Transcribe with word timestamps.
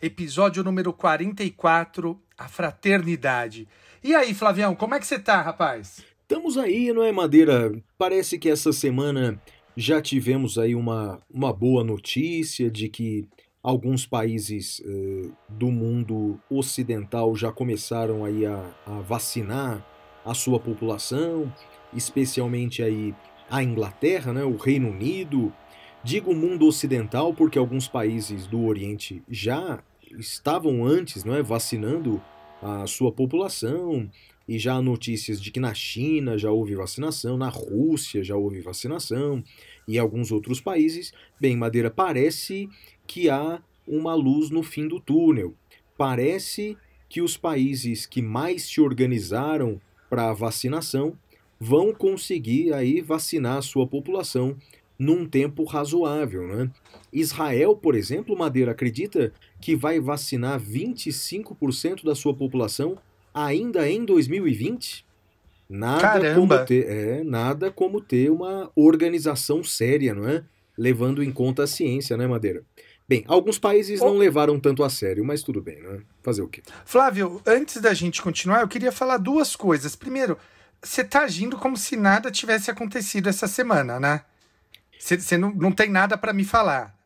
episódio 0.00 0.62
número 0.62 0.92
44, 0.92 2.20
A 2.36 2.48
Fraternidade. 2.48 3.66
E 4.02 4.14
aí, 4.14 4.32
Flavião, 4.32 4.74
como 4.74 4.94
é 4.94 5.00
que 5.00 5.06
você 5.06 5.18
tá, 5.18 5.42
rapaz? 5.42 6.04
Estamos 6.22 6.56
aí, 6.56 6.92
não 6.92 7.02
é, 7.02 7.10
Madeira? 7.10 7.72
Parece 7.96 8.38
que 8.38 8.48
essa 8.48 8.72
semana 8.72 9.40
já 9.76 10.00
tivemos 10.00 10.58
aí 10.58 10.74
uma, 10.74 11.20
uma 11.30 11.52
boa 11.52 11.82
notícia 11.82 12.70
de 12.70 12.88
que 12.88 13.26
alguns 13.62 14.06
países 14.06 14.82
eh, 14.84 15.30
do 15.48 15.70
mundo 15.70 16.38
ocidental 16.48 17.34
já 17.34 17.50
começaram 17.50 18.24
aí 18.24 18.46
a, 18.46 18.70
a 18.86 19.00
vacinar 19.00 19.84
a 20.24 20.34
sua 20.34 20.60
população, 20.60 21.52
especialmente 21.92 22.82
aí 22.82 23.14
a 23.50 23.62
Inglaterra, 23.62 24.32
né, 24.32 24.44
o 24.44 24.56
Reino 24.56 24.90
Unido. 24.90 25.52
Digo 26.08 26.34
mundo 26.34 26.66
ocidental 26.66 27.34
porque 27.34 27.58
alguns 27.58 27.86
países 27.86 28.46
do 28.46 28.64
Oriente 28.64 29.22
já 29.28 29.84
estavam 30.18 30.86
antes, 30.86 31.22
não 31.22 31.34
é, 31.34 31.42
vacinando 31.42 32.18
a 32.62 32.86
sua 32.86 33.12
população 33.12 34.10
e 34.48 34.58
já 34.58 34.76
há 34.76 34.80
notícias 34.80 35.38
de 35.38 35.50
que 35.50 35.60
na 35.60 35.74
China 35.74 36.38
já 36.38 36.50
houve 36.50 36.74
vacinação, 36.74 37.36
na 37.36 37.50
Rússia 37.50 38.24
já 38.24 38.34
houve 38.34 38.62
vacinação 38.62 39.44
e 39.86 39.98
alguns 39.98 40.32
outros 40.32 40.62
países. 40.62 41.12
Bem, 41.38 41.54
Madeira, 41.58 41.90
parece 41.90 42.70
que 43.06 43.28
há 43.28 43.60
uma 43.86 44.14
luz 44.14 44.48
no 44.48 44.62
fim 44.62 44.88
do 44.88 44.98
túnel. 44.98 45.52
Parece 45.94 46.74
que 47.06 47.20
os 47.20 47.36
países 47.36 48.06
que 48.06 48.22
mais 48.22 48.62
se 48.62 48.80
organizaram 48.80 49.78
para 50.08 50.30
a 50.30 50.32
vacinação 50.32 51.18
vão 51.60 51.92
conseguir 51.92 52.72
aí 52.72 53.02
vacinar 53.02 53.58
a 53.58 53.62
sua 53.62 53.86
população 53.86 54.56
num 54.98 55.26
tempo 55.26 55.64
razoável, 55.64 56.46
né? 56.46 56.70
Israel, 57.12 57.76
por 57.76 57.94
exemplo, 57.94 58.36
Madeira 58.36 58.72
acredita 58.72 59.32
que 59.60 59.76
vai 59.76 60.00
vacinar 60.00 60.60
25% 60.60 62.04
da 62.04 62.14
sua 62.14 62.34
população 62.34 62.98
ainda 63.32 63.88
em 63.88 64.04
2020? 64.04 65.06
Nada 65.68 66.00
Caramba! 66.00 66.56
como 66.56 66.66
ter, 66.66 66.88
é, 66.88 67.22
nada 67.22 67.70
como 67.70 68.00
ter 68.00 68.30
uma 68.30 68.70
organização 68.74 69.62
séria, 69.62 70.14
não 70.14 70.28
é? 70.28 70.42
Levando 70.76 71.22
em 71.22 71.30
conta 71.30 71.64
a 71.64 71.66
ciência, 71.66 72.16
né, 72.16 72.26
Madeira? 72.26 72.64
Bem, 73.08 73.24
alguns 73.26 73.58
países 73.58 74.00
não 74.00 74.18
levaram 74.18 74.60
tanto 74.60 74.84
a 74.84 74.90
sério, 74.90 75.24
mas 75.24 75.42
tudo 75.42 75.62
bem, 75.62 75.80
né? 75.80 76.00
Fazer 76.22 76.42
o 76.42 76.48
quê? 76.48 76.62
Flávio, 76.84 77.40
antes 77.46 77.80
da 77.80 77.94
gente 77.94 78.20
continuar, 78.20 78.60
eu 78.60 78.68
queria 78.68 78.92
falar 78.92 79.16
duas 79.16 79.56
coisas. 79.56 79.96
Primeiro, 79.96 80.36
você 80.82 81.02
tá 81.02 81.22
agindo 81.22 81.56
como 81.56 81.76
se 81.76 81.96
nada 81.96 82.30
tivesse 82.30 82.70
acontecido 82.70 83.28
essa 83.28 83.48
semana, 83.48 83.98
né? 83.98 84.22
Você 84.98 85.38
não, 85.38 85.52
não 85.54 85.72
tem 85.72 85.88
nada 85.90 86.16
para 86.18 86.32
me 86.32 86.44
falar. 86.44 86.96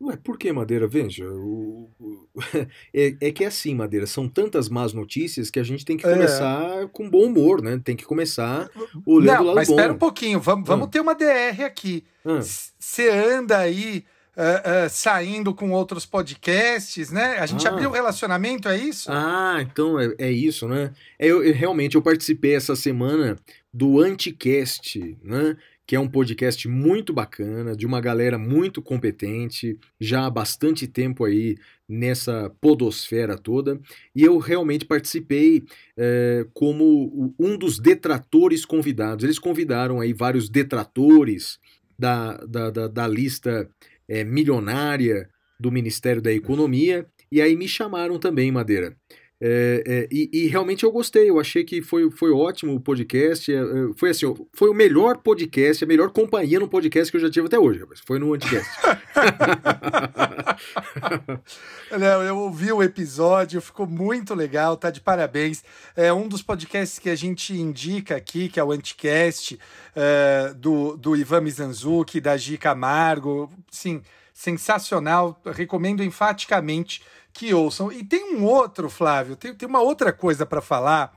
Ué, 0.00 0.16
por 0.16 0.36
que, 0.36 0.52
Madeira? 0.52 0.88
Veja, 0.88 1.24
o- 1.30 1.88
o- 2.00 2.28
é, 2.92 3.14
é 3.20 3.30
que 3.30 3.44
é 3.44 3.46
assim, 3.46 3.72
Madeira, 3.74 4.04
são 4.06 4.28
tantas 4.28 4.68
más 4.68 4.92
notícias 4.92 5.48
que 5.48 5.60
a 5.60 5.62
gente 5.62 5.84
tem 5.84 5.96
que 5.96 6.04
É. 6.04 6.12
começar 6.12 6.88
com 6.88 7.08
bom 7.08 7.26
humor, 7.26 7.62
né? 7.62 7.80
Tem 7.84 7.94
que 7.94 8.04
começar 8.04 8.68
olhando 9.06 9.36
não, 9.38 9.44
lado 9.46 9.54
mas 9.56 9.68
bom. 9.68 9.74
espera 9.74 9.92
um 9.92 9.98
pouquinho, 9.98 10.40
vamos, 10.40 10.66
vamos 10.66 10.88
Ah. 10.88 10.90
ter 10.90 11.00
uma 11.00 11.14
DR 11.14 11.62
aqui. 11.64 12.04
Ah, 12.24 12.40
Você 12.40 13.08
anda 13.10 13.58
aí 13.58 14.04
ah, 14.36 14.84
ah, 14.86 14.88
saindo 14.88 15.54
com 15.54 15.70
outros 15.72 16.04
podcasts, 16.06 17.10
né? 17.12 17.36
A 17.38 17.44
gente 17.46 17.64
Ah. 17.68 17.70
abriu 17.70 17.90
o 17.90 17.92
relacionamento, 17.92 18.66
é 18.68 18.76
isso? 18.78 19.08
Ah, 19.12 19.58
então 19.60 20.00
é, 20.00 20.12
é 20.18 20.32
isso, 20.32 20.66
né? 20.66 20.90
É, 21.18 21.26
Eu, 21.28 21.44
eu- 21.44 21.54
realmente 21.54 21.94
eu 21.96 22.02
participei 22.02 22.54
essa 22.56 22.74
semana 22.74 23.36
do 23.72 24.00
Anticast, 24.00 25.16
né? 25.22 25.56
Que 25.86 25.96
é 25.96 26.00
um 26.00 26.08
podcast 26.08 26.68
muito 26.68 27.12
bacana, 27.12 27.76
de 27.76 27.84
uma 27.84 28.00
galera 28.00 28.38
muito 28.38 28.80
competente, 28.80 29.78
já 30.00 30.26
há 30.26 30.30
bastante 30.30 30.86
tempo 30.86 31.24
aí 31.24 31.56
nessa 31.88 32.50
podosfera 32.60 33.36
toda. 33.36 33.80
E 34.14 34.22
eu 34.22 34.38
realmente 34.38 34.84
participei 34.84 35.64
é, 35.96 36.46
como 36.54 37.34
um 37.38 37.56
dos 37.58 37.78
detratores 37.78 38.64
convidados. 38.64 39.24
Eles 39.24 39.38
convidaram 39.38 40.00
aí 40.00 40.12
vários 40.12 40.48
detratores 40.48 41.58
da, 41.98 42.36
da, 42.38 42.70
da, 42.70 42.88
da 42.88 43.06
lista 43.06 43.68
é, 44.08 44.24
milionária 44.24 45.28
do 45.58 45.70
Ministério 45.70 46.22
da 46.22 46.32
Economia. 46.32 47.06
E 47.30 47.40
aí 47.40 47.56
me 47.56 47.68
chamaram 47.68 48.18
também, 48.18 48.50
Madeira. 48.50 48.96
É, 49.44 49.82
é, 49.84 50.08
e, 50.08 50.30
e 50.32 50.46
realmente 50.46 50.84
eu 50.84 50.92
gostei, 50.92 51.28
eu 51.28 51.40
achei 51.40 51.64
que 51.64 51.82
foi, 51.82 52.08
foi 52.12 52.30
ótimo 52.30 52.76
o 52.76 52.80
podcast. 52.80 53.52
é, 53.52 53.56
é, 53.56 53.62
foi 53.96 54.10
assim, 54.10 54.32
foi 54.52 54.70
o 54.70 54.74
melhor 54.74 55.18
podcast, 55.18 55.82
a 55.82 55.86
melhor 55.86 56.10
companhia 56.10 56.60
no 56.60 56.68
podcast 56.68 57.10
que 57.10 57.16
eu 57.16 57.20
já 57.20 57.28
tive 57.28 57.48
até 57.48 57.58
hoje, 57.58 57.80
rapaz. 57.80 58.00
Foi 58.06 58.20
no 58.20 58.34
Anticast. 58.34 58.70
Não, 61.90 62.22
eu 62.22 62.38
ouvi 62.38 62.70
o 62.70 62.84
episódio, 62.84 63.60
ficou 63.60 63.84
muito 63.84 64.32
legal, 64.32 64.76
tá 64.76 64.90
de 64.90 65.00
parabéns. 65.00 65.64
É 65.96 66.12
um 66.12 66.28
dos 66.28 66.40
podcasts 66.40 67.00
que 67.00 67.10
a 67.10 67.16
gente 67.16 67.52
indica 67.52 68.14
aqui, 68.14 68.48
que 68.48 68.60
é 68.60 68.64
o 68.64 68.70
Anticast, 68.70 69.58
é, 69.96 70.54
do, 70.54 70.96
do 70.96 71.16
Ivan 71.16 71.40
Mizanzuki, 71.40 72.20
da 72.20 72.36
Gi 72.36 72.56
Camargo. 72.56 73.50
Sim, 73.68 74.02
sensacional. 74.32 75.40
Recomendo 75.44 76.04
enfaticamente 76.04 77.02
que 77.32 77.52
ouçam. 77.54 77.90
E 77.92 78.02
tem 78.04 78.34
um 78.36 78.44
outro, 78.44 78.88
Flávio, 78.90 79.34
tem, 79.36 79.54
tem 79.54 79.68
uma 79.68 79.80
outra 79.80 80.12
coisa 80.12 80.44
para 80.46 80.60
falar. 80.60 81.12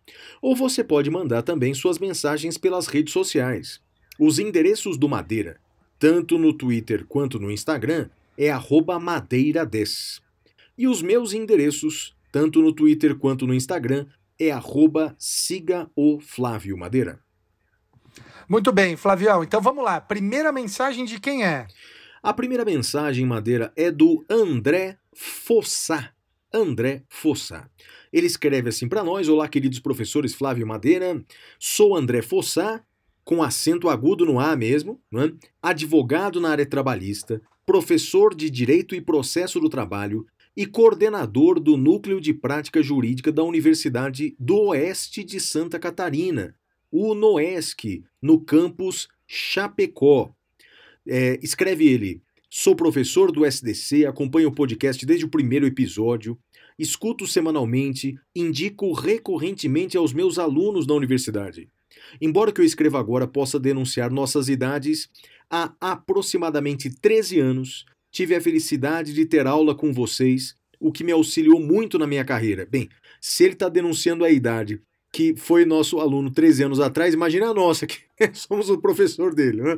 Ou 0.41 0.55
você 0.55 0.83
pode 0.83 1.09
mandar 1.09 1.41
também 1.41 1.73
suas 1.73 1.97
mensagens 1.97 2.57
pelas 2.57 2.87
redes 2.87 3.11
sociais. 3.11 3.81
Os 4.19 4.37
endereços 4.37 4.97
do 4.97 5.09
Madeira, 5.09 5.59
tanto 5.97 6.37
no 6.37 6.53
Twitter 6.53 7.05
quanto 7.05 7.39
no 7.39 7.51
Instagram, 7.51 8.09
é 8.37 8.51
madeira10. 8.51 10.21
E 10.77 10.87
os 10.87 11.01
meus 11.01 11.33
endereços, 11.33 12.15
tanto 12.31 12.61
no 12.61 12.71
Twitter 12.71 13.15
quanto 13.15 13.47
no 13.47 13.53
Instagram, 13.53 14.05
é 14.39 14.51
arroba 14.51 15.15
siga 15.17 15.89
o 15.95 16.19
Flávio 16.19 16.77
Madeira. 16.77 17.19
Muito 18.47 18.71
bem, 18.71 18.95
Flavião. 18.95 19.43
Então 19.43 19.59
vamos 19.59 19.83
lá. 19.83 19.99
Primeira 19.99 20.51
mensagem 20.51 21.05
de 21.05 21.19
quem 21.19 21.43
é? 21.43 21.65
A 22.21 22.33
primeira 22.33 22.65
mensagem, 22.65 23.25
Madeira, 23.25 23.73
é 23.75 23.89
do 23.89 24.23
André 24.29 24.99
Fossá. 25.13 26.14
André 26.55 27.03
Fossá. 27.09 27.69
Ele 28.13 28.27
escreve 28.27 28.69
assim 28.69 28.87
para 28.87 29.03
nós: 29.03 29.27
Olá, 29.27 29.45
queridos 29.47 29.79
professores 29.79 30.33
Flávio 30.33 30.65
Madeira. 30.65 31.21
Sou 31.59 31.93
André 31.93 32.21
Fossá, 32.21 32.81
com 33.25 33.43
acento 33.43 33.89
agudo 33.89 34.25
no 34.25 34.39
A 34.39 34.55
mesmo, 34.55 35.01
é? 35.13 35.33
advogado 35.61 36.39
na 36.39 36.49
área 36.49 36.65
trabalhista, 36.65 37.41
professor 37.65 38.33
de 38.33 38.49
Direito 38.49 38.95
e 38.95 39.01
Processo 39.01 39.59
do 39.59 39.67
Trabalho 39.67 40.25
e 40.55 40.65
coordenador 40.65 41.59
do 41.59 41.75
Núcleo 41.75 42.21
de 42.21 42.33
Prática 42.33 42.81
Jurídica 42.81 43.33
da 43.33 43.43
Universidade 43.43 44.33
do 44.39 44.57
Oeste 44.67 45.25
de 45.25 45.41
Santa 45.41 45.77
Catarina, 45.77 46.55
o 46.89 47.13
NOESC, 47.13 48.05
no 48.21 48.39
campus 48.39 49.09
Chapecó. 49.27 50.33
É, 51.05 51.37
escreve 51.43 51.85
ele: 51.85 52.21
Sou 52.49 52.73
professor 52.73 53.33
do 53.33 53.45
SDC, 53.45 54.05
acompanho 54.05 54.47
o 54.47 54.55
podcast 54.55 55.05
desde 55.05 55.25
o 55.25 55.29
primeiro 55.29 55.65
episódio, 55.65 56.39
escuto 56.77 57.25
semanalmente, 57.25 58.15
indico 58.35 58.91
recorrentemente 58.93 59.97
aos 59.97 60.13
meus 60.13 60.37
alunos 60.37 60.85
da 60.85 60.93
universidade. 60.93 61.69
Embora 62.21 62.51
que 62.51 62.61
eu 62.61 62.65
escreva 62.65 62.99
agora 62.99 63.27
possa 63.27 63.59
denunciar 63.59 64.11
nossas 64.11 64.49
idades, 64.49 65.09
há 65.49 65.73
aproximadamente 65.79 66.89
13 66.89 67.39
anos 67.39 67.85
tive 68.11 68.35
a 68.35 68.41
felicidade 68.41 69.13
de 69.13 69.25
ter 69.25 69.45
aula 69.45 69.75
com 69.75 69.91
vocês, 69.91 70.55
o 70.79 70.91
que 70.91 71.03
me 71.03 71.11
auxiliou 71.11 71.59
muito 71.59 71.97
na 71.97 72.07
minha 72.07 72.23
carreira. 72.23 72.65
Bem, 72.65 72.89
se 73.19 73.43
ele 73.43 73.53
está 73.53 73.67
denunciando 73.67 74.23
a 74.23 74.29
idade 74.29 74.81
que 75.11 75.35
foi 75.37 75.65
nosso 75.65 75.99
aluno 75.99 76.29
13 76.29 76.63
anos 76.63 76.79
atrás, 76.79 77.13
imagina 77.13 77.47
a 77.47 77.53
nossa, 77.53 77.87
que 77.87 77.97
somos 78.33 78.69
o 78.69 78.77
professor 78.79 79.33
dele. 79.33 79.61
Né? 79.61 79.77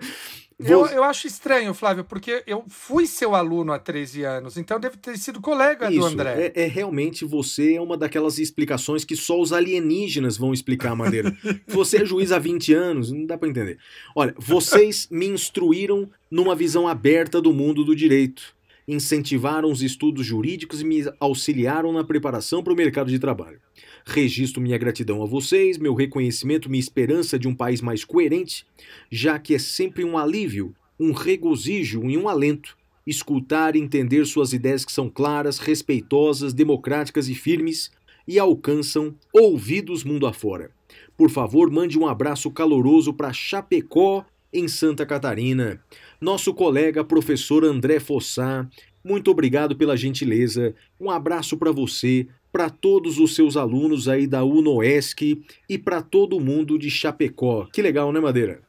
Eu, 0.59 0.87
eu 0.87 1.03
acho 1.03 1.27
estranho, 1.27 1.71
Flávio, 1.71 2.03
porque 2.03 2.43
eu 2.47 2.63
fui 2.67 3.05
seu 3.05 3.35
aluno 3.35 3.71
há 3.71 3.77
13 3.77 4.23
anos, 4.23 4.57
então 4.57 4.79
deve 4.79 4.97
ter 4.97 5.15
sido 5.17 5.39
colega 5.39 5.87
Isso, 5.87 5.99
do 5.99 6.05
André. 6.07 6.51
É, 6.55 6.63
é 6.63 6.67
realmente 6.67 7.23
você 7.23 7.75
é 7.75 7.81
uma 7.81 7.95
daquelas 7.95 8.39
explicações 8.39 9.05
que 9.05 9.15
só 9.15 9.39
os 9.39 9.53
alienígenas 9.53 10.35
vão 10.35 10.51
explicar, 10.51 10.95
Madeira. 10.95 11.35
você 11.67 12.01
é 12.01 12.05
juiz 12.05 12.31
há 12.31 12.39
20 12.39 12.73
anos, 12.73 13.11
não 13.11 13.27
dá 13.27 13.37
para 13.37 13.47
entender. 13.47 13.77
Olha, 14.15 14.33
vocês 14.35 15.07
me 15.11 15.27
instruíram 15.27 16.09
numa 16.29 16.55
visão 16.55 16.87
aberta 16.87 17.39
do 17.39 17.53
mundo 17.53 17.83
do 17.85 17.95
direito, 17.95 18.55
incentivaram 18.87 19.71
os 19.71 19.83
estudos 19.83 20.25
jurídicos 20.25 20.81
e 20.81 20.85
me 20.85 21.03
auxiliaram 21.19 21.93
na 21.93 22.03
preparação 22.03 22.63
para 22.63 22.73
o 22.73 22.75
mercado 22.75 23.11
de 23.11 23.19
trabalho. 23.19 23.59
Registro 24.09 24.61
minha 24.61 24.77
gratidão 24.77 25.21
a 25.21 25.25
vocês, 25.25 25.77
meu 25.77 25.93
reconhecimento, 25.93 26.69
minha 26.69 26.79
esperança 26.79 27.37
de 27.37 27.45
um 27.45 27.53
país 27.53 27.81
mais 27.81 28.05
coerente, 28.05 28.65
já 29.11 29.37
que 29.37 29.53
é 29.53 29.59
sempre 29.59 30.05
um 30.05 30.17
alívio, 30.17 30.73
um 30.97 31.11
regozijo 31.11 32.09
e 32.09 32.17
um 32.17 32.29
alento 32.29 32.77
escutar 33.05 33.75
e 33.75 33.79
entender 33.79 34.25
suas 34.25 34.53
ideias 34.53 34.85
que 34.85 34.93
são 34.93 35.09
claras, 35.09 35.59
respeitosas, 35.59 36.53
democráticas 36.53 37.27
e 37.27 37.35
firmes 37.35 37.91
e 38.25 38.39
alcançam 38.39 39.13
ouvidos 39.33 40.05
mundo 40.05 40.25
afora. 40.25 40.71
Por 41.17 41.29
favor, 41.29 41.69
mande 41.69 41.99
um 41.99 42.07
abraço 42.07 42.49
caloroso 42.49 43.13
para 43.13 43.33
Chapecó, 43.33 44.25
em 44.53 44.67
Santa 44.67 45.05
Catarina. 45.05 45.81
Nosso 46.19 46.53
colega 46.53 47.03
professor 47.03 47.65
André 47.65 47.99
Fossá, 47.99 48.67
muito 49.03 49.31
obrigado 49.31 49.75
pela 49.75 49.95
gentileza. 49.95 50.73
Um 50.99 51.09
abraço 51.09 51.57
para 51.57 51.71
você, 51.71 52.27
para 52.51 52.69
todos 52.69 53.19
os 53.19 53.35
seus 53.35 53.55
alunos 53.55 54.07
aí 54.07 54.27
da 54.27 54.43
UNOESC 54.43 55.41
e 55.69 55.77
para 55.77 56.01
todo 56.01 56.39
mundo 56.39 56.77
de 56.77 56.89
Chapecó. 56.89 57.67
Que 57.71 57.81
legal, 57.81 58.11
né, 58.11 58.19
Madeira? 58.19 58.61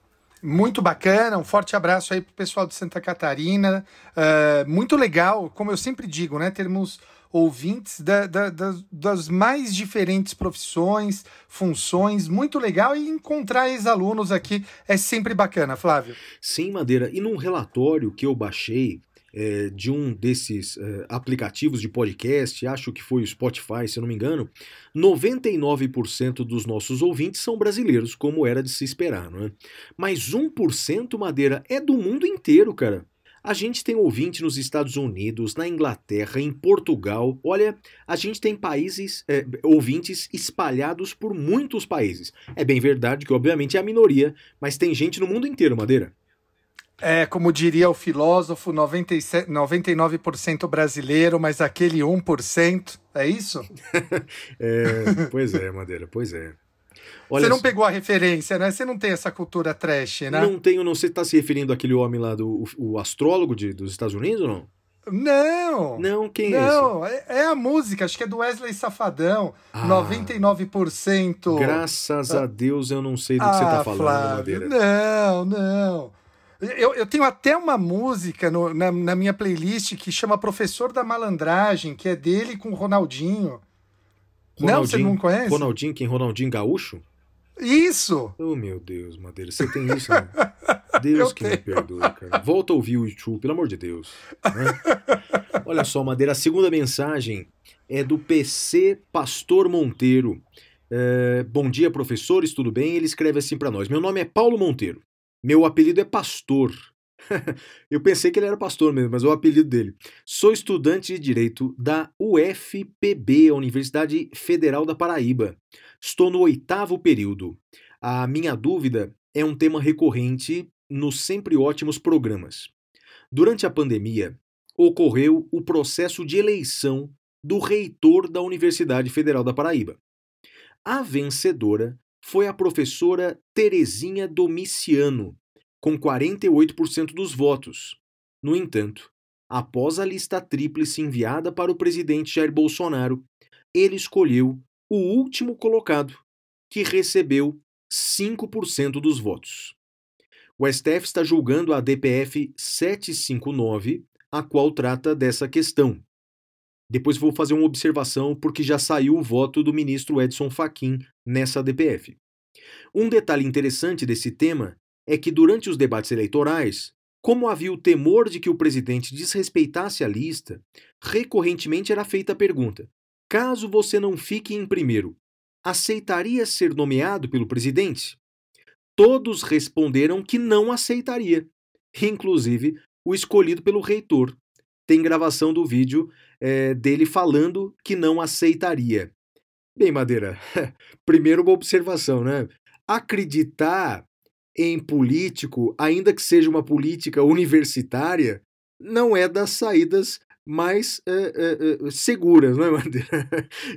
Muito 0.43 0.81
bacana, 0.81 1.37
um 1.37 1.45
forte 1.45 1.75
abraço 1.75 2.15
aí 2.15 2.21
pro 2.21 2.33
pessoal 2.33 2.67
de 2.67 2.75
Santa 2.75 3.01
Catarina. 3.01 3.85
Uh, 4.11 4.69
muito 4.71 4.97
legal, 4.97 5.51
como 5.53 5.73
eu 5.73 5.77
sempre 5.77 6.07
digo, 6.07 6.39
né? 6.39 6.51
Termos 6.51 7.01
ouvintes 7.33 8.01
da, 8.01 8.27
da, 8.27 8.49
das, 8.49 8.85
das 8.91 9.29
mais 9.29 9.75
diferentes 9.75 10.35
profissões, 10.35 11.25
funções, 11.49 12.29
muito 12.29 12.59
legal. 12.59 12.97
E 12.97 13.09
encontrar 13.09 13.69
ex-alunos 13.69 14.31
aqui 14.31 14.65
é 14.87 14.97
sempre 14.97 15.35
bacana, 15.35 15.77
Flávio. 15.77 16.15
Sim, 16.41 16.71
Madeira. 16.71 17.11
E 17.13 17.21
num 17.21 17.37
relatório 17.37 18.13
que 18.13 18.25
eu 18.25 18.35
baixei 18.35 19.01
é, 19.33 19.71
de 19.71 19.91
um 19.91 20.13
desses 20.13 20.77
é, 20.77 21.07
aplicativos 21.09 21.81
de 21.81 21.89
podcast, 21.89 22.67
acho 22.67 22.93
que 22.93 23.03
foi 23.03 23.23
o 23.23 23.27
Spotify, 23.27 23.87
se 23.87 23.99
eu 23.99 24.03
não 24.03 24.09
me 24.09 24.15
engano, 24.15 24.49
99% 24.95 26.45
dos 26.45 26.67
nossos 26.67 27.03
ouvintes 27.03 27.41
são 27.41 27.57
brasileiros, 27.57 28.15
como 28.15 28.47
era 28.47 28.63
de 28.63 28.71
se 28.71 28.85
esperar, 28.85 29.31
não 29.31 29.45
é? 29.45 29.53
Mas 29.97 30.31
1% 30.31 31.19
Madeira 31.19 31.63
é 31.69 31.81
do 31.81 31.95
mundo 31.95 32.27
inteiro, 32.27 32.75
cara. 32.75 33.07
A 33.43 33.55
gente 33.55 33.85
tem 33.85 33.95
ouvinte 33.95 34.43
nos 34.43 34.59
Estados 34.59 34.97
Unidos, 34.97 35.55
na 35.55 35.67
Inglaterra, 35.67 36.41
em 36.41 36.53
Portugal. 36.53 37.39
Olha, 37.43 37.79
a 38.07 38.17
gente 38.17 38.41
tem 38.41 38.57
países, 38.57 39.25
é, 39.29 39.47
ouvintes 39.63 40.29
espalhados 40.33 41.15
por 41.15 41.33
muitos 41.33 41.87
países. 41.87 42.33
É 42.57 42.65
bem 42.65 42.81
verdade 42.81 43.25
que, 43.25 43.33
obviamente, 43.33 43.77
é 43.77 43.81
a 43.81 43.83
minoria, 43.83 44.35
mas 44.61 44.77
tem 44.77 44.95
gente 44.95 45.21
no 45.21 45.27
mundo 45.27 45.47
inteiro, 45.47 45.77
Madeira. 45.77 46.13
É, 47.01 47.27
como 47.27 47.53
diria 47.53 47.89
o 47.89 47.95
filósofo, 47.95 48.73
97, 48.73 49.49
99% 49.49 50.69
brasileiro, 50.69 51.39
mas 51.39 51.61
aquele 51.61 52.01
1%, 52.01 52.99
é 53.15 53.27
isso? 53.27 53.61
é, 54.59 55.05
pois 55.31 55.55
é, 55.55 55.71
Madeira, 55.71 56.09
pois 56.11 56.33
é. 56.33 56.53
Olha 57.31 57.45
você 57.45 57.49
não 57.49 57.61
pegou 57.61 57.85
a 57.85 57.91
referência, 57.91 58.59
né? 58.59 58.71
Você 58.71 58.85
não 58.85 58.99
tem 58.99 59.13
essa 59.13 59.31
cultura 59.31 59.75
trash, 59.75 60.23
né? 60.23 60.41
Não 60.41 60.59
tenho, 60.59 60.83
não. 60.83 60.95
Você 60.95 61.07
está 61.07 61.25
se 61.25 61.37
referindo 61.37 61.73
àquele 61.73 61.95
homem 61.95 62.21
lá, 62.21 62.35
do 62.35 62.49
o, 62.49 62.95
o 62.95 62.99
astrólogo 62.99 63.55
de, 63.55 63.73
dos 63.73 63.91
Estados 63.91 64.15
Unidos 64.15 64.41
ou 64.41 64.49
não? 64.49 64.67
Não! 65.11 65.99
Não, 65.99 66.29
quem 66.29 66.55
é 66.55 66.61
Não, 66.61 67.07
é, 67.07 67.25
é, 67.29 67.47
a 67.47 67.55
música, 67.55 68.05
acho 68.05 68.17
que 68.17 68.25
é 68.25 68.27
do 68.27 68.39
Wesley 68.39 68.75
Safadão. 68.75 69.55
Ah, 69.73 69.87
99%. 69.87 71.59
Graças 71.59 72.35
a 72.35 72.47
Deus 72.47 72.91
eu 72.91 73.01
não 73.01 73.17
sei 73.17 73.39
do 73.39 73.45
que 73.45 73.49
ah, 73.49 73.53
você 73.53 73.65
está 73.65 73.85
falando, 73.85 74.01
Flávio, 74.01 74.37
Madeira. 74.37 74.69
Não, 74.69 75.45
não. 75.45 76.18
Eu, 76.61 76.93
eu 76.95 77.07
tenho 77.07 77.23
até 77.23 77.57
uma 77.57 77.79
música 77.79 78.51
no, 78.51 78.75
na, 78.75 78.91
na, 78.91 79.15
minha 79.15 79.33
playlist 79.33 79.95
que 79.97 80.11
chama 80.11 80.37
Professor 80.37 80.93
da 80.93 81.05
Malandragem, 81.05 81.95
que 81.95 82.09
é 82.09 82.17
dele 82.17 82.57
com 82.57 82.71
o 82.71 82.75
Ronaldinho. 82.75 83.61
Ronaldinho 84.59 84.67
não, 84.67 84.85
você 84.85 84.99
não 84.99 85.17
conhece? 85.17 85.49
Ronaldinho, 85.49 85.95
quem? 85.95 86.07
Ronaldinho 86.07 86.51
Gaúcho? 86.51 87.01
Isso! 87.61 88.35
Oh, 88.39 88.57
meu 88.57 88.81
Deus, 88.81 89.17
Madeira, 89.17 89.53
você 89.53 89.71
tem 89.71 89.87
isso, 89.87 90.11
né? 90.11 90.29
Deus 91.01 91.31
eu 91.31 91.35
que 91.35 91.45
tenho. 91.45 91.57
me 91.57 91.59
perdoe, 91.59 92.01
cara. 92.01 92.39
Volta 92.43 92.73
a 92.73 92.77
ouvir 92.77 92.97
o 92.97 93.07
YouTube, 93.07 93.41
pelo 93.41 93.53
amor 93.53 93.69
de 93.69 93.77
Deus. 93.77 94.13
Né? 94.45 94.81
Olha 95.65 95.85
só, 95.85 96.03
Madeira, 96.03 96.33
a 96.33 96.35
segunda 96.35 96.71
mensagem 96.71 97.47
é 97.89 98.03
do 98.03 98.19
PC 98.19 99.01
Pastor 99.13 99.69
Monteiro. 99.69 100.43
É, 100.91 101.45
bom 101.45 101.71
dia, 101.71 101.91
professores, 101.91 102.53
tudo 102.53 102.73
bem? 102.73 102.97
Ele 102.97 103.07
escreve 103.07 103.39
assim 103.39 103.57
para 103.57 103.71
nós: 103.71 103.89
Meu 103.89 104.01
nome 104.01 104.21
é 104.21 104.25
Paulo 104.25 104.59
Monteiro. 104.59 105.01
Meu 105.49 105.65
apelido 105.65 105.99
é 105.99 106.05
Pastor. 106.05 106.75
Eu 107.91 108.03
pensei 108.03 108.31
que 108.31 108.39
ele 108.39 108.45
era 108.45 108.57
pastor 108.59 108.93
mesmo, 108.93 109.13
mas 109.13 109.25
é 109.25 109.27
o 109.27 109.31
apelido 109.31 109.67
dele. 109.67 109.97
Sou 110.23 110.53
estudante 110.53 111.15
de 111.15 111.19
Direito 111.19 111.75
da 111.79 112.13
UFPB, 112.19 113.49
a 113.49 113.55
Universidade 113.55 114.29
Federal 114.35 114.85
da 114.85 114.95
Paraíba. 114.95 115.57
Estou 115.99 116.31
no 116.31 116.41
oitavo 116.41 116.99
período. 116.99 117.59
A 117.99 118.27
minha 118.27 118.55
dúvida 118.55 119.17
é 119.33 119.43
um 119.43 119.57
tema 119.57 119.81
recorrente 119.81 120.71
nos 120.87 121.21
sempre 121.21 121.57
ótimos 121.57 121.97
programas. 121.97 122.69
Durante 123.33 123.65
a 123.65 123.71
pandemia, 123.71 124.39
ocorreu 124.77 125.49
o 125.51 125.63
processo 125.63 126.27
de 126.27 126.37
eleição 126.37 127.11
do 127.43 127.59
reitor 127.59 128.29
da 128.29 128.43
Universidade 128.43 129.09
Federal 129.09 129.43
da 129.43 129.55
Paraíba. 129.55 129.97
A 130.85 131.01
vencedora 131.01 131.99
foi 132.31 132.47
a 132.47 132.53
professora 132.53 133.41
Terezinha 133.55 134.29
Domiciano, 134.29 135.35
com 135.81 135.99
48% 135.99 137.15
dos 137.15 137.35
votos. 137.35 137.99
No 138.43 138.55
entanto, 138.55 139.11
após 139.49 139.99
a 139.99 140.05
lista 140.05 140.39
tríplice 140.39 141.01
enviada 141.01 141.51
para 141.51 141.73
o 141.73 141.75
presidente 141.75 142.35
Jair 142.35 142.53
Bolsonaro, 142.53 143.25
ele 143.75 143.97
escolheu 143.97 144.61
o 144.91 144.97
último 144.99 145.57
colocado, 145.57 146.19
que 146.71 146.83
recebeu 146.83 147.59
5% 147.91 149.01
dos 149.01 149.19
votos. 149.19 149.75
O 150.59 150.71
STF 150.71 151.07
está 151.07 151.25
julgando 151.25 151.73
a 151.73 151.81
DPF 151.81 152.53
759, 152.59 154.05
a 154.31 154.43
qual 154.43 154.71
trata 154.71 155.17
dessa 155.17 155.49
questão. 155.49 155.99
Depois 156.91 157.17
vou 157.19 157.33
fazer 157.33 157.55
uma 157.55 157.67
observação 157.67 158.35
porque 158.35 158.63
já 158.63 158.79
saiu 158.79 159.17
o 159.17 159.23
voto 159.23 159.63
do 159.63 159.75
ministro 159.75 160.21
Edson 160.21 160.49
Fachin 160.49 160.99
nessa 161.25 161.63
DPF. 161.63 162.17
Um 162.95 163.09
detalhe 163.09 163.45
interessante 163.45 164.07
desse 164.07 164.31
tema 164.31 164.77
é 165.07 165.19
que 165.19 165.31
durante 165.31 165.69
os 165.69 165.77
debates 165.77 166.11
eleitorais, 166.11 166.93
como 167.23 167.49
havia 167.49 167.73
o 167.73 167.79
temor 167.79 168.29
de 168.29 168.41
que 168.41 168.49
o 168.49 168.55
presidente 168.55 169.15
desrespeitasse 169.15 170.03
a 170.03 170.09
lista, 170.09 170.63
recorrentemente 171.03 171.93
era 171.93 172.05
feita 172.05 172.33
a 172.33 172.37
pergunta: 172.37 172.89
caso 173.29 173.69
você 173.69 174.01
não 174.01 174.17
fique 174.17 174.55
em 174.55 174.67
primeiro, 174.67 175.17
aceitaria 175.65 176.47
ser 176.47 176.75
nomeado 176.75 177.29
pelo 177.29 177.47
presidente? 177.47 178.17
Todos 178.97 179.43
responderam 179.43 180.23
que 180.23 180.39
não 180.39 180.73
aceitaria, 180.73 181.47
inclusive 182.03 182.81
o 183.05 183.15
escolhido 183.15 183.63
pelo 183.63 183.81
reitor. 183.81 184.37
Tem 184.87 185.03
gravação 185.03 185.53
do 185.53 185.65
vídeo 185.65 186.11
é, 186.41 186.75
dele 186.75 187.07
falando 187.07 187.75
que 187.85 187.97
não 187.97 188.21
aceitaria. 188.21 189.13
Bem, 189.77 189.93
Madeira, 189.93 190.39
primeiro 191.07 191.43
uma 191.43 191.53
observação, 191.53 192.25
né? 192.25 192.49
Acreditar 192.87 194.05
em 194.57 194.79
político, 194.79 195.75
ainda 195.79 196.13
que 196.13 196.21
seja 196.21 196.51
uma 196.51 196.65
política 196.65 197.23
universitária, 197.23 198.43
não 198.81 199.17
é 199.17 199.29
das 199.29 199.51
saídas 199.51 200.19
mais 200.45 201.01
é, 201.07 201.13
é, 201.87 201.91
seguras, 201.91 202.57
não 202.57 202.65
é, 202.65 202.71
Madeira? 202.73 203.29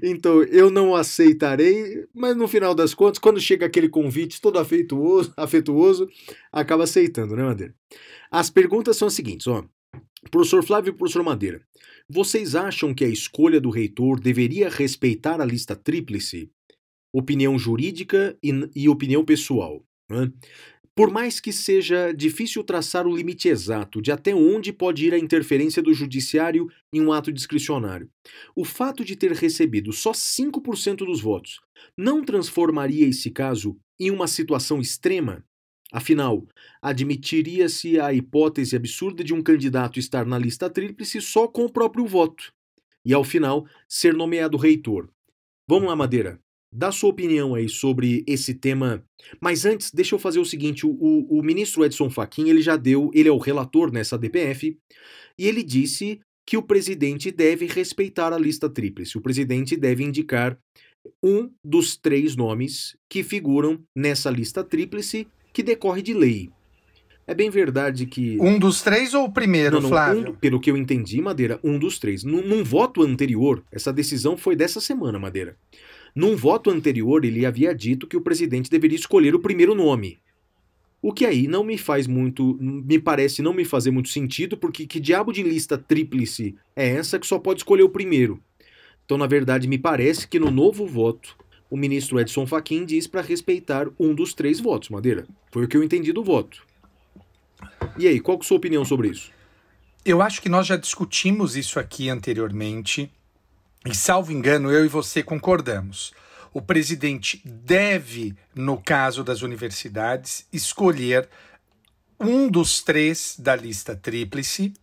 Então, 0.02 0.42
eu 0.44 0.72
não 0.72 0.96
aceitarei, 0.96 2.06
mas 2.14 2.36
no 2.36 2.48
final 2.48 2.74
das 2.74 2.94
contas, 2.94 3.20
quando 3.20 3.42
chega 3.42 3.66
aquele 3.66 3.90
convite 3.90 4.40
todo 4.40 4.58
afetuoso, 4.58 5.34
afetuoso 5.36 6.08
acaba 6.52 6.86
aceitando, 6.86 7.36
né, 7.36 7.44
Madeira? 7.44 7.76
As 8.32 8.50
perguntas 8.50 8.96
são 8.96 9.10
as 9.10 9.14
seguintes, 9.14 9.48
ó. 9.48 9.66
Professor 10.32 10.64
Flávio 10.64 10.92
e 10.92 10.96
professor 10.96 11.24
Madeira, 11.24 11.62
vocês 12.08 12.56
acham 12.56 12.94
que 12.94 13.04
a 13.04 13.10
escolha 13.10 13.60
do 13.60 13.70
reitor 13.70 14.20
deveria 14.20 14.70
respeitar 14.70 15.42
a 15.42 15.46
lista 15.46 15.76
tríplice? 15.76 16.50
Opinião 17.14 17.60
jurídica 17.60 18.38
e, 18.42 18.52
e 18.74 18.88
opinião 18.88 19.26
pessoal. 19.26 19.84
Né? 20.10 20.32
Por 20.96 21.12
mais 21.12 21.40
que 21.40 21.52
seja 21.52 22.14
difícil 22.14 22.64
traçar 22.64 23.08
o 23.08 23.16
limite 23.16 23.50
exato 23.50 24.02
de 24.02 24.12
até 24.12 24.36
onde 24.36 24.72
pode 24.72 25.06
ir 25.06 25.14
a 25.14 25.20
interferência 25.20 25.82
do 25.82 25.94
judiciário 25.94 26.68
em 26.94 27.02
um 27.02 27.12
ato 27.12 27.32
discricionário, 27.32 28.10
o 28.56 28.64
fato 28.64 29.04
de 29.04 29.16
ter 29.16 29.32
recebido 29.32 29.92
só 29.92 30.12
5% 30.12 30.98
dos 30.98 31.20
votos 31.20 31.60
não 31.98 32.24
transformaria 32.24 33.08
esse 33.08 33.32
caso 33.32 33.78
em 34.00 34.12
uma 34.12 34.28
situação 34.28 34.80
extrema? 34.80 35.44
Afinal, 35.92 36.48
admitiria-se 36.82 38.00
a 38.00 38.14
hipótese 38.14 38.76
absurda 38.76 39.24
de 39.24 39.34
um 39.34 39.44
candidato 39.44 40.00
estar 40.00 40.26
na 40.26 40.40
lista 40.40 40.70
tríplice 40.70 41.22
só 41.22 41.48
com 41.48 41.66
o 41.66 41.72
próprio 41.72 42.06
voto 42.06 42.54
e, 43.06 43.14
ao 43.14 43.24
final, 43.24 43.68
ser 43.90 44.14
nomeado 44.14 44.58
reitor. 44.58 45.10
Vamos 45.68 45.90
lá, 45.90 45.96
Madeira. 45.96 46.40
Dá 46.74 46.90
sua 46.90 47.10
opinião 47.10 47.54
aí 47.54 47.68
sobre 47.68 48.24
esse 48.26 48.54
tema. 48.54 49.04
Mas 49.42 49.66
antes, 49.66 49.92
deixa 49.92 50.16
eu 50.16 50.20
fazer 50.20 50.40
o 50.40 50.46
seguinte: 50.46 50.86
o, 50.86 50.96
o, 51.30 51.44
ministro 51.44 51.84
Edson 51.84 52.10
Fachin 52.10 52.48
ele 52.50 52.62
já 52.62 52.78
deu, 52.78 53.12
ele 53.14 53.28
é 53.28 53.32
o 53.32 53.38
relator 53.38 53.92
nessa 53.92 54.18
DPF, 54.18 54.78
e 55.38 55.48
ele 55.48 55.64
disse 55.64 56.22
que 56.48 56.56
o 56.56 56.64
presidente 56.64 57.30
deve 57.32 57.66
respeitar 57.66 58.32
a 58.32 58.38
lista 58.38 58.70
tríplice. 58.70 59.18
O 59.18 59.22
presidente 59.22 59.76
deve 59.76 60.04
indicar 60.04 60.58
um 61.22 61.52
dos 61.64 61.98
três 61.98 62.36
nomes 62.36 62.96
que 63.10 63.24
figuram 63.24 63.84
nessa 63.96 64.30
lista 64.30 64.64
tríplice 64.64 65.28
que 65.54 65.64
decorre 65.64 66.02
de 66.02 66.14
lei. 66.14 66.50
É 67.28 67.34
bem 67.34 67.50
verdade 67.50 68.06
que. 68.06 68.38
Um 68.42 68.58
dos 68.58 68.82
três 68.82 69.14
ou 69.14 69.26
o 69.26 69.32
primeiro, 69.32 69.76
não, 69.76 69.82
não, 69.84 69.90
Flávio? 69.90 70.32
Um, 70.32 70.36
pelo 70.36 70.60
que 70.60 70.70
eu 70.70 70.76
entendi, 70.76 71.22
Madeira, 71.22 71.60
um 71.64 71.78
dos 71.78 72.00
três. 72.00 72.24
Num, 72.24 72.42
num 72.42 72.64
voto 72.64 73.04
anterior, 73.04 73.64
essa 73.72 73.94
decisão 73.94 74.36
foi 74.36 74.56
dessa 74.56 74.82
semana, 74.82 75.18
Madeira. 75.20 75.56
Num 76.14 76.36
voto 76.36 76.70
anterior, 76.70 77.24
ele 77.24 77.46
havia 77.46 77.74
dito 77.74 78.08
que 78.08 78.18
o 78.18 78.22
presidente 78.22 78.70
deveria 78.70 78.98
escolher 78.98 79.34
o 79.34 79.40
primeiro 79.40 79.74
nome. 79.74 80.20
O 81.02 81.14
que 81.14 81.26
aí 81.26 81.48
não 81.48 81.64
me 81.64 81.78
faz 81.78 82.06
muito. 82.06 82.58
me 82.60 83.00
parece 83.00 83.42
não 83.42 83.54
me 83.54 83.66
fazer 83.66 83.92
muito 83.92 84.10
sentido, 84.10 84.58
porque 84.58 84.86
que 84.86 85.00
diabo 85.00 85.32
de 85.32 85.42
lista 85.42 85.78
tríplice 85.78 86.56
é 86.76 86.90
essa 86.90 87.18
que 87.18 87.26
só 87.26 87.40
pode 87.40 87.62
escolher 87.62 87.84
o 87.84 87.90
primeiro? 87.90 88.40
Então, 89.06 89.18
na 89.18 89.26
verdade, 89.26 89.68
me 89.68 89.78
parece 89.78 90.28
que 90.28 90.40
no 90.40 90.52
novo 90.52 90.86
voto, 90.86 91.36
o 91.72 91.78
ministro 91.78 92.20
Edson 92.20 92.46
Fachin 92.46 92.86
diz 92.86 93.08
para 93.08 93.22
respeitar 93.22 93.88
um 93.98 94.14
dos 94.14 94.34
três 94.34 94.60
votos, 94.60 94.90
Madeira. 94.90 95.26
Foi 95.50 95.64
o 95.64 95.68
que 95.70 95.78
eu 95.78 95.82
entendi 95.82 96.12
do 96.12 96.22
voto. 96.22 96.62
E 97.98 98.06
aí, 98.10 98.20
qual 98.20 98.38
é 98.38 98.42
a 98.42 98.44
sua 98.44 98.58
opinião 98.58 98.84
sobre 98.84 99.08
isso? 99.08 99.32
Eu 100.04 100.22
acho 100.22 100.42
que 100.42 100.50
nós 100.50 100.68
já 100.68 100.76
discutimos 100.76 101.56
isso 101.56 101.80
aqui 101.80 102.10
anteriormente. 102.10 103.10
E 103.86 103.96
salvo 103.96 104.34
engano, 104.34 104.70
eu 104.70 104.84
e 104.84 104.90
você 104.90 105.24
concordamos. 105.24 106.12
O 106.54 106.62
presidente 106.62 107.42
deve, 107.46 108.36
no 108.54 108.78
caso 108.78 109.24
das 109.24 109.42
universidades, 109.42 110.46
escolher 110.52 111.30
um 112.20 112.50
dos 112.50 112.82
três 112.82 113.38
da 113.40 113.56
lista 113.56 113.96
tríplice, 113.96 114.74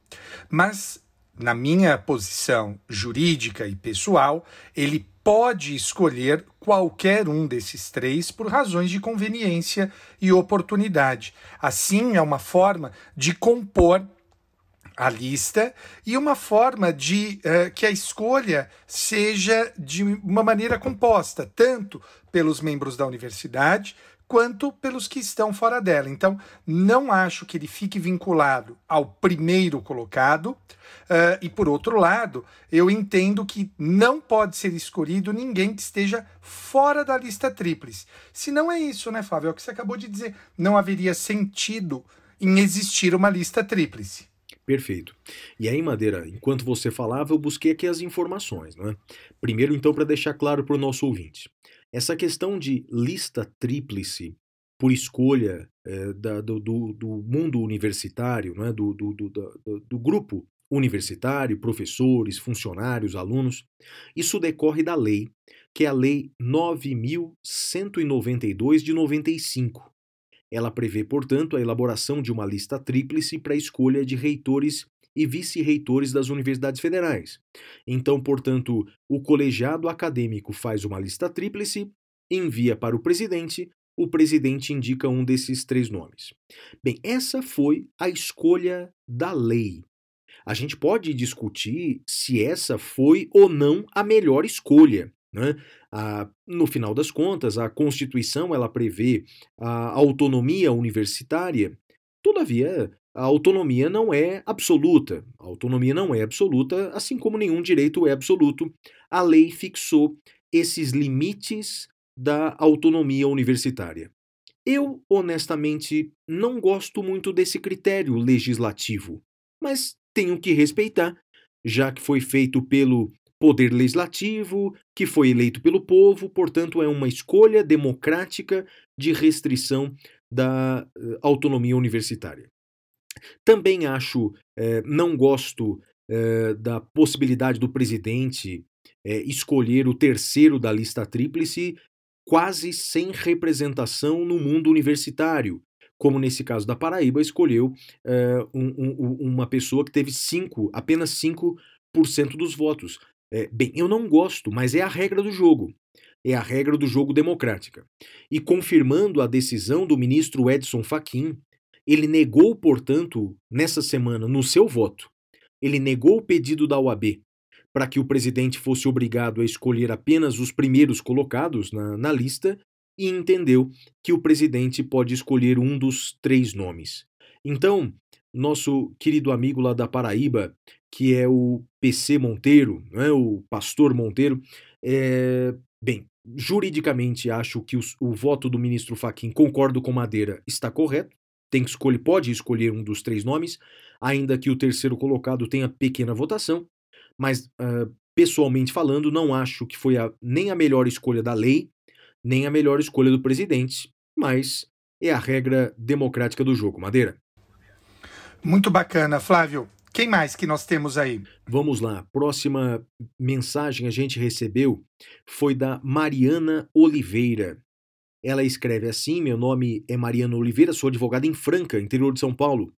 mas, 0.49 1.03
na 1.39 1.55
minha 1.55 1.97
posição 1.97 2.79
jurídica 2.89 3.67
e 3.67 3.77
pessoal, 3.77 4.45
ele 4.77 5.09
pode 5.23 5.75
escolher 5.75 6.45
qualquer 6.59 7.29
um 7.29 7.47
desses 7.47 7.91
três 7.91 8.31
por 8.31 8.49
razões 8.49 8.91
de 8.91 8.99
conveniência 8.99 9.93
e 10.21 10.33
oportunidade. 10.33 11.35
Assim, 11.61 12.17
é 12.17 12.23
uma 12.23 12.39
forma 12.39 12.93
de 13.17 13.35
compor 13.35 14.07
a 14.97 15.09
lista 15.09 15.73
e 16.05 16.17
uma 16.17 16.35
forma 16.35 16.93
de 16.93 17.41
uh, 17.45 17.71
que 17.73 17.87
a 17.87 17.91
escolha 17.91 18.69
seja 18.85 19.73
de 19.79 20.03
uma 20.03 20.43
maneira 20.43 20.77
composta, 20.77 21.51
tanto 21.55 22.03
pelos 22.33 22.61
membros 22.61 22.97
da 22.97 23.07
universidade 23.07 23.95
quanto 24.29 24.71
pelos 24.71 25.09
que 25.09 25.19
estão 25.19 25.53
fora 25.55 25.81
dela. 25.81 26.09
Então, 26.09 26.39
não 26.67 27.11
acho 27.11 27.47
que 27.47 27.57
ele 27.57 27.67
fique 27.67 27.99
vinculado 27.99 28.77
ao 28.87 29.07
primeiro 29.07 29.81
colocado. 29.81 30.51
Uh, 30.51 31.41
e, 31.41 31.49
por 31.49 31.69
outro 31.69 31.99
lado, 31.99 32.45
eu 32.71 32.91
entendo 32.91 33.45
que 33.47 33.73
não 33.79 34.21
pode 34.21 34.57
ser 34.57 34.75
escolhido 34.75 35.33
ninguém 35.33 35.75
que 35.75 35.81
esteja 35.81 36.27
fora 36.43 37.03
da 37.03 37.17
lista 37.17 37.51
tríplice. 37.51 38.05
Se 38.33 38.53
não 38.53 38.71
é 38.71 38.79
isso, 38.79 39.11
né, 39.11 39.23
Flávio? 39.23 39.49
É 39.49 39.51
o 39.51 39.55
que 39.55 39.63
você 39.63 39.71
acabou 39.71 39.97
de 39.97 40.07
dizer. 40.07 40.35
Não 40.57 40.77
haveria 40.77 41.15
sentido 41.15 42.05
em 42.39 42.59
existir 42.59 43.15
uma 43.15 43.31
lista 43.31 43.65
tríplice. 43.65 44.29
Perfeito. 44.67 45.17
E 45.59 45.67
aí, 45.67 45.81
Madeira, 45.81 46.29
enquanto 46.29 46.63
você 46.63 46.91
falava, 46.91 47.33
eu 47.33 47.39
busquei 47.39 47.73
aqui 47.73 47.87
as 47.87 48.03
informações. 48.03 48.77
Né? 48.77 48.95
Primeiro, 49.41 49.75
então, 49.75 49.95
para 49.95 50.05
deixar 50.05 50.35
claro 50.35 50.63
para 50.63 50.75
o 50.75 50.79
nosso 50.79 51.07
ouvinte: 51.07 51.51
essa 51.93 52.17
questão 52.17 52.59
de 52.59 52.87
lista 52.91 53.45
tríplice 53.59 54.35
por 54.79 54.91
escolha 54.93 55.69
é, 55.85 56.13
da, 56.13 56.41
do, 56.41 56.61
do, 56.61 56.93
do, 56.93 57.23
mundo 57.23 57.61
universitário, 57.61 58.55
né? 58.55 58.73
do, 58.73 58.95
do, 58.95 59.13
do, 59.13 59.99
grupo 59.99 60.47
universitário, 60.71 61.59
professores, 61.59 62.39
funcionários, 62.39 63.17
alunos, 63.17 63.65
isso 64.15 64.39
decorre 64.39 64.83
da 64.83 64.95
lei, 64.95 65.27
que 65.75 65.85
é 65.85 65.89
a 65.89 65.93
Lei 65.93 66.31
9.192 66.41 68.79
de 68.79 68.93
95, 68.93 69.93
ela 70.51 70.71
prevê, 70.71 71.05
portanto, 71.05 71.57
a 71.57 71.61
elaboração 71.61 72.23
de 72.23 72.33
uma 72.33 72.47
lista 72.47 72.79
tríplice 72.79 73.39
para 73.39 73.55
a 73.55 73.57
escolha 73.57 74.05
de 74.05 74.17
reitores 74.17 74.87
e 75.19 75.27
vice-reitores 75.27 76.13
das 76.13 76.29
universidades 76.29 76.81
federais. 76.81 77.41
Então, 77.85 78.23
portanto, 78.23 78.87
o 79.09 79.21
colegiado 79.21 79.89
acadêmico 79.89 80.53
faz 80.53 80.85
uma 80.85 81.01
lista 81.01 81.29
tríplice, 81.29 81.91
envia 82.31 82.77
para 82.77 82.95
o 82.95 83.01
presidente, 83.01 83.69
o 83.97 84.07
presidente 84.07 84.73
indica 84.73 85.09
um 85.09 85.25
desses 85.25 85.65
três 85.65 85.91
nomes. 85.91 86.33
Bem, 86.85 87.01
essa 87.03 87.43
foi 87.43 87.89
a 87.99 88.09
escolha 88.09 88.95
da 89.09 89.33
lei. 89.33 89.85
A 90.47 90.55
gente 90.55 90.77
pode 90.77 91.13
discutir 91.13 92.01
se 92.09 92.41
essa 92.43 92.79
foi 92.79 93.29
ou 93.33 93.49
não 93.49 93.85
a 93.93 94.05
melhor 94.05 94.45
escolha. 94.45 95.13
Né? 95.33 95.57
No 96.47 96.67
final 96.67 96.95
das 96.95 97.11
contas, 97.11 97.59
a 97.59 97.69
Constituição 97.69 98.55
ela 98.55 98.69
prevê 98.69 99.25
a 99.59 99.91
autonomia 99.91 100.71
universitária, 100.71 101.77
todavia, 102.23 102.91
a 103.19 103.25
autonomia 103.25 103.91
não 103.91 104.15
é 104.15 104.45
absoluta. 104.47 105.25
A 105.41 105.45
autonomia 105.45 105.93
não 105.93 106.15
é 106.15 106.23
absoluta, 106.23 106.91
assim 106.91 107.19
como 107.19 107.37
nenhum 107.37 107.61
direito 107.61 108.07
é 108.07 108.13
absoluto. 108.13 108.73
A 109.11 109.21
lei 109.21 109.51
fixou 109.51 110.17
esses 110.53 110.93
limites 110.93 111.89
da 112.17 112.55
autonomia 112.59 113.27
universitária. 113.27 114.09
Eu, 114.65 115.03
honestamente, 115.11 116.13
não 116.29 116.61
gosto 116.61 117.03
muito 117.03 117.33
desse 117.33 117.59
critério 117.59 118.15
legislativo, 118.17 119.21
mas 119.61 119.97
tenho 120.15 120.39
que 120.39 120.53
respeitar, 120.53 121.17
já 121.65 121.91
que 121.91 122.01
foi 122.01 122.21
feito 122.21 122.63
pelo 122.63 123.11
poder 123.41 123.73
legislativo, 123.73 124.77
que 124.95 125.07
foi 125.07 125.31
eleito 125.31 125.61
pelo 125.61 125.81
povo, 125.81 126.29
portanto, 126.29 126.83
é 126.83 126.89
uma 126.89 127.09
escolha 127.09 127.65
democrática 127.65 128.65
de 128.97 129.13
restrição 129.13 129.93
da 130.31 130.87
uh, 130.97 131.19
autonomia 131.23 131.77
universitária. 131.77 132.49
Também 133.45 133.87
acho, 133.87 134.33
eh, 134.57 134.83
não 134.85 135.17
gosto 135.17 135.81
eh, 136.11 136.55
da 136.55 136.81
possibilidade 136.81 137.59
do 137.59 137.69
presidente 137.69 138.65
eh, 139.05 139.23
escolher 139.23 139.89
o 139.89 139.95
terceiro 139.95 140.59
da 140.59 140.73
lista 140.73 141.05
tríplice 141.07 141.77
quase 142.27 142.73
sem 142.73 143.11
representação 143.11 144.25
no 144.25 144.39
mundo 144.39 144.71
universitário, 144.71 145.63
como 145.99 146.19
nesse 146.19 146.45
caso 146.45 146.67
da 146.67 146.77
Paraíba, 146.77 147.23
escolheu 147.23 147.73
um, 148.55 148.67
um, 148.77 149.17
uma 149.19 149.47
pessoa 149.47 149.83
que 149.83 149.91
teve 149.91 150.13
cinco, 150.13 150.71
apenas 150.75 151.11
5% 151.13 151.57
dos 152.37 152.55
votos. 152.55 152.99
bem, 153.51 153.73
eu 153.75 153.89
não 153.89 154.07
gosto, 154.07 154.53
mas 154.53 154.75
é 154.75 154.83
a 154.83 154.87
regra 154.87 155.23
do 155.23 155.33
jogo 155.33 155.75
é 156.25 156.35
a 156.35 156.41
regra 156.41 156.77
do 156.77 156.87
jogo 156.87 157.13
democrática. 157.13 157.87
E 158.31 158.41
confirmando 158.41 159.21
a 159.21 159.27
decisão 159.27 159.87
do 159.87 159.97
ministro 159.97 160.51
Edson 160.51 160.83
Fachin, 160.83 161.39
ele 161.89 162.07
negou, 162.07 162.55
portanto, 162.55 163.35
nessa 163.51 163.81
semana, 163.81 164.29
no 164.29 164.43
seu 164.43 164.69
voto, 164.69 165.11
ele 165.61 165.79
negou 165.79 166.19
o 166.19 166.23
pedido 166.23 166.67
da 166.67 166.79
OAB 166.79 167.23
para 167.73 167.87
que 167.87 167.99
o 167.99 168.05
presidente 168.05 168.59
fosse 168.59 168.87
obrigado 168.87 169.41
a 169.41 169.45
escolher 169.45 169.91
apenas 169.91 170.39
os 170.39 170.53
primeiros 170.53 171.01
colocados 171.01 171.73
na, 171.73 171.97
na 171.97 172.13
lista 172.13 172.59
e 172.99 173.09
entendeu 173.09 173.71
que 174.03 174.13
o 174.13 174.21
presidente 174.21 174.83
pode 174.83 175.15
escolher 175.15 175.59
um 175.59 175.79
dos 175.79 176.17
três 176.21 176.55
nomes. 176.55 177.07
Então, 177.45 177.93
nosso 178.33 178.93
querido 178.99 179.31
amigo 179.31 179.61
lá 179.61 179.73
da 179.73 179.87
Paraíba, 179.87 180.55
que 180.91 181.15
é 181.15 181.29
o 181.29 181.63
PC 181.81 182.19
Monteiro, 182.19 182.85
é 182.93 183.11
o 183.11 183.43
pastor 183.49 183.95
Monteiro, 183.95 184.41
é, 184.83 185.55
Bem, 185.81 186.07
juridicamente 186.37 187.31
acho 187.31 187.63
que 187.63 187.77
o, 187.77 187.81
o 188.01 188.13
voto 188.13 188.51
do 188.51 188.59
ministro 188.59 188.97
Faquim, 188.97 189.31
concordo 189.31 189.81
com 189.81 189.93
Madeira, 189.93 190.43
está 190.47 190.71
correto. 190.71 191.17
Tem 191.51 191.65
que 191.65 191.71
escolher, 191.71 191.99
pode 191.99 192.31
escolher 192.31 192.73
um 192.73 192.83
dos 192.83 193.03
três 193.03 193.25
nomes, 193.25 193.59
ainda 194.01 194.39
que 194.39 194.51
o 194.51 194.57
terceiro 194.57 194.97
colocado 194.97 195.49
tenha 195.49 195.69
pequena 195.69 196.15
votação. 196.15 196.67
Mas, 197.17 197.47
uh, 197.61 197.93
pessoalmente 198.15 198.73
falando, 198.73 199.11
não 199.11 199.35
acho 199.35 199.67
que 199.67 199.77
foi 199.77 199.97
a, 199.97 200.13
nem 200.21 200.51
a 200.51 200.55
melhor 200.55 200.87
escolha 200.87 201.23
da 201.23 201.35
lei, 201.35 201.71
nem 202.23 202.47
a 202.47 202.51
melhor 202.51 202.81
escolha 202.81 203.11
do 203.11 203.23
presidente, 203.23 203.93
mas 204.17 204.67
é 205.01 205.11
a 205.11 205.19
regra 205.19 205.75
democrática 205.79 206.45
do 206.45 206.55
jogo. 206.55 206.81
Madeira. 206.81 207.17
Muito 208.43 208.71
bacana, 208.71 209.21
Flávio. 209.21 209.69
Quem 209.93 210.09
mais 210.09 210.37
que 210.37 210.47
nós 210.47 210.65
temos 210.65 210.97
aí? 210.97 211.23
Vamos 211.47 211.81
lá. 211.81 212.07
Próxima 212.13 212.87
mensagem 213.19 213.87
a 213.87 213.91
gente 213.91 214.19
recebeu 214.19 214.85
foi 215.27 215.55
da 215.55 215.81
Mariana 215.83 216.69
Oliveira. 216.73 217.59
Ela 218.23 218.43
escreve 218.43 218.89
assim: 218.89 219.23
Meu 219.23 219.37
nome 219.37 219.85
é 219.89 219.97
Mariana 219.97 220.37
Oliveira, 220.37 220.73
sou 220.73 220.89
advogada 220.89 221.27
em 221.27 221.35
Franca, 221.35 221.81
interior 221.81 222.13
de 222.13 222.21
São 222.21 222.35
Paulo. 222.35 222.73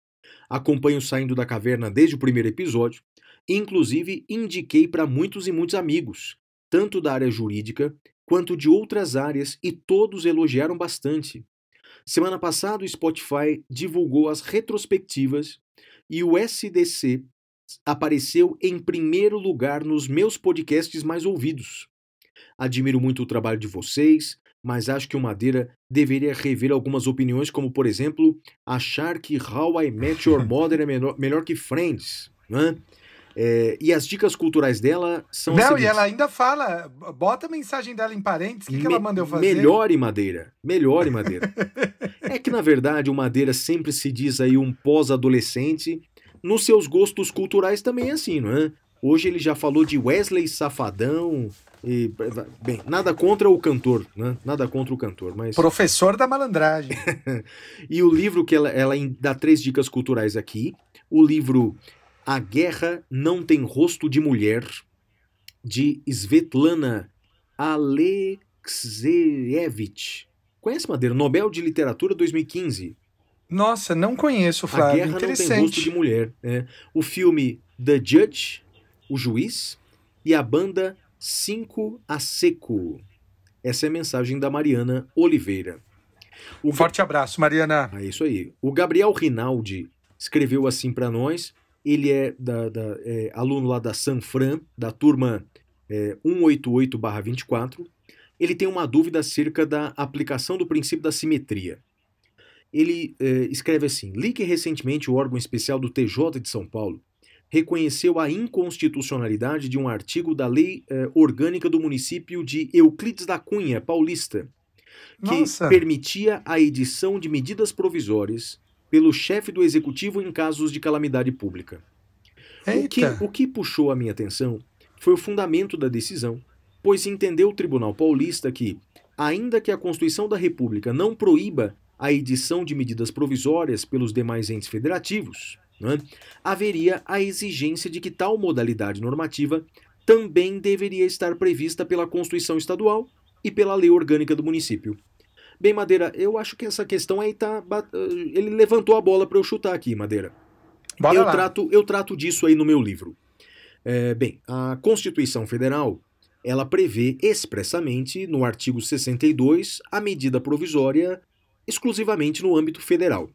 Acompanho 0.48 1.00
Saindo 1.00 1.34
da 1.34 1.46
Caverna 1.46 1.90
desde 1.90 2.14
o 2.14 2.18
primeiro 2.18 2.48
episódio. 2.48 3.02
Inclusive, 3.48 4.24
indiquei 4.28 4.86
para 4.86 5.06
muitos 5.06 5.48
e 5.48 5.52
muitos 5.52 5.74
amigos, 5.74 6.36
tanto 6.68 7.00
da 7.00 7.12
área 7.12 7.30
jurídica 7.30 7.94
quanto 8.26 8.56
de 8.56 8.68
outras 8.68 9.16
áreas, 9.16 9.58
e 9.60 9.72
todos 9.72 10.24
elogiaram 10.24 10.78
bastante. 10.78 11.44
Semana 12.06 12.38
passada, 12.38 12.84
o 12.84 12.88
Spotify 12.88 13.64
divulgou 13.68 14.28
as 14.28 14.40
retrospectivas 14.40 15.58
e 16.08 16.22
o 16.22 16.38
SDC 16.38 17.24
apareceu 17.84 18.56
em 18.60 18.78
primeiro 18.78 19.38
lugar 19.38 19.84
nos 19.84 20.06
meus 20.06 20.36
podcasts 20.36 21.02
mais 21.02 21.24
ouvidos. 21.24 21.88
Admiro 22.56 23.00
muito 23.00 23.22
o 23.22 23.26
trabalho 23.26 23.58
de 23.58 23.66
vocês, 23.66 24.38
mas 24.62 24.88
acho 24.88 25.08
que 25.08 25.16
o 25.16 25.20
Madeira 25.20 25.70
deveria 25.90 26.34
rever 26.34 26.70
algumas 26.70 27.06
opiniões, 27.06 27.50
como, 27.50 27.70
por 27.70 27.86
exemplo, 27.86 28.38
achar 28.64 29.18
que 29.18 29.38
How 29.40 29.82
I 29.82 29.90
Met 29.90 30.28
Your 30.28 30.44
Mother 30.46 30.80
é 30.80 30.86
melhor, 30.86 31.18
melhor 31.18 31.44
que 31.44 31.56
Friends. 31.56 32.30
Né? 32.48 32.76
É, 33.36 33.78
e 33.80 33.92
as 33.92 34.06
dicas 34.06 34.34
culturais 34.34 34.80
dela 34.80 35.24
são. 35.30 35.54
Não, 35.54 35.78
e 35.78 35.84
ela 35.84 36.02
ainda 36.02 36.28
fala, 36.28 36.88
bota 37.16 37.46
a 37.46 37.48
mensagem 37.48 37.94
dela 37.94 38.12
em 38.12 38.20
parênteses, 38.20 38.68
o 38.68 38.72
que, 38.72 38.80
que 38.80 38.86
ela 38.86 38.98
mandou 38.98 39.24
fazer? 39.24 39.54
Melhore 39.54 39.96
Madeira, 39.96 40.52
melhore 40.62 41.10
Madeira. 41.10 41.52
é 42.22 42.38
que, 42.38 42.50
na 42.50 42.60
verdade, 42.60 43.08
o 43.08 43.14
Madeira 43.14 43.52
sempre 43.52 43.92
se 43.92 44.10
diz 44.10 44.40
aí 44.40 44.56
um 44.56 44.72
pós-adolescente. 44.72 46.00
Nos 46.42 46.64
seus 46.64 46.86
gostos 46.86 47.30
culturais 47.30 47.82
também 47.82 48.08
é 48.08 48.12
assim, 48.12 48.40
não 48.40 48.56
é? 48.56 48.72
Hoje 49.02 49.28
ele 49.28 49.38
já 49.38 49.54
falou 49.54 49.84
de 49.84 49.96
Wesley 49.96 50.46
Safadão. 50.46 51.48
E, 51.82 52.12
bem, 52.62 52.82
nada 52.86 53.14
contra 53.14 53.48
o 53.48 53.58
cantor, 53.58 54.06
né? 54.14 54.36
Nada 54.44 54.68
contra 54.68 54.92
o 54.92 54.98
cantor, 54.98 55.34
mas. 55.34 55.56
Professor 55.56 56.16
da 56.16 56.26
malandragem. 56.26 56.96
e 57.88 58.02
o 58.02 58.12
livro 58.12 58.44
que 58.44 58.54
ela, 58.54 58.68
ela 58.68 58.94
dá 59.18 59.34
três 59.34 59.62
dicas 59.62 59.88
culturais 59.88 60.36
aqui. 60.36 60.74
O 61.08 61.24
livro 61.24 61.74
a 62.24 62.38
Guerra 62.38 63.02
Não 63.10 63.42
Tem 63.42 63.64
Rosto 63.64 64.08
de 64.08 64.20
Mulher, 64.20 64.64
de 65.64 66.00
Svetlana 66.06 67.10
Alexeyevich. 67.58 70.28
Conhece, 70.60 70.88
Madeira? 70.88 71.12
Nobel 71.14 71.50
de 71.50 71.60
Literatura 71.60 72.14
2015. 72.14 72.96
Nossa, 73.48 73.96
não 73.96 74.14
conheço, 74.14 74.68
Flávio. 74.68 75.02
A 75.02 75.06
Guerra 75.06 75.12
Não 75.12 75.18
Tem 75.34 75.60
Rosto 75.60 75.80
de 75.80 75.90
Mulher. 75.90 76.32
É. 76.42 76.66
O 76.94 77.02
filme 77.02 77.60
The 77.84 77.96
Judge, 77.96 78.62
O 79.10 79.16
Juiz, 79.16 79.76
e 80.24 80.34
a 80.34 80.42
banda 80.42 80.96
Cinco 81.18 82.00
a 82.06 82.18
Seco. 82.20 83.00
Essa 83.62 83.86
é 83.86 83.88
a 83.88 83.92
mensagem 83.92 84.38
da 84.38 84.48
Mariana 84.48 85.06
Oliveira. 85.14 85.82
Um 86.64 86.72
forte 86.72 87.02
abraço, 87.02 87.40
Mariana. 87.40 87.90
É 87.94 88.04
isso 88.04 88.24
aí. 88.24 88.54
O 88.62 88.72
Gabriel 88.72 89.12
Rinaldi 89.12 89.90
escreveu 90.18 90.66
assim 90.66 90.92
para 90.92 91.10
nós. 91.10 91.52
Ele 91.84 92.10
é, 92.10 92.34
da, 92.38 92.68
da 92.68 92.96
é, 93.04 93.30
aluno 93.34 93.66
lá 93.66 93.78
da 93.78 93.92
Sanfran, 93.92 94.60
da 94.78 94.92
turma 94.92 95.44
é, 95.88 96.16
188-24. 96.24 97.84
Ele 98.38 98.54
tem 98.54 98.68
uma 98.68 98.86
dúvida 98.86 99.18
acerca 99.18 99.66
da 99.66 99.88
aplicação 99.96 100.56
do 100.56 100.66
princípio 100.66 101.02
da 101.02 101.12
simetria. 101.12 101.82
Ele 102.72 103.14
é, 103.18 103.48
escreve 103.50 103.86
assim: 103.86 104.12
li 104.12 104.32
que 104.32 104.44
recentemente 104.44 105.10
o 105.10 105.14
órgão 105.14 105.36
especial 105.36 105.78
do 105.78 105.90
TJ 105.90 106.40
de 106.40 106.48
São 106.48 106.66
Paulo 106.66 107.02
reconheceu 107.50 108.18
a 108.18 108.30
inconstitucionalidade 108.30 109.68
de 109.68 109.76
um 109.76 109.88
artigo 109.88 110.34
da 110.34 110.46
Lei 110.46 110.84
é, 110.88 111.10
Orgânica 111.14 111.68
do 111.68 111.80
município 111.80 112.44
de 112.44 112.70
Euclides 112.72 113.26
da 113.26 113.38
Cunha, 113.38 113.80
paulista, 113.80 114.48
que 115.24 115.40
Nossa. 115.40 115.68
permitia 115.68 116.40
a 116.44 116.60
edição 116.60 117.18
de 117.18 117.28
medidas 117.28 117.72
provisórias 117.72 118.58
pelo 118.88 119.12
chefe 119.12 119.50
do 119.50 119.62
executivo 119.62 120.22
em 120.22 120.32
casos 120.32 120.72
de 120.72 120.78
calamidade 120.78 121.32
pública. 121.32 121.82
O 122.66 122.88
que, 122.88 123.04
o 123.20 123.28
que 123.28 123.46
puxou 123.46 123.90
a 123.90 123.96
minha 123.96 124.12
atenção 124.12 124.60
foi 124.98 125.14
o 125.14 125.16
fundamento 125.16 125.76
da 125.76 125.88
decisão, 125.88 126.40
pois 126.82 127.06
entendeu 127.06 127.48
o 127.48 127.54
Tribunal 127.54 127.94
Paulista 127.94 128.52
que, 128.52 128.78
ainda 129.16 129.60
que 129.60 129.70
a 129.70 129.78
Constituição 129.78 130.28
da 130.28 130.36
República 130.36 130.92
não 130.92 131.14
proíba 131.14 131.74
a 131.98 132.12
edição 132.12 132.64
de 132.64 132.74
medidas 132.74 133.10
provisórias 133.10 133.84
pelos 133.84 134.12
demais 134.12 134.50
entes 134.50 134.68
federativos, 134.68 135.58
né, 135.80 135.98
haveria 136.44 137.02
a 137.06 137.20
exigência 137.20 137.88
de 137.88 138.00
que 138.00 138.10
tal 138.10 138.36
modalidade 138.36 139.00
normativa 139.00 139.64
também 140.04 140.58
deveria 140.58 141.04
estar 141.04 141.34
prevista 141.36 141.84
pela 141.84 142.06
Constituição 142.06 142.56
Estadual 142.56 143.08
e 143.42 143.50
pela 143.50 143.74
Lei 143.74 143.90
Orgânica 143.90 144.34
do 144.34 144.42
Município. 144.42 144.96
Bem, 145.60 145.72
Madeira, 145.72 146.10
eu 146.14 146.38
acho 146.38 146.56
que 146.56 146.64
essa 146.64 146.84
questão 146.84 147.20
aí 147.20 147.34
tá. 147.34 147.62
Ele 147.92 148.50
levantou 148.50 148.96
a 148.96 149.00
bola 149.00 149.26
para 149.26 149.38
eu 149.38 149.44
chutar 149.44 149.74
aqui, 149.74 149.94
Madeira. 149.94 150.32
Bora 150.98 151.14
eu, 151.14 151.24
lá. 151.24 151.30
trato, 151.30 151.68
eu 151.70 151.84
trato 151.84 152.16
disso 152.16 152.46
aí 152.46 152.54
no 152.54 152.64
meu 152.64 152.80
livro. 152.80 153.16
É, 153.84 154.14
bem, 154.14 154.40
a 154.48 154.78
Constituição 154.80 155.46
Federal 155.46 156.00
ela 156.44 156.64
prevê 156.64 157.18
expressamente, 157.22 158.26
no 158.26 158.44
artigo 158.44 158.80
62, 158.80 159.78
a 159.92 160.00
medida 160.00 160.40
provisória 160.40 161.20
exclusivamente 161.66 162.42
no 162.42 162.56
âmbito 162.56 162.80
federal. 162.80 163.30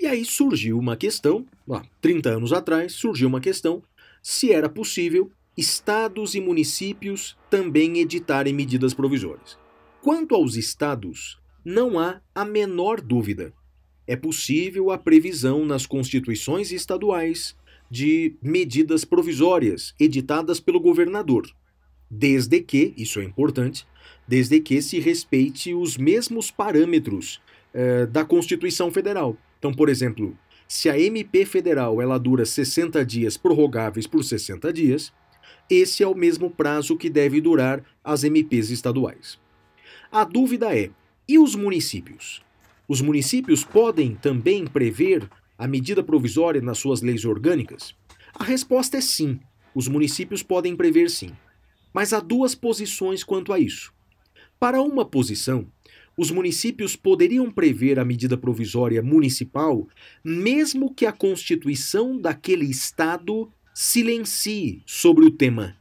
E 0.00 0.06
aí 0.06 0.24
surgiu 0.24 0.78
uma 0.78 0.96
questão, 0.96 1.46
lá, 1.68 1.84
30 2.00 2.30
anos 2.30 2.54
atrás, 2.54 2.94
surgiu 2.94 3.28
uma 3.28 3.38
questão 3.38 3.82
se 4.22 4.50
era 4.50 4.66
possível 4.66 5.30
estados 5.54 6.34
e 6.34 6.40
municípios 6.40 7.36
também 7.50 7.98
editarem 7.98 8.54
medidas 8.54 8.94
provisórias. 8.94 9.58
Quanto 10.00 10.34
aos 10.34 10.56
estados, 10.56 11.38
não 11.62 11.98
há 11.98 12.22
a 12.34 12.46
menor 12.46 13.02
dúvida. 13.02 13.52
É 14.06 14.16
possível 14.16 14.90
a 14.90 14.96
previsão 14.96 15.66
nas 15.66 15.84
constituições 15.84 16.72
estaduais 16.72 17.54
de 17.90 18.34
medidas 18.40 19.04
provisórias 19.04 19.94
editadas 20.00 20.58
pelo 20.58 20.80
governador, 20.80 21.46
desde 22.10 22.62
que, 22.62 22.94
isso 22.96 23.20
é 23.20 23.24
importante, 23.24 23.86
desde 24.26 24.60
que 24.60 24.80
se 24.80 24.98
respeite 24.98 25.74
os 25.74 25.98
mesmos 25.98 26.50
parâmetros 26.50 27.38
eh, 27.74 28.06
da 28.06 28.24
Constituição 28.24 28.90
Federal. 28.90 29.36
Então, 29.60 29.74
por 29.74 29.90
exemplo, 29.90 30.36
se 30.66 30.88
a 30.88 30.98
MP 30.98 31.44
federal 31.44 32.00
ela 32.00 32.18
dura 32.18 32.46
60 32.46 33.04
dias 33.04 33.36
prorrogáveis 33.36 34.06
por 34.06 34.24
60 34.24 34.72
dias, 34.72 35.12
esse 35.68 36.02
é 36.02 36.08
o 36.08 36.14
mesmo 36.14 36.50
prazo 36.50 36.96
que 36.96 37.10
deve 37.10 37.42
durar 37.42 37.84
as 38.02 38.24
MPs 38.24 38.70
estaduais. 38.70 39.38
A 40.10 40.24
dúvida 40.24 40.74
é: 40.74 40.90
e 41.28 41.38
os 41.38 41.54
municípios? 41.54 42.42
Os 42.88 43.02
municípios 43.02 43.62
podem 43.62 44.14
também 44.14 44.66
prever 44.66 45.28
a 45.58 45.68
medida 45.68 46.02
provisória 46.02 46.62
nas 46.62 46.78
suas 46.78 47.02
leis 47.02 47.26
orgânicas? 47.26 47.94
A 48.34 48.42
resposta 48.42 48.96
é 48.96 49.00
sim. 49.02 49.38
Os 49.74 49.86
municípios 49.86 50.42
podem 50.42 50.74
prever 50.74 51.10
sim. 51.10 51.30
Mas 51.92 52.14
há 52.14 52.20
duas 52.20 52.54
posições 52.54 53.22
quanto 53.22 53.52
a 53.52 53.60
isso. 53.60 53.92
Para 54.58 54.80
uma 54.80 55.04
posição, 55.04 55.66
os 56.20 56.30
municípios 56.30 56.96
poderiam 56.96 57.50
prever 57.50 57.98
a 57.98 58.04
medida 58.04 58.36
provisória 58.36 59.02
municipal, 59.02 59.88
mesmo 60.22 60.92
que 60.92 61.06
a 61.06 61.12
Constituição 61.12 62.20
daquele 62.20 62.66
Estado 62.66 63.50
silencie 63.72 64.82
sobre 64.84 65.24
o 65.24 65.30
tema. 65.30 65.74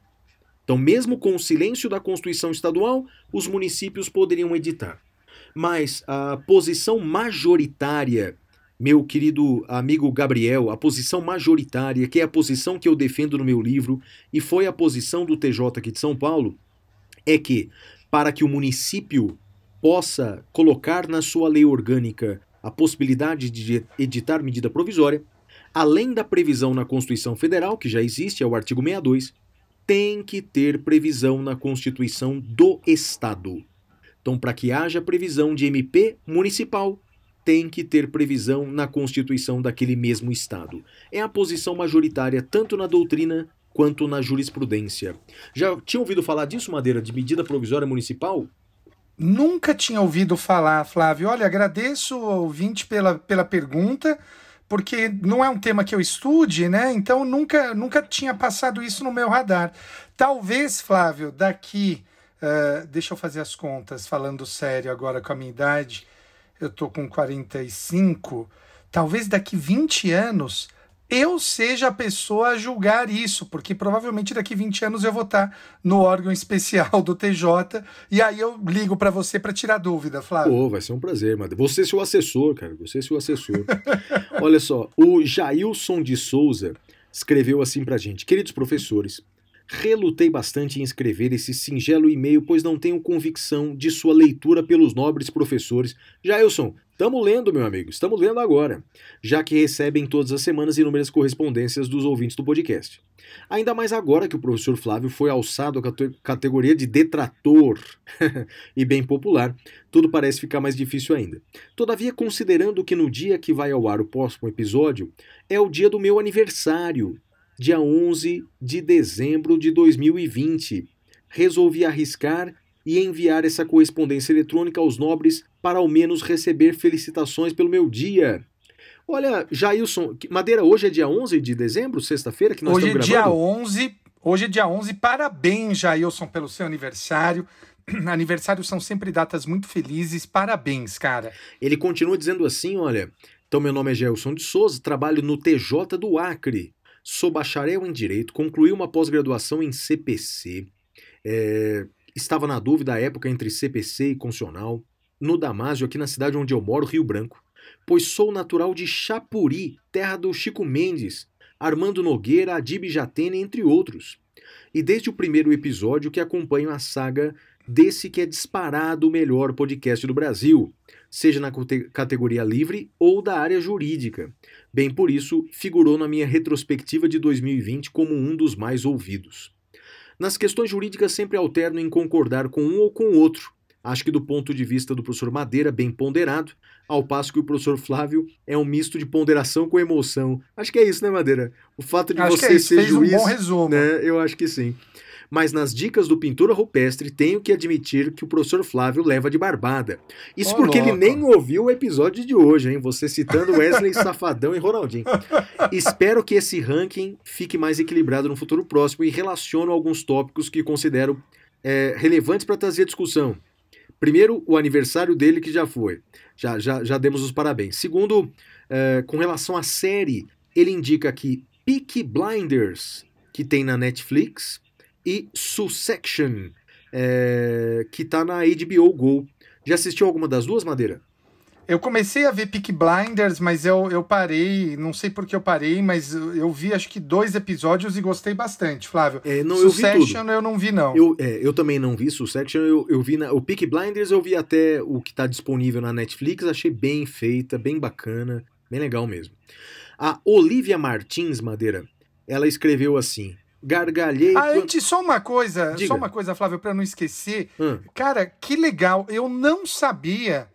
Então, 0.63 0.77
mesmo 0.77 1.17
com 1.17 1.35
o 1.35 1.39
silêncio 1.39 1.89
da 1.89 1.99
Constituição 1.99 2.51
Estadual, 2.51 3.05
os 3.33 3.47
municípios 3.47 4.07
poderiam 4.07 4.55
editar. 4.55 5.01
Mas 5.53 6.05
a 6.07 6.37
posição 6.37 6.99
majoritária, 6.99 8.37
meu 8.79 9.03
querido 9.03 9.65
amigo 9.67 10.09
Gabriel, 10.09 10.69
a 10.69 10.77
posição 10.77 11.19
majoritária, 11.19 12.07
que 12.07 12.21
é 12.21 12.23
a 12.23 12.29
posição 12.29 12.79
que 12.79 12.87
eu 12.87 12.95
defendo 12.95 13.37
no 13.37 13.43
meu 13.43 13.61
livro 13.61 14.01
e 14.31 14.39
foi 14.39 14.67
a 14.67 14.71
posição 14.71 15.25
do 15.25 15.35
TJ 15.35 15.79
aqui 15.79 15.91
de 15.91 15.99
São 15.99 16.15
Paulo, 16.15 16.57
é 17.25 17.37
que 17.37 17.69
para 18.09 18.31
que 18.31 18.45
o 18.45 18.47
município 18.47 19.37
possa 19.81 20.43
colocar 20.51 21.07
na 21.07 21.21
sua 21.21 21.49
lei 21.49 21.65
orgânica 21.65 22.41
a 22.61 22.69
possibilidade 22.69 23.49
de 23.49 23.83
editar 23.97 24.43
medida 24.43 24.69
provisória, 24.69 25.23
além 25.73 26.13
da 26.13 26.23
previsão 26.23 26.73
na 26.73 26.85
Constituição 26.85 27.35
Federal, 27.35 27.77
que 27.77 27.87
já 27.87 28.01
existe, 28.01 28.43
é 28.43 28.45
o 28.45 28.55
artigo 28.55 28.81
62, 28.83 29.33
tem 29.87 30.21
que 30.21 30.41
ter 30.41 30.83
previsão 30.83 31.41
na 31.41 31.55
Constituição 31.55 32.39
do 32.39 32.79
Estado. 32.85 33.63
Então, 34.21 34.37
para 34.37 34.53
que 34.53 34.71
haja 34.71 35.01
previsão 35.01 35.55
de 35.55 35.65
MP 35.65 36.17
municipal, 36.27 36.99
tem 37.43 37.69
que 37.69 37.83
ter 37.83 38.11
previsão 38.11 38.69
na 38.69 38.85
Constituição 38.85 39.61
daquele 39.61 39.95
mesmo 39.95 40.31
Estado. 40.31 40.83
É 41.11 41.21
a 41.21 41.29
posição 41.29 41.75
majoritária 41.75 42.41
tanto 42.41 42.77
na 42.77 42.85
doutrina 42.85 43.47
quanto 43.73 44.07
na 44.07 44.21
jurisprudência. 44.21 45.15
Já 45.55 45.75
tinha 45.81 45.99
ouvido 45.99 46.21
falar 46.21 46.45
disso, 46.45 46.71
Madeira, 46.71 47.01
de 47.01 47.13
medida 47.13 47.43
provisória 47.43 47.87
municipal? 47.87 48.47
Nunca 49.19 49.75
tinha 49.75 49.99
ouvido 49.99 50.37
falar, 50.37 50.83
Flávio. 50.85 51.29
Olha, 51.29 51.45
agradeço 51.45 52.15
ao 52.15 52.43
ouvinte 52.43 52.87
pela, 52.87 53.19
pela 53.19 53.43
pergunta, 53.43 54.17
porque 54.67 55.09
não 55.09 55.43
é 55.43 55.49
um 55.49 55.59
tema 55.59 55.83
que 55.83 55.93
eu 55.93 55.99
estude, 55.99 56.69
né? 56.69 56.91
Então 56.93 57.25
nunca, 57.25 57.73
nunca 57.73 58.01
tinha 58.01 58.33
passado 58.33 58.81
isso 58.81 59.03
no 59.03 59.11
meu 59.11 59.27
radar. 59.27 59.73
Talvez, 60.15 60.79
Flávio, 60.79 61.31
daqui 61.31 62.03
Uh, 62.41 62.87
deixa 62.87 63.13
eu 63.13 63.17
fazer 63.17 63.41
as 63.41 63.53
contas, 63.53 64.07
falando 64.07 64.45
sério 64.45 64.91
agora 64.91 65.19
com 65.19 65.33
a 65.33 65.35
minha 65.35 65.49
idade. 65.49 66.07
Eu 66.59 66.69
tô 66.69 66.89
com 66.89 67.07
45. 67.07 68.49
Talvez 68.91 69.27
daqui 69.27 69.55
20 69.55 70.11
anos 70.11 70.69
eu 71.09 71.39
seja 71.39 71.87
a 71.87 71.91
pessoa 71.91 72.49
a 72.49 72.57
julgar 72.57 73.09
isso, 73.09 73.45
porque 73.45 73.73
provavelmente 73.73 74.33
daqui 74.33 74.53
20 74.53 74.85
anos 74.85 75.03
eu 75.03 75.11
vou 75.11 75.23
estar 75.23 75.57
no 75.83 75.99
órgão 75.99 76.31
especial 76.31 77.01
do 77.01 77.15
TJ 77.15 77.83
e 78.11 78.21
aí 78.21 78.39
eu 78.39 78.59
ligo 78.67 78.95
para 78.95 79.09
você 79.09 79.39
para 79.39 79.51
tirar 79.51 79.77
dúvida, 79.77 80.21
Flávio. 80.21 80.53
Pô, 80.53 80.69
vai 80.69 80.81
ser 80.81 80.93
um 80.93 80.99
prazer, 80.99 81.35
mano. 81.35 81.55
Você 81.57 81.81
é 81.81 81.85
seu 81.85 81.99
assessor, 81.99 82.53
cara. 82.53 82.75
Você 82.79 82.99
é 82.99 83.01
seu 83.01 83.17
assessor. 83.17 83.65
Olha 84.41 84.59
só, 84.59 84.89
o 84.95 85.23
Jailson 85.23 86.03
de 86.03 86.15
Souza 86.15 86.73
escreveu 87.11 87.61
assim 87.61 87.83
pra 87.83 87.97
gente: 87.97 88.25
Queridos 88.25 88.51
professores, 88.51 89.23
Relutei 89.71 90.31
bastante 90.31 90.79
em 90.79 90.83
escrever 90.83 91.31
esse 91.31 91.53
singelo 91.53 92.09
e-mail, 92.09 92.41
pois 92.41 92.63
não 92.63 92.75
tenho 92.75 92.99
convicção 92.99 93.75
de 93.75 93.91
sua 93.91 94.15
leitura 94.15 94.63
pelos 94.63 94.95
nobres 94.95 95.29
professores. 95.29 95.95
Jailson, 96.23 96.73
estamos 96.99 97.23
lendo, 97.23 97.53
meu 97.53 97.65
amigo, 97.65 97.89
estamos 97.89 98.19
lendo 98.19 98.41
agora, 98.41 98.83
já 99.23 99.41
que 99.41 99.55
recebem 99.55 100.05
todas 100.05 100.33
as 100.33 100.41
semanas 100.41 100.77
inúmeras 100.77 101.09
correspondências 101.09 101.87
dos 101.87 102.03
ouvintes 102.03 102.35
do 102.35 102.43
podcast. 102.43 103.01
Ainda 103.49 103.73
mais 103.73 103.93
agora 103.93 104.27
que 104.27 104.35
o 104.35 104.39
professor 104.39 104.75
Flávio 104.75 105.09
foi 105.09 105.29
alçado 105.29 105.79
à 105.79 105.81
categoria 106.21 106.75
de 106.75 106.85
detrator 106.85 107.79
e 108.75 108.83
bem 108.83 109.01
popular, 109.01 109.55
tudo 109.89 110.09
parece 110.09 110.41
ficar 110.41 110.59
mais 110.59 110.75
difícil 110.75 111.15
ainda. 111.15 111.41
Todavia, 111.73 112.11
considerando 112.11 112.83
que 112.83 112.97
no 112.97 113.09
dia 113.09 113.39
que 113.39 113.53
vai 113.53 113.71
ao 113.71 113.87
ar 113.87 114.01
o 114.01 114.05
próximo 114.05 114.49
episódio 114.49 115.09
é 115.49 115.57
o 115.57 115.69
dia 115.69 115.89
do 115.89 115.99
meu 116.01 116.19
aniversário, 116.19 117.17
dia 117.57 117.79
11 117.79 118.43
de 118.61 118.81
dezembro 118.81 119.57
de 119.57 119.71
2020. 119.71 120.85
Resolvi 121.29 121.85
arriscar 121.85 122.53
e 122.85 122.99
enviar 122.99 123.45
essa 123.45 123.63
correspondência 123.63 124.33
eletrônica 124.33 124.81
aos 124.81 124.97
nobres 124.97 125.45
para 125.61 125.79
ao 125.79 125.87
menos 125.87 126.21
receber 126.21 126.73
felicitações 126.73 127.53
pelo 127.53 127.69
meu 127.69 127.89
dia. 127.89 128.45
Olha, 129.07 129.47
Jailson, 129.49 130.15
Madeira, 130.29 130.63
hoje 130.63 130.87
é 130.87 130.89
dia 130.89 131.07
11 131.07 131.41
de 131.41 131.55
dezembro, 131.55 131.99
sexta-feira, 131.99 132.53
que 132.53 132.63
nós 132.63 132.77
hoje 132.77 132.87
estamos 132.87 133.07
gravando? 133.07 133.35
Hoje 133.35 133.77
é 133.77 133.79
dia 133.79 133.89
11, 133.89 133.95
hoje 134.21 134.45
é 134.45 134.47
dia 134.47 134.67
11, 134.67 134.93
parabéns, 134.95 135.79
Jailson, 135.79 136.27
pelo 136.27 136.47
seu 136.47 136.65
aniversário. 136.65 137.47
Aniversários 138.07 138.67
são 138.67 138.79
sempre 138.79 139.11
datas 139.11 139.45
muito 139.45 139.67
felizes, 139.67 140.25
parabéns, 140.25 140.97
cara. 140.97 141.33
Ele 141.59 141.75
continua 141.75 142.17
dizendo 142.17 142.45
assim, 142.45 142.77
olha, 142.77 143.11
então 143.47 143.59
meu 143.59 143.73
nome 143.73 143.91
é 143.91 143.95
Gelson 143.95 144.35
de 144.35 144.43
Souza, 144.43 144.79
trabalho 144.79 145.23
no 145.23 145.37
TJ 145.37 145.97
do 145.99 146.19
Acre. 146.19 146.73
Sou 147.03 147.31
bacharel 147.31 147.87
em 147.87 147.91
Direito, 147.91 148.31
concluí 148.31 148.71
uma 148.71 148.87
pós-graduação 148.87 149.63
em 149.63 149.71
CPC. 149.71 150.67
É, 151.25 151.87
estava 152.15 152.45
na 152.45 152.59
dúvida 152.59 152.93
à 152.93 152.99
época 152.99 153.27
entre 153.27 153.49
CPC 153.49 154.11
e 154.11 154.15
Constitucional, 154.15 154.83
no 155.19 155.37
Damásio, 155.37 155.85
aqui 155.85 155.97
na 155.97 156.07
cidade 156.07 156.37
onde 156.37 156.53
eu 156.53 156.61
moro, 156.61 156.85
Rio 156.85 157.03
Branco, 157.03 157.43
pois 157.85 158.05
sou 158.05 158.31
natural 158.31 158.73
de 158.73 158.87
Chapuri, 158.87 159.77
terra 159.91 160.15
do 160.15 160.33
Chico 160.33 160.63
Mendes, 160.63 161.27
Armando 161.59 162.01
Nogueira, 162.01 162.55
Adib 162.55 162.87
Jatene, 162.89 163.37
entre 163.37 163.63
outros. 163.63 164.17
E 164.73 164.81
desde 164.81 165.09
o 165.09 165.13
primeiro 165.13 165.51
episódio 165.51 166.09
que 166.09 166.19
acompanho 166.19 166.69
a 166.69 166.79
saga 166.79 167.35
desse 167.67 168.09
que 168.09 168.21
é 168.21 168.25
disparado 168.25 169.07
o 169.07 169.11
melhor 169.11 169.53
podcast 169.53 170.07
do 170.07 170.13
Brasil, 170.13 170.73
seja 171.09 171.39
na 171.39 171.51
categoria 171.93 172.43
livre 172.43 172.89
ou 172.97 173.21
da 173.21 173.39
área 173.39 173.61
jurídica. 173.61 174.33
Bem 174.73 174.89
por 174.89 175.11
isso, 175.11 175.45
figurou 175.51 175.97
na 175.97 176.07
minha 176.07 176.25
retrospectiva 176.25 177.07
de 177.07 177.19
2020 177.19 177.91
como 177.91 178.15
um 178.15 178.35
dos 178.35 178.55
mais 178.55 178.85
ouvidos. 178.85 179.53
Nas 180.17 180.35
questões 180.35 180.69
jurídicas 180.69 181.11
sempre 181.11 181.37
alterno 181.37 181.79
em 181.79 181.89
concordar 181.89 182.49
com 182.49 182.61
um 182.61 182.79
ou 182.79 182.91
com 182.91 183.13
outro. 183.13 183.53
Acho 183.83 184.03
que 184.03 184.11
do 184.11 184.21
ponto 184.21 184.53
de 184.53 184.65
vista 184.65 184.93
do 184.93 185.01
professor 185.01 185.31
Madeira, 185.31 185.71
bem 185.71 185.89
ponderado, 185.89 186.51
ao 186.87 187.03
passo 187.03 187.31
que 187.31 187.39
o 187.39 187.43
professor 187.43 187.77
Flávio 187.77 188.25
é 188.45 188.57
um 188.57 188.65
misto 188.65 188.97
de 188.97 189.05
ponderação 189.05 189.69
com 189.69 189.79
emoção. 189.79 190.41
Acho 190.55 190.71
que 190.71 190.79
é 190.79 190.83
isso, 190.83 191.03
né, 191.03 191.09
Madeira? 191.09 191.51
O 191.77 191.81
fato 191.81 192.13
de 192.13 192.21
acho 192.21 192.37
você 192.37 192.55
é 192.55 192.59
ser 192.59 192.81
juiz, 192.83 193.13
um 193.13 193.17
bom 193.17 193.23
resumo. 193.25 193.69
Né, 193.69 193.99
eu 194.03 194.19
acho 194.19 194.35
que 194.35 194.47
sim 194.47 194.75
mas 195.29 195.53
nas 195.53 195.73
dicas 195.73 196.07
do 196.07 196.17
pintura 196.17 196.53
rupestre 196.53 197.11
tenho 197.11 197.39
que 197.39 197.51
admitir 197.51 198.11
que 198.11 198.23
o 198.23 198.27
professor 198.27 198.63
Flávio 198.63 199.03
leva 199.03 199.29
de 199.29 199.37
barbada. 199.37 199.99
Isso 200.35 200.53
oh, 200.53 200.57
porque 200.57 200.79
louco. 200.79 200.93
ele 200.93 200.97
nem 200.97 201.23
ouviu 201.23 201.65
o 201.65 201.71
episódio 201.71 202.25
de 202.25 202.33
hoje, 202.33 202.71
hein? 202.71 202.79
Você 202.79 203.07
citando 203.07 203.53
Wesley 203.53 203.93
Safadão 203.93 204.55
e 204.55 204.59
Ronaldinho. 204.59 205.05
Espero 205.71 206.23
que 206.23 206.35
esse 206.35 206.59
ranking 206.59 207.17
fique 207.23 207.57
mais 207.57 207.79
equilibrado 207.79 208.27
no 208.27 208.35
futuro 208.35 208.65
próximo 208.65 209.05
e 209.05 209.09
relaciono 209.09 209.71
alguns 209.71 210.03
tópicos 210.03 210.49
que 210.49 210.63
considero 210.63 211.21
é, 211.63 211.93
relevantes 211.97 212.45
para 212.45 212.57
trazer 212.57 212.83
a 212.83 212.85
discussão. 212.85 213.35
Primeiro, 213.99 214.43
o 214.45 214.57
aniversário 214.57 215.15
dele 215.15 215.41
que 215.41 215.51
já 215.51 215.67
foi. 215.67 216.01
Já, 216.35 216.57
já, 216.57 216.83
já 216.83 216.97
demos 216.97 217.21
os 217.21 217.31
parabéns. 217.31 217.75
Segundo, 217.75 218.31
é, 218.69 219.03
com 219.05 219.17
relação 219.17 219.57
à 219.57 219.63
série, 219.63 220.27
ele 220.55 220.71
indica 220.71 221.11
que 221.11 221.43
Peaky 221.65 222.03
Blinders, 222.03 223.05
que 223.33 223.43
tem 223.43 223.63
na 223.63 223.77
Netflix, 223.77 224.61
e 225.05 225.27
Succession, 225.33 226.49
é, 226.91 227.85
que 227.91 228.05
tá 228.05 228.23
na 228.23 228.39
HBO 228.45 228.93
Go. 228.93 229.27
Já 229.65 229.75
assistiu 229.75 230.07
alguma 230.07 230.27
das 230.27 230.45
duas, 230.45 230.63
Madeira? 230.63 231.01
Eu 231.69 231.77
comecei 231.77 232.25
a 232.25 232.31
ver 232.31 232.47
Peak 232.47 232.71
Blinders, 232.71 233.39
mas 233.39 233.63
eu, 233.63 233.91
eu 233.91 234.03
parei, 234.03 234.75
não 234.75 234.91
sei 234.91 235.07
por 235.07 235.27
que 235.27 235.35
eu 235.35 235.39
parei, 235.39 235.83
mas 235.83 236.15
eu 236.15 236.51
vi 236.51 236.73
acho 236.73 236.89
que 236.89 236.99
dois 236.99 237.35
episódios 237.35 237.95
e 237.95 238.01
gostei 238.01 238.33
bastante, 238.33 238.87
Flávio. 238.87 239.21
É, 239.23 239.43
não, 239.43 239.55
Succession 239.55 240.25
eu, 240.25 240.33
eu, 240.33 240.41
não 240.41 240.57
vi, 240.57 240.71
não. 240.71 240.97
Eu, 240.97 241.15
é, 241.19 241.37
eu 241.39 241.53
também 241.53 241.77
não 241.77 241.95
vi 241.95 242.09
Succession, 242.09 242.61
eu, 242.61 242.87
eu 242.89 242.99
vi 243.03 243.17
na, 243.17 243.31
o 243.31 243.39
Peak 243.39 243.67
Blinders, 243.67 244.09
eu 244.09 244.19
vi 244.19 244.35
até 244.35 244.81
o 244.81 244.99
que 244.99 245.11
está 245.11 245.27
disponível 245.27 245.79
na 245.79 245.93
Netflix, 245.93 246.43
achei 246.43 246.71
bem 246.71 247.05
feita, 247.05 247.55
bem 247.55 247.77
bacana, 247.77 248.43
bem 248.67 248.79
legal 248.79 249.05
mesmo. 249.05 249.35
A 249.95 250.19
Olivia 250.25 250.75
Martins, 250.75 251.39
Madeira, 251.39 251.85
ela 252.27 252.47
escreveu 252.47 252.97
assim: 252.97 253.35
gargalhei. 253.61 254.35
Ah, 254.35 254.53
antes, 254.53 254.83
só 254.83 255.01
uma 255.01 255.21
coisa, 255.21 255.73
Diga. 255.73 255.89
só 255.89 255.95
uma 255.95 256.09
coisa, 256.09 256.33
Flávio, 256.33 256.57
para 256.57 256.73
não 256.73 256.81
esquecer. 256.81 257.47
Hum. 257.59 257.77
Cara, 257.93 258.25
que 258.25 258.55
legal. 258.55 259.05
Eu 259.07 259.29
não 259.29 259.67
sabia 259.67 260.47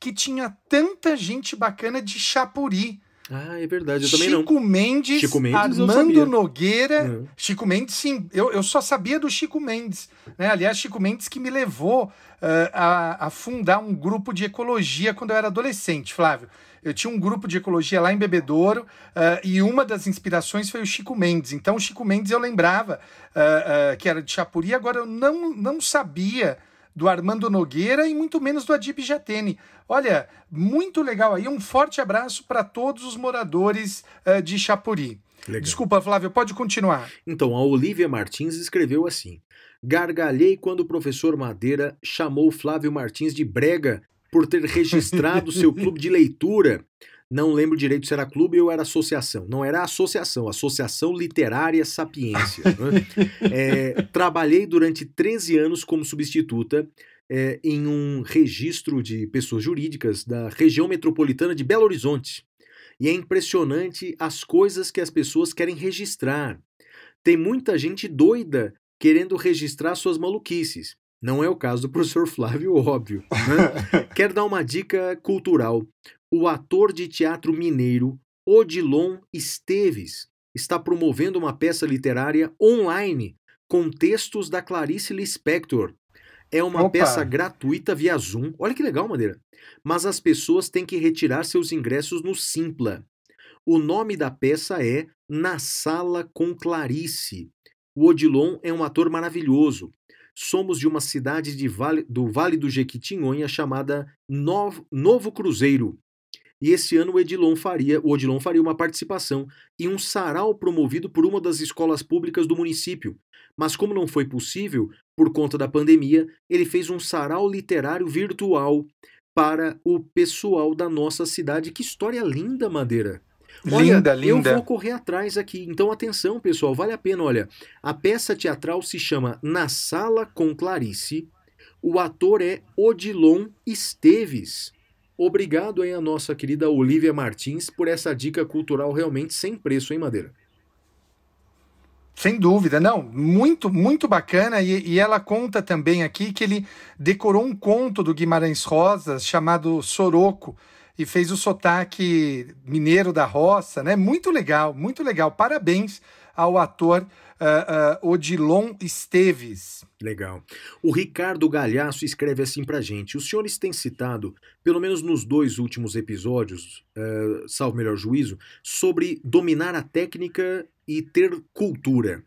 que 0.00 0.12
tinha 0.12 0.56
tanta 0.68 1.16
gente 1.16 1.56
bacana 1.56 2.00
de 2.00 2.18
Chapuri. 2.18 3.00
Ah, 3.30 3.60
é 3.60 3.66
verdade, 3.66 4.04
eu 4.04 4.10
também 4.10 4.30
Chico 4.30 4.54
não. 4.54 4.60
Mendes, 4.60 5.20
Chico 5.20 5.38
Mendes 5.38 5.78
Armando. 5.78 6.24
Nogueira. 6.24 7.04
Uhum. 7.04 7.28
Chico 7.36 7.66
Mendes, 7.66 7.94
sim. 7.94 8.26
Eu, 8.32 8.50
eu 8.52 8.62
só 8.62 8.80
sabia 8.80 9.20
do 9.20 9.28
Chico 9.28 9.60
Mendes. 9.60 10.08
Né? 10.38 10.48
Aliás, 10.50 10.78
Chico 10.78 10.98
Mendes 10.98 11.28
que 11.28 11.38
me 11.38 11.50
levou 11.50 12.10
eh, 12.40 12.70
a, 12.72 13.26
a 13.26 13.30
fundar 13.30 13.80
um 13.80 13.94
grupo 13.94 14.32
de 14.32 14.46
ecologia 14.46 15.12
quando 15.12 15.32
eu 15.32 15.36
era 15.36 15.48
adolescente, 15.48 16.14
Flávio. 16.14 16.48
Eu 16.82 16.94
tinha 16.94 17.12
um 17.12 17.18
grupo 17.18 17.46
de 17.46 17.58
ecologia 17.58 18.00
lá 18.00 18.12
em 18.12 18.16
Bebedouro 18.16 18.86
eh, 19.14 19.40
e 19.44 19.60
uma 19.60 19.84
das 19.84 20.06
inspirações 20.06 20.70
foi 20.70 20.80
o 20.80 20.86
Chico 20.86 21.14
Mendes. 21.14 21.52
Então, 21.52 21.76
o 21.76 21.80
Chico 21.80 22.06
Mendes 22.06 22.30
eu 22.30 22.38
lembrava 22.38 22.98
eh, 23.34 23.90
eh, 23.92 23.96
que 23.96 24.08
era 24.08 24.22
de 24.22 24.32
Chapuri, 24.32 24.72
agora 24.72 25.00
eu 25.00 25.06
não, 25.06 25.54
não 25.54 25.82
sabia 25.82 26.56
do 26.98 27.08
Armando 27.08 27.48
Nogueira 27.48 28.08
e 28.08 28.14
muito 28.14 28.40
menos 28.40 28.64
do 28.64 28.72
Adib 28.72 28.98
Jatene. 28.98 29.56
Olha, 29.88 30.28
muito 30.50 31.00
legal 31.00 31.36
aí. 31.36 31.46
Um 31.46 31.60
forte 31.60 32.00
abraço 32.00 32.44
para 32.44 32.64
todos 32.64 33.04
os 33.04 33.16
moradores 33.16 34.04
eh, 34.24 34.42
de 34.42 34.58
Chapuri. 34.58 35.20
Legal. 35.46 35.62
Desculpa, 35.62 36.00
Flávio, 36.00 36.28
pode 36.28 36.52
continuar. 36.54 37.08
Então, 37.24 37.56
a 37.56 37.62
Olivia 37.62 38.08
Martins 38.08 38.56
escreveu 38.56 39.06
assim: 39.06 39.40
Gargalhei 39.80 40.56
quando 40.56 40.80
o 40.80 40.84
professor 40.84 41.36
Madeira 41.36 41.96
chamou 42.02 42.50
Flávio 42.50 42.90
Martins 42.90 43.32
de 43.32 43.44
brega 43.44 44.02
por 44.32 44.44
ter 44.44 44.64
registrado 44.64 45.52
seu 45.52 45.72
clube 45.72 46.00
de 46.00 46.10
leitura. 46.10 46.84
Não 47.30 47.52
lembro 47.52 47.76
direito 47.76 48.06
se 48.06 48.14
era 48.14 48.24
clube 48.24 48.58
ou 48.60 48.70
era 48.70 48.82
associação. 48.82 49.46
Não 49.48 49.62
era 49.62 49.82
associação, 49.82 50.48
Associação 50.48 51.12
Literária 51.12 51.84
Sapiência. 51.84 52.64
né? 52.80 53.06
É, 53.52 54.02
trabalhei 54.12 54.66
durante 54.66 55.04
13 55.04 55.58
anos 55.58 55.84
como 55.84 56.04
substituta 56.04 56.88
é, 57.28 57.60
em 57.62 57.86
um 57.86 58.22
registro 58.22 59.02
de 59.02 59.26
pessoas 59.26 59.62
jurídicas 59.62 60.24
da 60.24 60.48
região 60.48 60.88
metropolitana 60.88 61.54
de 61.54 61.62
Belo 61.62 61.84
Horizonte. 61.84 62.46
E 62.98 63.08
é 63.08 63.12
impressionante 63.12 64.16
as 64.18 64.42
coisas 64.42 64.90
que 64.90 65.00
as 65.00 65.10
pessoas 65.10 65.52
querem 65.52 65.74
registrar. 65.74 66.58
Tem 67.22 67.36
muita 67.36 67.76
gente 67.76 68.08
doida 68.08 68.74
querendo 68.98 69.36
registrar 69.36 69.94
suas 69.94 70.16
maluquices. 70.16 70.96
Não 71.20 71.42
é 71.42 71.48
o 71.48 71.56
caso 71.56 71.82
do 71.82 71.88
professor 71.88 72.26
Flávio, 72.26 72.74
óbvio. 72.78 73.24
Né? 73.30 74.08
Quero 74.14 74.34
dar 74.34 74.44
uma 74.44 74.62
dica 74.62 75.16
cultural. 75.22 75.86
O 76.30 76.46
ator 76.46 76.92
de 76.92 77.08
teatro 77.08 77.52
mineiro 77.52 78.18
Odilon 78.46 79.18
Esteves 79.32 80.28
está 80.54 80.78
promovendo 80.78 81.38
uma 81.38 81.56
peça 81.56 81.86
literária 81.86 82.52
online 82.60 83.36
com 83.68 83.90
textos 83.90 84.48
da 84.48 84.62
Clarice 84.62 85.12
Lispector. 85.12 85.94
É 86.50 86.64
uma 86.64 86.80
Opa. 86.80 86.90
peça 86.90 87.22
gratuita 87.24 87.94
via 87.94 88.16
Zoom. 88.16 88.54
Olha 88.58 88.74
que 88.74 88.82
legal, 88.82 89.06
Madeira. 89.06 89.38
Mas 89.84 90.06
as 90.06 90.18
pessoas 90.18 90.70
têm 90.70 90.86
que 90.86 90.96
retirar 90.96 91.44
seus 91.44 91.72
ingressos 91.72 92.22
no 92.22 92.34
Simpla. 92.34 93.04
O 93.66 93.78
nome 93.78 94.16
da 94.16 94.30
peça 94.30 94.82
é 94.82 95.06
Na 95.28 95.58
Sala 95.58 96.28
com 96.32 96.54
Clarice. 96.54 97.50
O 97.94 98.06
Odilon 98.06 98.58
é 98.62 98.72
um 98.72 98.82
ator 98.82 99.10
maravilhoso. 99.10 99.92
Somos 100.40 100.78
de 100.78 100.86
uma 100.86 101.00
cidade 101.00 101.56
de 101.56 101.66
vale, 101.66 102.06
do 102.08 102.28
Vale 102.28 102.56
do 102.56 102.70
Jequitinhonha 102.70 103.48
chamada 103.48 104.06
Novo, 104.28 104.86
Novo 104.88 105.32
Cruzeiro. 105.32 105.98
E 106.62 106.70
esse 106.70 106.96
ano 106.96 107.10
o 107.10 107.16
Odilon 107.16 107.56
faria, 107.56 108.00
o 108.00 108.10
Odilon 108.12 108.38
faria 108.38 108.62
uma 108.62 108.76
participação 108.76 109.48
em 109.76 109.88
um 109.88 109.98
sarau 109.98 110.54
promovido 110.54 111.10
por 111.10 111.26
uma 111.26 111.40
das 111.40 111.58
escolas 111.58 112.04
públicas 112.04 112.46
do 112.46 112.54
município. 112.54 113.18
Mas 113.56 113.74
como 113.74 113.92
não 113.92 114.06
foi 114.06 114.28
possível, 114.28 114.88
por 115.16 115.32
conta 115.32 115.58
da 115.58 115.66
pandemia, 115.66 116.28
ele 116.48 116.64
fez 116.64 116.88
um 116.88 117.00
sarau 117.00 117.50
literário 117.50 118.06
virtual 118.06 118.86
para 119.34 119.80
o 119.82 119.98
pessoal 119.98 120.72
da 120.72 120.88
nossa 120.88 121.26
cidade. 121.26 121.72
Que 121.72 121.82
história 121.82 122.22
linda, 122.22 122.70
Madeira! 122.70 123.20
Olha, 123.66 123.94
linda, 123.94 124.14
linda. 124.14 124.50
Eu 124.50 124.54
vou 124.54 124.62
correr 124.62 124.92
atrás 124.92 125.36
aqui. 125.36 125.66
Então, 125.68 125.90
atenção, 125.90 126.38
pessoal, 126.38 126.74
vale 126.74 126.92
a 126.92 126.98
pena. 126.98 127.22
Olha, 127.22 127.48
a 127.82 127.92
peça 127.92 128.36
teatral 128.36 128.82
se 128.82 128.98
chama 128.98 129.38
Na 129.42 129.68
Sala 129.68 130.26
com 130.26 130.54
Clarice. 130.54 131.28
O 131.82 131.98
ator 131.98 132.42
é 132.42 132.60
Odilon 132.76 133.48
Esteves. 133.66 134.72
Obrigado 135.16 135.82
aí 135.82 135.92
a 135.92 136.00
nossa 136.00 136.34
querida 136.34 136.70
Olivia 136.70 137.12
Martins 137.12 137.68
por 137.68 137.88
essa 137.88 138.14
dica 138.14 138.44
cultural 138.44 138.92
realmente 138.92 139.34
sem 139.34 139.56
preço, 139.56 139.92
hein, 139.92 139.98
Madeira? 139.98 140.32
Sem 142.14 142.36
dúvida, 142.36 142.80
não, 142.80 143.00
muito, 143.00 143.72
muito 143.72 144.08
bacana. 144.08 144.60
E, 144.60 144.84
e 144.84 144.98
ela 144.98 145.20
conta 145.20 145.62
também 145.62 146.02
aqui 146.02 146.32
que 146.32 146.42
ele 146.42 146.66
decorou 146.98 147.44
um 147.44 147.54
conto 147.54 148.02
do 148.02 148.12
Guimarães 148.12 148.64
Rosa 148.64 149.20
chamado 149.20 149.80
Soroco 149.82 150.56
e 150.98 151.06
fez 151.06 151.30
o 151.30 151.36
sotaque 151.36 152.48
mineiro 152.64 153.12
da 153.12 153.24
roça, 153.24 153.82
né? 153.82 153.94
Muito 153.94 154.30
legal, 154.30 154.74
muito 154.74 155.02
legal. 155.02 155.30
Parabéns 155.30 156.02
ao 156.34 156.58
ator 156.58 157.02
uh, 157.02 158.06
uh, 158.06 158.10
Odilon 158.10 158.74
Esteves. 158.80 159.84
Legal. 160.02 160.42
O 160.82 160.90
Ricardo 160.90 161.48
Galhaço 161.48 162.04
escreve 162.04 162.42
assim 162.42 162.64
pra 162.64 162.80
gente: 162.80 163.16
os 163.16 163.28
senhores 163.28 163.56
têm 163.58 163.72
citado, 163.72 164.34
pelo 164.64 164.80
menos 164.80 165.00
nos 165.00 165.24
dois 165.24 165.58
últimos 165.58 165.94
episódios, 165.94 166.84
uh, 166.96 167.48
salvo 167.48 167.76
melhor 167.76 167.96
juízo, 167.96 168.38
sobre 168.62 169.20
dominar 169.24 169.74
a 169.74 169.82
técnica 169.82 170.66
e 170.86 171.00
ter 171.00 171.30
cultura. 171.52 172.24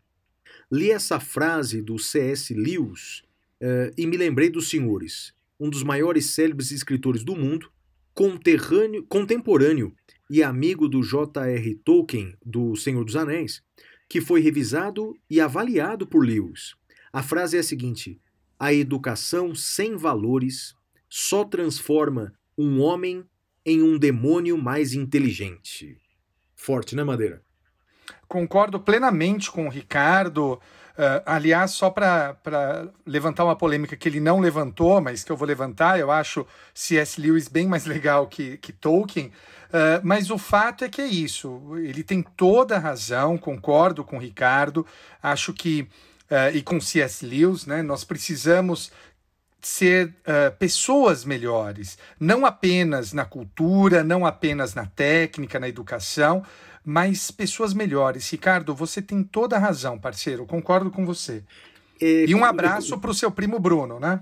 Li 0.70 0.90
essa 0.90 1.20
frase 1.20 1.82
do 1.82 1.98
C.S. 1.98 2.54
Lewis 2.54 3.22
uh, 3.60 3.92
e 3.98 4.06
me 4.06 4.16
lembrei 4.16 4.48
dos 4.48 4.70
senhores, 4.70 5.34
um 5.60 5.68
dos 5.68 5.82
maiores 5.82 6.26
célebres 6.30 6.70
escritores 6.70 7.22
do 7.22 7.36
mundo, 7.36 7.70
conterrâneo, 8.14 9.04
contemporâneo 9.06 9.94
e 10.30 10.42
amigo 10.42 10.88
do 10.88 11.02
J.R. 11.02 11.74
Tolkien, 11.84 12.34
do 12.44 12.74
Senhor 12.76 13.04
dos 13.04 13.16
Anéis, 13.16 13.62
que 14.08 14.20
foi 14.20 14.40
revisado 14.40 15.14
e 15.28 15.40
avaliado 15.40 16.06
por 16.06 16.24
Lewis. 16.24 16.74
A 17.12 17.22
frase 17.22 17.56
é 17.56 17.60
a 17.60 17.64
seguinte: 17.64 18.20
a 18.58 18.72
educação 18.72 19.54
sem 19.54 19.96
valores 19.96 20.74
só 21.08 21.44
transforma 21.44 22.32
um 22.56 22.80
homem 22.80 23.24
em 23.64 23.82
um 23.82 23.98
demônio 23.98 24.56
mais 24.58 24.94
inteligente. 24.94 25.98
Forte, 26.54 26.96
né, 26.96 27.04
Madeira? 27.04 27.42
Concordo 28.28 28.80
plenamente 28.80 29.50
com 29.50 29.66
o 29.66 29.70
Ricardo. 29.70 30.60
Uh, 30.92 31.22
aliás, 31.24 31.70
só 31.70 31.88
para 31.88 32.36
levantar 33.06 33.44
uma 33.44 33.56
polêmica 33.56 33.96
que 33.96 34.08
ele 34.08 34.20
não 34.20 34.40
levantou, 34.40 35.00
mas 35.00 35.24
que 35.24 35.32
eu 35.32 35.36
vou 35.36 35.48
levantar, 35.48 35.98
eu 35.98 36.10
acho 36.10 36.46
C.S. 36.74 37.20
Lewis 37.20 37.48
bem 37.48 37.66
mais 37.66 37.84
legal 37.86 38.26
que, 38.26 38.58
que 38.58 38.72
Tolkien. 38.72 39.32
Uh, 39.68 40.00
mas 40.02 40.30
o 40.30 40.36
fato 40.36 40.84
é 40.84 40.88
que 40.88 41.00
é 41.00 41.06
isso. 41.06 41.62
Ele 41.76 42.02
tem 42.02 42.22
toda 42.22 42.76
a 42.76 42.78
razão, 42.78 43.38
concordo 43.38 44.04
com 44.04 44.16
o 44.16 44.20
Ricardo. 44.20 44.86
Acho 45.22 45.54
que, 45.54 45.88
uh, 46.30 46.54
e 46.54 46.62
com 46.62 46.78
C.S. 46.78 47.24
Lewis, 47.24 47.64
né, 47.64 47.82
nós 47.82 48.04
precisamos 48.04 48.92
ser 49.62 50.08
uh, 50.08 50.54
pessoas 50.58 51.24
melhores, 51.24 51.96
não 52.18 52.44
apenas 52.44 53.12
na 53.12 53.24
cultura, 53.24 54.02
não 54.02 54.26
apenas 54.26 54.74
na 54.74 54.86
técnica, 54.86 55.60
na 55.60 55.68
educação, 55.68 56.44
mas 56.84 57.30
pessoas 57.30 57.72
melhores. 57.72 58.30
Ricardo, 58.30 58.74
você 58.74 59.00
tem 59.00 59.22
toda 59.22 59.56
a 59.56 59.58
razão, 59.58 59.98
parceiro, 59.98 60.46
concordo 60.46 60.90
com 60.90 61.06
você. 61.06 61.42
É, 62.00 62.24
e 62.26 62.34
um 62.34 62.44
abraço 62.44 62.98
para 62.98 63.10
o 63.10 63.14
seu 63.14 63.30
primo 63.30 63.58
Bruno, 63.58 64.00
né? 64.00 64.20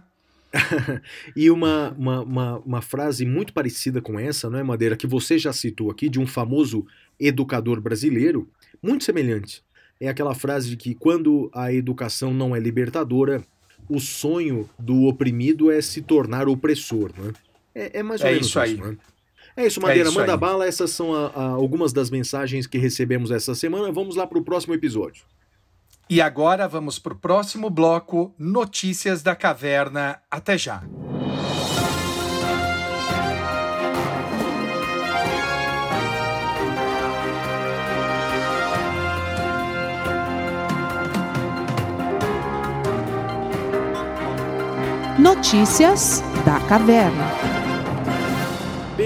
e 1.36 1.50
uma, 1.50 1.94
uma, 1.96 2.20
uma, 2.22 2.58
uma, 2.58 2.82
frase 2.82 3.24
muito 3.24 3.52
parecida 3.52 4.00
com 4.00 4.18
essa, 4.18 4.50
não 4.50 4.58
é, 4.58 4.62
Madeira, 4.62 4.96
que 4.96 5.06
você 5.06 5.38
já 5.38 5.52
citou 5.52 5.90
aqui, 5.90 6.08
de 6.08 6.18
um 6.18 6.26
famoso 6.26 6.84
educador 7.18 7.80
brasileiro, 7.80 8.48
muito 8.82 9.04
semelhante. 9.04 9.62
É 10.00 10.08
aquela 10.08 10.34
frase 10.34 10.70
de 10.70 10.76
que 10.76 10.94
quando 10.94 11.50
a 11.54 11.72
educação 11.72 12.34
não 12.34 12.54
é 12.56 12.58
libertadora, 12.58 13.44
o 13.88 14.00
sonho 14.00 14.68
do 14.78 15.04
oprimido 15.04 15.70
é 15.70 15.80
se 15.80 16.02
tornar 16.02 16.48
opressor, 16.48 17.12
não 17.16 17.28
é? 17.28 17.32
É, 17.72 17.98
é 18.00 18.02
mais 18.02 18.20
ou 18.20 18.26
é 18.26 18.32
menos 18.32 18.48
isso 18.48 18.58
aí. 18.58 18.76
Não 18.76 18.88
é? 18.88 18.96
É 19.60 19.66
isso, 19.66 19.78
Madeira, 19.78 20.08
é 20.08 20.10
isso 20.10 20.18
manda 20.18 20.32
aí. 20.32 20.38
bala. 20.38 20.66
Essas 20.66 20.90
são 20.90 21.14
a, 21.14 21.26
a, 21.28 21.42
algumas 21.50 21.92
das 21.92 22.08
mensagens 22.08 22.66
que 22.66 22.78
recebemos 22.78 23.30
essa 23.30 23.54
semana. 23.54 23.92
Vamos 23.92 24.16
lá 24.16 24.26
para 24.26 24.38
o 24.38 24.42
próximo 24.42 24.72
episódio. 24.72 25.24
E 26.08 26.20
agora 26.20 26.66
vamos 26.66 26.98
para 26.98 27.12
o 27.12 27.16
próximo 27.16 27.68
bloco: 27.68 28.34
Notícias 28.38 29.22
da 29.22 29.36
Caverna. 29.36 30.18
Até 30.30 30.56
já. 30.56 30.82
Notícias 45.18 46.22
da 46.46 46.58
Caverna. 46.60 47.59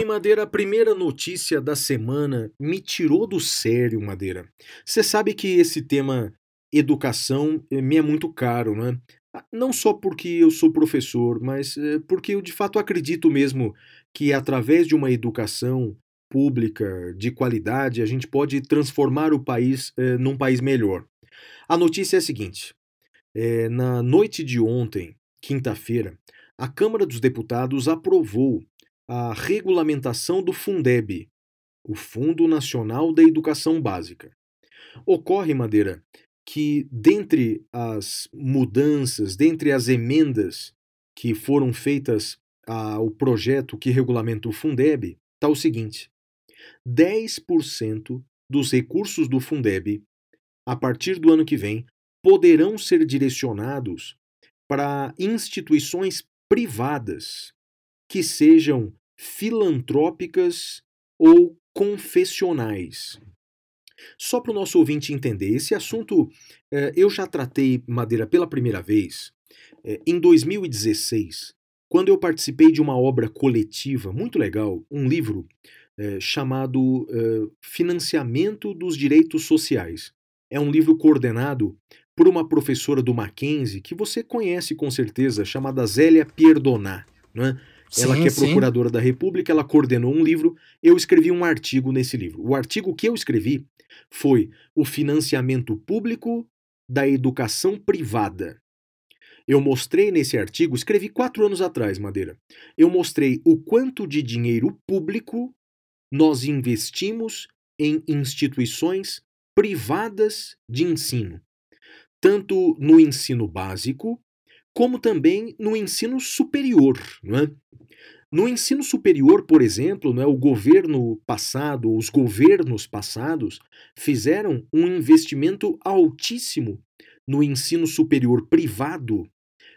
Bem, 0.05 0.09
Madeira, 0.11 0.43
a 0.43 0.47
primeira 0.47 0.95
notícia 0.95 1.63
da 1.63 1.75
semana 1.75 2.53
me 2.61 2.79
tirou 2.79 3.27
do 3.27 3.41
sério, 3.41 3.99
Madeira. 4.03 4.47
Você 4.85 5.03
sabe 5.03 5.33
que 5.33 5.57
esse 5.57 5.81
tema 5.81 6.31
educação 6.71 7.65
me 7.73 7.97
é 7.97 8.03
muito 8.03 8.31
caro, 8.31 8.77
né? 8.77 9.01
Não 9.51 9.73
só 9.73 9.95
porque 9.95 10.29
eu 10.29 10.51
sou 10.51 10.71
professor, 10.71 11.41
mas 11.41 11.77
porque 12.07 12.35
eu 12.35 12.43
de 12.43 12.53
fato 12.53 12.79
acredito 12.79 13.31
mesmo 13.31 13.75
que 14.13 14.31
através 14.31 14.87
de 14.87 14.95
uma 14.95 15.11
educação 15.11 15.97
pública 16.31 17.15
de 17.17 17.31
qualidade, 17.31 18.03
a 18.03 18.07
gente 18.07 18.29
pode 18.29 18.61
transformar 18.61 19.33
o 19.33 19.43
país 19.43 19.91
eh, 19.97 20.19
num 20.19 20.37
país 20.37 20.61
melhor. 20.61 21.07
A 21.67 21.79
notícia 21.79 22.17
é 22.17 22.19
a 22.19 22.21
seguinte: 22.21 22.75
eh, 23.35 23.71
na 23.71 24.03
noite 24.03 24.45
de 24.45 24.61
ontem, 24.61 25.17
quinta-feira, 25.41 26.19
a 26.59 26.69
Câmara 26.69 27.07
dos 27.07 27.21
Deputados 27.21 27.89
aprovou 27.89 28.63
a 29.09 29.33
regulamentação 29.35 30.43
do 30.43 30.53
Fundeb, 30.53 31.29
o 31.87 31.95
Fundo 31.95 32.49
Nacional 32.49 33.13
da 33.13 33.23
Educação 33.23 33.81
Básica. 33.81 34.35
Ocorre, 35.05 35.53
Madeira, 35.53 36.03
que 36.47 36.87
dentre 36.91 37.65
as 37.73 38.29
mudanças, 38.33 39.37
dentre 39.37 39.73
as 39.73 39.89
emendas 39.89 40.75
que 41.17 41.35
foram 41.35 41.73
feitas 41.73 42.39
ao 42.67 43.11
projeto 43.11 43.77
que 43.77 43.91
regulamenta 43.91 44.49
o 44.49 44.53
Fundeb, 44.53 45.19
está 45.35 45.49
o 45.49 45.57
seguinte: 45.57 46.11
10% 46.87 48.23
dos 48.51 48.73
recursos 48.73 49.29
do 49.29 49.41
Fundeb, 49.41 50.03
a 50.67 50.77
partir 50.77 51.19
do 51.19 51.33
ano 51.33 51.45
que 51.45 51.57
vem, 51.57 51.85
poderão 52.23 52.79
ser 52.79 53.05
direcionados 53.05 54.17
para 54.67 55.15
instituições 55.19 56.25
privadas 56.49 57.53
que 58.09 58.23
sejam 58.23 58.93
filantrópicas 59.17 60.83
ou 61.19 61.57
confessionais. 61.73 63.19
Só 64.19 64.41
para 64.41 64.53
o 64.53 64.55
nosso 64.55 64.79
ouvinte 64.79 65.13
entender, 65.13 65.55
esse 65.55 65.75
assunto 65.75 66.29
eh, 66.71 66.93
eu 66.97 67.09
já 67.09 67.27
tratei 67.27 67.83
Madeira 67.87 68.27
pela 68.27 68.47
primeira 68.47 68.83
vez 68.83 69.33
eh, 69.85 70.01
em 70.07 70.19
2016, 70.19 71.55
quando 71.89 72.09
eu 72.09 72.19
participei 72.19 72.71
de 72.73 72.83
uma 72.83 72.97
obra 72.97 73.29
coletiva 73.29 74.13
muito 74.13 74.39
legal, 74.39 74.85
um 74.91 75.09
livro 75.09 75.47
eh, 75.97 76.19
chamado 76.21 77.07
Financiamento 77.63 78.75
dos 78.75 78.97
Direitos 78.97 79.45
Sociais. 79.45 80.13
É 80.51 80.59
um 80.61 80.71
livro 80.71 80.97
coordenado 80.97 81.77
por 82.17 82.29
uma 82.29 82.49
professora 82.49 83.03
do 83.03 83.15
Mackenzie 83.15 83.81
que 83.81 83.95
você 83.95 84.23
conhece 84.23 84.75
com 84.75 84.91
certeza, 84.91 85.45
chamada 85.45 85.87
Zélia 85.87 86.25
Pierdonat. 86.25 87.05
Né? 87.33 87.59
Ela 88.03 88.17
que 88.17 88.29
é 88.29 88.31
procuradora 88.31 88.89
sim. 88.89 88.93
da 88.93 89.01
República, 89.01 89.53
ela 89.53 89.65
coordenou 89.65 90.13
um 90.13 90.25
livro, 90.25 90.57
eu 90.83 90.97
escrevi 90.97 91.31
um 91.31 91.45
artigo 91.45 91.93
nesse 91.93 92.17
livro. 92.17 92.43
O 92.43 92.55
artigo 92.55 92.95
que 92.95 93.09
eu 93.09 93.15
escrevi 93.15 93.67
foi 94.11 94.51
o 94.75 94.85
financiamento 94.85 95.77
público 95.77 96.47
da 96.89 97.07
educação 97.07 97.79
privada. 97.79 98.61
Eu 99.47 99.61
mostrei 99.61 100.11
nesse 100.11 100.39
artigo, 100.39 100.75
escrevi 100.75 101.09
quatro 101.09 101.45
anos 101.45 101.61
atrás, 101.61 101.99
Madeira. 101.99 102.39
Eu 102.77 102.89
mostrei 102.89 103.41
o 103.45 103.57
quanto 103.57 104.07
de 104.07 104.23
dinheiro 104.23 104.79
público 104.87 105.55
nós 106.11 106.45
investimos 106.45 107.47
em 107.79 108.03
instituições 108.09 109.23
privadas 109.55 110.57
de 110.69 110.85
ensino, 110.85 111.41
tanto 112.21 112.75
no 112.79 112.99
ensino 112.99 113.47
básico 113.47 114.21
como 114.75 114.99
também 114.99 115.55
no 115.59 115.77
ensino 115.77 116.21
superior. 116.21 116.99
É? 117.25 117.51
No 118.31 118.49
ensino 118.49 118.83
superior, 118.83 119.47
por 119.47 119.63
exemplo, 119.63 120.13
né, 120.13 120.27
o 120.27 120.37
governo 120.37 121.17
passado, 121.25 121.95
os 121.95 122.11
governos 122.11 122.85
passados, 122.85 123.61
fizeram 123.97 124.67
um 124.73 124.89
investimento 124.89 125.79
altíssimo 125.85 126.83
no 127.27 127.45
ensino 127.45 127.87
superior 127.87 128.49
privado, 128.49 129.25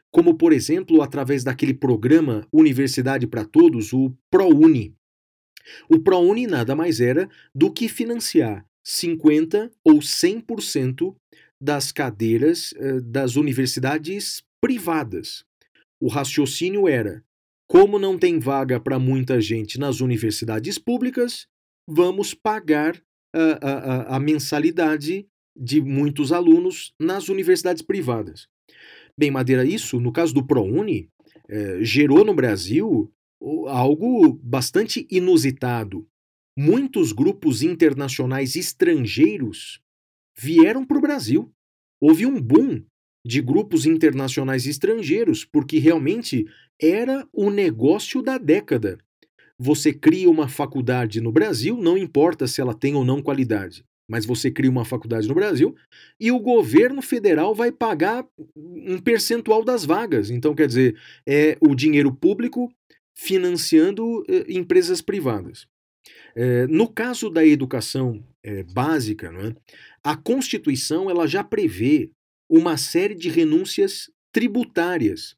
como, 0.10 0.36
por 0.36 0.52
exemplo, 0.52 1.04
através 1.04 1.44
daquele 1.44 1.74
programa 1.76 2.48
Universidade 2.52 3.28
para 3.28 3.46
Todos, 3.46 3.94
o 3.94 4.12
ProUni. 4.32 4.96
O 5.88 6.00
ProUni 6.00 6.48
nada 6.48 6.76
mais 6.76 7.00
era 7.00 7.30
do 7.54 7.72
que 7.72 7.88
financiar 7.88 8.66
50% 8.84 9.70
ou 9.84 10.00
100% 10.00 11.16
das 11.62 11.92
cadeiras 11.92 12.74
eh, 12.78 13.02
das 13.02 13.36
universidades 13.36 14.44
privadas. 14.62 15.43
O 16.00 16.08
raciocínio 16.08 16.88
era 16.88 17.24
como 17.67 18.00
não 18.00 18.17
tem 18.17 18.39
vaga 18.39 18.80
para 18.80 18.98
muita 18.98 19.41
gente 19.41 19.78
nas 19.78 20.00
universidades 20.00 20.78
públicas, 20.78 21.48
vamos 21.86 22.34
pagar 22.34 23.02
a, 23.36 23.41
a, 23.41 24.15
a, 24.15 24.20
mensalidade 24.20 25.28
de 25.56 25.82
muitos 25.82 26.32
alunos 26.32 26.93
nas 26.98 27.28
universidades 27.28 27.82
privadas. 27.82 28.48
Bem, 29.17 29.30
Madeira, 29.30 29.65
isso, 29.65 30.00
no 30.00 30.13
caso 30.13 30.34
do 30.34 30.46
ProUni, 30.46 31.10
eh, 31.50 31.80
gerou 31.82 32.24
no 32.24 32.34
Brasil 32.34 33.12
algo 33.67 34.39
bastante 34.41 35.06
inusitado. 35.12 36.08
Muitos 36.58 37.12
grupos 37.12 37.62
internacionais 37.62 38.56
estrangeiros 38.56 39.82
vieram 40.38 40.86
para 40.86 40.98
o 40.98 41.02
Brasil. 41.02 41.52
Houve 42.00 42.26
um 42.26 42.41
boom 42.41 42.84
de 43.28 43.42
grupos 43.42 43.86
internacionais 43.86 44.66
estrangeiros, 44.66 45.44
porque 45.44 45.80
realmente 45.80 46.48
era 46.82 47.28
o 47.34 47.50
negócio 47.50 48.22
da 48.22 48.38
década. 48.38 48.98
Você 49.60 49.92
cria 49.92 50.30
uma 50.30 50.48
faculdade 50.48 51.20
no 51.20 51.30
Brasil, 51.30 51.78
não 51.78 51.98
importa 51.98 52.48
se 52.48 52.62
ela 52.62 52.74
tem 52.74 52.96
ou 52.96 53.04
não 53.04 53.22
qualidade, 53.22 53.84
mas 54.10 54.26
você 54.26 54.50
cria 54.50 54.72
uma 54.72 54.86
faculdade 54.86 55.28
no 55.28 55.36
Brasil 55.36 55.76
e 56.18 56.32
o 56.32 56.40
governo 56.40 57.02
federal 57.02 57.54
vai 57.54 57.70
pagar 57.70 58.26
um 58.56 58.98
percentual 58.98 59.62
das 59.62 59.84
vagas. 59.84 60.30
Então, 60.30 60.56
quer 60.56 60.68
dizer, 60.68 60.96
é 61.28 61.58
o 61.60 61.76
dinheiro 61.76 62.13
público 62.13 62.72
financiando 63.13 64.24
eh, 64.30 64.46
empresas 64.48 65.02
privadas. 65.02 65.68
É, 66.34 66.66
no 66.68 66.88
caso 66.88 67.30
da 67.30 67.46
educação 67.46 68.24
é, 68.42 68.63
básica, 68.63 69.30
a 70.02 70.16
Constituição 70.16 71.10
ela 71.10 71.28
já 71.28 71.44
prevê 71.44 72.12
uma 72.50 72.78
série 72.78 73.16
de 73.16 73.30
renúncias 73.30 74.10
tributárias 74.32 75.36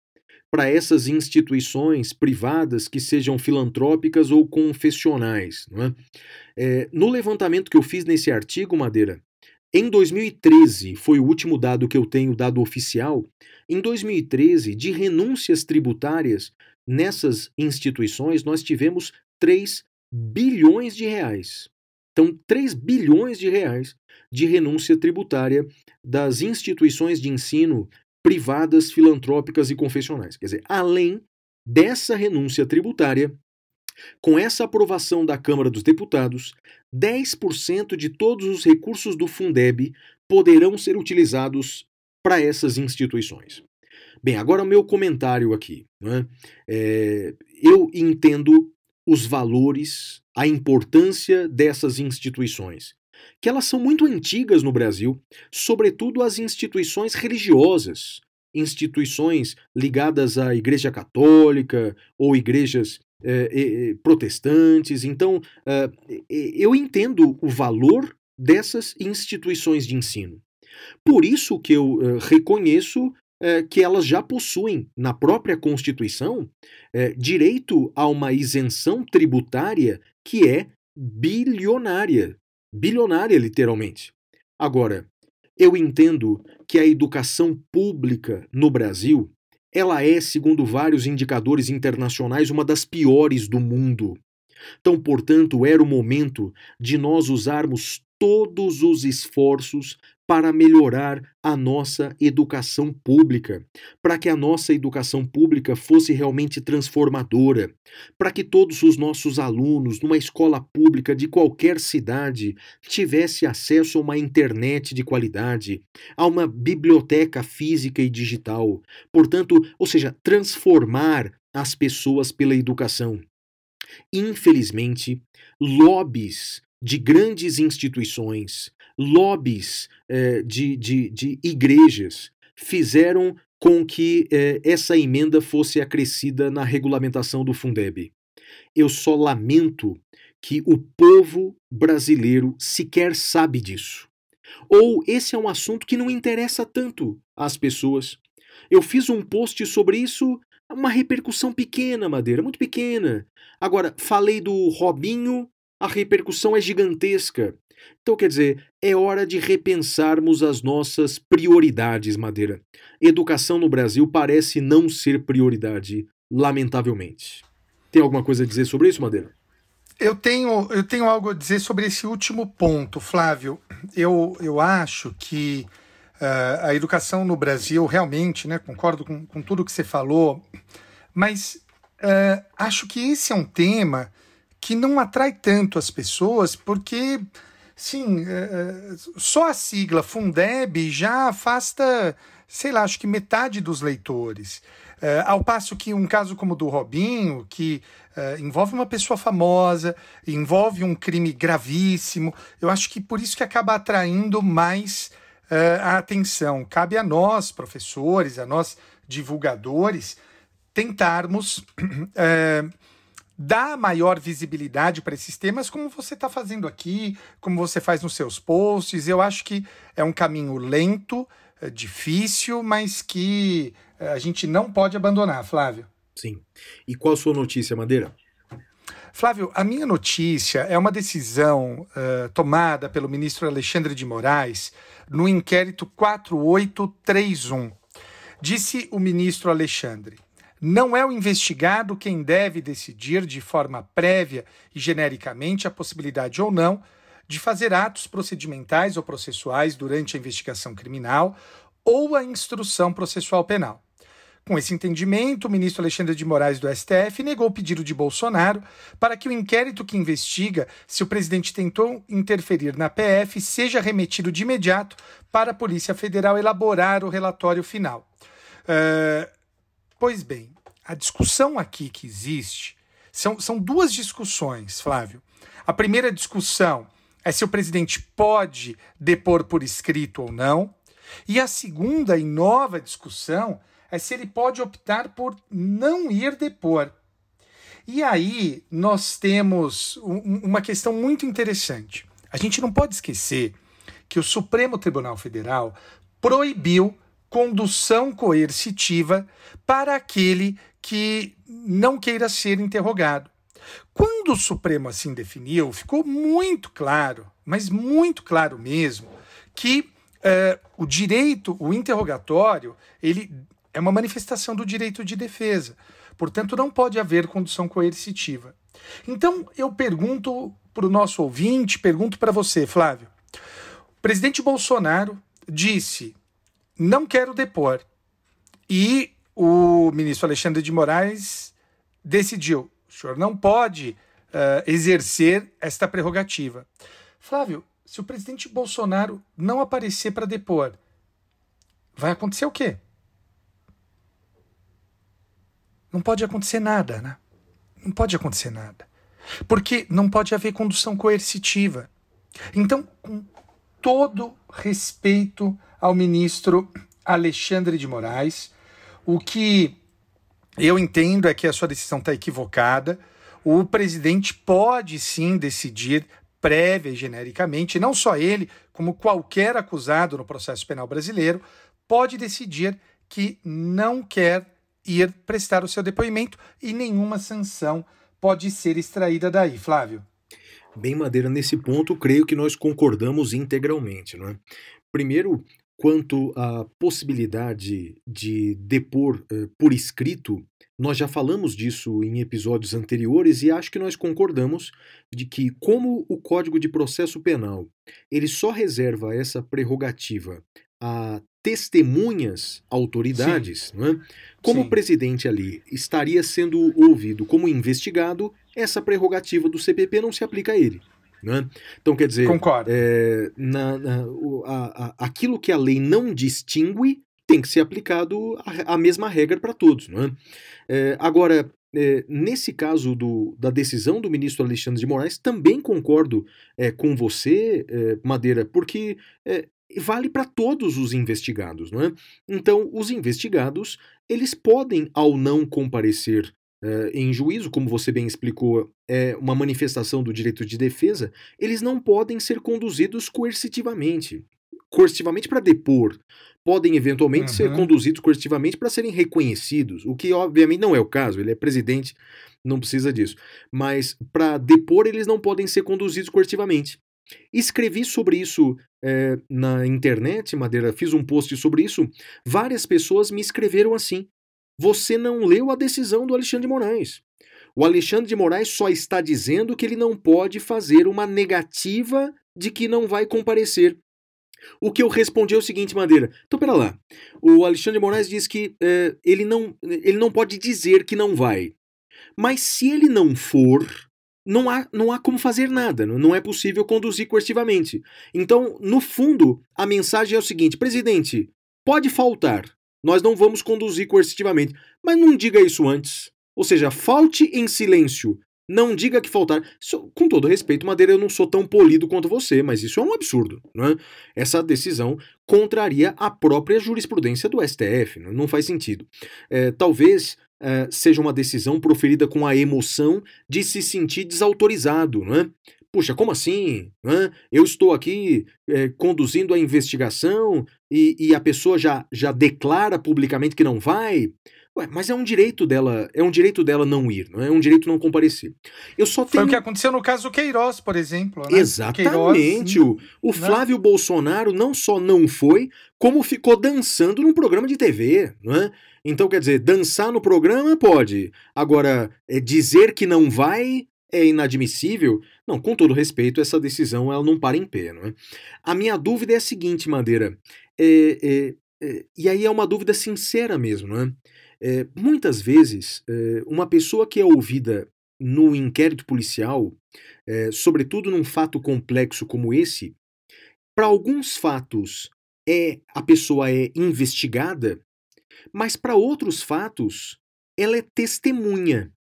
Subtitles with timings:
[0.51, 5.67] para essas instituições privadas que sejam filantrópicas ou confessionais.
[5.71, 5.93] É?
[6.57, 9.21] É, no levantamento que eu fiz nesse artigo, Madeira,
[9.71, 13.23] em 2013, foi o último dado que eu tenho, dado oficial,
[13.69, 16.51] em 2013, de renúncias tributárias
[16.87, 21.69] nessas instituições, nós tivemos 3 bilhões de reais.
[22.19, 23.95] Então, 3 bilhões de reais
[24.29, 25.65] de renúncia tributária
[26.03, 27.89] das instituições de ensino
[28.21, 30.35] privadas, filantrópicas e confessionais.
[30.35, 31.21] Quer dizer, além
[31.65, 33.33] dessa renúncia tributária,
[34.21, 36.53] com essa aprovação da Câmara dos Deputados,
[36.93, 39.93] 10% de todos os recursos do Fundeb
[40.27, 41.85] poderão ser utilizados
[42.21, 43.63] para essas instituições.
[44.21, 45.85] Bem, agora o meu comentário aqui.
[46.01, 46.27] Né?
[46.67, 48.69] É, eu entendo
[49.11, 52.93] os valores, a importância dessas instituições
[53.41, 58.21] que elas são muito antigas no Brasil, sobretudo as instituições religiosas,
[58.53, 65.03] instituições ligadas à Igreja Católica ou igrejas eh, protestantes.
[65.03, 65.89] Então, eh,
[66.29, 70.41] eu entendo o valor dessas instituições de ensino.
[71.03, 72.17] Por isso que eu eh,
[73.41, 76.49] reconheço que elas já possuem, na própria Constituição,
[77.17, 80.67] direito a uma isenção tributária que é
[80.97, 82.37] bilionária
[82.73, 84.13] bilionária, literalmente.
[84.57, 85.07] Agora,
[85.57, 89.29] eu entendo que a educação pública no Brasil,
[89.73, 94.17] ela é, segundo vários indicadores internacionais, uma das piores do mundo.
[94.79, 99.97] Então, portanto, era o momento de nós usarmos todos os esforços
[100.29, 103.65] para melhorar a nossa educação pública,
[103.99, 107.73] para que a nossa educação pública fosse realmente transformadora,
[108.15, 114.01] para que todos os nossos alunos numa escola pública de qualquer cidade tivesse acesso a
[114.01, 115.81] uma internet de qualidade,
[116.15, 118.83] a uma biblioteca física e digital.
[119.11, 123.19] Portanto, ou seja, transformar as pessoas pela educação.
[124.13, 125.19] Infelizmente,
[125.59, 134.97] lobbies de grandes instituições, lobbies eh, de, de, de igrejas, fizeram com que eh, essa
[134.97, 138.11] emenda fosse acrescida na regulamentação do Fundeb.
[138.75, 139.97] Eu só lamento
[140.41, 144.09] que o povo brasileiro sequer sabe disso.
[144.69, 148.17] Ou esse é um assunto que não interessa tanto às pessoas.
[148.69, 150.39] Eu fiz um post sobre isso,
[150.69, 153.25] uma repercussão pequena, Madeira, muito pequena.
[153.61, 157.55] Agora, falei do Robinho a repercussão é gigantesca.
[158.01, 162.61] Então, quer dizer, é hora de repensarmos as nossas prioridades, Madeira.
[163.01, 167.43] Educação no Brasil parece não ser prioridade, lamentavelmente.
[167.91, 169.31] Tem alguma coisa a dizer sobre isso, Madeira?
[169.99, 173.59] Eu tenho, eu tenho algo a dizer sobre esse último ponto, Flávio.
[173.95, 175.65] Eu, eu acho que
[176.21, 180.41] uh, a educação no Brasil, realmente, né, concordo com, com tudo que você falou,
[181.13, 181.61] mas
[182.01, 184.11] uh, acho que esse é um tema
[184.61, 187.19] que não atrai tanto as pessoas, porque,
[187.79, 192.15] sim, é, é, só a sigla Fundeb já afasta,
[192.47, 194.61] sei lá, acho que metade dos leitores.
[195.01, 197.81] É, ao passo que um caso como o do Robinho, que
[198.37, 199.95] envolve uma pessoa famosa,
[200.27, 205.09] envolve um crime gravíssimo, eu acho que por isso que acaba atraindo mais
[205.81, 206.65] a atenção.
[206.65, 208.77] Cabe a nós, professores, a nós,
[209.07, 210.17] divulgadores,
[210.73, 211.63] tentarmos
[213.41, 218.13] dar maior visibilidade para esses temas, como você está fazendo aqui, como você faz nos
[218.13, 219.07] seus posts.
[219.07, 219.65] Eu acho que
[219.95, 221.25] é um caminho lento,
[221.61, 225.87] é difícil, mas que é, a gente não pode abandonar, Flávio.
[226.13, 226.41] Sim.
[226.85, 228.13] E qual a sua notícia, Madeira?
[229.13, 234.73] Flávio, a minha notícia é uma decisão uh, tomada pelo ministro Alexandre de Moraes
[235.09, 237.71] no inquérito 4831.
[238.41, 240.17] Disse o ministro Alexandre:
[240.61, 244.45] não é o investigado quem deve decidir de forma prévia
[244.75, 246.81] e genericamente a possibilidade ou não
[247.27, 251.37] de fazer atos procedimentais ou processuais durante a investigação criminal
[251.85, 253.83] ou a instrução processual penal.
[254.47, 258.63] Com esse entendimento, o ministro Alexandre de Moraes do STF negou o pedido de Bolsonaro
[258.99, 264.31] para que o inquérito que investiga se o presidente tentou interferir na PF seja remetido
[264.31, 264.95] de imediato
[265.31, 268.07] para a Polícia Federal elaborar o relatório final.
[268.63, 269.38] Uh,
[269.99, 270.49] Pois bem,
[270.85, 272.77] a discussão aqui que existe
[273.11, 275.21] são, são duas discussões, Flávio.
[275.67, 276.87] A primeira discussão
[277.21, 280.73] é se o presidente pode depor por escrito ou não.
[281.27, 283.59] E a segunda e nova discussão
[283.91, 286.93] é se ele pode optar por não ir depor.
[287.85, 292.07] E aí nós temos uma questão muito interessante.
[292.31, 293.53] A gente não pode esquecer
[294.07, 295.75] que o Supremo Tribunal Federal
[296.21, 296.97] proibiu
[297.29, 299.27] condução coercitiva
[299.65, 303.29] para aquele que não queira ser interrogado.
[303.93, 309.07] Quando o Supremo assim definiu, ficou muito claro, mas muito claro mesmo,
[309.53, 313.31] que uh, o direito, o interrogatório, ele
[313.73, 315.75] é uma manifestação do direito de defesa.
[316.17, 318.55] Portanto, não pode haver condução coercitiva.
[319.07, 323.07] Então, eu pergunto para o nosso ouvinte, pergunto para você, Flávio.
[323.97, 326.15] O presidente Bolsonaro disse
[326.79, 327.81] não quero depor.
[328.69, 331.53] E o ministro Alexandre de Moraes
[332.03, 333.97] decidiu: o senhor não pode
[334.29, 336.65] uh, exercer esta prerrogativa.
[337.19, 340.73] Flávio, se o presidente Bolsonaro não aparecer para depor,
[341.95, 342.77] vai acontecer o quê?
[345.91, 347.17] Não pode acontecer nada, né?
[347.83, 348.87] Não pode acontecer nada.
[349.47, 351.89] Porque não pode haver condução coercitiva.
[352.53, 353.25] Então, com
[353.81, 356.69] todo respeito ao ministro
[357.05, 358.51] Alexandre de Moraes.
[359.05, 359.75] O que
[360.57, 362.99] eu entendo é que a sua decisão está equivocada.
[363.43, 366.05] O presidente pode sim decidir
[366.41, 371.41] prévia e genericamente, não só ele, como qualquer acusado no processo penal brasileiro,
[371.87, 372.77] pode decidir
[373.07, 374.45] que não quer
[374.85, 377.85] ir prestar o seu depoimento e nenhuma sanção
[378.21, 380.03] pode ser extraída daí, Flávio.
[380.75, 384.15] Bem, Madeira, nesse ponto, creio que nós concordamos integralmente.
[384.17, 384.35] Não é?
[384.91, 385.43] Primeiro,
[385.79, 390.45] quanto à possibilidade de depor uh, por escrito,
[390.77, 394.71] nós já falamos disso em episódios anteriores e acho que nós concordamos
[395.13, 397.65] de que como o Código de Processo Penal
[398.11, 400.43] ele só reserva essa prerrogativa
[400.81, 403.99] a testemunhas autoridades, é?
[404.41, 404.67] como Sim.
[404.67, 410.51] o presidente ali estaria sendo ouvido como investigado, essa prerrogativa do CPP não se aplica
[410.51, 410.81] a ele.
[411.23, 411.47] Né?
[411.81, 412.27] Então, quer dizer,
[412.67, 414.05] é, na, na,
[414.45, 419.07] a, a, aquilo que a lei não distingue tem que ser aplicado a, a mesma
[419.07, 419.87] regra para todos.
[419.87, 420.11] Né?
[420.67, 426.25] É, agora, é, nesse caso do, da decisão do ministro Alexandre de Moraes, também concordo
[426.57, 429.47] é, com você, é, Madeira, porque é,
[429.77, 431.93] vale para todos os investigados, não é?
[432.27, 438.71] Então, os investigados, eles podem, ao não comparecer uh, em juízo, como você bem explicou,
[438.89, 444.23] é uma manifestação do direito de defesa, eles não podem ser conduzidos coercitivamente.
[444.69, 445.97] Coercitivamente para depor.
[446.43, 447.35] Podem eventualmente uhum.
[447.35, 451.35] ser conduzidos coercitivamente para serem reconhecidos, o que obviamente não é o caso, ele é
[451.35, 451.93] presidente,
[452.43, 453.15] não precisa disso.
[453.51, 456.79] Mas para depor, eles não podem ser conduzidos coercitivamente.
[457.33, 461.89] Escrevi sobre isso é, na internet, Madeira, fiz um post sobre isso.
[462.25, 464.07] Várias pessoas me escreveram assim:
[464.59, 467.01] Você não leu a decisão do Alexandre de Moraes.
[467.55, 472.51] O Alexandre de Moraes só está dizendo que ele não pode fazer uma negativa de
[472.51, 473.77] que não vai comparecer.
[474.59, 476.11] O que eu respondi é o seguinte, Madeira.
[476.27, 476.77] Então, pera lá.
[477.21, 481.15] O Alexandre de Moraes diz que é, ele, não, ele não pode dizer que não
[481.15, 481.53] vai.
[482.17, 483.65] Mas se ele não for,
[484.25, 487.81] não há, não há como fazer nada, não é possível conduzir coercitivamente.
[488.13, 491.29] Então, no fundo, a mensagem é o seguinte: presidente,
[491.65, 494.53] pode faltar, nós não vamos conduzir coercitivamente,
[494.83, 496.11] mas não diga isso antes.
[496.35, 498.17] Ou seja, falte em silêncio.
[498.49, 499.43] Não diga que faltar.
[499.93, 502.93] Com todo respeito, Madeira, eu não sou tão polido quanto você, mas isso é um
[502.93, 503.39] absurdo.
[503.53, 503.75] Não é?
[504.15, 507.99] Essa decisão contraria a própria jurisprudência do STF.
[507.99, 508.87] Não, faz sentido.
[509.29, 515.15] É, talvez uh, seja uma decisão proferida com a emoção de se sentir desautorizado, não
[515.15, 515.29] é?
[515.71, 516.71] Puxa, como assim?
[516.83, 517.11] É?
[517.31, 523.35] Eu estou aqui é, conduzindo a investigação e, e, a pessoa já, já declara publicamente
[523.35, 524.11] que não vai.
[524.57, 527.27] Ué, mas é um direito dela, é um direito dela não ir, não é?
[527.27, 528.33] é um direito não comparecer.
[528.77, 529.21] Eu só tenho...
[529.21, 531.23] Foi o que aconteceu no caso do Queiroz, por exemplo.
[531.29, 531.37] Né?
[531.37, 532.55] Exatamente.
[532.55, 533.13] Queiroz, o, o né?
[533.13, 533.61] Flávio né?
[533.61, 538.51] Bolsonaro não só não foi, como ficou dançando num programa de TV, não é?
[538.83, 541.11] Então, quer dizer, dançar no programa pode.
[541.35, 545.01] Agora, é, dizer que não vai é inadmissível.
[545.27, 547.73] Não, com todo respeito, essa decisão ela não para em pé.
[547.73, 547.93] Não é?
[548.43, 550.17] A minha dúvida é a seguinte, Madeira.
[550.57, 553.67] É, é, é, e aí é uma dúvida sincera mesmo.
[553.67, 553.93] Não é?
[554.41, 557.67] é muitas vezes, é, uma pessoa que é ouvida
[557.99, 559.53] no inquérito policial,
[560.31, 562.73] sobretudo num fato complexo como esse,
[563.53, 564.89] para alguns fatos
[565.27, 567.59] é a pessoa é investigada
[568.31, 569.97] mas para outros fatos,
[570.37, 571.71] ela é testemunha.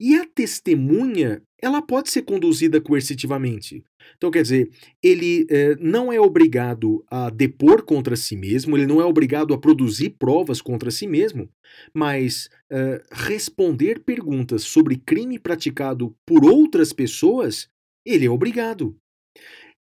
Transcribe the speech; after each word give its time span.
E 0.00 0.16
a 0.16 0.26
testemunha, 0.26 1.42
ela 1.60 1.80
pode 1.80 2.10
ser 2.10 2.22
conduzida 2.22 2.80
coercitivamente. 2.80 3.84
Então, 4.16 4.30
quer 4.30 4.42
dizer, 4.42 4.70
ele 5.02 5.46
eh, 5.48 5.76
não 5.80 6.12
é 6.12 6.20
obrigado 6.20 7.04
a 7.08 7.30
depor 7.30 7.84
contra 7.84 8.16
si 8.16 8.36
mesmo, 8.36 8.76
ele 8.76 8.86
não 8.86 9.00
é 9.00 9.04
obrigado 9.04 9.54
a 9.54 9.58
produzir 9.58 10.10
provas 10.18 10.60
contra 10.60 10.90
si 10.90 11.06
mesmo, 11.06 11.48
mas 11.94 12.48
eh, 12.70 13.02
responder 13.12 14.00
perguntas 14.00 14.62
sobre 14.62 14.96
crime 14.96 15.38
praticado 15.38 16.14
por 16.26 16.44
outras 16.44 16.92
pessoas, 16.92 17.68
ele 18.04 18.26
é 18.26 18.30
obrigado. 18.30 18.96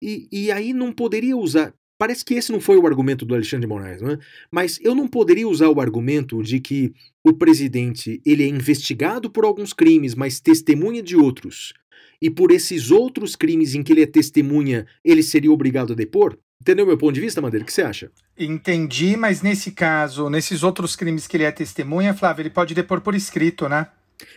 E, 0.01 0.28
e 0.32 0.51
aí 0.51 0.74
não 0.74 0.91
poderia 0.91 1.36
usar. 1.36 1.74
Parece 1.99 2.23
que 2.23 2.35
esse 2.35 2.49
não 2.49 2.61
foi 2.61 2.77
o 2.77 2.87
argumento 2.87 3.25
do 3.25 3.35
Alexandre 3.35 3.67
de 3.67 3.67
Moraes, 3.67 4.01
não 4.01 4.11
é? 4.11 4.19
Mas 4.49 4.79
eu 4.81 4.95
não 4.95 5.05
poderia 5.05 5.45
usar 5.45 5.67
o 5.67 5.81
argumento 5.81 6.41
de 6.41 6.61
que 6.61 6.93
o 7.21 7.33
presidente 7.33 8.21
ele 8.25 8.41
é 8.41 8.47
investigado 8.47 9.29
por 9.29 9.43
alguns 9.43 9.73
crimes, 9.73 10.15
mas 10.15 10.39
testemunha 10.39 11.03
de 11.03 11.17
outros. 11.17 11.73
E 12.21 12.29
por 12.29 12.51
esses 12.51 12.89
outros 12.89 13.35
crimes 13.35 13.75
em 13.75 13.83
que 13.83 13.91
ele 13.91 14.01
é 14.01 14.05
testemunha, 14.05 14.87
ele 15.03 15.21
seria 15.21 15.51
obrigado 15.51 15.91
a 15.91 15.95
depor? 15.95 16.37
Entendeu 16.61 16.85
meu 16.85 16.97
ponto 16.97 17.13
de 17.13 17.19
vista, 17.19 17.41
Madeira? 17.41 17.63
O 17.63 17.65
que 17.65 17.73
você 17.73 17.81
acha? 17.81 18.09
Entendi, 18.37 19.17
mas 19.17 19.41
nesse 19.41 19.71
caso, 19.71 20.29
nesses 20.29 20.63
outros 20.63 20.95
crimes 20.95 21.27
que 21.27 21.35
ele 21.35 21.43
é 21.43 21.51
testemunha, 21.51 22.13
Flávio, 22.13 22.43
ele 22.43 22.49
pode 22.49 22.73
depor 22.73 23.01
por 23.01 23.13
escrito, 23.13 23.67
né? 23.67 23.87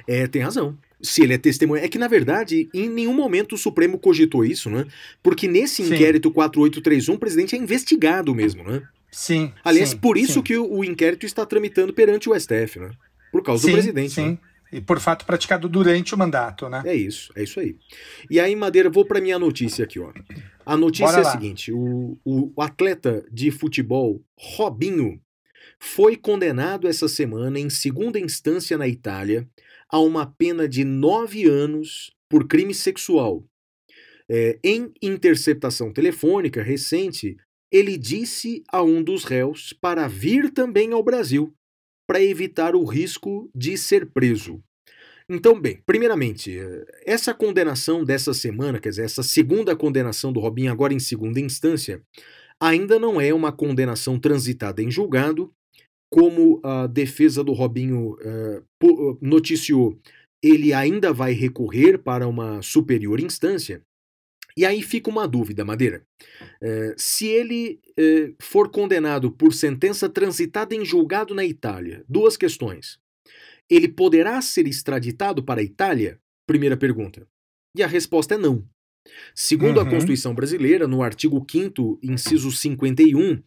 É, 0.07 0.27
tem 0.27 0.43
razão 0.43 0.79
se 1.03 1.23
ele 1.23 1.35
é 1.35 1.39
testemunha. 1.39 1.83
É 1.83 1.89
que, 1.89 1.99
na 1.99 2.07
verdade, 2.07 2.69
em 2.73 2.89
nenhum 2.89 3.13
momento 3.13 3.55
o 3.55 3.59
Supremo 3.59 3.99
cogitou 3.99 4.45
isso, 4.45 4.71
né? 4.71 4.87
Porque 5.23 5.49
nesse 5.49 5.85
sim. 5.85 5.93
inquérito 5.93 6.31
4831, 6.31 7.15
o 7.15 7.19
presidente 7.19 7.57
é 7.57 7.59
investigado 7.59 8.35
mesmo, 8.35 8.63
né? 8.63 8.83
Sim. 9.11 9.53
Aliás, 9.65 9.91
sim, 9.91 9.99
por 9.99 10.17
isso 10.17 10.35
sim. 10.35 10.43
que 10.43 10.57
o, 10.57 10.85
inquérito 10.85 11.27
está 11.27 11.45
tramitando 11.45 11.93
perante 11.93 12.31
o 12.31 12.39
STF, 12.39 12.79
né? 12.79 12.91
Por 13.31 13.43
causa 13.43 13.67
do 13.67 13.73
presidente. 13.73 14.15
Sim. 14.15 14.31
Né? 14.31 14.39
E 14.73 14.81
por 14.81 14.99
fato 15.01 15.27
praticado 15.27 15.69
durante 15.69 16.15
o 16.15 16.19
mandato, 16.19 16.67
né? 16.67 16.83
É 16.87 16.95
isso, 16.95 17.31
é 17.37 17.43
isso 17.43 17.61
aí. 17.61 17.77
E 18.31 18.41
aí, 18.41 18.57
Madeira, 18.57 18.89
vou 18.89 19.05
para 19.05 19.21
minha 19.21 19.39
notícia 19.39 19.85
aqui, 19.85 20.01
ó. 20.01 20.13
A 20.65 20.79
notícia 20.79 21.07
Bora 21.09 21.19
é 21.19 21.21
a 21.21 21.25
lá. 21.25 21.33
seguinte: 21.33 21.71
o, 21.71 22.17
o 22.25 22.63
atleta 22.63 23.23
de 23.31 23.51
futebol 23.51 24.23
Robinho 24.35 25.21
foi 25.79 26.17
condenado 26.17 26.89
essa 26.89 27.07
semana 27.07 27.59
em 27.59 27.69
segunda 27.69 28.19
instância 28.19 28.79
na 28.79 28.89
Itália 28.89 29.47
a 29.93 30.01
uma 30.01 30.27
pena 30.27 30.67
de 30.67 30.85
nove 30.85 31.45
anos 31.45 32.11
por 32.29 32.49
crime 32.49 32.75
sexual. 32.75 33.45
É, 34.29 34.59
em 34.65 34.91
interceptação 35.03 35.93
telefônica 35.93 36.63
recente, 36.63 37.37
ele 37.71 37.99
disse 37.99 38.63
a 38.73 38.83
um 38.83 39.03
dos 39.03 39.25
réus 39.25 39.75
para 39.75 40.09
vir 40.09 40.51
também 40.51 40.93
ao 40.93 41.03
Brasil, 41.03 41.55
para 42.07 42.23
evitar 42.23 42.75
o 42.75 42.85
risco 42.85 43.51
de 43.55 43.77
ser 43.77 44.11
preso. 44.11 44.63
Então, 45.29 45.61
bem, 45.61 45.83
primeiramente, 45.87 46.59
essa 47.07 47.33
condenação 47.33 48.05
dessa 48.05 48.35
semana, 48.35 48.81
quer 48.81 48.91
dizer, 48.91 49.05
essa 49.05 49.23
segunda 49.23 49.77
condenação 49.77 50.33
do 50.33 50.41
Robinho, 50.41 50.73
agora 50.73 50.93
em 50.93 50.99
segunda 50.99 51.41
instância, 51.41 52.03
ainda 52.61 52.99
não 52.99 53.21
é 53.21 53.33
uma 53.33 53.53
condenação 53.53 54.19
transitada 54.19 54.83
em 54.83 54.91
julgado, 54.91 55.53
como 56.13 56.61
a 56.63 56.87
defesa 56.87 57.43
do 57.43 57.55
Robinho 57.55 58.19
uh, 58.21 59.19
noticiou, 59.19 59.99
ele 60.43 60.75
ainda 60.75 61.11
vai 61.11 61.33
recorrer 61.33 61.97
para 61.97 62.29
uma 62.29 62.61
superior 62.61 63.19
instância. 63.19 63.83
E 64.55 64.67
aí 64.67 64.83
fica 64.83 65.09
uma 65.09 65.27
dúvida, 65.27 65.65
Madeira. 65.65 66.07
É, 66.61 66.95
se 66.99 67.27
ele 67.27 67.81
é, 67.99 68.35
for 68.43 68.71
condenado 68.71 69.33
por 69.33 69.55
sentença 69.55 70.07
transitada 70.07 70.75
em 70.75 70.85
julgado 70.85 71.35
na 71.35 71.47
Itália, 71.47 72.05
duas 72.07 72.37
questões. 72.37 72.99
Ele 73.71 73.89
poderá 73.89 74.43
ser 74.43 74.67
extraditado 74.69 75.43
para 75.43 75.63
a 75.63 75.65
Itália? 75.65 76.21
Primeira 76.47 76.77
pergunta. 76.77 77.27
E 77.75 77.83
a 77.83 77.87
resposta 77.87 78.35
é 78.35 78.39
não. 78.39 78.69
Segundo 79.35 79.79
uhum. 79.79 79.87
a 79.87 79.89
Constituição 79.89 80.35
brasileira, 80.35 80.87
no 80.87 81.03
artigo 81.03 81.43
5, 81.51 82.01
inciso 82.03 82.53
51, 82.53 83.43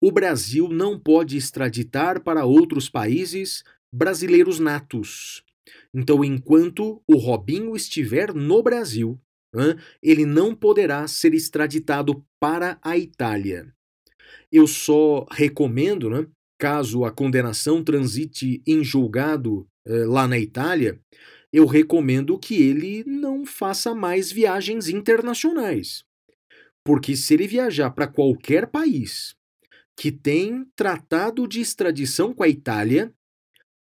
o 0.00 0.10
Brasil 0.10 0.68
não 0.68 0.98
pode 0.98 1.36
extraditar 1.36 2.22
para 2.22 2.44
outros 2.44 2.88
países 2.88 3.62
brasileiros 3.92 4.58
natos. 4.58 5.42
Então, 5.92 6.24
enquanto 6.24 7.02
o 7.06 7.16
Robinho 7.16 7.76
estiver 7.76 8.32
no 8.32 8.62
Brasil, 8.62 9.20
ele 10.02 10.24
não 10.24 10.54
poderá 10.54 11.06
ser 11.06 11.34
extraditado 11.34 12.24
para 12.40 12.78
a 12.82 12.96
Itália. 12.96 13.72
Eu 14.50 14.66
só 14.66 15.26
recomendo, 15.30 16.08
né, 16.08 16.26
caso 16.58 17.04
a 17.04 17.10
condenação 17.10 17.82
transite 17.82 18.62
em 18.66 18.82
julgado 18.84 19.66
eh, 19.86 20.04
lá 20.04 20.28
na 20.28 20.38
Itália, 20.38 21.00
eu 21.52 21.66
recomendo 21.66 22.38
que 22.38 22.62
ele 22.62 23.02
não 23.04 23.44
faça 23.44 23.94
mais 23.94 24.30
viagens 24.30 24.88
internacionais. 24.88 26.04
Porque 26.84 27.16
se 27.16 27.34
ele 27.34 27.46
viajar 27.46 27.90
para 27.90 28.06
qualquer 28.06 28.68
país 28.68 29.34
que 30.00 30.10
tem 30.10 30.64
tratado 30.74 31.46
de 31.46 31.60
extradição 31.60 32.32
com 32.32 32.42
a 32.42 32.48
Itália, 32.48 33.12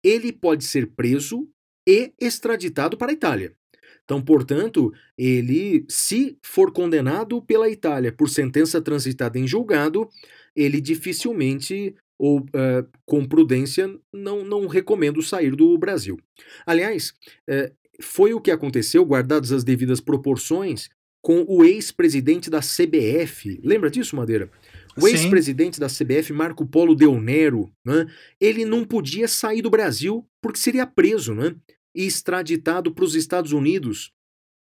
ele 0.03 0.33
pode 0.33 0.65
ser 0.65 0.89
preso 0.89 1.49
e 1.89 2.13
extraditado 2.21 2.99
para 2.99 3.13
a 3.13 3.15
Itália. 3.15 3.55
Então, 4.03 4.21
portanto, 4.21 4.93
ele, 5.17 5.87
se 5.89 6.37
for 6.43 6.73
condenado 6.73 7.41
pela 7.41 7.71
Itália 7.71 8.11
por 8.11 8.29
sentença 8.29 8.81
transitada 8.81 9.39
em 9.39 9.47
julgado, 9.47 10.09
ele 10.57 10.81
dificilmente 10.81 11.95
ou 12.19 12.41
uh, 12.41 12.85
com 13.07 13.25
prudência 13.25 13.89
não, 14.13 14.45
não 14.45 14.67
recomendo 14.67 15.23
sair 15.23 15.55
do 15.55 15.79
Brasil. 15.79 16.19
Aliás, 16.67 17.15
uh, 17.49 17.73
foi 18.03 18.35
o 18.35 18.41
que 18.41 18.51
aconteceu, 18.51 19.05
guardadas 19.05 19.53
as 19.53 19.63
devidas 19.63 20.01
proporções, 20.01 20.89
com 21.23 21.45
o 21.49 21.65
ex-presidente 21.65 22.51
da 22.51 22.61
CBF. 22.61 23.61
Lembra 23.63 23.91
disso, 23.91 24.17
Madeira? 24.17 24.51
O 25.01 25.09
ex-presidente 25.09 25.79
da 25.81 25.87
CBF, 25.87 26.33
Marco 26.33 26.67
Polo 26.67 26.95
Del 26.95 27.21
Nero, 27.21 27.71
né, 27.85 28.07
ele 28.41 28.65
não 28.65 28.85
podia 28.85 29.29
sair 29.29 29.63
do 29.63 29.71
Brasil 29.71 30.27
porque 30.41 30.59
seria 30.59 30.87
preso. 30.87 31.35
Né? 31.35 31.55
e 31.99 32.07
extraditado 32.07 32.95
para 32.95 33.05
os 33.05 33.17
Estados 33.17 33.53
Unidos. 33.53 34.13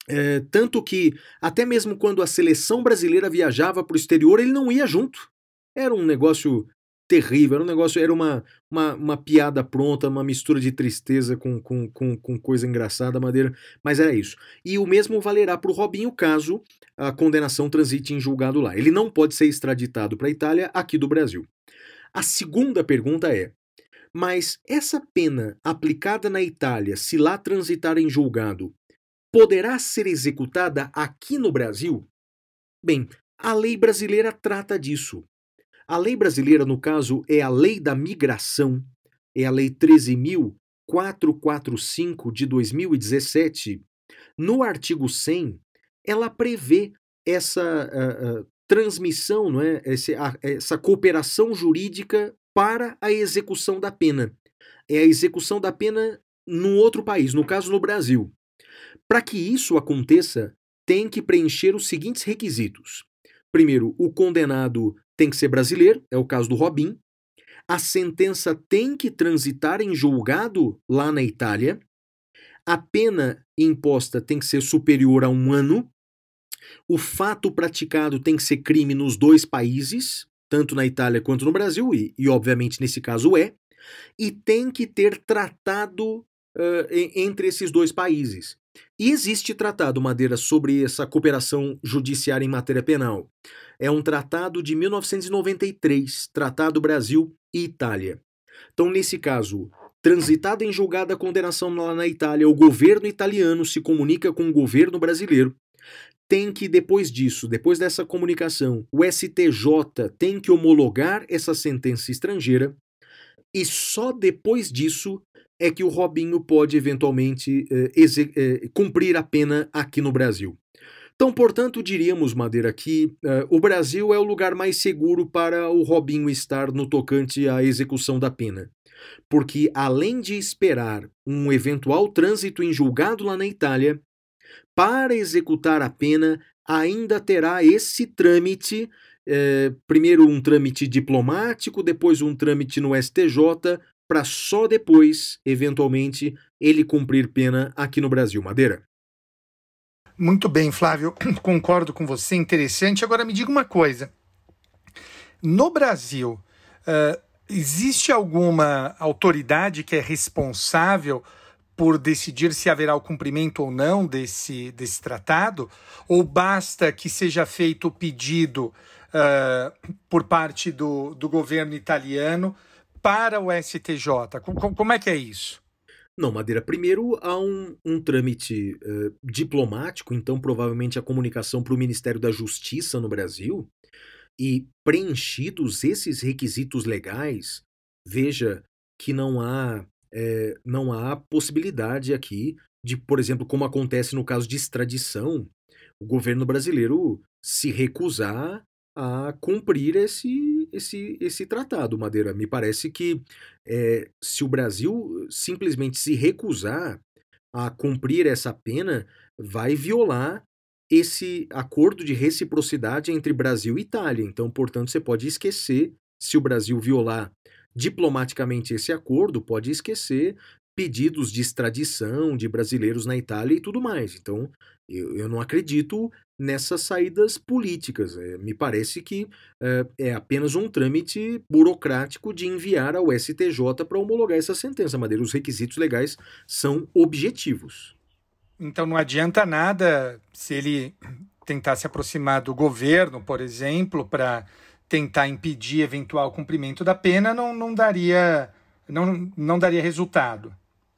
É, 0.06 0.40
tanto 0.50 0.82
que, 0.82 1.14
até 1.40 1.64
mesmo 1.64 1.96
quando 1.96 2.22
a 2.22 2.26
seleção 2.26 2.82
brasileira 2.82 3.30
viajava 3.30 3.82
para 3.82 3.94
o 3.94 3.96
exterior, 3.96 4.38
ele 4.38 4.52
não 4.52 4.70
ia 4.70 4.86
junto. 4.86 5.30
Era 5.74 5.94
um 5.94 6.04
negócio 6.04 6.66
terrível, 7.12 7.56
era 7.56 7.64
um 7.64 7.66
negócio, 7.66 8.02
era 8.02 8.10
uma, 8.10 8.42
uma, 8.70 8.94
uma 8.94 9.16
piada 9.18 9.62
pronta, 9.62 10.08
uma 10.08 10.24
mistura 10.24 10.58
de 10.58 10.72
tristeza 10.72 11.36
com, 11.36 11.60
com, 11.60 11.86
com, 11.90 12.16
com 12.16 12.40
coisa 12.40 12.66
engraçada, 12.66 13.20
madeira, 13.20 13.52
mas 13.84 14.00
era 14.00 14.14
isso. 14.14 14.34
E 14.64 14.78
o 14.78 14.86
mesmo 14.86 15.20
valerá 15.20 15.58
para 15.58 15.70
o 15.70 15.74
Robinho 15.74 16.10
caso 16.10 16.62
a 16.96 17.12
condenação 17.12 17.68
transite 17.68 18.14
em 18.14 18.20
julgado 18.20 18.62
lá. 18.62 18.74
Ele 18.74 18.90
não 18.90 19.10
pode 19.10 19.34
ser 19.34 19.44
extraditado 19.44 20.16
para 20.16 20.28
a 20.28 20.30
Itália 20.30 20.70
aqui 20.72 20.96
do 20.96 21.06
Brasil. 21.06 21.46
A 22.14 22.22
segunda 22.22 22.82
pergunta 22.82 23.28
é: 23.28 23.52
mas 24.14 24.58
essa 24.66 24.98
pena 25.12 25.58
aplicada 25.62 26.30
na 26.30 26.40
Itália, 26.40 26.96
se 26.96 27.18
lá 27.18 27.36
transitar 27.36 27.98
em 27.98 28.08
julgado, 28.08 28.74
poderá 29.30 29.78
ser 29.78 30.06
executada 30.06 30.90
aqui 30.94 31.36
no 31.36 31.52
Brasil? 31.52 32.08
Bem, 32.82 33.06
a 33.36 33.52
lei 33.52 33.76
brasileira 33.76 34.32
trata 34.32 34.78
disso. 34.78 35.22
A 35.92 35.98
lei 35.98 36.16
brasileira, 36.16 36.64
no 36.64 36.80
caso, 36.80 37.22
é 37.28 37.42
a 37.42 37.50
Lei 37.50 37.78
da 37.78 37.94
Migração, 37.94 38.82
é 39.36 39.44
a 39.44 39.50
Lei 39.50 39.68
13.445 39.68 42.32
de 42.32 42.46
2017. 42.46 43.82
No 44.38 44.62
artigo 44.62 45.06
100, 45.06 45.60
ela 46.02 46.30
prevê 46.30 46.94
essa 47.26 47.90
uh, 47.92 48.40
uh, 48.40 48.46
transmissão, 48.66 49.50
não 49.50 49.60
é? 49.60 49.82
Esse, 49.84 50.14
a, 50.14 50.34
essa 50.40 50.78
cooperação 50.78 51.52
jurídica 51.52 52.34
para 52.54 52.96
a 52.98 53.12
execução 53.12 53.78
da 53.78 53.92
pena. 53.92 54.34
É 54.88 54.96
a 54.96 55.04
execução 55.04 55.60
da 55.60 55.70
pena 55.70 56.18
num 56.46 56.78
outro 56.78 57.02
país, 57.02 57.34
no 57.34 57.44
caso 57.44 57.70
no 57.70 57.78
Brasil. 57.78 58.32
Para 59.06 59.20
que 59.20 59.36
isso 59.36 59.76
aconteça, 59.76 60.56
tem 60.86 61.06
que 61.06 61.20
preencher 61.20 61.74
os 61.74 61.86
seguintes 61.86 62.22
requisitos. 62.22 63.04
Primeiro, 63.52 63.94
o 63.98 64.10
condenado 64.10 64.96
tem 65.16 65.30
que 65.30 65.36
ser 65.36 65.48
brasileiro, 65.48 66.04
é 66.10 66.16
o 66.16 66.24
caso 66.24 66.48
do 66.48 66.54
Robin. 66.54 66.98
A 67.68 67.78
sentença 67.78 68.54
tem 68.68 68.96
que 68.96 69.10
transitar 69.10 69.80
em 69.80 69.94
julgado 69.94 70.80
lá 70.88 71.12
na 71.12 71.22
Itália. 71.22 71.78
A 72.66 72.76
pena 72.76 73.44
imposta 73.58 74.20
tem 74.20 74.38
que 74.38 74.46
ser 74.46 74.62
superior 74.62 75.24
a 75.24 75.28
um 75.28 75.52
ano. 75.52 75.88
O 76.88 76.98
fato 76.98 77.50
praticado 77.50 78.20
tem 78.20 78.36
que 78.36 78.42
ser 78.42 78.58
crime 78.58 78.94
nos 78.94 79.16
dois 79.16 79.44
países 79.44 80.26
tanto 80.52 80.74
na 80.74 80.84
Itália 80.84 81.18
quanto 81.18 81.46
no 81.46 81.52
Brasil, 81.52 81.94
e, 81.94 82.14
e 82.18 82.28
obviamente 82.28 82.78
nesse 82.78 83.00
caso 83.00 83.38
é, 83.38 83.54
e 84.18 84.30
tem 84.30 84.70
que 84.70 84.86
ter 84.86 85.16
tratado 85.16 86.18
uh, 86.18 86.86
entre 86.90 87.46
esses 87.46 87.70
dois 87.70 87.90
países. 87.90 88.58
E 88.98 89.10
existe 89.10 89.54
tratado, 89.54 90.00
Madeira, 90.00 90.36
sobre 90.36 90.84
essa 90.84 91.06
cooperação 91.06 91.78
judiciária 91.82 92.44
em 92.44 92.48
matéria 92.48 92.82
penal. 92.82 93.28
É 93.78 93.90
um 93.90 94.02
tratado 94.02 94.62
de 94.62 94.74
1993, 94.74 96.28
Tratado 96.32 96.80
Brasil 96.80 97.34
e 97.52 97.64
Itália. 97.64 98.20
Então, 98.72 98.90
nesse 98.90 99.18
caso, 99.18 99.70
transitada 100.00 100.64
em 100.64 100.72
julgada 100.72 101.14
a 101.14 101.16
condenação 101.16 101.74
lá 101.74 101.94
na 101.94 102.06
Itália, 102.06 102.48
o 102.48 102.54
governo 102.54 103.06
italiano 103.06 103.64
se 103.64 103.80
comunica 103.80 104.32
com 104.32 104.48
o 104.48 104.52
governo 104.52 104.98
brasileiro 104.98 105.56
tem 106.32 106.50
que, 106.50 106.66
depois 106.66 107.12
disso, 107.12 107.46
depois 107.46 107.78
dessa 107.78 108.06
comunicação, 108.06 108.86
o 108.90 109.04
STJ 109.04 110.08
tem 110.16 110.40
que 110.40 110.50
homologar 110.50 111.26
essa 111.28 111.52
sentença 111.52 112.10
estrangeira 112.10 112.74
e 113.54 113.66
só 113.66 114.12
depois 114.12 114.72
disso 114.72 115.20
é 115.62 115.70
que 115.70 115.84
o 115.84 115.88
Robinho 115.88 116.40
pode 116.40 116.76
eventualmente 116.76 117.64
eh, 117.70 117.92
eh, 118.34 118.68
cumprir 118.74 119.16
a 119.16 119.22
pena 119.22 119.68
aqui 119.72 120.00
no 120.00 120.10
Brasil. 120.10 120.58
Então, 121.14 121.32
portanto, 121.32 121.80
diríamos, 121.84 122.34
Madeira, 122.34 122.72
que 122.72 123.14
eh, 123.24 123.46
o 123.48 123.60
Brasil 123.60 124.12
é 124.12 124.18
o 124.18 124.24
lugar 124.24 124.56
mais 124.56 124.78
seguro 124.78 125.24
para 125.24 125.70
o 125.70 125.84
Robinho 125.84 126.28
estar 126.28 126.72
no 126.72 126.84
tocante 126.84 127.48
à 127.48 127.62
execução 127.62 128.18
da 128.18 128.28
pena. 128.28 128.68
Porque, 129.28 129.70
além 129.72 130.20
de 130.20 130.34
esperar 130.34 131.08
um 131.24 131.52
eventual 131.52 132.08
trânsito 132.08 132.60
em 132.60 132.72
julgado 132.72 133.22
lá 133.22 133.36
na 133.36 133.46
Itália, 133.46 134.00
para 134.74 135.14
executar 135.14 135.80
a 135.80 135.88
pena, 135.88 136.40
ainda 136.66 137.20
terá 137.20 137.62
esse 137.62 138.04
trâmite, 138.04 138.90
é, 139.24 139.72
primeiro 139.86 140.26
um 140.26 140.40
trâmite 140.40 140.88
diplomático, 140.88 141.84
depois 141.84 142.20
um 142.20 142.34
trâmite 142.34 142.80
no 142.80 143.00
STJ, 143.00 143.78
para 144.12 144.24
só 144.24 144.68
depois, 144.68 145.38
eventualmente, 145.42 146.34
ele 146.60 146.84
cumprir 146.84 147.32
pena 147.32 147.72
aqui 147.74 147.98
no 147.98 148.10
Brasil. 148.10 148.42
Madeira. 148.42 148.82
Muito 150.18 150.50
bem, 150.50 150.70
Flávio, 150.70 151.14
concordo 151.40 151.94
com 151.94 152.06
você, 152.06 152.36
interessante. 152.36 153.06
Agora 153.06 153.24
me 153.24 153.32
diga 153.32 153.50
uma 153.50 153.64
coisa: 153.64 154.12
no 155.42 155.70
Brasil, 155.70 156.38
uh, 156.86 157.18
existe 157.48 158.12
alguma 158.12 158.94
autoridade 158.98 159.82
que 159.82 159.96
é 159.96 160.00
responsável 160.00 161.24
por 161.74 161.96
decidir 161.96 162.52
se 162.52 162.68
haverá 162.68 162.94
o 162.94 163.00
cumprimento 163.00 163.62
ou 163.62 163.70
não 163.70 164.06
desse, 164.06 164.72
desse 164.72 165.00
tratado? 165.00 165.70
Ou 166.06 166.22
basta 166.22 166.92
que 166.92 167.08
seja 167.08 167.46
feito 167.46 167.88
o 167.88 167.90
pedido 167.90 168.74
uh, 169.08 169.94
por 170.06 170.24
parte 170.24 170.70
do, 170.70 171.14
do 171.14 171.30
governo 171.30 171.72
italiano 171.72 172.54
para 173.02 173.40
o 173.40 173.50
STJ? 173.50 174.40
Como, 174.42 174.74
como 174.74 174.92
é 174.92 174.98
que 174.98 175.10
é 175.10 175.16
isso? 175.16 175.60
Não, 176.16 176.30
Madeira, 176.30 176.62
primeiro 176.62 177.18
há 177.22 177.38
um, 177.38 177.76
um 177.84 178.00
trâmite 178.00 178.74
uh, 178.74 179.14
diplomático, 179.24 180.14
então 180.14 180.40
provavelmente 180.40 180.98
a 180.98 181.02
comunicação 181.02 181.62
para 181.62 181.74
o 181.74 181.78
Ministério 181.78 182.20
da 182.20 182.30
Justiça 182.30 183.00
no 183.00 183.08
Brasil, 183.08 183.68
e 184.38 184.66
preenchidos 184.84 185.84
esses 185.84 186.22
requisitos 186.22 186.84
legais, 186.84 187.62
veja 188.06 188.62
que 189.00 189.12
não 189.12 189.40
há 189.40 189.86
é, 190.12 190.54
não 190.64 190.92
há 190.92 191.16
possibilidade 191.16 192.12
aqui 192.12 192.56
de, 192.84 192.96
por 192.96 193.18
exemplo, 193.18 193.46
como 193.46 193.64
acontece 193.64 194.14
no 194.14 194.24
caso 194.24 194.46
de 194.46 194.56
extradição, 194.56 195.48
o 196.00 196.04
governo 196.04 196.44
brasileiro 196.44 197.22
se 197.42 197.70
recusar 197.70 198.62
a 198.94 199.32
cumprir 199.40 199.96
esse, 199.96 200.61
esse, 200.72 201.18
esse 201.20 201.46
tratado, 201.46 201.98
Madeira. 201.98 202.32
Me 202.32 202.46
parece 202.46 202.90
que 202.90 203.20
é, 203.66 204.08
se 204.22 204.42
o 204.42 204.48
Brasil 204.48 205.26
simplesmente 205.30 205.98
se 205.98 206.14
recusar 206.14 207.00
a 207.54 207.70
cumprir 207.70 208.26
essa 208.26 208.52
pena, 208.52 209.06
vai 209.38 209.74
violar 209.74 210.42
esse 210.90 211.46
acordo 211.50 212.04
de 212.04 212.12
reciprocidade 212.12 213.12
entre 213.12 213.32
Brasil 213.32 213.78
e 213.78 213.82
Itália. 213.82 214.24
Então, 214.24 214.50
portanto, 214.50 214.90
você 214.90 215.00
pode 215.00 215.26
esquecer, 215.26 215.92
se 216.20 216.36
o 216.36 216.40
Brasil 216.40 216.78
violar 216.80 217.32
diplomaticamente 217.74 218.74
esse 218.74 218.92
acordo, 218.92 219.40
pode 219.40 219.70
esquecer 219.70 220.36
pedidos 220.76 221.30
de 221.30 221.40
extradição 221.40 222.36
de 222.36 222.48
brasileiros 222.48 223.04
na 223.04 223.16
Itália 223.16 223.56
e 223.56 223.60
tudo 223.60 223.80
mais. 223.80 224.16
Então, 224.16 224.50
eu, 224.88 225.16
eu 225.16 225.28
não 225.28 225.40
acredito 225.40 226.10
nessas 226.42 226.80
saídas 226.80 227.38
políticas. 227.38 228.16
É, 228.16 228.36
me 228.38 228.52
parece 228.52 229.00
que 229.00 229.28
é, 229.60 229.86
é, 229.96 230.12
apenas 230.12 230.56
um 230.56 230.68
trâmite 230.68 231.40
burocrático 231.48 232.34
de 232.34 232.48
enviar 232.48 232.96
ao 232.96 233.12
STJ 233.12 233.84
para 233.88 233.98
homologar 233.98 234.36
essa 234.36 234.52
sentença. 234.52 234.98
Madeira, 234.98 235.22
os 235.22 235.32
requisitos 235.32 235.76
legais 235.76 236.16
são 236.44 236.88
objetivos. 236.92 237.96
Então 238.58 238.84
não 238.84 238.96
adianta 238.96 239.46
nada 239.46 240.20
se 240.32 240.54
ele 240.54 240.94
tentar 241.46 241.76
se 241.76 241.86
aproximar 241.86 242.42
do 242.42 242.52
governo, 242.52 243.22
por 243.22 243.40
exemplo, 243.40 244.04
para 244.04 244.44
tentar 244.88 245.28
impedir 245.28 245.82
eventual 245.82 246.32
cumprimento 246.32 246.82
da 246.82 246.94
pena, 246.94 247.32
não, 247.32 247.54
não 247.54 247.72
daria 247.72 248.50
não, 248.88 249.30
não 249.36 249.58
daria 249.60 249.80
resultado. 249.80 250.52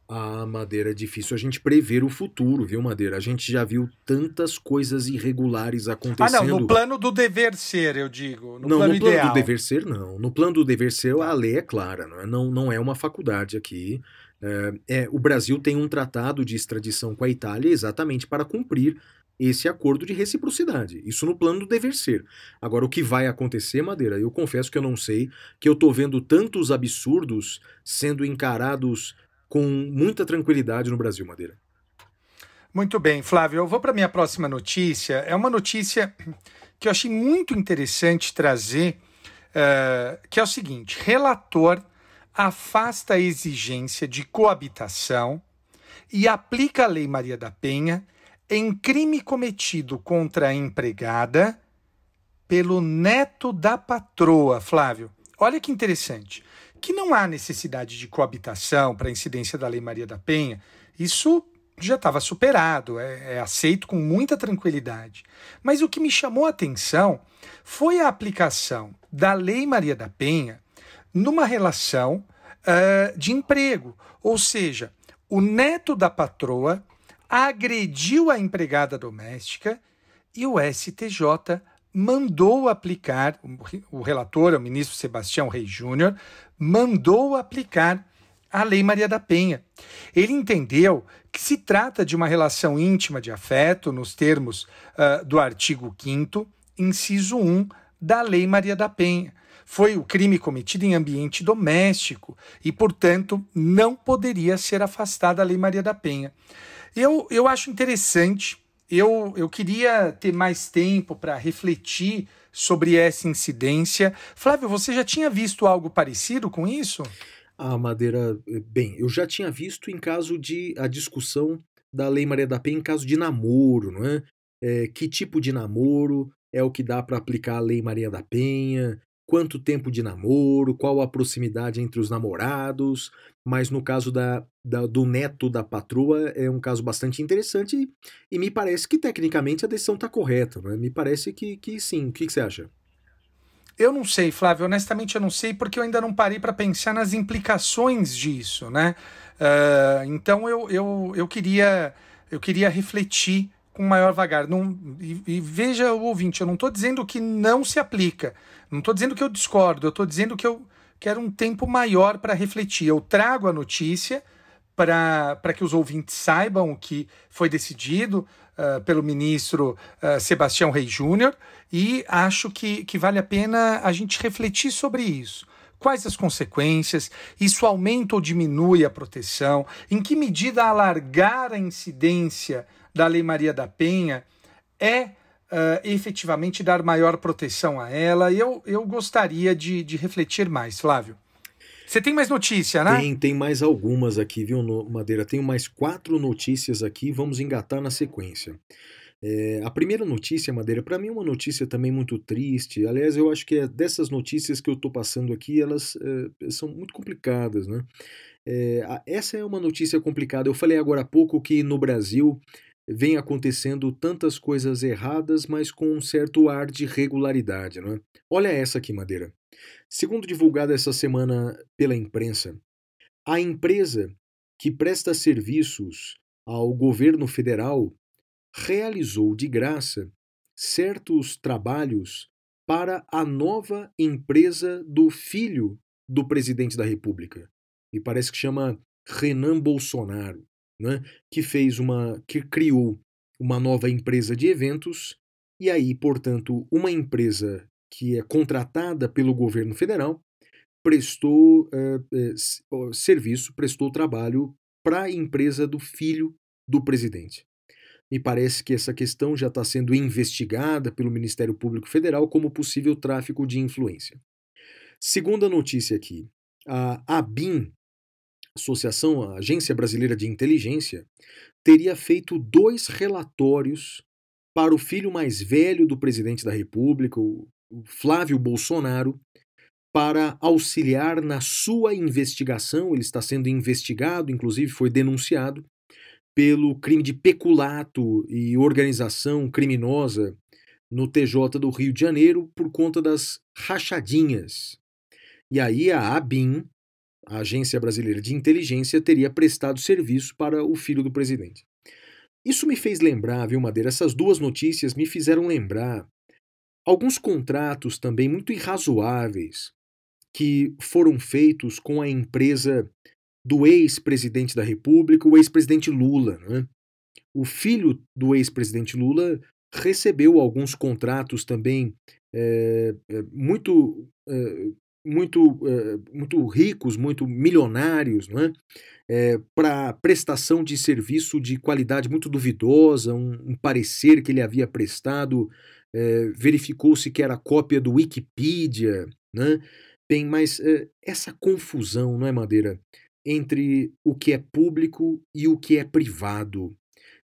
Ah, 0.07 0.45
Madeira, 0.45 0.91
é 0.91 0.95
difícil 0.95 1.35
a 1.35 1.39
gente 1.39 1.59
prever 1.59 2.05
o 2.05 2.11
futuro, 2.11 2.65
viu, 2.65 2.83
Madeira? 2.83 3.17
A 3.17 3.21
gente 3.21 3.51
já 3.51 3.65
viu 3.65 3.89
tantas 4.05 4.59
coisas 4.59 5.07
irregulares 5.09 5.89
acontecendo. 5.89 6.43
Ah, 6.43 6.45
não, 6.45 6.61
no 6.61 6.67
plano 6.67 6.99
do 6.99 7.11
dever 7.11 7.55
ser, 7.55 7.97
eu 7.97 8.09
digo. 8.09 8.59
No 8.59 8.69
não, 8.69 8.77
plano 8.77 8.93
no 8.93 9.01
plano 9.01 9.15
ideal. 9.15 9.29
do 9.29 9.35
dever 9.35 9.59
ser, 9.59 9.87
não. 9.87 10.19
No 10.19 10.31
plano 10.31 10.53
do 10.53 10.65
dever 10.65 10.93
ser, 10.93 11.15
a 11.19 11.33
lei 11.33 11.57
é 11.57 11.63
clara, 11.63 12.07
não 12.07 12.21
é, 12.21 12.27
não, 12.27 12.51
não 12.51 12.73
é 12.73 12.79
uma 12.79 12.95
faculdade 12.95 13.57
aqui. 13.57 14.01
É, 14.43 14.75
é, 14.89 15.09
o 15.11 15.19
Brasil 15.19 15.59
tem 15.59 15.75
um 15.75 15.89
tratado 15.89 16.45
de 16.45 16.55
extradição 16.55 17.17
com 17.17 17.25
a 17.25 17.29
Itália 17.29 17.71
exatamente 17.71 18.27
para 18.27 18.45
cumprir 18.45 19.01
esse 19.39 19.69
acordo 19.69 20.07
de 20.07 20.13
reciprocidade. 20.13 21.03
Isso 21.05 21.27
no 21.27 21.37
plano 21.37 21.61
do 21.61 21.67
dever 21.67 21.95
ser. 21.95 22.25
Agora, 22.61 22.85
o 22.85 22.89
que 22.89 23.03
vai 23.03 23.27
acontecer, 23.27 23.83
Madeira, 23.83 24.19
eu 24.19 24.31
confesso 24.31 24.71
que 24.71 24.79
eu 24.79 24.83
não 24.83 24.97
sei, 24.97 25.31
que 25.59 25.69
eu 25.69 25.75
tô 25.75 25.91
vendo 25.91 26.21
tantos 26.21 26.71
absurdos 26.71 27.61
sendo 27.83 28.25
encarados 28.25 29.17
com 29.55 29.63
muita 29.63 30.27
tranquilidade 30.27 30.91
no 30.91 30.97
Brasil, 30.97 31.25
Madeira. 31.25 31.57
Muito 32.75 32.99
bem, 32.99 33.23
Flávio. 33.23 33.59
Eu 33.59 33.69
vou 33.69 33.79
para 33.79 33.93
minha 33.93 34.09
próxima 34.09 34.49
notícia. 34.49 35.19
É 35.29 35.33
uma 35.33 35.49
notícia 35.49 36.13
que 36.81 36.89
eu 36.89 36.91
achei 36.91 37.09
muito 37.09 37.55
interessante 37.55 38.35
trazer, 38.35 38.99
uh, 39.51 40.19
que 40.29 40.41
é 40.41 40.43
o 40.43 40.47
seguinte: 40.47 40.99
relator 41.01 41.81
afasta 42.35 43.15
a 43.15 43.21
exigência 43.21 44.09
de 44.09 44.25
coabitação 44.25 45.41
e 46.13 46.27
aplica 46.27 46.83
a 46.83 46.89
Lei 46.89 47.07
Maria 47.07 47.37
da 47.37 47.53
Penha 47.53 48.05
em 48.51 48.75
crime 48.75 49.21
cometido 49.21 50.01
contra 50.01 50.49
a 50.49 50.53
empregada 50.53 51.57
pelo 52.49 52.81
neto 52.81 53.53
da 53.53 53.79
patroa, 53.79 54.61
Flávio. 54.61 55.13
Olha 55.39 55.61
que 55.61 55.71
interessante 55.71 56.43
que 56.85 56.93
não 56.93 57.15
há 57.15 57.27
necessidade 57.27 57.99
de 57.99 58.07
coabitação 58.07 58.95
para 58.95 59.09
a 59.09 59.11
incidência 59.11 59.57
da 59.57 59.67
Lei 59.67 59.81
Maria 59.81 60.07
da 60.07 60.19
Penha, 60.19 60.61
isso 60.99 61.43
já 61.79 61.95
estava 61.95 62.21
superado, 62.21 63.01
é, 63.01 63.37
é, 63.37 63.41
aceito 63.41 63.87
com 63.87 63.97
muita 63.97 64.37
tranquilidade. 64.37 65.25
Mas 65.63 65.81
o 65.81 65.89
que 65.89 65.99
me 65.99 66.11
chamou 66.11 66.45
a 66.45 66.51
atenção 66.51 67.23
foi 67.65 68.01
a 68.01 68.09
aplicação 68.09 68.95
da 69.11 69.33
Lei 69.33 69.67
Maria 69.67 69.97
da 69.97 70.11
Penha 70.11 70.61
numa 71.13 71.47
relação 71.47 72.23
uh, 72.67 73.19
de 73.19 73.33
emprego, 73.33 73.97
ou 74.23 74.37
seja, 74.37 74.93
o 75.27 75.41
neto 75.41 75.97
da 75.97 76.11
patroa 76.11 76.85
agrediu 77.27 78.31
a 78.31 78.39
empregada 78.39 78.99
doméstica 78.99 79.81
e 80.37 80.47
o 80.47 80.57
STJ 80.61 81.63
mandou 81.95 82.69
aplicar, 82.69 83.39
o 83.93 84.03
relator, 84.03 84.53
o 84.55 84.61
ministro 84.61 84.97
Sebastião 84.97 85.47
Reis 85.47 85.71
Júnior, 85.71 86.17
mandou 86.59 87.37
aplicar 87.37 88.05
a 88.51 88.65
Lei 88.65 88.83
Maria 88.83 89.09
da 89.09 89.21
Penha. 89.21 89.65
Ele 90.15 90.33
entendeu 90.33 91.05
que 91.31 91.41
se 91.41 91.57
trata 91.57 92.05
de 92.05 92.17
uma 92.17 92.27
relação 92.27 92.79
íntima 92.79 93.21
de 93.21 93.31
afeto, 93.31 93.93
nos 93.93 94.15
termos 94.15 94.65
uh, 94.99 95.25
do 95.25 95.39
artigo 95.39 95.95
5, 95.97 96.47
inciso 96.79 97.39
1 97.39 97.69
da 98.01 98.23
Lei 98.23 98.47
Maria 98.47 98.75
da 98.75 98.89
Penha. 98.89 99.33
Foi 99.65 99.97
o 99.97 100.05
crime 100.05 100.39
cometido 100.39 100.85
em 100.85 100.95
ambiente 100.95 101.43
doméstico 101.43 102.37
e, 102.65 102.71
portanto, 102.71 103.45
não 103.55 103.95
poderia 103.95 104.59
ser 104.59 104.83
afastada 104.83 105.43
a 105.43 105.45
Lei 105.45 105.57
Maria 105.57 105.83
da 105.83 105.95
Penha. 105.95 106.33
Eu, 106.95 107.27
eu 107.31 107.49
acho 107.49 107.71
interessante 107.71 108.64
eu, 108.99 109.33
eu 109.37 109.49
queria 109.49 110.13
ter 110.13 110.33
mais 110.33 110.69
tempo 110.69 111.15
para 111.15 111.37
refletir 111.37 112.29
sobre 112.53 112.97
essa 112.97 113.29
incidência. 113.29 114.15
Flávio, 114.37 114.69
você 114.69 114.93
já 114.93 115.05
tinha 115.05 115.29
visto 115.29 115.67
algo 115.67 115.91
parecido 115.91 116.49
com 116.51 116.67
isso? 116.67 117.03
Ah, 117.59 117.77
Madeira, 117.79 118.39
eh, 118.47 118.61
bem, 118.61 118.97
eu 118.99 119.09
já 119.09 119.27
tinha 119.27 119.51
visto 119.51 119.91
em 119.91 119.99
caso 119.99 120.39
de 120.39 120.75
a 120.79 120.87
discussão 120.87 121.63
da 121.93 122.09
Lei 122.09 122.27
Maria 122.27 122.47
da 122.47 122.59
Penha 122.59 122.79
em 122.79 122.83
caso 122.83 123.07
de 123.07 123.17
namoro, 123.17 123.93
não 123.93 124.05
é? 124.05 124.23
é 124.61 124.89
que 124.89 125.09
tipo 125.09 125.41
de 125.41 125.53
namoro 125.53 126.31
é 126.53 126.63
o 126.63 126.71
que 126.71 126.83
dá 126.83 127.03
para 127.03 127.17
aplicar 127.17 127.57
a 127.57 127.61
Lei 127.61 127.83
Maria 127.83 128.11
da 128.11 128.23
Penha? 128.23 129.01
Quanto 129.27 129.59
tempo 129.59 129.91
de 129.91 130.03
namoro? 130.03 130.75
Qual 130.75 131.01
a 131.01 131.09
proximidade 131.09 131.81
entre 131.81 131.99
os 131.99 132.11
namorados? 132.11 133.11
mas 133.45 133.69
no 133.69 133.83
caso 133.83 134.11
da, 134.11 134.43
da, 134.65 134.87
do 134.87 135.05
neto 135.05 135.51
da 135.51 135.63
patroa 135.63 136.31
é 136.31 136.49
um 136.49 136.59
caso 136.59 136.83
bastante 136.83 137.21
interessante 137.21 137.89
e, 138.31 138.39
me 138.39 138.51
parece 138.51 138.89
que 138.89 138.97
tecnicamente 138.97 139.65
a 139.65 139.69
decisão 139.69 139.97
está 139.97 140.09
correta. 140.09 140.63
Né? 140.63 140.77
Me 140.77 140.91
parece 140.91 141.33
que, 141.33 141.59
que 141.59 141.79
sim. 141.79 142.09
O 142.09 142.13
que, 142.13 142.27
que 142.27 142.33
você 142.33 142.41
acha? 142.41 142.71
Eu 143.79 143.93
não 143.93 144.05
sei, 144.05 144.31
Flávio. 144.31 144.65
Honestamente, 144.65 145.15
eu 145.17 145.21
não 145.21 145.29
sei 145.29 145.53
porque 145.53 145.79
eu 145.79 145.83
ainda 145.83 146.01
não 146.01 146.15
parei 146.15 146.39
para 146.39 146.53
pensar 146.53 146.95
nas 146.95 147.13
implicações 147.13 148.17
disso, 148.17 148.71
né? 148.71 148.95
Uh, 149.35 150.05
então 150.15 150.49
eu, 150.49 150.71
eu, 150.71 151.13
eu 151.17 151.27
queria 151.27 151.93
eu 152.31 152.39
queria 152.39 152.69
refletir 152.69 153.51
com 153.75 153.83
maior 153.83 154.13
vagar. 154.13 154.49
Não, 154.49 154.79
e, 155.01 155.21
e 155.27 155.41
veja 155.41 155.93
o 155.93 156.05
ouvinte, 156.05 156.41
eu 156.41 156.47
não 156.47 156.55
estou 156.55 156.71
dizendo 156.71 157.05
que 157.05 157.21
não 157.21 157.63
se 157.65 157.79
aplica. 157.79 158.35
Não 158.71 158.79
estou 158.79 158.95
dizendo 158.95 159.15
que 159.15 159.23
eu 159.23 159.29
discordo. 159.29 159.87
Eu 159.87 159.91
estou 159.91 160.07
dizendo 160.07 160.37
que 160.37 160.47
eu 160.47 160.63
quero 160.99 161.21
um 161.21 161.31
tempo 161.31 161.67
maior 161.67 162.19
para 162.19 162.33
refletir. 162.33 162.87
Eu 162.87 163.01
trago 163.01 163.49
a 163.49 163.53
notícia 163.53 164.23
para 164.77 165.53
que 165.55 165.63
os 165.63 165.75
ouvintes 165.75 166.15
saibam 166.15 166.73
o 166.73 166.77
que 166.77 167.07
foi 167.29 167.49
decidido 167.49 168.27
uh, 168.57 168.81
pelo 168.83 169.03
ministro 169.03 169.77
uh, 170.03 170.19
Sebastião 170.21 170.71
Rei 170.71 170.87
Júnior 170.87 171.37
e 171.73 172.05
acho 172.09 172.51
que, 172.51 172.85
que 172.85 172.99
vale 172.99 173.19
a 173.19 173.23
pena 173.23 173.81
a 173.85 173.93
gente 173.93 174.21
refletir 174.21 174.71
sobre 174.71 175.03
isso. 175.03 175.47
Quais 175.85 176.07
as 176.07 176.17
consequências? 176.17 177.11
Isso 177.39 177.67
aumenta 177.67 178.15
ou 178.15 178.21
diminui 178.23 178.87
a 178.87 178.89
proteção? 178.89 179.67
Em 179.91 180.03
que 180.03 180.17
medida 180.17 180.65
alargar 180.65 181.53
a 181.53 181.59
incidência 181.59 182.67
da 182.95 183.07
Lei 183.07 183.23
Maria 183.23 183.53
da 183.53 183.69
Penha 183.69 184.25
é 184.81 185.03
uh, 185.03 185.11
efetivamente 185.85 186.63
dar 186.63 186.83
maior 186.83 187.19
proteção 187.19 187.79
a 187.79 187.91
ela. 187.91 188.33
Eu, 188.33 188.63
eu 188.65 188.83
gostaria 188.87 189.55
de, 189.55 189.85
de 189.85 189.99
refletir 189.99 190.49
mais, 190.49 190.81
Flávio. 190.81 191.19
Você 191.87 192.01
tem 192.01 192.15
mais 192.15 192.31
notícia, 192.31 192.83
né? 192.83 193.01
Tem, 193.01 193.15
tem 193.15 193.35
mais 193.35 193.63
algumas 193.63 194.19
aqui, 194.19 194.43
viu, 194.43 194.63
Madeira? 194.89 195.27
Tenho 195.27 195.43
mais 195.43 195.69
quatro 195.69 196.19
notícias 196.19 196.83
aqui, 196.83 197.13
vamos 197.13 197.41
engatar 197.41 197.83
na 197.83 197.91
sequência. 197.91 198.59
É, 199.27 199.63
a 199.65 199.71
primeira 199.71 200.05
notícia, 200.05 200.53
Madeira, 200.53 200.83
para 200.83 200.99
mim 200.99 201.09
é 201.09 201.11
uma 201.11 201.25
notícia 201.25 201.67
também 201.67 201.91
muito 201.91 202.19
triste. 202.19 202.87
Aliás, 202.87 203.17
eu 203.17 203.31
acho 203.31 203.47
que 203.47 203.57
é 203.57 203.67
dessas 203.67 204.11
notícias 204.11 204.61
que 204.61 204.69
eu 204.69 204.75
estou 204.75 204.91
passando 204.91 205.33
aqui, 205.33 205.63
elas 205.63 205.97
é, 205.97 206.51
são 206.51 206.69
muito 206.69 206.93
complicadas, 206.93 207.67
né? 207.67 207.83
É, 208.47 208.83
essa 209.07 209.39
é 209.39 209.45
uma 209.45 209.59
notícia 209.59 209.99
complicada. 209.99 210.47
Eu 210.47 210.53
falei 210.53 210.77
agora 210.77 211.01
há 211.01 211.07
pouco 211.07 211.41
que 211.41 211.63
no 211.63 211.79
Brasil 211.79 212.39
vem 212.87 213.17
acontecendo 213.17 213.91
tantas 213.93 214.39
coisas 214.39 214.83
erradas, 214.83 215.47
mas 215.47 215.71
com 215.71 215.91
um 215.91 216.03
certo 216.03 216.51
ar 216.51 216.71
de 216.71 216.85
regularidade. 216.85 217.81
Não 217.81 217.95
é? 217.95 218.01
Olha 218.29 218.49
essa 218.49 218.77
aqui, 218.77 218.93
Madeira. 218.93 219.33
Segundo 219.89 220.27
divulgado 220.27 220.71
essa 220.71 220.93
semana 220.93 221.59
pela 221.79 221.97
imprensa, 221.97 222.55
a 223.27 223.41
empresa 223.41 224.15
que 224.61 224.71
presta 224.71 225.15
serviços 225.15 226.19
ao 226.47 226.75
governo 226.75 227.27
federal 227.27 227.91
realizou 228.55 229.35
de 229.35 229.49
graça 229.49 230.11
certos 230.57 231.37
trabalhos 231.37 232.29
para 232.67 233.05
a 233.13 233.25
nova 233.25 233.93
empresa 233.99 234.83
do 234.85 235.11
filho 235.11 235.79
do 236.09 236.27
presidente 236.27 236.77
da 236.77 236.85
República. 236.85 237.51
E 237.93 238.01
parece 238.01 238.31
que 238.31 238.39
chama 238.39 238.81
Renan 239.07 239.61
Bolsonaro 239.61 240.47
né, 240.81 241.03
que 241.31 241.43
fez 241.43 241.79
uma, 241.79 242.23
que 242.27 242.43
criou 242.43 243.01
uma 243.39 243.59
nova 243.61 243.89
empresa 243.89 244.35
de 244.35 244.47
eventos 244.47 245.17
e 245.61 245.71
aí, 245.71 245.95
portanto, 245.95 246.67
uma 246.71 246.91
empresa 246.91 247.69
que 247.93 248.19
é 248.19 248.23
contratada 248.23 249.09
pelo 249.09 249.35
governo 249.35 249.75
federal 249.75 250.21
prestou 250.83 251.69
uh, 251.73 252.77
uh, 252.77 252.93
serviço, 252.93 253.55
prestou 253.55 253.91
trabalho 253.91 254.55
para 254.85 255.03
a 255.03 255.11
empresa 255.11 255.67
do 255.67 255.79
filho 255.79 256.35
do 256.69 256.85
presidente. 256.85 257.47
Me 258.11 258.21
parece 258.21 258.63
que 258.63 258.75
essa 258.75 258.93
questão 258.93 259.37
já 259.37 259.49
está 259.49 259.65
sendo 259.65 259.95
investigada 259.95 260.93
pelo 260.93 261.11
Ministério 261.11 261.55
Público 261.55 261.89
Federal 261.89 262.29
como 262.29 262.51
possível 262.51 262.95
tráfico 262.95 263.47
de 263.47 263.59
influência. 263.59 264.21
Segunda 265.01 265.49
notícia 265.49 265.97
aqui: 265.97 266.29
a 266.67 267.19
ABIN, 267.19 267.73
Associação 268.57 269.33
Agência 269.33 269.75
Brasileira 269.75 270.15
de 270.15 270.27
Inteligência, 270.27 271.07
teria 271.65 271.97
feito 271.97 272.39
dois 272.39 272.87
relatórios 272.87 274.03
para 274.55 274.75
o 274.75 274.79
filho 274.79 275.11
mais 275.11 275.43
velho 275.43 275.87
do 275.87 275.99
presidente 275.99 276.45
da 276.45 276.53
República, 276.53 277.21
o 277.21 277.49
Flávio 277.85 278.39
Bolsonaro, 278.39 279.19
para 279.93 280.37
auxiliar 280.41 281.21
na 281.21 281.41
sua 281.41 281.95
investigação. 281.95 282.93
Ele 282.93 283.01
está 283.01 283.21
sendo 283.21 283.49
investigado, 283.49 284.31
inclusive 284.31 284.71
foi 284.71 284.91
denunciado 284.91 285.65
pelo 286.35 286.79
crime 286.79 287.03
de 287.03 287.13
peculato 287.13 288.25
e 288.29 288.57
organização 288.57 289.51
criminosa 289.51 290.37
no 290.91 291.09
TJ 291.09 291.59
do 291.61 291.71
Rio 291.71 291.93
de 291.93 292.01
Janeiro 292.01 292.51
por 292.55 292.71
conta 292.71 293.01
das 293.01 293.41
rachadinhas. 293.57 294.79
E 295.51 295.61
aí 295.61 295.91
a 295.91 296.17
ABIN, 296.17 296.65
a 297.27 297.39
Agência 297.39 297.79
Brasileira 297.81 298.21
de 298.21 298.35
Inteligência, 298.35 299.01
teria 299.01 299.31
prestado 299.31 299.81
serviço 299.81 300.35
para 300.37 300.65
o 300.65 300.75
filho 300.75 301.03
do 301.03 301.13
presidente. 301.13 301.65
Isso 302.45 302.67
me 302.67 302.77
fez 302.77 303.01
lembrar, 303.01 303.47
viu, 303.47 303.61
Madeira? 303.61 303.89
Essas 303.89 304.15
duas 304.15 304.39
notícias 304.39 304.95
me 304.95 305.07
fizeram 305.07 305.47
lembrar 305.47 306.07
alguns 306.85 307.17
contratos 307.17 307.99
também 307.99 308.29
muito 308.29 308.53
irrazoáveis 308.53 309.73
que 310.35 310.75
foram 310.81 311.19
feitos 311.19 311.79
com 311.79 312.03
a 312.03 312.09
empresa 312.09 312.91
do 313.45 313.67
ex-presidente 313.67 314.57
da 314.57 314.63
República, 314.63 315.29
o 315.29 315.37
ex-presidente 315.37 315.91
Lula. 315.91 316.39
Né? 316.49 316.67
O 317.35 317.45
filho 317.45 318.01
do 318.17 318.35
ex-presidente 318.35 318.97
Lula 318.97 319.41
recebeu 319.75 320.41
alguns 320.41 320.75
contratos 320.75 321.45
também 321.45 321.95
é, 322.33 322.95
muito, 323.33 324.09
é, 324.29 324.67
muito, 325.07 325.59
é, 325.67 326.17
muito 326.17 326.47
ricos, 326.47 326.97
muito 326.97 327.27
milionários, 327.27 328.29
né? 328.29 328.53
para 329.55 329.93
prestação 329.93 330.65
de 330.65 330.79
serviço 330.79 331.39
de 331.39 331.59
qualidade 331.59 332.09
muito 332.09 332.29
duvidosa, 332.31 333.13
um, 333.13 333.33
um 333.51 333.55
parecer 333.55 334.23
que 334.23 334.33
ele 334.33 334.41
havia 334.41 334.67
prestado 334.67 335.51
verificou-se 336.37 337.09
que 337.09 337.23
era 337.23 337.37
cópia 337.37 337.81
do 337.81 337.93
Wikipedia, 337.93 339.07
né? 339.33 339.61
Mas 340.29 340.61
essa 341.01 341.33
confusão, 341.39 342.19
não 342.19 342.27
é, 342.27 342.33
Madeira? 342.33 342.81
Entre 343.25 343.93
o 344.05 344.15
que 344.15 344.33
é 344.33 344.39
público 344.39 345.23
e 345.35 345.49
o 345.49 345.57
que 345.57 345.79
é 345.79 345.85
privado, 345.85 346.77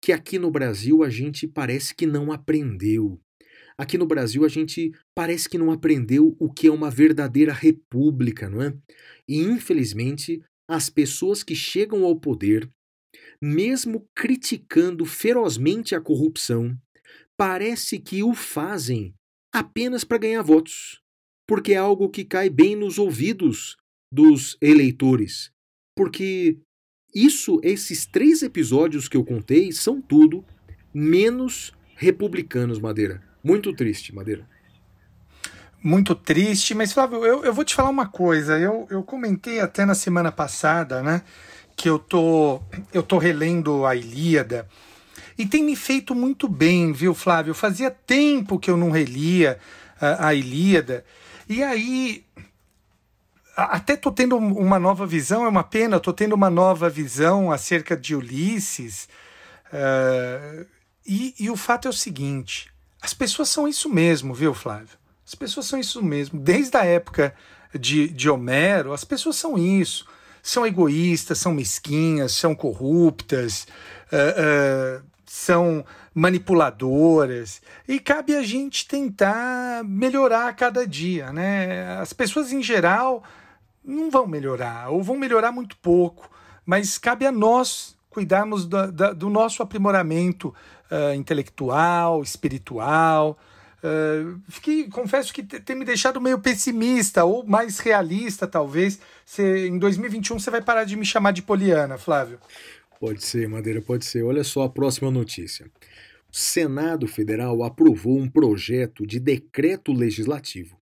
que 0.02 0.12
aqui 0.12 0.38
no 0.38 0.52
Brasil 0.52 1.04
a 1.04 1.10
gente 1.10 1.48
parece 1.48 1.96
que 1.96 2.06
não 2.06 2.32
aprendeu. 2.32 3.20
Aqui 3.78 3.98
no 3.98 4.06
Brasil 4.06 4.46
a 4.46 4.48
gente 4.48 4.92
parece 5.14 5.50
que 5.50 5.58
não 5.58 5.72
aprendeu 5.72 6.36
o 6.40 6.52
que 6.52 6.68
é 6.68 6.72
uma 6.72 6.90
verdadeira 6.90 7.52
república, 7.52 8.50
não 8.50 8.62
é? 8.62 8.74
E 9.28 9.42
infelizmente, 9.42 10.42
as 10.68 10.90
pessoas 10.90 11.44
que 11.44 11.56
chegam 11.56 12.04
ao 12.04 12.16
poder, 12.16 12.70
mesmo 13.42 14.08
criticando 14.16 15.06
ferozmente 15.06 15.94
a 15.94 16.02
corrupção, 16.02 16.78
parece 17.38 18.00
que 18.00 18.24
o 18.24 18.34
fazem 18.34 19.14
apenas 19.54 20.04
para 20.04 20.18
ganhar 20.18 20.42
votos, 20.42 21.02
porque 21.48 21.74
é 21.74 21.78
algo 21.78 22.10
que 22.10 22.26
cai 22.26 22.50
bem 22.50 22.76
nos 22.76 22.98
ouvidos 22.98 23.76
dos 24.12 24.58
eleitores, 24.62 25.52
porque 25.96 26.58
isso, 27.14 27.60
esses 27.64 28.06
três 28.06 28.44
episódios 28.44 29.08
que 29.08 29.16
eu 29.16 29.24
contei, 29.24 29.72
são 29.72 30.02
tudo 30.02 30.44
menos 30.94 31.74
republicanos, 31.96 32.78
Madeira. 32.78 33.24
Muito 33.42 33.74
triste, 33.74 34.14
Madeira. 34.14 34.46
Muito 35.82 36.14
triste, 36.16 36.74
mas 36.74 36.92
Flávio, 36.92 37.24
eu, 37.24 37.46
eu 37.46 37.54
vou 37.54 37.64
te 37.64 37.74
falar 37.74 37.90
uma 37.90 38.08
coisa. 38.08 38.60
Eu, 38.60 38.88
eu 38.90 39.04
comentei 39.04 39.60
até 39.60 39.86
na 39.86 39.96
semana 39.96 40.32
passada, 40.32 41.02
né? 41.02 41.22
Que 41.78 41.88
eu 41.88 42.00
tô, 42.00 42.62
eu 42.92 43.04
tô 43.04 43.18
relendo 43.18 43.86
a 43.86 43.96
Ilíada. 43.96 44.68
E 45.38 45.46
tem 45.46 45.64
me 45.64 45.76
feito 45.76 46.16
muito 46.16 46.48
bem, 46.48 46.92
viu, 46.92 47.14
Flávio? 47.14 47.54
Fazia 47.54 47.92
tempo 47.92 48.58
que 48.60 48.70
eu 48.70 48.76
não 48.76 48.90
relia 48.90 49.60
a, 50.02 50.30
a 50.30 50.34
Ilíada. 50.34 51.06
E 51.48 51.62
aí 51.62 52.26
até 53.56 53.96
tô 53.96 54.12
tendo 54.12 54.36
uma 54.36 54.78
nova 54.78 55.06
visão, 55.06 55.46
é 55.46 55.48
uma 55.48 55.64
pena, 55.64 56.00
tô 56.00 56.12
tendo 56.12 56.34
uma 56.34 56.50
nova 56.50 56.90
visão 56.90 57.52
acerca 57.52 57.96
de 57.96 58.14
Ulisses. 58.14 59.08
Uh, 59.68 60.66
e, 61.06 61.34
e, 61.40 61.50
o 61.50 61.56
fato 61.56 61.88
é 61.88 61.90
o 61.90 61.94
seguinte: 61.94 62.70
as 63.02 63.14
pessoas 63.14 63.50
são 63.50 63.68
isso 63.68 63.90
mesmo, 63.90 64.34
viu, 64.34 64.54
Flávio? 64.54 64.98
As 65.26 65.34
pessoas 65.34 65.66
são 65.68 65.80
isso 65.80 66.04
mesmo. 66.04 66.40
Desde 66.40 66.76
a 66.78 66.84
época 66.84 67.34
de, 67.74 68.10
de 68.10 68.30
Homero, 68.30 68.94
as 68.94 69.04
pessoas 69.04 69.38
são 69.38 69.58
isso. 69.58 70.06
São 70.44 70.66
egoístas, 70.66 71.40
são 71.40 71.54
mesquinhas, 71.54 72.34
são 72.34 72.54
corruptas, 72.54 73.68
uh, 74.12 75.00
uh, 75.00 75.06
são 75.26 75.84
manipuladoras. 76.14 77.62
E 77.88 78.00
cabe 78.00 78.36
a 78.36 78.44
gente 78.44 78.88
tentar 78.88 79.84
melhorar 79.84 80.50
a 80.50 80.54
cada 80.54 80.86
dia, 80.86 81.34
né? 81.34 81.98
As 82.00 82.14
pessoas 82.14 82.52
em 82.52 82.62
geral 82.62 83.24
não 83.86 84.10
vão 84.10 84.28
melhorar, 84.28 84.90
ou 84.90 85.04
vão 85.04 85.18
melhorar 85.18 85.52
muito 85.52 85.78
pouco, 85.78 86.30
mas 86.66 86.98
cabe 86.98 87.26
a 87.26 87.32
nós 87.32 87.96
cuidarmos 88.10 88.66
do, 88.66 88.92
do 89.14 89.30
nosso 89.30 89.62
aprimoramento 89.62 90.54
uh, 90.90 91.14
intelectual, 91.14 92.24
espiritual. 92.24 93.38
Uh, 93.84 94.40
fiquei, 94.50 94.88
confesso 94.88 95.34
que 95.34 95.44
tem 95.44 95.76
me 95.76 95.86
deixado 95.86 96.22
meio 96.22 96.40
pessimista 96.40 97.26
ou 97.26 97.46
mais 97.46 97.80
realista, 97.80 98.48
talvez. 98.48 99.00
Cê, 99.26 99.68
em 99.68 99.78
2021 99.78 100.40
você 100.40 100.50
vai 100.50 100.62
parar 100.62 100.86
de 100.86 100.96
me 100.96 101.06
chamar 101.06 101.32
de 101.32 101.42
Poliana, 101.42 101.98
Flávio. 101.98 102.40
Pode 103.00 103.24
ser, 103.24 103.48
Madeira, 103.50 103.82
pode 103.82 104.06
ser. 104.06 104.24
Olha 104.24 104.44
só 104.44 104.64
a 104.64 104.70
próxima 104.70 105.12
notícia. 105.12 105.70
O 106.32 106.38
Senado 106.38 107.08
Federal 107.08 107.64
aprovou 107.64 108.18
um 108.18 108.30
projeto 108.30 109.06
de 109.06 109.20
decreto 109.20 109.92
legislativo 109.92 110.78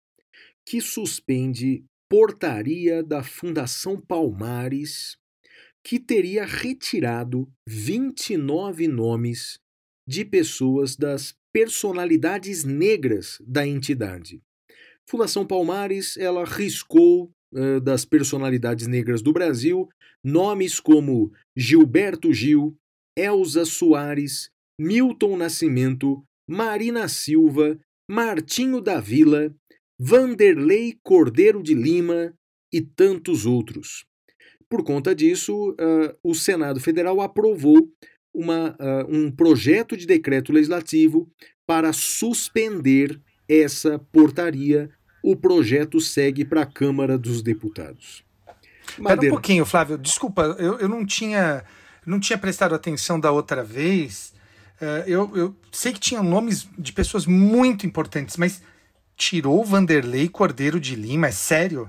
que 0.66 0.80
suspende 0.80 1.84
portaria 2.12 3.02
da 3.02 3.24
Fundação 3.24 3.98
Palmares 3.98 5.18
que 5.82 5.98
teria 5.98 6.46
retirado 6.46 7.50
29 7.66 8.86
nomes 8.86 9.62
de 10.06 10.26
pessoas 10.26 10.98
das 10.98 11.34
personalidades 11.54 12.66
negras 12.66 13.42
da 13.48 13.66
entidade. 13.66 14.42
Fundação 15.10 15.48
Palmares, 15.48 16.18
ela 16.18 16.44
riscou 16.44 17.32
uh, 17.54 17.80
das 17.80 18.04
personalidades 18.04 18.88
negras 18.88 19.22
do 19.22 19.32
Brasil 19.32 19.88
nomes 20.22 20.82
como 20.82 21.32
Gilberto 21.56 22.34
Gil, 22.34 22.78
Elza 23.18 23.64
Soares, 23.64 24.52
Milton 24.78 25.38
Nascimento, 25.38 26.22
Marina 26.46 27.08
Silva, 27.08 27.80
Martinho 28.06 28.82
da 28.82 29.00
Vila, 29.00 29.56
Vanderlei 30.04 30.98
Cordeiro 31.04 31.62
de 31.62 31.76
Lima 31.76 32.34
e 32.74 32.82
tantos 32.82 33.46
outros. 33.46 34.04
Por 34.68 34.84
conta 34.84 35.14
disso, 35.14 35.74
uh, 35.74 36.18
o 36.24 36.34
Senado 36.34 36.80
Federal 36.80 37.22
aprovou 37.22 37.88
uma, 38.34 38.72
uh, 38.80 39.06
um 39.08 39.30
projeto 39.30 39.96
de 39.96 40.08
decreto 40.08 40.52
legislativo 40.52 41.30
para 41.68 41.94
suspender 41.94 43.22
essa 43.48 44.00
portaria. 44.12 44.90
O 45.24 45.36
projeto 45.36 46.02
segue 46.02 46.44
para 46.44 46.64
a 46.64 46.66
Câmara 46.66 47.16
dos 47.16 47.44
Deputados. 47.44 48.24
Espera 48.98 49.22
um 49.22 49.30
pouquinho, 49.30 49.66
Flávio. 49.68 50.00
Desculpa, 50.00 50.56
eu, 50.58 50.80
eu 50.80 50.90
não 50.90 51.06
tinha 51.06 51.64
não 52.04 52.20
tinha 52.20 52.40
prestado 52.40 52.74
atenção 52.74 53.20
da 53.20 53.32
outra 53.32 53.64
vez. 53.64 54.34
Uh, 54.82 55.08
eu, 55.08 55.38
eu 55.38 55.56
sei 55.72 55.94
que 55.94 56.00
tinha 56.00 56.24
nomes 56.24 56.68
de 56.76 56.92
pessoas 56.92 57.28
muito 57.28 57.86
importantes, 57.86 58.36
mas 58.36 58.64
tirou 59.22 59.64
Vanderlei 59.64 60.28
Cordeiro 60.28 60.80
de 60.80 60.96
Lima, 60.96 61.28
é 61.28 61.32
sério? 61.32 61.88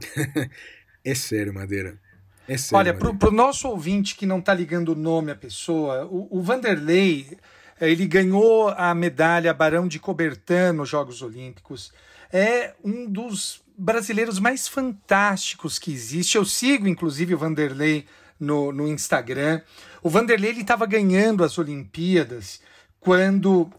é 1.03 1.15
sério, 1.15 1.55
Madeira. 1.55 1.99
É 2.47 2.59
sério, 2.59 2.77
Olha, 2.77 2.95
para 3.15 3.29
o 3.29 3.33
nosso 3.33 3.69
ouvinte 3.69 4.15
que 4.15 4.27
não 4.27 4.39
está 4.39 4.53
ligando 4.53 4.91
o 4.91 4.95
nome 4.95 5.31
à 5.31 5.35
pessoa, 5.35 6.05
o, 6.05 6.29
o, 6.39 6.43
Vanderlei 6.43 7.39
eh, 7.81 7.91
ele 7.91 8.07
ganhou 8.07 8.69
a 8.69 8.95
medalha 8.95 9.55
Barão 9.55 9.89
de 9.89 9.99
Cobertan 9.99 10.75
nos 10.75 10.91
Jogos 10.91 11.23
Olímpicos. 11.23 11.91
É 12.31 12.75
um 12.85 13.09
dos 13.09 13.63
brasileiros 13.79 14.39
mais 14.39 14.69
fantásticos 14.69 15.79
que 15.79 15.91
existe. 15.91 16.37
Eu 16.37 16.45
sigo, 16.45 16.87
inclusive, 16.87 17.35
o 17.35 17.39
Vanderlei 17.39 18.05
no, 18.39 18.73
no 18.73 18.87
Instagram. 18.87 19.63
O 20.03 20.11
Vanderlei 20.11 20.51
estava 20.51 20.85
ganhando 20.85 21.43
as 21.43 21.57
Olimpíadas 21.57 22.61
quando 23.01 23.63
uh, 23.63 23.73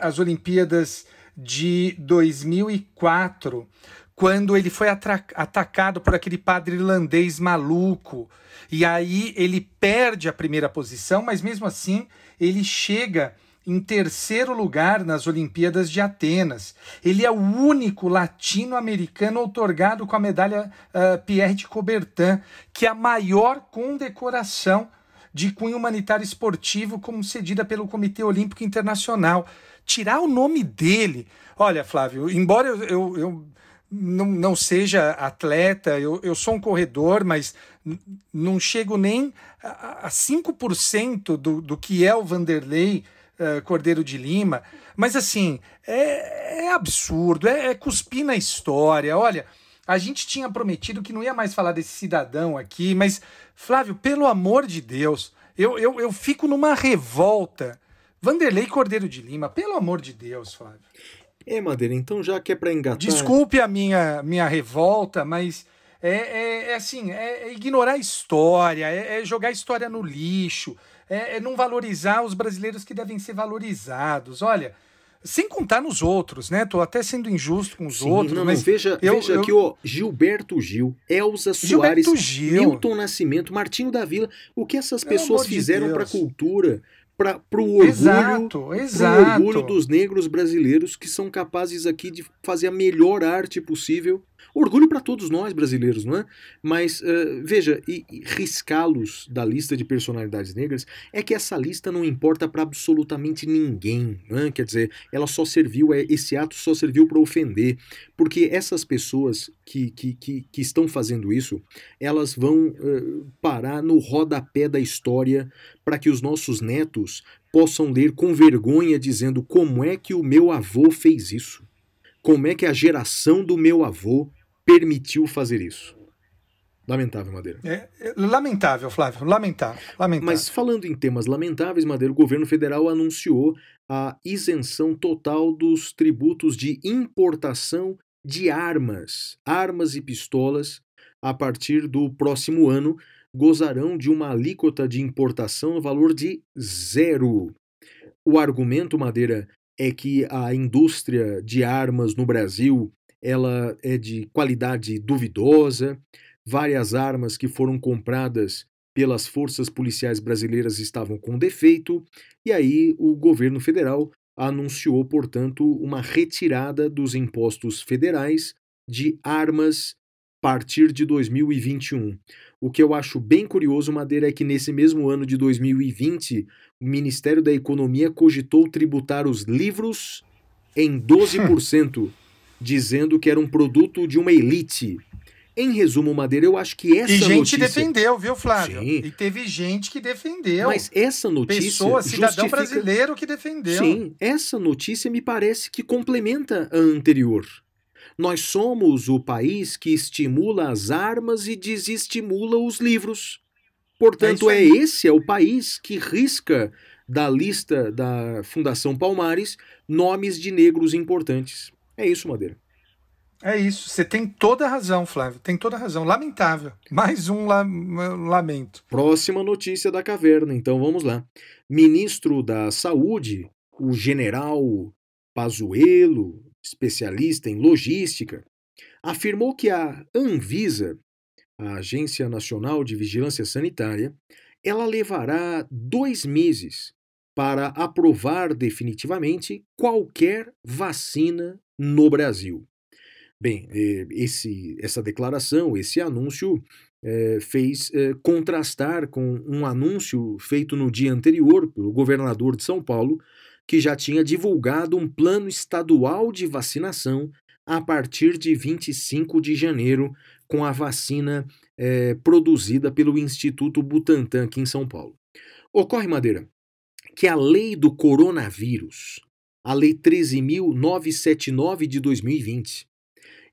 as 0.00 0.18
Olimpíadas 0.18 1.06
de 1.42 1.96
2004, 1.98 3.66
quando 4.14 4.56
ele 4.56 4.68
foi 4.68 4.88
atacado 4.88 6.00
por 6.00 6.14
aquele 6.14 6.36
padre 6.36 6.76
irlandês 6.76 7.40
maluco. 7.40 8.28
E 8.70 8.84
aí 8.84 9.32
ele 9.36 9.68
perde 9.80 10.28
a 10.28 10.32
primeira 10.32 10.68
posição, 10.68 11.22
mas 11.22 11.40
mesmo 11.40 11.66
assim 11.66 12.06
ele 12.38 12.62
chega 12.62 13.34
em 13.66 13.80
terceiro 13.80 14.54
lugar 14.54 15.04
nas 15.04 15.26
Olimpíadas 15.26 15.90
de 15.90 16.00
Atenas. 16.00 16.74
Ele 17.04 17.24
é 17.24 17.30
o 17.30 17.34
único 17.34 18.08
latino-americano 18.08 19.40
otorgado 19.42 20.06
com 20.06 20.16
a 20.16 20.20
medalha 20.20 20.70
uh, 20.94 21.22
Pierre 21.24 21.54
de 21.54 21.66
Coubertin, 21.66 22.40
que 22.72 22.86
é 22.86 22.88
a 22.88 22.94
maior 22.94 23.60
condecoração 23.70 24.88
de 25.32 25.52
cunho 25.52 25.76
humanitário 25.76 26.24
esportivo 26.24 26.98
concedida 26.98 27.64
pelo 27.64 27.86
Comitê 27.86 28.22
Olímpico 28.22 28.64
Internacional. 28.64 29.46
Tirar 29.84 30.20
o 30.20 30.28
nome 30.28 30.62
dele. 30.62 31.26
Olha, 31.58 31.84
Flávio, 31.84 32.30
embora 32.30 32.68
eu, 32.68 32.84
eu, 32.84 33.18
eu 33.18 33.46
não, 33.90 34.26
não 34.26 34.54
seja 34.54 35.10
atleta, 35.10 35.98
eu, 35.98 36.20
eu 36.22 36.34
sou 36.34 36.54
um 36.54 36.60
corredor, 36.60 37.24
mas 37.24 37.54
não 38.32 38.60
chego 38.60 38.96
nem 38.96 39.32
a, 39.62 40.06
a 40.06 40.08
5% 40.08 41.36
do, 41.36 41.60
do 41.60 41.76
que 41.76 42.06
é 42.06 42.14
o 42.14 42.24
Vanderlei 42.24 43.04
uh, 43.38 43.62
Cordeiro 43.62 44.04
de 44.04 44.16
Lima. 44.16 44.62
Mas 44.96 45.16
assim, 45.16 45.58
é, 45.86 46.66
é 46.66 46.72
absurdo, 46.72 47.48
é, 47.48 47.68
é 47.68 47.74
cuspir 47.74 48.24
na 48.24 48.36
história. 48.36 49.16
Olha, 49.16 49.46
a 49.86 49.98
gente 49.98 50.26
tinha 50.26 50.48
prometido 50.48 51.02
que 51.02 51.12
não 51.12 51.22
ia 51.22 51.34
mais 51.34 51.52
falar 51.52 51.72
desse 51.72 51.90
cidadão 51.90 52.56
aqui, 52.56 52.94
mas, 52.94 53.20
Flávio, 53.54 53.94
pelo 53.94 54.26
amor 54.26 54.66
de 54.66 54.80
Deus, 54.80 55.32
eu, 55.58 55.78
eu, 55.78 55.98
eu 56.00 56.12
fico 56.12 56.46
numa 56.46 56.74
revolta. 56.74 57.80
Vanderlei 58.22 58.66
Cordeiro 58.66 59.08
de 59.08 59.22
Lima, 59.22 59.48
pelo 59.48 59.74
amor 59.74 60.00
de 60.00 60.12
Deus, 60.12 60.54
Flávio. 60.54 60.80
É, 61.46 61.60
Madeira, 61.60 61.94
então 61.94 62.22
já 62.22 62.38
que 62.38 62.52
é 62.52 62.54
para 62.54 62.72
engatar... 62.72 62.98
Desculpe 62.98 63.60
a 63.60 63.66
minha, 63.66 64.22
minha 64.22 64.46
revolta, 64.46 65.24
mas 65.24 65.66
é, 66.02 66.10
é, 66.10 66.70
é 66.70 66.74
assim, 66.74 67.10
é, 67.10 67.48
é, 67.48 67.52
ignorar 67.52 67.92
a 67.92 67.98
história, 67.98 68.86
é, 68.86 69.20
é, 69.20 69.24
jogar 69.24 69.48
a 69.48 69.52
história 69.52 69.88
no 69.88 70.02
lixo, 70.02 70.76
é, 71.08 71.36
é, 71.36 71.40
não 71.40 71.56
valorizar 71.56 72.22
os 72.22 72.34
brasileiros 72.34 72.84
que 72.84 72.94
devem 72.94 73.18
ser 73.18 73.34
valorizados. 73.34 74.42
Olha, 74.42 74.74
sem 75.22 75.48
contar 75.48 75.82
nos 75.82 76.00
outros, 76.00 76.48
né? 76.48 76.64
Tô 76.64 76.80
até 76.80 77.02
sendo 77.02 77.28
injusto 77.28 77.76
com 77.76 77.86
os 77.86 77.98
Sim, 77.98 78.10
outros, 78.10 78.36
não, 78.36 78.44
mas 78.44 78.60
não, 78.60 78.64
veja, 78.64 78.98
eu, 79.02 79.16
veja 79.16 79.32
eu... 79.34 79.40
aqui, 79.40 79.52
ó, 79.52 79.74
Gilberto 79.84 80.60
Gil, 80.60 80.96
Elza 81.08 81.52
Soares, 81.52 82.06
Milton 82.38 82.94
Nascimento, 82.94 83.52
Martinho 83.52 83.90
da 83.90 84.04
Vila, 84.04 84.28
o 84.54 84.64
que 84.64 84.78
essas 84.78 85.04
Pelo 85.04 85.18
pessoas 85.18 85.46
de 85.46 85.54
fizeram 85.54 85.92
para 85.92 86.04
a 86.04 86.06
cultura, 86.06 86.82
para 87.20 87.60
o 87.60 87.76
orgulho, 87.76 87.88
Exato, 87.88 88.60
pro 88.60 88.74
exato. 88.74 89.42
orgulho 89.42 89.62
dos 89.62 89.86
negros 89.86 90.26
brasileiros 90.26 90.96
que 90.96 91.06
são 91.06 91.30
capazes 91.30 91.84
aqui 91.84 92.10
de 92.10 92.24
fazer 92.42 92.68
a 92.68 92.72
melhor 92.72 93.22
arte 93.22 93.60
possível. 93.60 94.22
Orgulho 94.54 94.88
para 94.88 95.00
todos 95.00 95.30
nós 95.30 95.52
brasileiros, 95.52 96.04
não 96.04 96.16
é? 96.16 96.26
Mas 96.62 97.00
uh, 97.00 97.42
veja, 97.44 97.80
e, 97.86 98.04
e 98.10 98.22
riscá-los 98.24 99.28
da 99.30 99.44
lista 99.44 99.76
de 99.76 99.84
personalidades 99.84 100.54
negras 100.54 100.86
é 101.12 101.22
que 101.22 101.34
essa 101.34 101.56
lista 101.56 101.92
não 101.92 102.04
importa 102.04 102.48
para 102.48 102.62
absolutamente 102.62 103.46
ninguém, 103.46 104.20
não 104.28 104.38
é? 104.38 104.50
Quer 104.50 104.64
dizer, 104.64 104.90
ela 105.12 105.26
só 105.26 105.44
serviu, 105.44 105.92
é, 105.92 106.04
esse 106.08 106.36
ato 106.36 106.54
só 106.54 106.74
serviu 106.74 107.06
para 107.06 107.18
ofender, 107.18 107.78
porque 108.16 108.48
essas 108.50 108.84
pessoas 108.84 109.50
que, 109.64 109.90
que, 109.90 110.14
que, 110.14 110.46
que, 110.50 110.60
estão 110.60 110.88
fazendo 110.88 111.32
isso, 111.32 111.62
elas 111.98 112.34
vão 112.34 112.68
uh, 112.68 113.26
parar 113.40 113.82
no 113.82 113.98
rodapé 113.98 114.68
da 114.68 114.80
história 114.80 115.50
para 115.84 115.98
que 115.98 116.10
os 116.10 116.20
nossos 116.20 116.60
netos 116.60 117.22
possam 117.52 117.90
ler 117.90 118.12
com 118.12 118.34
vergonha 118.34 118.98
dizendo 118.98 119.42
como 119.42 119.84
é 119.84 119.96
que 119.96 120.14
o 120.14 120.22
meu 120.22 120.50
avô 120.50 120.90
fez 120.90 121.32
isso. 121.32 121.64
Como 122.22 122.46
é 122.46 122.54
que 122.54 122.66
a 122.66 122.72
geração 122.72 123.44
do 123.44 123.56
meu 123.56 123.84
avô 123.84 124.30
permitiu 124.70 125.26
fazer 125.26 125.60
isso? 125.60 125.98
Lamentável, 126.86 127.32
Madeira. 127.32 127.60
É, 127.62 127.88
é, 128.00 128.14
lamentável, 128.16 128.90
Flávio, 128.90 129.24
lamentável, 129.24 129.80
lamentável. 129.98 130.26
Mas 130.26 130.48
falando 130.48 130.84
em 130.86 130.94
temas 130.94 131.26
lamentáveis, 131.26 131.84
Madeira, 131.84 132.12
o 132.12 132.16
governo 132.16 132.46
federal 132.46 132.88
anunciou 132.88 133.56
a 133.88 134.16
isenção 134.24 134.94
total 134.94 135.52
dos 135.52 135.92
tributos 135.92 136.56
de 136.56 136.80
importação 136.84 137.96
de 138.24 138.50
armas, 138.50 139.36
armas 139.46 139.94
e 139.94 140.02
pistolas, 140.02 140.80
a 141.22 141.32
partir 141.32 141.86
do 141.86 142.12
próximo 142.12 142.68
ano, 142.68 142.96
gozarão 143.34 143.96
de 143.96 144.10
uma 144.10 144.30
alíquota 144.30 144.88
de 144.88 145.00
importação 145.00 145.74
no 145.74 145.80
valor 145.80 146.12
de 146.12 146.42
zero. 146.58 147.54
O 148.26 148.38
argumento, 148.38 148.98
Madeira, 148.98 149.48
é 149.78 149.92
que 149.92 150.26
a 150.30 150.52
indústria 150.54 151.40
de 151.42 151.62
armas 151.62 152.14
no 152.14 152.26
Brasil 152.26 152.92
ela 153.22 153.76
é 153.82 153.98
de 153.98 154.28
qualidade 154.32 154.98
duvidosa. 154.98 155.98
Várias 156.46 156.94
armas 156.94 157.36
que 157.36 157.48
foram 157.48 157.78
compradas 157.78 158.66
pelas 158.94 159.26
forças 159.26 159.68
policiais 159.68 160.18
brasileiras 160.18 160.78
estavam 160.78 161.16
com 161.16 161.38
defeito, 161.38 162.04
e 162.44 162.52
aí 162.52 162.94
o 162.98 163.14
governo 163.14 163.60
federal 163.60 164.10
anunciou, 164.36 165.04
portanto, 165.04 165.64
uma 165.64 166.00
retirada 166.00 166.88
dos 166.88 167.14
impostos 167.14 167.82
federais 167.82 168.54
de 168.88 169.18
armas 169.22 169.94
a 170.42 170.48
partir 170.48 170.92
de 170.92 171.04
2021. 171.04 172.18
O 172.60 172.70
que 172.70 172.82
eu 172.82 172.94
acho 172.94 173.20
bem 173.20 173.46
curioso, 173.46 173.92
Madeira, 173.92 174.28
é 174.28 174.32
que 174.32 174.42
nesse 174.42 174.72
mesmo 174.72 175.08
ano 175.08 175.26
de 175.26 175.36
2020, 175.36 176.46
o 176.80 176.84
Ministério 176.84 177.42
da 177.42 177.52
Economia 177.52 178.10
cogitou 178.10 178.68
tributar 178.68 179.26
os 179.26 179.42
livros 179.42 180.24
em 180.74 180.98
12%, 181.00 182.10
dizendo 182.60 183.18
que 183.18 183.30
era 183.30 183.40
um 183.40 183.48
produto 183.48 184.06
de 184.06 184.18
uma 184.18 184.32
elite. 184.32 184.98
Em 185.56 185.72
resumo, 185.72 186.14
Madeira, 186.14 186.46
eu 186.46 186.56
acho 186.56 186.76
que 186.76 186.96
essa 186.96 187.12
E 187.12 187.18
gente 187.18 187.38
notícia... 187.38 187.58
defendeu, 187.58 188.18
viu, 188.18 188.36
Flávio? 188.36 188.80
Sim. 188.80 189.02
E 189.04 189.10
teve 189.10 189.46
gente 189.46 189.90
que 189.90 190.00
defendeu. 190.00 190.68
Mas 190.68 190.90
essa 190.94 191.28
notícia 191.28 191.62
Pessoa, 191.62 192.02
cidadão 192.02 192.48
justifica... 192.48 192.56
brasileiro 192.56 193.14
que 193.14 193.26
defendeu. 193.26 193.82
Sim, 193.82 194.14
essa 194.20 194.58
notícia 194.58 195.10
me 195.10 195.20
parece 195.20 195.70
que 195.70 195.82
complementa 195.82 196.68
a 196.72 196.76
anterior. 196.76 197.44
Nós 198.16 198.40
somos 198.40 199.08
o 199.08 199.18
país 199.18 199.76
que 199.76 199.90
estimula 199.90 200.70
as 200.70 200.90
armas 200.90 201.48
e 201.48 201.56
desestimula 201.56 202.56
os 202.58 202.78
livros. 202.78 203.40
Portanto, 203.98 204.48
É 204.48 204.62
é, 204.62 204.64
esse 204.64 205.06
é 205.06 205.12
o 205.12 205.24
país 205.24 205.78
que 205.78 205.98
risca 205.98 206.72
da 207.08 207.28
lista 207.28 207.90
da 207.90 208.42
Fundação 208.44 208.96
Palmares 208.96 209.56
nomes 209.86 210.40
de 210.40 210.50
negros 210.50 210.94
importantes. 210.94 211.72
É 212.00 212.06
isso, 212.06 212.26
Madeira. 212.28 212.56
É 213.42 213.58
isso, 213.58 213.88
você 213.88 214.04
tem 214.04 214.26
toda 214.26 214.66
a 214.66 214.68
razão, 214.68 215.06
Flávio, 215.06 215.38
tem 215.40 215.56
toda 215.56 215.76
a 215.76 215.78
razão. 215.78 216.04
Lamentável. 216.04 216.72
Mais 216.90 217.28
um 217.30 217.46
la- 217.46 217.62
lamento. 217.62 218.84
Próxima 218.88 219.42
notícia 219.42 219.90
da 219.90 220.02
caverna, 220.02 220.54
então 220.54 220.78
vamos 220.78 221.02
lá. 221.02 221.24
Ministro 221.68 222.42
da 222.42 222.70
Saúde, 222.70 223.50
o 223.78 223.92
general 223.94 224.62
Pazuello, 225.34 226.42
especialista 226.62 227.48
em 227.48 227.56
logística, 227.56 228.44
afirmou 229.02 229.54
que 229.54 229.70
a 229.70 230.04
Anvisa, 230.14 230.98
a 231.58 231.74
Agência 231.74 232.28
Nacional 232.28 232.84
de 232.84 232.94
Vigilância 232.94 233.44
Sanitária, 233.46 234.14
ela 234.62 234.84
levará 234.84 235.66
dois 235.70 236.26
meses 236.26 236.92
para 237.34 237.68
aprovar 237.68 238.52
definitivamente 238.52 239.64
qualquer 239.78 240.52
vacina 240.62 241.58
no 241.80 242.10
Brasil. 242.10 242.66
Bem, 243.40 243.66
eh, 243.70 244.06
esse, 244.10 244.76
essa 244.80 245.02
declaração, 245.02 245.74
esse 245.74 245.98
anúncio 245.98 246.62
eh, 247.02 247.38
fez 247.40 247.90
eh, 247.94 248.14
contrastar 248.22 249.08
com 249.08 249.42
um 249.46 249.64
anúncio 249.64 250.36
feito 250.38 250.76
no 250.76 250.90
dia 250.90 251.10
anterior 251.10 251.66
pelo 251.72 251.90
governador 251.90 252.54
de 252.54 252.62
São 252.62 252.82
Paulo, 252.82 253.18
que 253.66 253.80
já 253.80 253.96
tinha 253.96 254.22
divulgado 254.22 254.98
um 254.98 255.08
plano 255.08 255.48
estadual 255.48 256.30
de 256.30 256.46
vacinação 256.46 257.30
a 257.64 257.80
partir 257.80 258.36
de 258.36 258.54
25 258.54 259.40
de 259.40 259.54
janeiro, 259.54 260.12
com 260.46 260.62
a 260.64 260.72
vacina 260.72 261.46
eh, 261.78 262.16
produzida 262.22 262.92
pelo 262.92 263.16
Instituto 263.16 263.82
Butantan 263.82 264.44
aqui 264.44 264.60
em 264.60 264.66
São 264.66 264.86
Paulo. 264.86 265.14
Ocorre, 265.72 266.06
Madeira, 266.06 266.46
que 267.16 267.26
a 267.26 267.34
lei 267.34 267.76
do 267.76 267.94
coronavírus, 267.94 269.20
a 269.64 269.74
Lei 269.74 269.94
13.979 269.94 271.86
de 271.86 272.00
2020, 272.00 272.88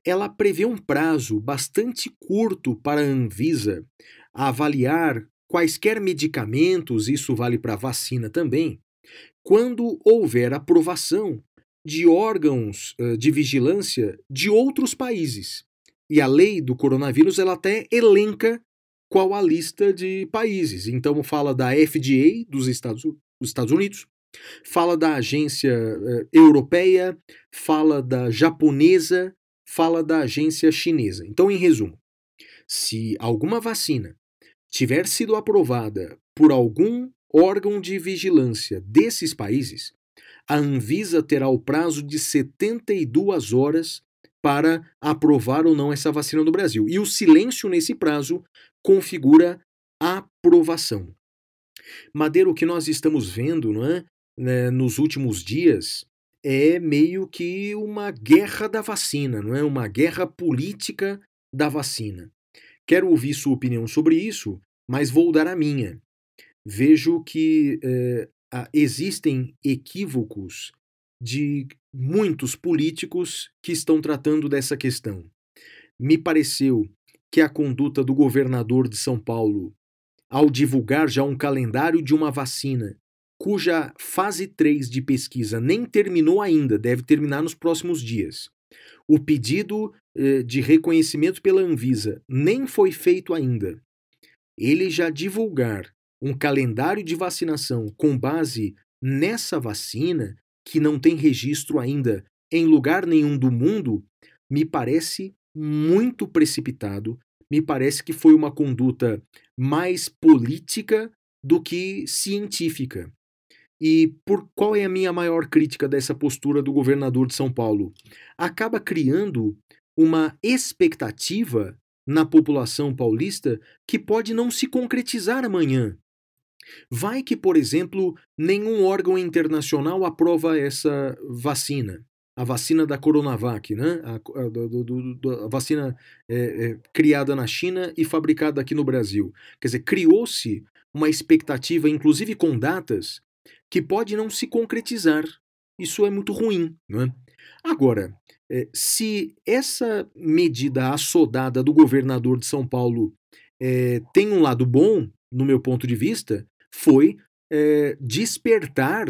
ela 0.04 0.28
prevê 0.28 0.64
um 0.64 0.76
prazo 0.76 1.38
bastante 1.40 2.10
curto 2.20 2.76
para 2.76 3.00
a 3.00 3.04
Anvisa 3.04 3.84
avaliar 4.32 5.28
quaisquer 5.48 6.00
medicamentos, 6.00 7.08
isso 7.08 7.34
vale 7.34 7.58
para 7.58 7.76
vacina 7.76 8.30
também, 8.30 8.80
quando 9.42 9.98
houver 10.04 10.52
aprovação 10.54 11.42
de 11.84 12.06
órgãos 12.06 12.94
de 13.18 13.30
vigilância 13.30 14.18
de 14.30 14.50
outros 14.50 14.94
países. 14.94 15.64
E 16.10 16.20
a 16.20 16.26
lei 16.26 16.60
do 16.60 16.76
coronavírus 16.76 17.38
ela 17.38 17.54
até 17.54 17.86
elenca 17.90 18.60
qual 19.10 19.32
a 19.32 19.40
lista 19.40 19.92
de 19.92 20.26
países. 20.26 20.86
Então 20.86 21.22
fala 21.22 21.54
da 21.54 21.70
FDA 21.70 22.44
dos 22.48 22.68
Estados, 22.68 23.02
dos 23.02 23.16
Estados 23.42 23.72
Unidos, 23.72 24.06
fala 24.64 24.96
da 24.96 25.14
agência 25.14 25.70
eh, 25.70 26.26
europeia, 26.32 27.16
fala 27.52 28.02
da 28.02 28.30
japonesa, 28.30 29.34
fala 29.66 30.02
da 30.02 30.20
agência 30.20 30.70
chinesa. 30.70 31.26
Então, 31.26 31.50
em 31.50 31.56
resumo, 31.56 31.98
se 32.66 33.16
alguma 33.18 33.60
vacina 33.60 34.16
tiver 34.70 35.06
sido 35.06 35.34
aprovada 35.34 36.18
por 36.34 36.52
algum 36.52 37.10
órgão 37.32 37.80
de 37.80 37.98
vigilância 37.98 38.80
desses 38.80 39.34
países, 39.34 39.92
a 40.48 40.56
Anvisa 40.56 41.22
terá 41.22 41.48
o 41.48 41.58
prazo 41.58 42.02
de 42.02 42.18
72 42.18 43.52
horas 43.52 44.02
para 44.42 44.82
aprovar 45.00 45.66
ou 45.66 45.74
não 45.74 45.92
essa 45.92 46.12
vacina 46.12 46.42
no 46.42 46.52
Brasil. 46.52 46.88
E 46.88 46.98
o 46.98 47.04
silêncio 47.04 47.68
nesse 47.68 47.94
prazo 47.94 48.42
configura 48.82 49.60
aprovação. 50.00 51.14
Madeira, 52.14 52.48
o 52.48 52.54
que 52.54 52.66
nós 52.66 52.88
estamos 52.88 53.28
vendo 53.28 53.72
não 53.72 53.84
é, 53.84 54.04
né, 54.38 54.70
nos 54.70 54.98
últimos 54.98 55.42
dias 55.42 56.06
é 56.44 56.78
meio 56.78 57.26
que 57.26 57.74
uma 57.74 58.12
guerra 58.12 58.68
da 58.68 58.80
vacina, 58.80 59.42
não 59.42 59.54
é? 59.56 59.62
Uma 59.64 59.88
guerra 59.88 60.26
política 60.26 61.20
da 61.52 61.68
vacina. 61.68 62.30
Quero 62.86 63.08
ouvir 63.08 63.34
sua 63.34 63.52
opinião 63.52 63.86
sobre 63.86 64.16
isso, 64.16 64.60
mas 64.88 65.10
vou 65.10 65.32
dar 65.32 65.46
a 65.46 65.56
minha. 65.56 66.00
Vejo 66.64 67.22
que 67.24 67.80
é, 67.82 68.28
existem 68.72 69.54
equívocos 69.64 70.72
de 71.20 71.66
muitos 71.92 72.54
políticos 72.54 73.50
que 73.62 73.72
estão 73.72 74.00
tratando 74.00 74.48
dessa 74.48 74.76
questão. 74.76 75.24
Me 75.98 76.16
pareceu 76.16 76.88
que 77.30 77.40
a 77.40 77.48
conduta 77.48 78.04
do 78.04 78.14
governador 78.14 78.88
de 78.88 78.96
São 78.96 79.18
Paulo, 79.18 79.74
ao 80.30 80.48
divulgar 80.48 81.08
já 81.08 81.24
um 81.24 81.36
calendário 81.36 82.00
de 82.00 82.14
uma 82.14 82.30
vacina, 82.30 82.96
cuja 83.40 83.92
fase 83.98 84.46
3 84.46 84.90
de 84.90 85.00
pesquisa 85.00 85.60
nem 85.60 85.84
terminou 85.84 86.42
ainda, 86.42 86.78
deve 86.78 87.02
terminar 87.02 87.42
nos 87.42 87.54
próximos 87.54 88.02
dias. 88.02 88.50
O 89.06 89.18
pedido 89.18 89.94
eh, 90.16 90.42
de 90.42 90.60
reconhecimento 90.60 91.40
pela 91.40 91.62
Anvisa 91.62 92.20
nem 92.28 92.66
foi 92.66 92.90
feito 92.90 93.32
ainda. 93.32 93.80
Ele 94.58 94.90
já 94.90 95.08
divulgar 95.08 95.94
um 96.20 96.34
calendário 96.34 97.02
de 97.02 97.14
vacinação 97.14 97.86
com 97.96 98.18
base 98.18 98.74
nessa 99.00 99.60
vacina, 99.60 100.36
que 100.66 100.80
não 100.80 100.98
tem 100.98 101.14
registro 101.14 101.78
ainda 101.78 102.24
em 102.52 102.66
lugar 102.66 103.06
nenhum 103.06 103.38
do 103.38 103.50
mundo, 103.50 104.04
me 104.50 104.64
parece 104.64 105.34
muito 105.54 106.26
precipitado, 106.26 107.18
me 107.50 107.62
parece 107.62 108.02
que 108.02 108.12
foi 108.12 108.34
uma 108.34 108.50
conduta 108.50 109.22
mais 109.56 110.08
política 110.08 111.10
do 111.44 111.62
que 111.62 112.06
científica. 112.06 113.12
E 113.80 114.14
por 114.24 114.48
qual 114.54 114.74
é 114.74 114.84
a 114.84 114.88
minha 114.88 115.12
maior 115.12 115.46
crítica 115.46 115.88
dessa 115.88 116.14
postura 116.14 116.62
do 116.62 116.72
governador 116.72 117.26
de 117.26 117.34
São 117.34 117.52
Paulo? 117.52 117.92
Acaba 118.36 118.80
criando 118.80 119.56
uma 119.96 120.36
expectativa 120.42 121.76
na 122.06 122.24
população 122.24 122.94
paulista 122.94 123.60
que 123.86 123.98
pode 123.98 124.32
não 124.32 124.50
se 124.50 124.66
concretizar 124.66 125.44
amanhã. 125.44 125.96
Vai 126.90 127.22
que, 127.22 127.36
por 127.36 127.56
exemplo, 127.56 128.14
nenhum 128.36 128.84
órgão 128.84 129.18
internacional 129.18 130.04
aprova 130.04 130.58
essa 130.58 131.16
vacina, 131.28 132.04
a 132.36 132.44
vacina 132.44 132.86
da 132.86 132.96
Coronavac, 132.96 133.74
né? 133.74 134.00
a, 134.04 134.14
a, 134.14 135.44
a 135.44 135.48
vacina 135.48 135.96
é, 136.28 136.36
é, 136.36 136.78
criada 136.92 137.34
na 137.34 137.46
China 137.46 137.92
e 137.96 138.04
fabricada 138.04 138.60
aqui 138.60 138.74
no 138.74 138.84
Brasil. 138.84 139.32
Quer 139.60 139.68
dizer, 139.68 139.80
criou-se 139.80 140.64
uma 140.94 141.08
expectativa, 141.08 141.88
inclusive 141.88 142.34
com 142.34 142.58
datas, 142.58 143.20
que 143.70 143.82
pode 143.82 144.16
não 144.16 144.30
se 144.30 144.46
concretizar. 144.46 145.24
Isso 145.78 146.04
é 146.04 146.10
muito 146.10 146.32
ruim. 146.32 146.76
Né? 146.88 147.12
Agora, 147.62 148.16
é, 148.50 148.68
se 148.72 149.34
essa 149.46 150.10
medida 150.14 150.92
assodada 150.92 151.62
do 151.62 151.72
governador 151.72 152.38
de 152.38 152.46
São 152.46 152.66
Paulo 152.66 153.14
é, 153.60 154.00
tem 154.12 154.32
um 154.32 154.40
lado 154.40 154.64
bom, 154.64 155.08
no 155.32 155.44
meu 155.44 155.60
ponto 155.60 155.86
de 155.86 155.94
vista, 155.94 156.46
foi 156.74 157.16
é, 157.50 157.96
despertar 158.00 159.08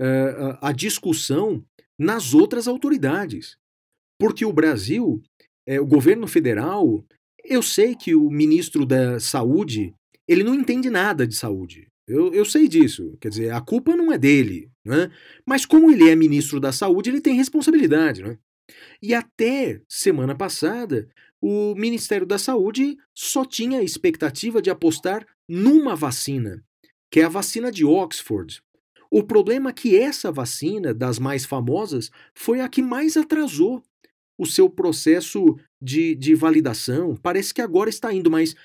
é, 0.00 0.58
a 0.60 0.72
discussão 0.72 1.64
nas 1.98 2.34
outras 2.34 2.66
autoridades. 2.66 3.56
Porque 4.18 4.44
o 4.44 4.52
Brasil, 4.52 5.22
é, 5.66 5.80
o 5.80 5.86
governo 5.86 6.26
federal, 6.26 7.04
eu 7.44 7.62
sei 7.62 7.94
que 7.94 8.14
o 8.14 8.30
ministro 8.30 8.84
da 8.86 9.20
Saúde, 9.20 9.94
ele 10.26 10.42
não 10.42 10.54
entende 10.54 10.90
nada 10.90 11.26
de 11.26 11.34
saúde. 11.34 11.88
Eu, 12.06 12.32
eu 12.34 12.44
sei 12.44 12.68
disso. 12.68 13.16
Quer 13.20 13.28
dizer, 13.28 13.52
a 13.52 13.60
culpa 13.60 13.96
não 13.96 14.12
é 14.12 14.18
dele. 14.18 14.70
Né? 14.84 15.10
Mas 15.46 15.64
como 15.64 15.90
ele 15.90 16.08
é 16.08 16.14
ministro 16.14 16.60
da 16.60 16.72
Saúde, 16.72 17.10
ele 17.10 17.20
tem 17.20 17.34
responsabilidade. 17.34 18.22
Né? 18.22 18.38
E 19.02 19.14
até 19.14 19.80
semana 19.88 20.34
passada, 20.34 21.08
o 21.40 21.74
Ministério 21.74 22.26
da 22.26 22.38
Saúde 22.38 22.96
só 23.14 23.44
tinha 23.44 23.78
a 23.78 23.82
expectativa 23.82 24.60
de 24.62 24.70
apostar 24.70 25.26
numa 25.48 25.94
vacina, 25.94 26.62
que 27.10 27.20
é 27.20 27.24
a 27.24 27.28
vacina 27.28 27.70
de 27.70 27.84
Oxford. 27.84 28.62
O 29.10 29.22
problema 29.22 29.70
é 29.70 29.72
que 29.72 29.96
essa 29.96 30.32
vacina, 30.32 30.92
das 30.92 31.18
mais 31.18 31.44
famosas, 31.44 32.10
foi 32.34 32.60
a 32.60 32.68
que 32.68 32.82
mais 32.82 33.16
atrasou 33.16 33.82
o 34.36 34.46
seu 34.46 34.68
processo 34.68 35.56
de, 35.80 36.14
de 36.14 36.34
validação. 36.34 37.14
Parece 37.14 37.54
que 37.54 37.62
agora 37.62 37.88
está 37.88 38.12
indo, 38.12 38.30
mas 38.30 38.56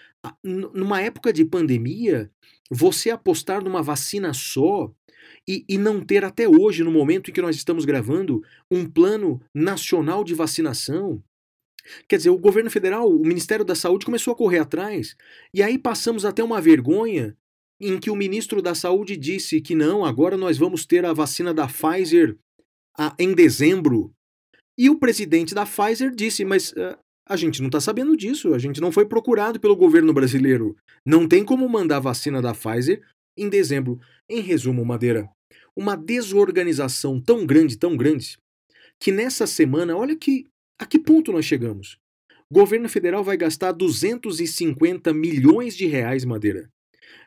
numa 0.43 1.01
época 1.01 1.31
de 1.31 1.45
pandemia, 1.45 2.31
você 2.69 3.09
apostar 3.09 3.63
numa 3.63 3.81
vacina 3.81 4.33
só 4.33 4.91
e, 5.47 5.65
e, 5.67 5.77
não 5.77 6.01
ter 6.01 6.23
até 6.23 6.47
hoje, 6.47 6.83
no 6.83 6.91
momento 6.91 7.29
em 7.29 7.33
que 7.33 7.41
nós 7.41 7.55
estamos 7.55 7.85
gravando, 7.85 8.43
um 8.69 8.85
plano 8.89 9.41
nacional 9.53 10.23
de 10.23 10.33
vacinação. 10.33 11.23
Quer 12.07 12.17
dizer, 12.17 12.29
o 12.29 12.37
governo 12.37 12.69
federal, 12.69 13.09
o 13.09 13.25
Ministério 13.25 13.65
da 13.65 13.73
Saúde 13.73 14.05
começou 14.05 14.33
a 14.33 14.37
correr 14.37 14.59
atrás, 14.59 15.15
e 15.53 15.63
aí 15.63 15.77
passamos 15.77 16.25
até 16.25 16.43
uma 16.43 16.61
vergonha 16.61 17.35
em 17.79 17.97
que 17.99 18.11
o 18.11 18.15
ministro 18.15 18.61
da 18.61 18.75
Saúde 18.75 19.15
disse 19.15 19.61
que 19.61 19.73
não, 19.73 20.03
agora 20.03 20.35
nós 20.35 20.57
vamos 20.57 20.85
ter 20.85 21.05
a 21.05 21.13
vacina 21.13 21.53
da 21.53 21.67
Pfizer 21.67 22.37
a, 22.97 23.15
em 23.17 23.33
dezembro. 23.33 24.13
E 24.77 24.89
o 24.89 24.99
presidente 24.99 25.55
da 25.55 25.65
Pfizer 25.65 26.13
disse, 26.13 26.43
mas 26.43 26.73
uh, 26.73 26.97
a 27.29 27.35
gente 27.35 27.61
não 27.61 27.67
está 27.67 27.79
sabendo 27.79 28.17
disso, 28.17 28.55
a 28.55 28.57
gente 28.57 28.81
não 28.81 28.91
foi 28.91 29.05
procurado 29.05 29.59
pelo 29.59 29.75
governo 29.75 30.11
brasileiro. 30.11 30.75
Não 31.05 31.27
tem 31.27 31.45
como 31.45 31.69
mandar 31.69 31.97
a 31.97 32.01
vacina 32.01 32.41
da 32.41 32.55
Pfizer 32.55 33.03
em 33.37 33.47
dezembro. 33.47 33.99
Em 34.27 34.41
resumo, 34.41 34.83
Madeira, 34.83 35.29
uma 35.75 35.95
desorganização 35.95 37.21
tão 37.21 37.45
grande, 37.45 37.77
tão 37.77 37.95
grande, 37.95 38.35
que 38.99 39.11
nessa 39.11 39.45
semana, 39.45 39.95
olha 39.95 40.15
que 40.15 40.47
a 40.79 40.87
que 40.87 40.97
ponto 40.97 41.31
nós 41.31 41.45
chegamos. 41.45 41.99
O 42.49 42.55
governo 42.55 42.89
federal 42.89 43.23
vai 43.23 43.37
gastar 43.37 43.73
250 43.73 45.13
milhões 45.13 45.77
de 45.77 45.85
reais, 45.85 46.25
Madeira, 46.25 46.67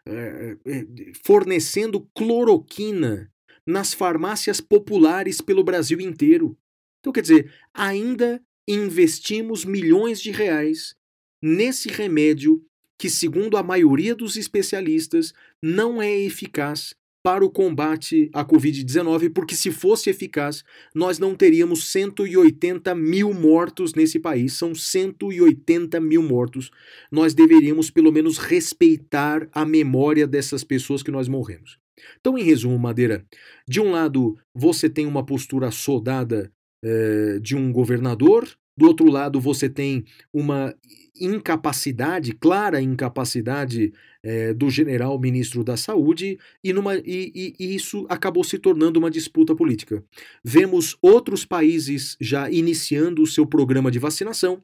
é, 0.05 0.57
é, 0.66 0.86
fornecendo 1.24 2.09
cloroquina 2.12 3.30
nas 3.64 3.94
farmácias 3.94 4.61
populares 4.61 5.40
pelo 5.40 5.62
Brasil 5.62 6.00
inteiro. 6.00 6.59
Então, 6.98 7.12
quer 7.12 7.20
dizer, 7.20 7.53
ainda 7.72 8.42
investimos 8.66 9.64
milhões 9.64 10.20
de 10.20 10.30
reais 10.30 10.94
nesse 11.42 11.88
remédio 11.88 12.64
que, 12.98 13.10
segundo 13.10 13.56
a 13.56 13.62
maioria 13.62 14.14
dos 14.14 14.36
especialistas, 14.36 15.32
não 15.60 16.00
é 16.00 16.16
eficaz 16.20 16.94
para 17.22 17.44
o 17.44 17.50
combate 17.50 18.28
à 18.32 18.44
Covid-19, 18.44 19.32
porque 19.32 19.54
se 19.54 19.70
fosse 19.70 20.10
eficaz, 20.10 20.64
nós 20.94 21.18
não 21.18 21.36
teríamos 21.36 21.90
180 21.90 22.94
mil 22.94 23.32
mortos 23.32 23.94
nesse 23.94 24.18
país. 24.18 24.54
São 24.54 24.74
180 24.74 26.00
mil 26.00 26.22
mortos. 26.22 26.70
Nós 27.10 27.32
deveríamos, 27.32 27.90
pelo 27.90 28.10
menos, 28.10 28.38
respeitar 28.38 29.48
a 29.52 29.64
memória 29.64 30.26
dessas 30.26 30.64
pessoas 30.64 31.02
que 31.02 31.12
nós 31.12 31.28
morremos. 31.28 31.78
Então, 32.20 32.36
em 32.36 32.42
resumo, 32.42 32.78
Madeira, 32.78 33.24
de 33.68 33.80
um 33.80 33.92
lado, 33.92 34.36
você 34.52 34.90
tem 34.90 35.06
uma 35.06 35.24
postura 35.24 35.70
soldada 35.70 36.52
eh, 36.83 37.39
de 37.41 37.57
um 37.57 37.72
governador, 37.72 38.49
do 38.76 38.87
outro 38.87 39.11
lado, 39.11 39.41
você 39.41 39.68
tem 39.68 40.04
uma 40.33 40.75
incapacidade, 41.21 42.33
clara 42.33 42.80
incapacidade 42.80 43.92
eh, 44.22 44.54
do 44.54 44.71
general 44.71 45.18
ministro 45.21 45.63
da 45.63 45.76
Saúde, 45.76 46.38
e, 46.64 46.72
numa, 46.72 46.96
e, 46.96 47.54
e, 47.59 47.75
isso 47.75 48.07
acabou 48.09 48.42
se 48.42 48.59
tornando 48.59 48.99
uma 48.99 49.11
disputa 49.11 49.54
política. 49.54 50.03
Vemos 50.42 50.96
outros 51.03 51.45
países 51.45 52.17
já 52.21 52.50
iniciando 52.50 53.22
o 53.22 53.26
seu 53.26 53.46
programa 53.46 53.91
de 53.91 53.99
vacinação, 53.99 54.63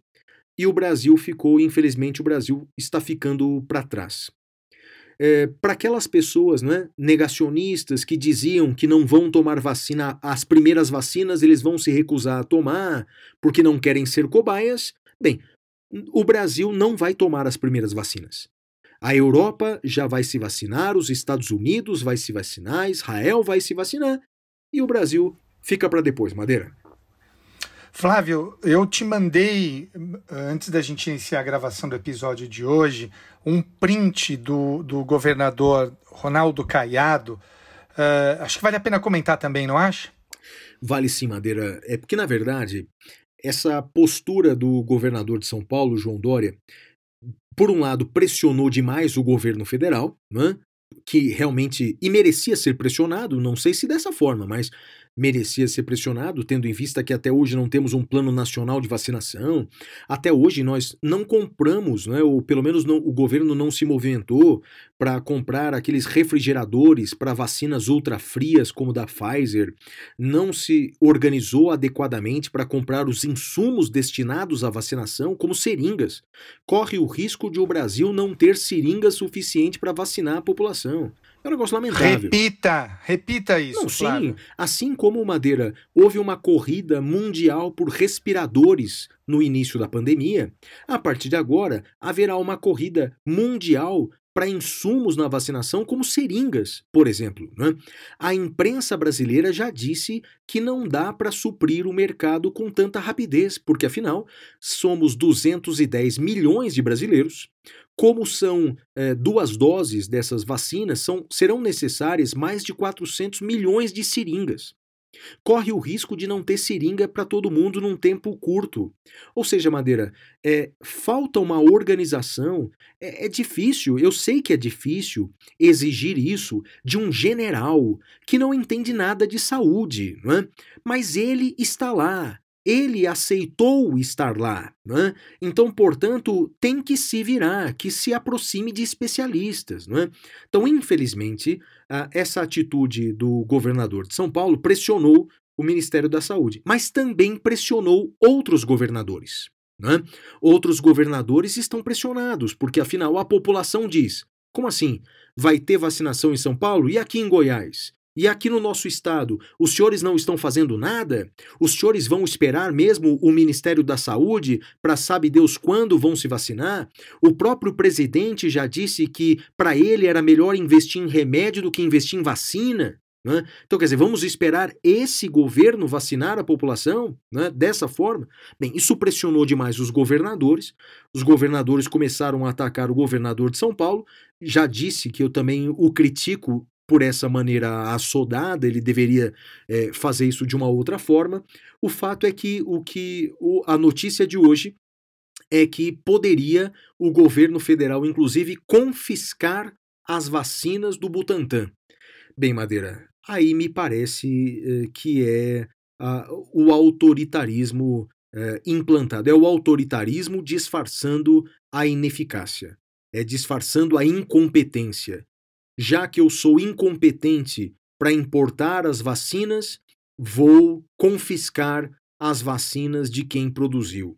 e 0.58 0.66
o 0.66 0.72
Brasil 0.72 1.16
ficou, 1.16 1.60
infelizmente, 1.60 2.20
o 2.20 2.24
Brasil 2.24 2.66
está 2.76 3.00
ficando 3.00 3.62
para 3.68 3.82
trás 3.82 4.30
é, 5.20 5.48
para 5.60 5.72
aquelas 5.72 6.06
pessoas 6.06 6.62
né, 6.62 6.88
negacionistas 6.96 8.04
que 8.04 8.16
diziam 8.16 8.72
que 8.72 8.86
não 8.86 9.04
vão 9.04 9.30
tomar 9.30 9.58
vacina, 9.58 10.18
as 10.22 10.44
primeiras 10.44 10.88
vacinas 10.88 11.42
eles 11.42 11.60
vão 11.60 11.76
se 11.76 11.90
recusar 11.90 12.40
a 12.40 12.44
tomar 12.44 13.06
porque 13.40 13.62
não 13.62 13.78
querem 13.78 14.06
ser 14.06 14.28
cobaias, 14.28 14.94
bem, 15.20 15.40
o 16.12 16.22
Brasil 16.22 16.72
não 16.72 16.96
vai 16.96 17.14
tomar 17.14 17.46
as 17.46 17.56
primeiras 17.56 17.92
vacinas. 17.92 18.48
A 19.00 19.14
Europa 19.14 19.80
já 19.82 20.06
vai 20.06 20.24
se 20.24 20.38
vacinar, 20.38 20.96
os 20.96 21.08
Estados 21.08 21.50
Unidos 21.50 22.02
vai 22.02 22.16
se 22.16 22.32
vacinar, 22.32 22.90
Israel 22.90 23.42
vai 23.42 23.60
se 23.60 23.74
vacinar 23.74 24.20
e 24.72 24.82
o 24.82 24.86
Brasil 24.86 25.36
fica 25.62 25.88
para 25.88 26.00
depois, 26.00 26.32
Madeira. 26.32 26.72
Flávio, 27.92 28.58
eu 28.62 28.86
te 28.86 29.04
mandei, 29.04 29.90
antes 30.30 30.68
da 30.68 30.80
gente 30.80 31.08
iniciar 31.10 31.40
a 31.40 31.44
gravação 31.44 31.88
do 31.88 31.96
episódio 31.96 32.48
de 32.48 32.64
hoje, 32.64 33.10
um 33.44 33.60
print 33.60 34.36
do, 34.36 34.82
do 34.82 35.04
governador 35.04 35.96
Ronaldo 36.06 36.64
Caiado, 36.66 37.40
Uh, 37.98 38.40
acho 38.42 38.58
que 38.58 38.62
vale 38.62 38.76
a 38.76 38.80
pena 38.80 39.00
comentar 39.00 39.36
também, 39.36 39.66
não 39.66 39.76
acha? 39.76 40.10
Vale 40.80 41.08
sim, 41.08 41.26
Madeira. 41.26 41.80
É 41.82 41.96
porque, 41.96 42.14
na 42.14 42.26
verdade, 42.26 42.86
essa 43.42 43.82
postura 43.82 44.54
do 44.54 44.80
governador 44.84 45.40
de 45.40 45.46
São 45.46 45.64
Paulo, 45.64 45.96
João 45.96 46.16
Dória, 46.16 46.56
por 47.56 47.72
um 47.72 47.80
lado, 47.80 48.06
pressionou 48.06 48.70
demais 48.70 49.16
o 49.16 49.24
governo 49.24 49.64
federal, 49.64 50.16
né? 50.32 50.56
que 51.04 51.28
realmente 51.32 51.98
e 52.00 52.08
merecia 52.08 52.56
ser 52.56 52.74
pressionado, 52.74 53.40
não 53.40 53.56
sei 53.56 53.74
se 53.74 53.86
dessa 53.86 54.12
forma, 54.12 54.46
mas 54.46 54.70
merecia 55.18 55.66
ser 55.66 55.82
pressionado, 55.82 56.44
tendo 56.44 56.68
em 56.68 56.72
vista 56.72 57.02
que 57.02 57.12
até 57.12 57.30
hoje 57.30 57.56
não 57.56 57.68
temos 57.68 57.92
um 57.92 58.04
plano 58.04 58.30
nacional 58.30 58.80
de 58.80 58.86
vacinação. 58.86 59.66
Até 60.08 60.32
hoje 60.32 60.62
nós 60.62 60.96
não 61.02 61.24
compramos, 61.24 62.06
né, 62.06 62.22
ou 62.22 62.40
pelo 62.40 62.62
menos 62.62 62.84
não, 62.84 62.98
o 62.98 63.12
governo 63.12 63.52
não 63.52 63.68
se 63.68 63.84
movimentou 63.84 64.62
para 64.96 65.20
comprar 65.20 65.74
aqueles 65.74 66.06
refrigeradores 66.06 67.14
para 67.14 67.34
vacinas 67.34 67.88
ultra 67.88 68.18
frias 68.18 68.70
como 68.70 68.92
da 68.92 69.06
Pfizer, 69.06 69.74
não 70.16 70.52
se 70.52 70.92
organizou 71.00 71.70
adequadamente 71.70 72.48
para 72.50 72.64
comprar 72.64 73.08
os 73.08 73.24
insumos 73.24 73.90
destinados 73.90 74.62
à 74.62 74.70
vacinação, 74.70 75.34
como 75.34 75.54
seringas. 75.54 76.22
Corre 76.64 76.98
o 76.98 77.06
risco 77.06 77.50
de 77.50 77.58
o 77.58 77.66
Brasil 77.66 78.12
não 78.12 78.34
ter 78.34 78.56
seringas 78.56 79.14
suficiente 79.14 79.78
para 79.78 79.92
vacinar 79.92 80.38
a 80.38 80.42
população. 80.42 81.12
É 81.48 81.50
um 81.50 81.52
negócio 81.52 81.74
lamentável. 81.74 82.30
Repita, 82.30 83.00
repita 83.04 83.58
isso. 83.58 83.82
Não, 83.82 83.88
sim, 83.88 84.34
assim 84.56 84.94
como 84.94 85.24
Madeira, 85.24 85.72
houve 85.94 86.18
uma 86.18 86.36
corrida 86.36 87.00
mundial 87.00 87.72
por 87.72 87.88
respiradores 87.88 89.08
no 89.26 89.42
início 89.42 89.80
da 89.80 89.88
pandemia, 89.88 90.52
a 90.86 90.98
partir 90.98 91.30
de 91.30 91.36
agora 91.36 91.82
haverá 91.98 92.36
uma 92.36 92.58
corrida 92.58 93.16
mundial 93.24 94.10
para 94.34 94.46
insumos 94.46 95.16
na 95.16 95.26
vacinação, 95.26 95.84
como 95.84 96.04
seringas, 96.04 96.84
por 96.92 97.08
exemplo. 97.08 97.50
Né? 97.56 97.74
A 98.18 98.34
imprensa 98.34 98.96
brasileira 98.96 99.50
já 99.50 99.70
disse 99.70 100.22
que 100.46 100.60
não 100.60 100.86
dá 100.86 101.12
para 101.14 101.32
suprir 101.32 101.86
o 101.86 101.92
mercado 101.94 102.52
com 102.52 102.70
tanta 102.70 103.00
rapidez, 103.00 103.56
porque 103.56 103.86
afinal 103.86 104.26
somos 104.60 105.16
210 105.16 106.18
milhões 106.18 106.74
de 106.74 106.82
brasileiros. 106.82 107.48
Como 107.98 108.24
são 108.24 108.76
é, 108.94 109.14
duas 109.14 109.56
doses 109.56 110.06
dessas 110.06 110.44
vacinas, 110.44 111.00
são, 111.00 111.26
serão 111.30 111.60
necessárias 111.60 112.32
mais 112.32 112.62
de 112.62 112.72
400 112.72 113.40
milhões 113.40 113.92
de 113.92 114.04
seringas 114.04 114.74
corre 115.42 115.72
o 115.72 115.78
risco 115.78 116.16
de 116.16 116.26
não 116.26 116.42
ter 116.42 116.58
seringa 116.58 117.08
para 117.08 117.24
todo 117.24 117.50
mundo 117.50 117.80
num 117.80 117.96
tempo 117.96 118.36
curto. 118.36 118.92
Ou 119.34 119.44
seja, 119.44 119.70
Madeira, 119.70 120.12
é, 120.44 120.70
falta 120.82 121.40
uma 121.40 121.60
organização. 121.60 122.70
É, 123.00 123.26
é 123.26 123.28
difícil, 123.28 123.98
eu 123.98 124.12
sei 124.12 124.42
que 124.42 124.52
é 124.52 124.56
difícil 124.56 125.32
exigir 125.58 126.18
isso 126.18 126.62
de 126.84 126.98
um 126.98 127.10
general 127.10 127.98
que 128.26 128.38
não 128.38 128.52
entende 128.52 128.92
nada 128.92 129.26
de 129.26 129.38
saúde, 129.38 130.18
não 130.22 130.38
é? 130.38 130.48
mas 130.84 131.16
ele 131.16 131.54
está 131.58 131.92
lá, 131.92 132.38
ele 132.64 133.06
aceitou 133.06 133.98
estar 133.98 134.36
lá. 134.36 134.72
Né? 134.84 135.14
Então, 135.40 135.70
portanto, 135.70 136.52
tem 136.60 136.82
que 136.82 136.96
se 136.96 137.22
virar, 137.22 137.74
que 137.74 137.90
se 137.90 138.12
aproxime 138.12 138.72
de 138.72 138.82
especialistas. 138.82 139.86
Né? 139.86 140.10
Então, 140.48 140.66
infelizmente, 140.66 141.60
essa 142.12 142.42
atitude 142.42 143.12
do 143.12 143.44
governador 143.44 144.06
de 144.06 144.14
São 144.14 144.30
Paulo 144.30 144.58
pressionou 144.58 145.28
o 145.56 145.62
Ministério 145.62 146.08
da 146.08 146.20
Saúde, 146.20 146.62
mas 146.64 146.90
também 146.90 147.36
pressionou 147.36 148.14
outros 148.20 148.64
governadores. 148.64 149.50
Né? 149.80 150.02
Outros 150.40 150.80
governadores 150.80 151.56
estão 151.56 151.82
pressionados, 151.82 152.54
porque 152.54 152.80
afinal 152.80 153.16
a 153.16 153.24
população 153.24 153.88
diz: 153.88 154.24
como 154.52 154.66
assim? 154.66 155.00
Vai 155.36 155.58
ter 155.58 155.78
vacinação 155.78 156.32
em 156.32 156.36
São 156.36 156.56
Paulo 156.56 156.90
e 156.90 156.98
aqui 156.98 157.18
em 157.20 157.28
Goiás? 157.28 157.92
E 158.18 158.26
aqui 158.26 158.50
no 158.50 158.58
nosso 158.58 158.88
estado, 158.88 159.38
os 159.56 159.76
senhores 159.76 160.02
não 160.02 160.16
estão 160.16 160.36
fazendo 160.36 160.76
nada? 160.76 161.30
Os 161.60 161.78
senhores 161.78 162.08
vão 162.08 162.24
esperar 162.24 162.72
mesmo 162.72 163.16
o 163.22 163.30
Ministério 163.30 163.80
da 163.80 163.96
Saúde 163.96 164.60
para 164.82 164.96
sabe 164.96 165.30
Deus 165.30 165.56
quando 165.56 165.96
vão 165.96 166.16
se 166.16 166.26
vacinar? 166.26 166.88
O 167.22 167.32
próprio 167.32 167.74
presidente 167.74 168.50
já 168.50 168.66
disse 168.66 169.06
que 169.06 169.38
para 169.56 169.76
ele 169.76 170.08
era 170.08 170.20
melhor 170.20 170.56
investir 170.56 171.00
em 171.00 171.06
remédio 171.06 171.62
do 171.62 171.70
que 171.70 171.80
investir 171.80 172.18
em 172.18 172.22
vacina. 172.24 173.00
Né? 173.24 173.44
Então, 173.64 173.78
quer 173.78 173.84
dizer, 173.84 173.94
vamos 173.96 174.24
esperar 174.24 174.74
esse 174.82 175.28
governo 175.28 175.86
vacinar 175.86 176.40
a 176.40 176.44
população 176.44 177.16
né? 177.32 177.52
dessa 177.54 177.86
forma? 177.86 178.28
Bem, 178.58 178.72
isso 178.74 178.96
pressionou 178.96 179.46
demais 179.46 179.78
os 179.78 179.90
governadores. 179.90 180.74
Os 181.14 181.22
governadores 181.22 181.86
começaram 181.86 182.44
a 182.44 182.50
atacar 182.50 182.90
o 182.90 182.96
governador 182.96 183.48
de 183.48 183.58
São 183.58 183.72
Paulo. 183.72 184.04
Já 184.42 184.66
disse 184.66 185.08
que 185.08 185.22
eu 185.22 185.30
também 185.30 185.68
o 185.68 185.92
critico 185.92 186.66
por 186.88 187.02
essa 187.02 187.28
maneira 187.28 187.92
assodada, 187.92 188.66
ele 188.66 188.80
deveria 188.80 189.34
é, 189.68 189.92
fazer 189.92 190.26
isso 190.26 190.46
de 190.46 190.56
uma 190.56 190.66
outra 190.66 190.98
forma. 190.98 191.44
O 191.82 191.88
fato 191.88 192.26
é 192.26 192.32
que 192.32 192.62
o 192.64 192.82
que 192.82 193.30
o, 193.38 193.62
a 193.66 193.76
notícia 193.76 194.26
de 194.26 194.38
hoje 194.38 194.74
é 195.50 195.66
que 195.66 195.92
poderia 195.92 196.72
o 196.98 197.12
governo 197.12 197.60
federal, 197.60 198.06
inclusive, 198.06 198.56
confiscar 198.66 199.74
as 200.06 200.28
vacinas 200.28 200.96
do 200.96 201.10
Butantan. 201.10 201.70
Bem, 202.36 202.54
Madeira, 202.54 203.06
aí 203.28 203.52
me 203.52 203.68
parece 203.68 204.62
é, 204.64 204.86
que 204.94 205.28
é 205.28 205.68
o 206.52 206.72
autoritarismo 206.72 208.08
é, 208.34 208.62
implantado. 208.64 209.28
É 209.28 209.34
o 209.34 209.44
autoritarismo 209.44 210.42
disfarçando 210.42 211.44
a 211.70 211.86
ineficácia, 211.86 212.78
é 213.12 213.22
disfarçando 213.22 213.98
a 213.98 214.04
incompetência 214.04 215.22
já 215.78 216.08
que 216.08 216.20
eu 216.20 216.28
sou 216.28 216.58
incompetente 216.58 217.72
para 217.98 218.12
importar 218.12 218.84
as 218.86 219.00
vacinas, 219.00 219.78
vou 220.18 220.84
confiscar 220.98 221.90
as 222.20 222.42
vacinas 222.42 223.08
de 223.08 223.24
quem 223.24 223.48
produziu. 223.48 224.16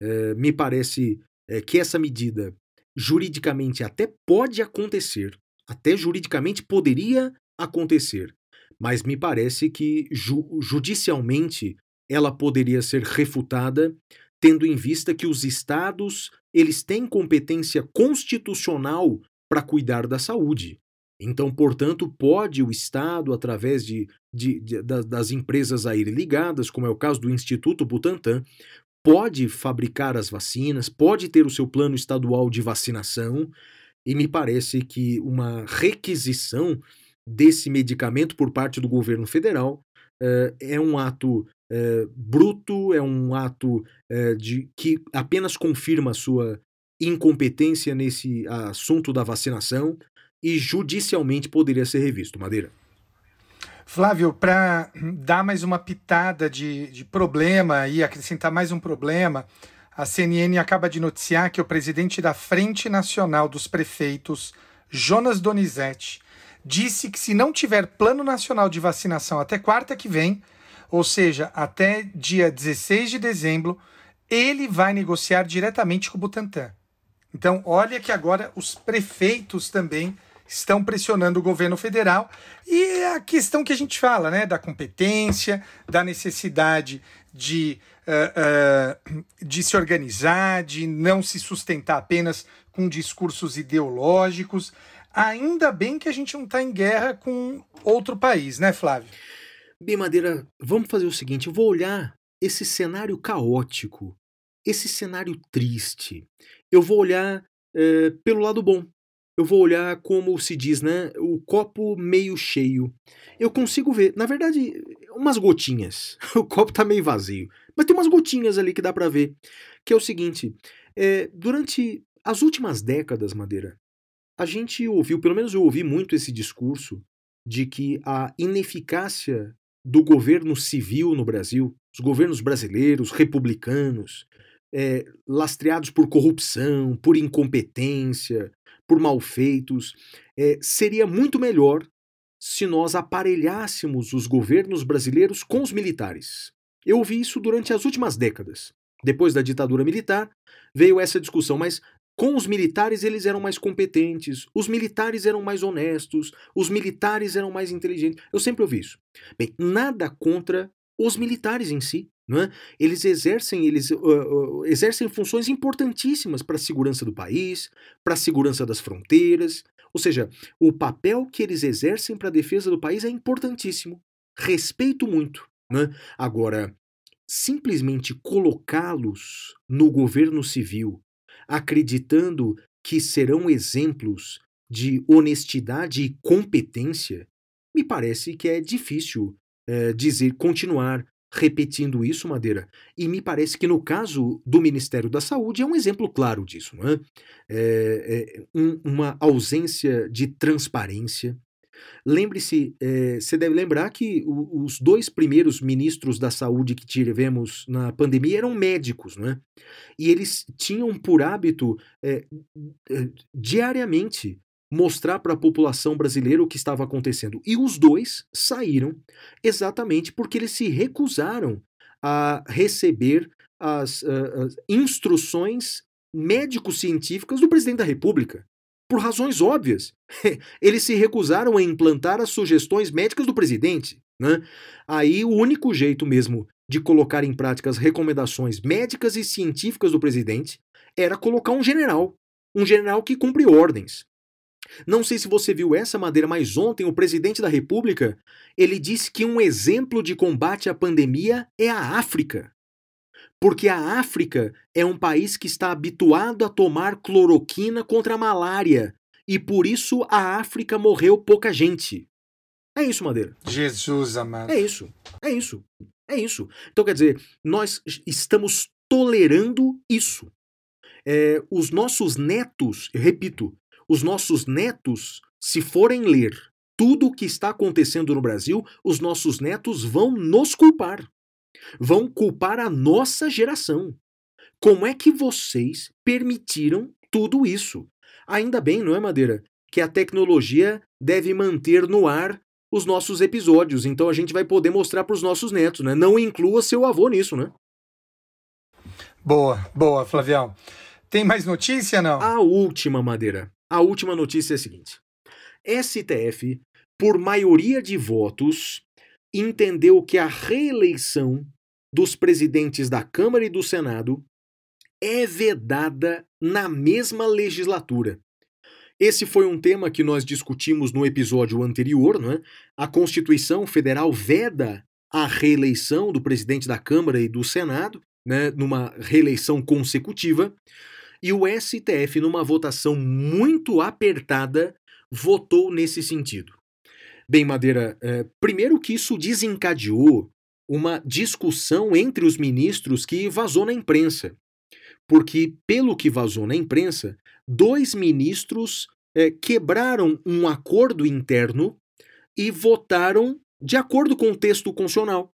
É, 0.00 0.34
me 0.34 0.52
parece 0.52 1.18
é, 1.48 1.60
que 1.60 1.78
essa 1.78 1.98
medida 1.98 2.54
juridicamente 2.96 3.82
até 3.82 4.12
pode 4.26 4.62
acontecer, 4.62 5.36
até 5.66 5.96
juridicamente 5.96 6.62
poderia 6.62 7.32
acontecer, 7.58 8.34
mas 8.78 9.02
me 9.02 9.16
parece 9.16 9.68
que 9.68 10.06
ju 10.10 10.58
judicialmente 10.60 11.76
ela 12.08 12.36
poderia 12.36 12.82
ser 12.82 13.02
refutada, 13.02 13.94
tendo 14.40 14.66
em 14.66 14.74
vista 14.74 15.14
que 15.14 15.26
os 15.26 15.44
estados 15.44 16.30
eles 16.52 16.82
têm 16.82 17.06
competência 17.06 17.86
constitucional 17.94 19.20
para 19.48 19.62
cuidar 19.62 20.06
da 20.06 20.18
saúde. 20.18 20.78
Então, 21.20 21.50
portanto, 21.50 22.08
pode 22.08 22.62
o 22.62 22.70
Estado, 22.70 23.32
através 23.32 23.84
de, 23.84 24.08
de, 24.32 24.58
de, 24.60 24.82
das 24.82 25.30
empresas 25.30 25.86
a 25.86 25.94
ele 25.94 26.10
ligadas, 26.10 26.70
como 26.70 26.86
é 26.86 26.88
o 26.88 26.96
caso 26.96 27.20
do 27.20 27.30
Instituto 27.30 27.84
Butantan, 27.84 28.42
pode 29.04 29.48
fabricar 29.48 30.16
as 30.16 30.30
vacinas, 30.30 30.88
pode 30.88 31.28
ter 31.28 31.44
o 31.44 31.50
seu 31.50 31.66
plano 31.66 31.94
estadual 31.94 32.48
de 32.48 32.62
vacinação, 32.62 33.50
e 34.06 34.14
me 34.14 34.26
parece 34.26 34.80
que 34.80 35.20
uma 35.20 35.64
requisição 35.66 36.80
desse 37.28 37.68
medicamento 37.68 38.34
por 38.34 38.50
parte 38.50 38.80
do 38.80 38.88
governo 38.88 39.26
federal 39.26 39.82
é, 40.22 40.54
é 40.60 40.80
um 40.80 40.98
ato 40.98 41.46
é, 41.70 42.06
bruto, 42.14 42.92
é 42.94 43.00
um 43.00 43.34
ato 43.34 43.84
é, 44.10 44.34
de 44.34 44.68
que 44.76 44.98
apenas 45.12 45.56
confirma 45.56 46.10
a 46.10 46.14
sua 46.14 46.60
incompetência 47.00 47.94
nesse 47.94 48.46
assunto 48.48 49.12
da 49.12 49.22
vacinação, 49.22 49.96
e 50.42 50.58
judicialmente 50.58 51.48
poderia 51.48 51.84
ser 51.84 52.00
revisto. 52.00 52.38
Madeira. 52.38 52.70
Flávio, 53.84 54.32
para 54.32 54.90
dar 54.94 55.42
mais 55.42 55.62
uma 55.62 55.78
pitada 55.78 56.48
de, 56.48 56.86
de 56.88 57.04
problema 57.04 57.88
e 57.88 58.04
acrescentar 58.04 58.50
mais 58.50 58.70
um 58.70 58.78
problema, 58.78 59.46
a 59.96 60.06
CNN 60.06 60.58
acaba 60.58 60.88
de 60.88 61.00
noticiar 61.00 61.50
que 61.50 61.60
o 61.60 61.64
presidente 61.64 62.22
da 62.22 62.32
Frente 62.32 62.88
Nacional 62.88 63.48
dos 63.48 63.66
Prefeitos, 63.66 64.54
Jonas 64.88 65.40
Donizete, 65.40 66.20
disse 66.64 67.10
que 67.10 67.18
se 67.18 67.34
não 67.34 67.52
tiver 67.52 67.86
plano 67.86 68.22
nacional 68.22 68.68
de 68.68 68.78
vacinação 68.78 69.40
até 69.40 69.58
quarta 69.58 69.96
que 69.96 70.08
vem, 70.08 70.40
ou 70.90 71.02
seja, 71.02 71.50
até 71.54 72.04
dia 72.14 72.50
16 72.50 73.10
de 73.10 73.18
dezembro, 73.18 73.78
ele 74.28 74.68
vai 74.68 74.92
negociar 74.92 75.42
diretamente 75.42 76.10
com 76.10 76.16
o 76.16 76.20
Butantan. 76.20 76.70
Então, 77.34 77.62
olha 77.64 78.00
que 78.00 78.12
agora 78.12 78.52
os 78.54 78.74
prefeitos 78.74 79.68
também 79.68 80.16
estão 80.50 80.84
pressionando 80.84 81.38
o 81.38 81.42
governo 81.42 81.76
federal 81.76 82.28
e 82.66 82.82
é 82.82 83.14
a 83.14 83.20
questão 83.20 83.62
que 83.62 83.72
a 83.72 83.76
gente 83.76 84.00
fala, 84.00 84.32
né, 84.32 84.44
da 84.44 84.58
competência, 84.58 85.64
da 85.88 86.02
necessidade 86.02 87.00
de, 87.32 87.78
uh, 88.04 89.14
uh, 89.14 89.24
de 89.40 89.62
se 89.62 89.76
organizar, 89.76 90.64
de 90.64 90.88
não 90.88 91.22
se 91.22 91.38
sustentar 91.38 91.98
apenas 91.98 92.44
com 92.72 92.88
discursos 92.88 93.56
ideológicos. 93.56 94.72
Ainda 95.14 95.70
bem 95.70 96.00
que 96.00 96.08
a 96.08 96.12
gente 96.12 96.34
não 96.34 96.44
está 96.44 96.60
em 96.60 96.72
guerra 96.72 97.14
com 97.14 97.64
outro 97.84 98.16
país, 98.16 98.58
né, 98.58 98.72
Flávio? 98.72 99.08
Bem, 99.80 99.96
Madeira, 99.96 100.44
vamos 100.60 100.88
fazer 100.90 101.06
o 101.06 101.12
seguinte: 101.12 101.46
eu 101.46 101.52
vou 101.52 101.68
olhar 101.68 102.12
esse 102.42 102.64
cenário 102.64 103.16
caótico, 103.18 104.16
esse 104.66 104.88
cenário 104.88 105.40
triste. 105.52 106.26
Eu 106.72 106.82
vou 106.82 106.98
olhar 106.98 107.44
pelo 108.24 108.40
lado 108.40 108.62
bom 108.62 108.84
eu 109.40 109.44
vou 109.44 109.60
olhar 109.60 110.00
como 110.02 110.38
se 110.38 110.54
diz, 110.54 110.82
né? 110.82 111.10
O 111.18 111.40
copo 111.40 111.96
meio 111.96 112.36
cheio. 112.36 112.92
Eu 113.38 113.50
consigo 113.50 113.90
ver, 113.92 114.12
na 114.14 114.26
verdade, 114.26 114.74
umas 115.16 115.38
gotinhas. 115.38 116.18
O 116.36 116.44
copo 116.44 116.72
tá 116.72 116.84
meio 116.84 117.02
vazio, 117.02 117.48
mas 117.76 117.86
tem 117.86 117.96
umas 117.96 118.06
gotinhas 118.06 118.58
ali 118.58 118.72
que 118.72 118.82
dá 118.82 118.92
para 118.92 119.08
ver. 119.08 119.34
Que 119.84 119.92
é 119.92 119.96
o 119.96 120.00
seguinte: 120.00 120.54
é, 120.94 121.28
durante 121.32 122.02
as 122.22 122.42
últimas 122.42 122.82
décadas, 122.82 123.32
Madeira, 123.32 123.78
a 124.38 124.44
gente 124.44 124.86
ouviu, 124.86 125.18
pelo 125.18 125.34
menos 125.34 125.54
eu 125.54 125.62
ouvi 125.62 125.82
muito 125.82 126.14
esse 126.14 126.30
discurso 126.30 127.02
de 127.46 127.64
que 127.64 127.98
a 128.04 128.32
ineficácia 128.38 129.54
do 129.84 130.04
governo 130.04 130.54
civil 130.54 131.14
no 131.14 131.24
Brasil, 131.24 131.74
os 131.94 132.00
governos 132.00 132.42
brasileiros, 132.42 133.10
republicanos, 133.10 134.26
é, 134.72 135.04
lastreados 135.26 135.90
por 135.90 136.08
corrupção, 136.08 136.96
por 136.96 137.16
incompetência, 137.16 138.52
por 138.90 138.98
malfeitos, 138.98 139.94
é, 140.36 140.58
seria 140.60 141.06
muito 141.06 141.38
melhor 141.38 141.86
se 142.40 142.66
nós 142.66 142.96
aparelhássemos 142.96 144.12
os 144.12 144.26
governos 144.26 144.82
brasileiros 144.82 145.44
com 145.44 145.62
os 145.62 145.70
militares. 145.70 146.50
Eu 146.84 146.98
ouvi 146.98 147.20
isso 147.20 147.38
durante 147.38 147.72
as 147.72 147.84
últimas 147.84 148.16
décadas. 148.16 148.72
Depois 149.04 149.32
da 149.32 149.42
ditadura 149.42 149.84
militar, 149.84 150.28
veio 150.74 150.98
essa 150.98 151.20
discussão, 151.20 151.56
mas 151.56 151.80
com 152.16 152.34
os 152.34 152.48
militares 152.48 153.04
eles 153.04 153.26
eram 153.26 153.38
mais 153.38 153.58
competentes, 153.58 154.46
os 154.52 154.66
militares 154.66 155.24
eram 155.24 155.40
mais 155.40 155.62
honestos, 155.62 156.32
os 156.52 156.68
militares 156.68 157.36
eram 157.36 157.52
mais 157.52 157.70
inteligentes. 157.70 158.24
Eu 158.32 158.40
sempre 158.40 158.62
ouvi 158.62 158.80
isso. 158.80 158.98
Bem, 159.38 159.54
nada 159.56 160.10
contra 160.10 160.68
os 160.98 161.16
militares 161.16 161.70
em 161.70 161.80
si. 161.80 162.10
É? 162.32 162.50
Eles 162.78 163.04
exercem, 163.04 163.66
eles 163.66 163.90
uh, 163.90 163.96
uh, 163.96 164.64
exercem 164.64 165.08
funções 165.08 165.48
importantíssimas 165.48 166.42
para 166.42 166.54
a 166.54 166.58
segurança 166.58 167.04
do 167.04 167.12
país, 167.12 167.70
para 168.04 168.14
a 168.14 168.16
segurança 168.16 168.64
das 168.64 168.78
fronteiras. 168.78 169.64
Ou 169.92 170.00
seja, 170.00 170.28
o 170.58 170.72
papel 170.72 171.26
que 171.26 171.42
eles 171.42 171.64
exercem 171.64 172.16
para 172.16 172.28
a 172.28 172.32
defesa 172.32 172.70
do 172.70 172.78
país 172.78 173.04
é 173.04 173.08
importantíssimo. 173.08 174.00
Respeito 174.38 175.08
muito. 175.08 175.48
Né? 175.70 175.92
Agora, 176.16 176.72
simplesmente 177.28 178.14
colocá-los 178.14 179.54
no 179.68 179.90
governo 179.90 180.44
civil, 180.44 181.02
acreditando 181.48 182.56
que 182.82 183.00
serão 183.00 183.50
exemplos 183.50 184.40
de 184.70 185.02
honestidade 185.08 186.02
e 186.02 186.16
competência, 186.22 187.26
me 187.74 187.82
parece 187.82 188.36
que 188.36 188.48
é 188.48 188.60
difícil 188.60 189.36
é, 189.68 189.92
dizer, 189.92 190.34
continuar 190.34 191.06
repetindo 191.32 192.04
isso, 192.04 192.28
Madeira. 192.28 192.68
E 192.96 193.06
me 193.06 193.20
parece 193.20 193.56
que 193.56 193.66
no 193.66 193.80
caso 193.80 194.42
do 194.44 194.60
Ministério 194.60 195.08
da 195.08 195.20
Saúde 195.20 195.62
é 195.62 195.66
um 195.66 195.76
exemplo 195.76 196.08
claro 196.08 196.44
disso, 196.44 196.76
não 196.76 196.88
é? 196.88 197.00
é, 197.48 198.34
é 198.38 198.44
um, 198.54 198.80
uma 198.84 199.16
ausência 199.20 200.08
de 200.10 200.26
transparência. 200.26 201.36
Lembre-se, 202.04 202.74
é, 202.80 203.20
você 203.20 203.38
deve 203.38 203.54
lembrar 203.54 203.90
que 203.90 204.22
o, 204.26 204.64
os 204.64 204.80
dois 204.80 205.08
primeiros 205.08 205.60
ministros 205.60 206.18
da 206.18 206.30
saúde 206.30 206.74
que 206.74 206.84
tivemos 206.84 207.64
na 207.68 207.92
pandemia 207.92 208.38
eram 208.38 208.54
médicos, 208.54 209.16
não 209.16 209.28
é? 209.28 209.40
E 209.98 210.10
eles 210.10 210.44
tinham 210.58 210.92
por 210.98 211.22
hábito 211.22 211.78
é, 212.02 212.24
diariamente 213.34 214.38
mostrar 214.72 215.18
para 215.18 215.32
a 215.32 215.36
população 215.36 215.96
brasileira 215.96 216.42
o 216.42 216.46
que 216.46 216.56
estava 216.56 216.84
acontecendo. 216.84 217.40
E 217.44 217.56
os 217.56 217.78
dois 217.78 218.24
saíram 218.32 218.94
exatamente 219.42 220.12
porque 220.12 220.38
eles 220.38 220.52
se 220.52 220.68
recusaram 220.68 221.60
a 222.02 222.42
receber 222.48 223.30
as, 223.58 224.02
uh, 224.02 224.42
as 224.46 224.56
instruções 224.68 225.82
médico-científicas 226.14 227.40
do 227.40 227.48
presidente 227.48 227.78
da 227.78 227.84
República. 227.84 228.46
Por 228.88 229.00
razões 229.00 229.40
óbvias. 229.40 229.92
eles 230.60 230.82
se 230.82 230.94
recusaram 230.94 231.56
a 231.56 231.62
implantar 231.62 232.20
as 232.20 232.30
sugestões 232.30 232.90
médicas 232.90 233.26
do 233.26 233.34
presidente. 233.34 233.98
Né? 234.20 234.42
Aí 234.86 235.24
o 235.24 235.30
único 235.30 235.72
jeito 235.72 236.04
mesmo 236.06 236.48
de 236.68 236.80
colocar 236.80 237.24
em 237.24 237.32
prática 237.32 237.70
as 237.70 237.78
recomendações 237.78 238.60
médicas 238.60 239.16
e 239.16 239.24
científicas 239.24 239.92
do 239.92 240.00
presidente 240.00 240.60
era 240.96 241.16
colocar 241.16 241.52
um 241.52 241.62
general. 241.62 242.14
Um 242.54 242.66
general 242.66 243.02
que 243.02 243.16
cumpre 243.16 243.46
ordens. 243.46 244.04
Não 244.86 245.02
sei 245.02 245.18
se 245.18 245.28
você 245.28 245.52
viu 245.52 245.74
essa 245.74 245.98
madeira, 245.98 246.28
mas 246.28 246.56
ontem 246.56 246.84
o 246.84 246.92
presidente 246.92 247.42
da 247.42 247.48
República, 247.48 248.18
ele 248.56 248.78
disse 248.78 249.10
que 249.10 249.24
um 249.24 249.40
exemplo 249.40 250.02
de 250.02 250.14
combate 250.14 250.68
à 250.68 250.74
pandemia 250.74 251.46
é 251.58 251.68
a 251.68 251.98
África. 251.98 252.52
Porque 253.40 253.68
a 253.68 253.98
África 253.98 254.52
é 254.74 254.84
um 254.84 254.96
país 254.96 255.36
que 255.36 255.46
está 255.46 255.72
habituado 255.72 256.44
a 256.44 256.48
tomar 256.48 256.96
cloroquina 256.96 257.82
contra 257.82 258.14
a 258.14 258.18
malária, 258.18 258.94
e 259.26 259.38
por 259.38 259.66
isso 259.66 260.06
a 260.10 260.36
África 260.36 260.78
morreu 260.78 261.16
pouca 261.16 261.52
gente. 261.52 262.08
É 262.76 262.82
isso, 262.82 263.04
Madeira. 263.04 263.36
Jesus 263.46 264.16
amado. 264.16 264.50
É 264.50 264.60
isso. 264.60 264.92
É 265.22 265.30
isso. 265.30 265.64
É 266.08 266.16
isso. 266.16 266.48
Então, 266.70 266.84
quer 266.84 266.92
dizer, 266.92 267.22
nós 267.44 267.82
estamos 268.06 268.68
tolerando 268.88 269.80
isso. 269.88 270.30
É, 271.06 271.42
os 271.50 271.70
nossos 271.70 272.16
netos, 272.16 272.90
eu 272.92 273.00
repito, 273.00 273.56
os 273.90 274.04
nossos 274.04 274.46
netos, 274.46 275.20
se 275.40 275.60
forem 275.60 276.02
ler 276.02 276.30
tudo 276.76 277.06
o 277.06 277.12
que 277.12 277.24
está 277.24 277.48
acontecendo 277.48 278.14
no 278.14 278.22
Brasil, 278.22 278.64
os 278.84 279.00
nossos 279.00 279.40
netos 279.40 279.82
vão 279.82 280.12
nos 280.12 280.54
culpar. 280.54 281.10
Vão 281.80 282.08
culpar 282.08 282.60
a 282.60 282.70
nossa 282.70 283.28
geração. 283.28 283.92
Como 284.60 284.86
é 284.86 284.94
que 284.94 285.10
vocês 285.10 285.90
permitiram 286.04 286.88
tudo 287.10 287.44
isso? 287.44 287.88
Ainda 288.28 288.60
bem, 288.60 288.80
não 288.80 288.94
é, 288.94 289.00
Madeira? 289.00 289.42
Que 289.72 289.80
a 289.80 289.88
tecnologia 289.88 290.80
deve 291.02 291.34
manter 291.34 291.88
no 291.88 292.06
ar 292.06 292.40
os 292.70 292.86
nossos 292.86 293.20
episódios. 293.20 293.84
Então 293.84 294.08
a 294.08 294.12
gente 294.12 294.32
vai 294.32 294.44
poder 294.44 294.70
mostrar 294.70 295.02
para 295.02 295.14
os 295.14 295.22
nossos 295.22 295.50
netos, 295.50 295.80
né? 295.80 295.96
Não 295.96 296.16
inclua 296.16 296.62
seu 296.62 296.84
avô 296.86 297.08
nisso, 297.08 297.36
né? 297.36 297.52
Boa, 299.24 299.68
boa, 299.74 300.06
Flavião. 300.06 300.54
Tem 301.10 301.24
mais 301.24 301.44
notícia, 301.44 302.00
não? 302.00 302.22
A 302.22 302.38
última, 302.38 303.02
Madeira. 303.02 303.50
A 303.70 303.80
última 303.80 304.16
notícia 304.16 304.54
é 304.54 304.56
a 304.56 304.58
seguinte: 304.58 304.98
STF, 305.64 306.60
por 306.98 307.18
maioria 307.18 307.80
de 307.80 307.96
votos, 307.96 308.82
entendeu 309.34 310.02
que 310.02 310.18
a 310.18 310.26
reeleição 310.26 311.46
dos 311.94 312.16
presidentes 312.16 312.88
da 312.88 313.02
Câmara 313.02 313.44
e 313.44 313.48
do 313.48 313.62
Senado 313.62 314.22
é 315.02 315.26
vedada 315.26 316.24
na 316.42 316.68
mesma 316.68 317.26
legislatura. 317.26 318.18
Esse 318.98 319.24
foi 319.24 319.46
um 319.46 319.58
tema 319.58 319.90
que 319.90 320.04
nós 320.04 320.24
discutimos 320.24 320.92
no 320.92 321.06
episódio 321.06 321.62
anterior, 321.62 322.20
não 322.20 322.32
é? 322.32 322.42
A 322.76 322.86
Constituição 322.86 323.66
Federal 323.66 324.12
veda 324.12 324.84
a 325.10 325.26
reeleição 325.26 326.12
do 326.12 326.20
presidente 326.20 326.68
da 326.68 326.78
Câmara 326.78 327.18
e 327.20 327.28
do 327.28 327.42
Senado, 327.42 328.02
né, 328.26 328.50
numa 328.50 328.94
reeleição 328.98 329.62
consecutiva. 329.62 330.54
E 331.22 331.32
o 331.32 331.42
STF, 331.46 332.20
numa 332.20 332.42
votação 332.42 332.96
muito 332.96 333.80
apertada, 333.80 334.74
votou 335.10 335.72
nesse 335.72 336.02
sentido. 336.02 336.52
Bem, 337.28 337.44
Madeira, 337.44 337.96
é, 338.02 338.26
primeiro 338.40 338.80
que 338.80 338.94
isso 338.94 339.16
desencadeou 339.16 340.30
uma 340.68 341.02
discussão 341.04 341.94
entre 341.94 342.24
os 342.24 342.36
ministros 342.36 343.04
que 343.04 343.28
vazou 343.28 343.66
na 343.66 343.72
imprensa. 343.72 344.36
Porque, 345.06 345.54
pelo 345.66 345.96
que 345.96 346.08
vazou 346.08 346.46
na 346.46 346.54
imprensa, 346.54 347.16
dois 347.46 347.94
ministros 347.94 348.86
é, 349.14 349.30
quebraram 349.30 350.18
um 350.24 350.46
acordo 350.46 351.04
interno 351.04 351.76
e 352.36 352.50
votaram 352.50 353.40
de 353.60 353.76
acordo 353.76 354.16
com 354.16 354.30
o 354.30 354.36
texto 354.36 354.72
constitucional. 354.72 355.34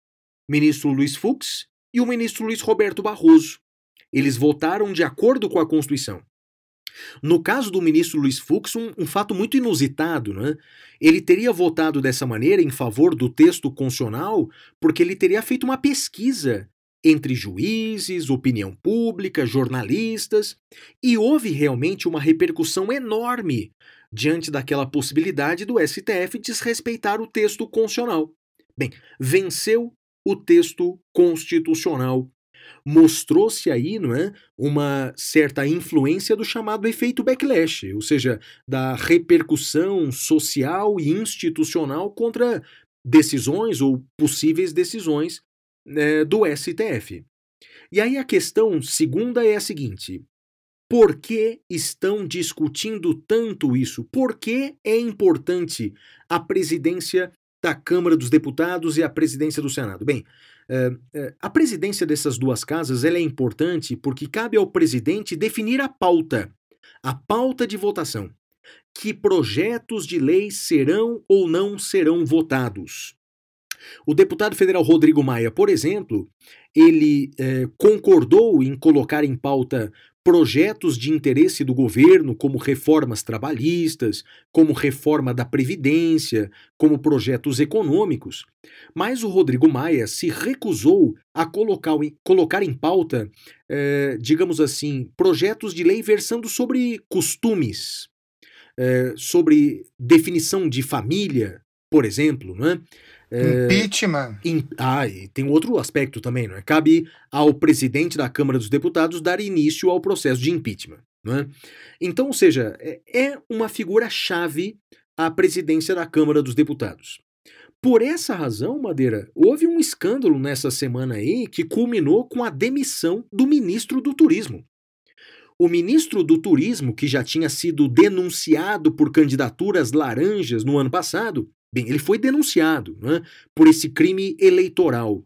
Ministro 0.48 0.92
Luiz 0.92 1.16
Fux 1.16 1.66
e 1.94 2.00
o 2.00 2.06
ministro 2.06 2.44
Luiz 2.44 2.60
Roberto 2.60 3.02
Barroso. 3.02 3.58
Eles 4.12 4.36
votaram 4.36 4.92
de 4.92 5.02
acordo 5.02 5.48
com 5.48 5.58
a 5.58 5.66
Constituição. 5.66 6.22
No 7.22 7.42
caso 7.42 7.70
do 7.70 7.80
ministro 7.80 8.20
Luiz 8.20 8.38
Fux, 8.38 8.76
um, 8.76 8.92
um, 8.98 9.06
fato 9.06 9.34
muito 9.34 9.56
inusitado, 9.56 10.34
né? 10.34 10.56
Ele 11.00 11.20
teria 11.20 11.52
votado 11.52 12.00
dessa 12.00 12.26
maneira 12.26 12.62
em 12.62 12.70
favor 12.70 13.14
do 13.14 13.28
texto 13.28 13.70
constitucional 13.70 14.48
porque 14.80 15.02
ele 15.02 15.16
teria 15.16 15.42
feito 15.42 15.64
uma 15.64 15.78
pesquisa 15.78 16.68
entre 17.04 17.34
juízes, 17.34 18.30
opinião 18.30 18.76
pública, 18.76 19.44
jornalistas, 19.44 20.56
e 21.02 21.18
houve 21.18 21.50
realmente 21.50 22.06
uma 22.06 22.20
repercussão 22.20 22.92
enorme 22.92 23.72
diante 24.12 24.50
daquela 24.50 24.86
possibilidade 24.86 25.64
do 25.64 25.80
STF 25.80 26.38
desrespeitar 26.38 27.20
o 27.20 27.26
texto 27.26 27.66
constitucional. 27.66 28.32
Bem, 28.76 28.90
venceu 29.18 29.92
o 30.24 30.36
texto 30.36 31.00
constitucional 31.12 32.30
mostrou-se 32.84 33.70
aí 33.70 33.98
não 33.98 34.14
é, 34.14 34.32
uma 34.56 35.12
certa 35.16 35.66
influência 35.66 36.36
do 36.36 36.44
chamado 36.44 36.86
efeito 36.86 37.22
backlash, 37.22 37.92
ou 37.94 38.00
seja, 38.00 38.40
da 38.66 38.94
repercussão 38.94 40.10
social 40.10 40.98
e 41.00 41.10
institucional 41.10 42.10
contra 42.10 42.62
decisões 43.04 43.80
ou 43.80 44.04
possíveis 44.16 44.72
decisões 44.72 45.42
né, 45.86 46.24
do 46.24 46.42
STF. 46.46 47.24
E 47.90 48.00
aí 48.00 48.16
a 48.16 48.24
questão 48.24 48.80
segunda 48.80 49.44
é 49.44 49.56
a 49.56 49.60
seguinte: 49.60 50.24
Por 50.88 51.16
que 51.16 51.60
estão 51.68 52.26
discutindo 52.26 53.14
tanto 53.14 53.76
isso? 53.76 54.04
Por 54.04 54.38
que 54.38 54.76
é 54.84 54.98
importante 54.98 55.92
a 56.28 56.40
presidência 56.40 57.32
da 57.62 57.74
Câmara 57.74 58.16
dos 58.16 58.30
Deputados 58.30 58.96
e 58.96 59.02
a 59.02 59.10
presidência 59.10 59.62
do 59.62 59.70
Senado? 59.70 60.04
Bem, 60.04 60.24
a 61.40 61.50
presidência 61.50 62.06
dessas 62.06 62.38
duas 62.38 62.64
casas 62.64 63.04
é 63.04 63.20
importante 63.20 63.96
porque 63.96 64.26
cabe 64.26 64.56
ao 64.56 64.66
presidente 64.66 65.36
definir 65.36 65.80
a 65.80 65.88
pauta, 65.88 66.52
a 67.02 67.14
pauta 67.14 67.66
de 67.66 67.76
votação. 67.76 68.30
Que 68.94 69.12
projetos 69.12 70.06
de 70.06 70.18
lei 70.18 70.50
serão 70.50 71.22
ou 71.28 71.48
não 71.48 71.78
serão 71.78 72.24
votados? 72.24 73.16
O 74.06 74.14
deputado 74.14 74.54
federal 74.54 74.82
Rodrigo 74.82 75.22
Maia, 75.22 75.50
por 75.50 75.68
exemplo, 75.68 76.28
ele 76.74 77.30
eh, 77.38 77.68
concordou 77.76 78.62
em 78.62 78.76
colocar 78.76 79.24
em 79.24 79.36
pauta 79.36 79.92
projetos 80.24 80.96
de 80.96 81.10
interesse 81.10 81.64
do 81.64 81.74
governo, 81.74 82.34
como 82.34 82.56
reformas 82.56 83.22
trabalhistas, 83.22 84.22
como 84.52 84.72
reforma 84.72 85.34
da 85.34 85.44
Previdência, 85.44 86.50
como 86.78 86.98
projetos 86.98 87.58
econômicos. 87.58 88.44
Mas 88.94 89.22
o 89.24 89.28
Rodrigo 89.28 89.68
Maia 89.68 90.06
se 90.06 90.28
recusou 90.28 91.14
a 91.34 91.44
colocar, 91.44 91.96
colocar 92.22 92.62
em 92.62 92.72
pauta, 92.72 93.28
eh, 93.68 94.16
digamos 94.20 94.60
assim, 94.60 95.10
projetos 95.16 95.74
de 95.74 95.82
lei 95.82 96.02
versando 96.02 96.48
sobre 96.48 97.00
costumes, 97.08 98.08
eh, 98.78 99.14
sobre 99.16 99.82
definição 99.98 100.68
de 100.68 100.82
família, 100.82 101.60
por 101.90 102.04
exemplo, 102.04 102.54
não 102.54 102.80
é? 103.32 103.40
É, 103.40 103.64
Impeachment. 103.64 104.38
In, 104.44 104.64
ah, 104.76 105.06
e 105.06 105.28
tem 105.28 105.48
outro 105.48 105.78
aspecto 105.78 106.20
também, 106.20 106.46
não 106.46 106.56
é? 106.56 106.62
Cabe 106.62 107.08
ao 107.30 107.54
presidente 107.54 108.18
da 108.18 108.28
Câmara 108.28 108.58
dos 108.58 108.68
Deputados 108.68 109.20
dar 109.20 109.40
início 109.40 109.88
ao 109.88 110.00
processo 110.00 110.40
de 110.40 110.50
impeachment. 110.50 111.00
Não 111.24 111.38
é? 111.38 111.48
Então, 112.00 112.26
ou 112.26 112.32
seja, 112.32 112.76
é, 112.80 113.00
é 113.12 113.38
uma 113.48 113.68
figura-chave 113.68 114.76
a 115.16 115.30
presidência 115.30 115.94
da 115.94 116.06
Câmara 116.06 116.42
dos 116.42 116.54
Deputados. 116.54 117.20
Por 117.80 118.00
essa 118.00 118.34
razão, 118.34 118.80
Madeira, 118.80 119.28
houve 119.34 119.66
um 119.66 119.78
escândalo 119.80 120.38
nessa 120.38 120.70
semana 120.70 121.16
aí 121.16 121.46
que 121.46 121.64
culminou 121.64 122.26
com 122.28 122.44
a 122.44 122.50
demissão 122.50 123.24
do 123.32 123.46
ministro 123.46 124.00
do 124.00 124.14
Turismo. 124.14 124.64
O 125.58 125.68
ministro 125.68 126.22
do 126.22 126.38
Turismo, 126.38 126.94
que 126.94 127.06
já 127.06 127.22
tinha 127.22 127.48
sido 127.48 127.88
denunciado 127.88 128.92
por 128.92 129.12
candidaturas 129.12 129.92
laranjas 129.92 130.64
no 130.64 130.78
ano 130.78 130.90
passado, 130.90 131.50
Bem, 131.74 131.88
ele 131.88 131.98
foi 131.98 132.18
denunciado 132.18 132.98
né, 133.00 133.22
por 133.54 133.66
esse 133.66 133.88
crime 133.88 134.36
eleitoral. 134.38 135.24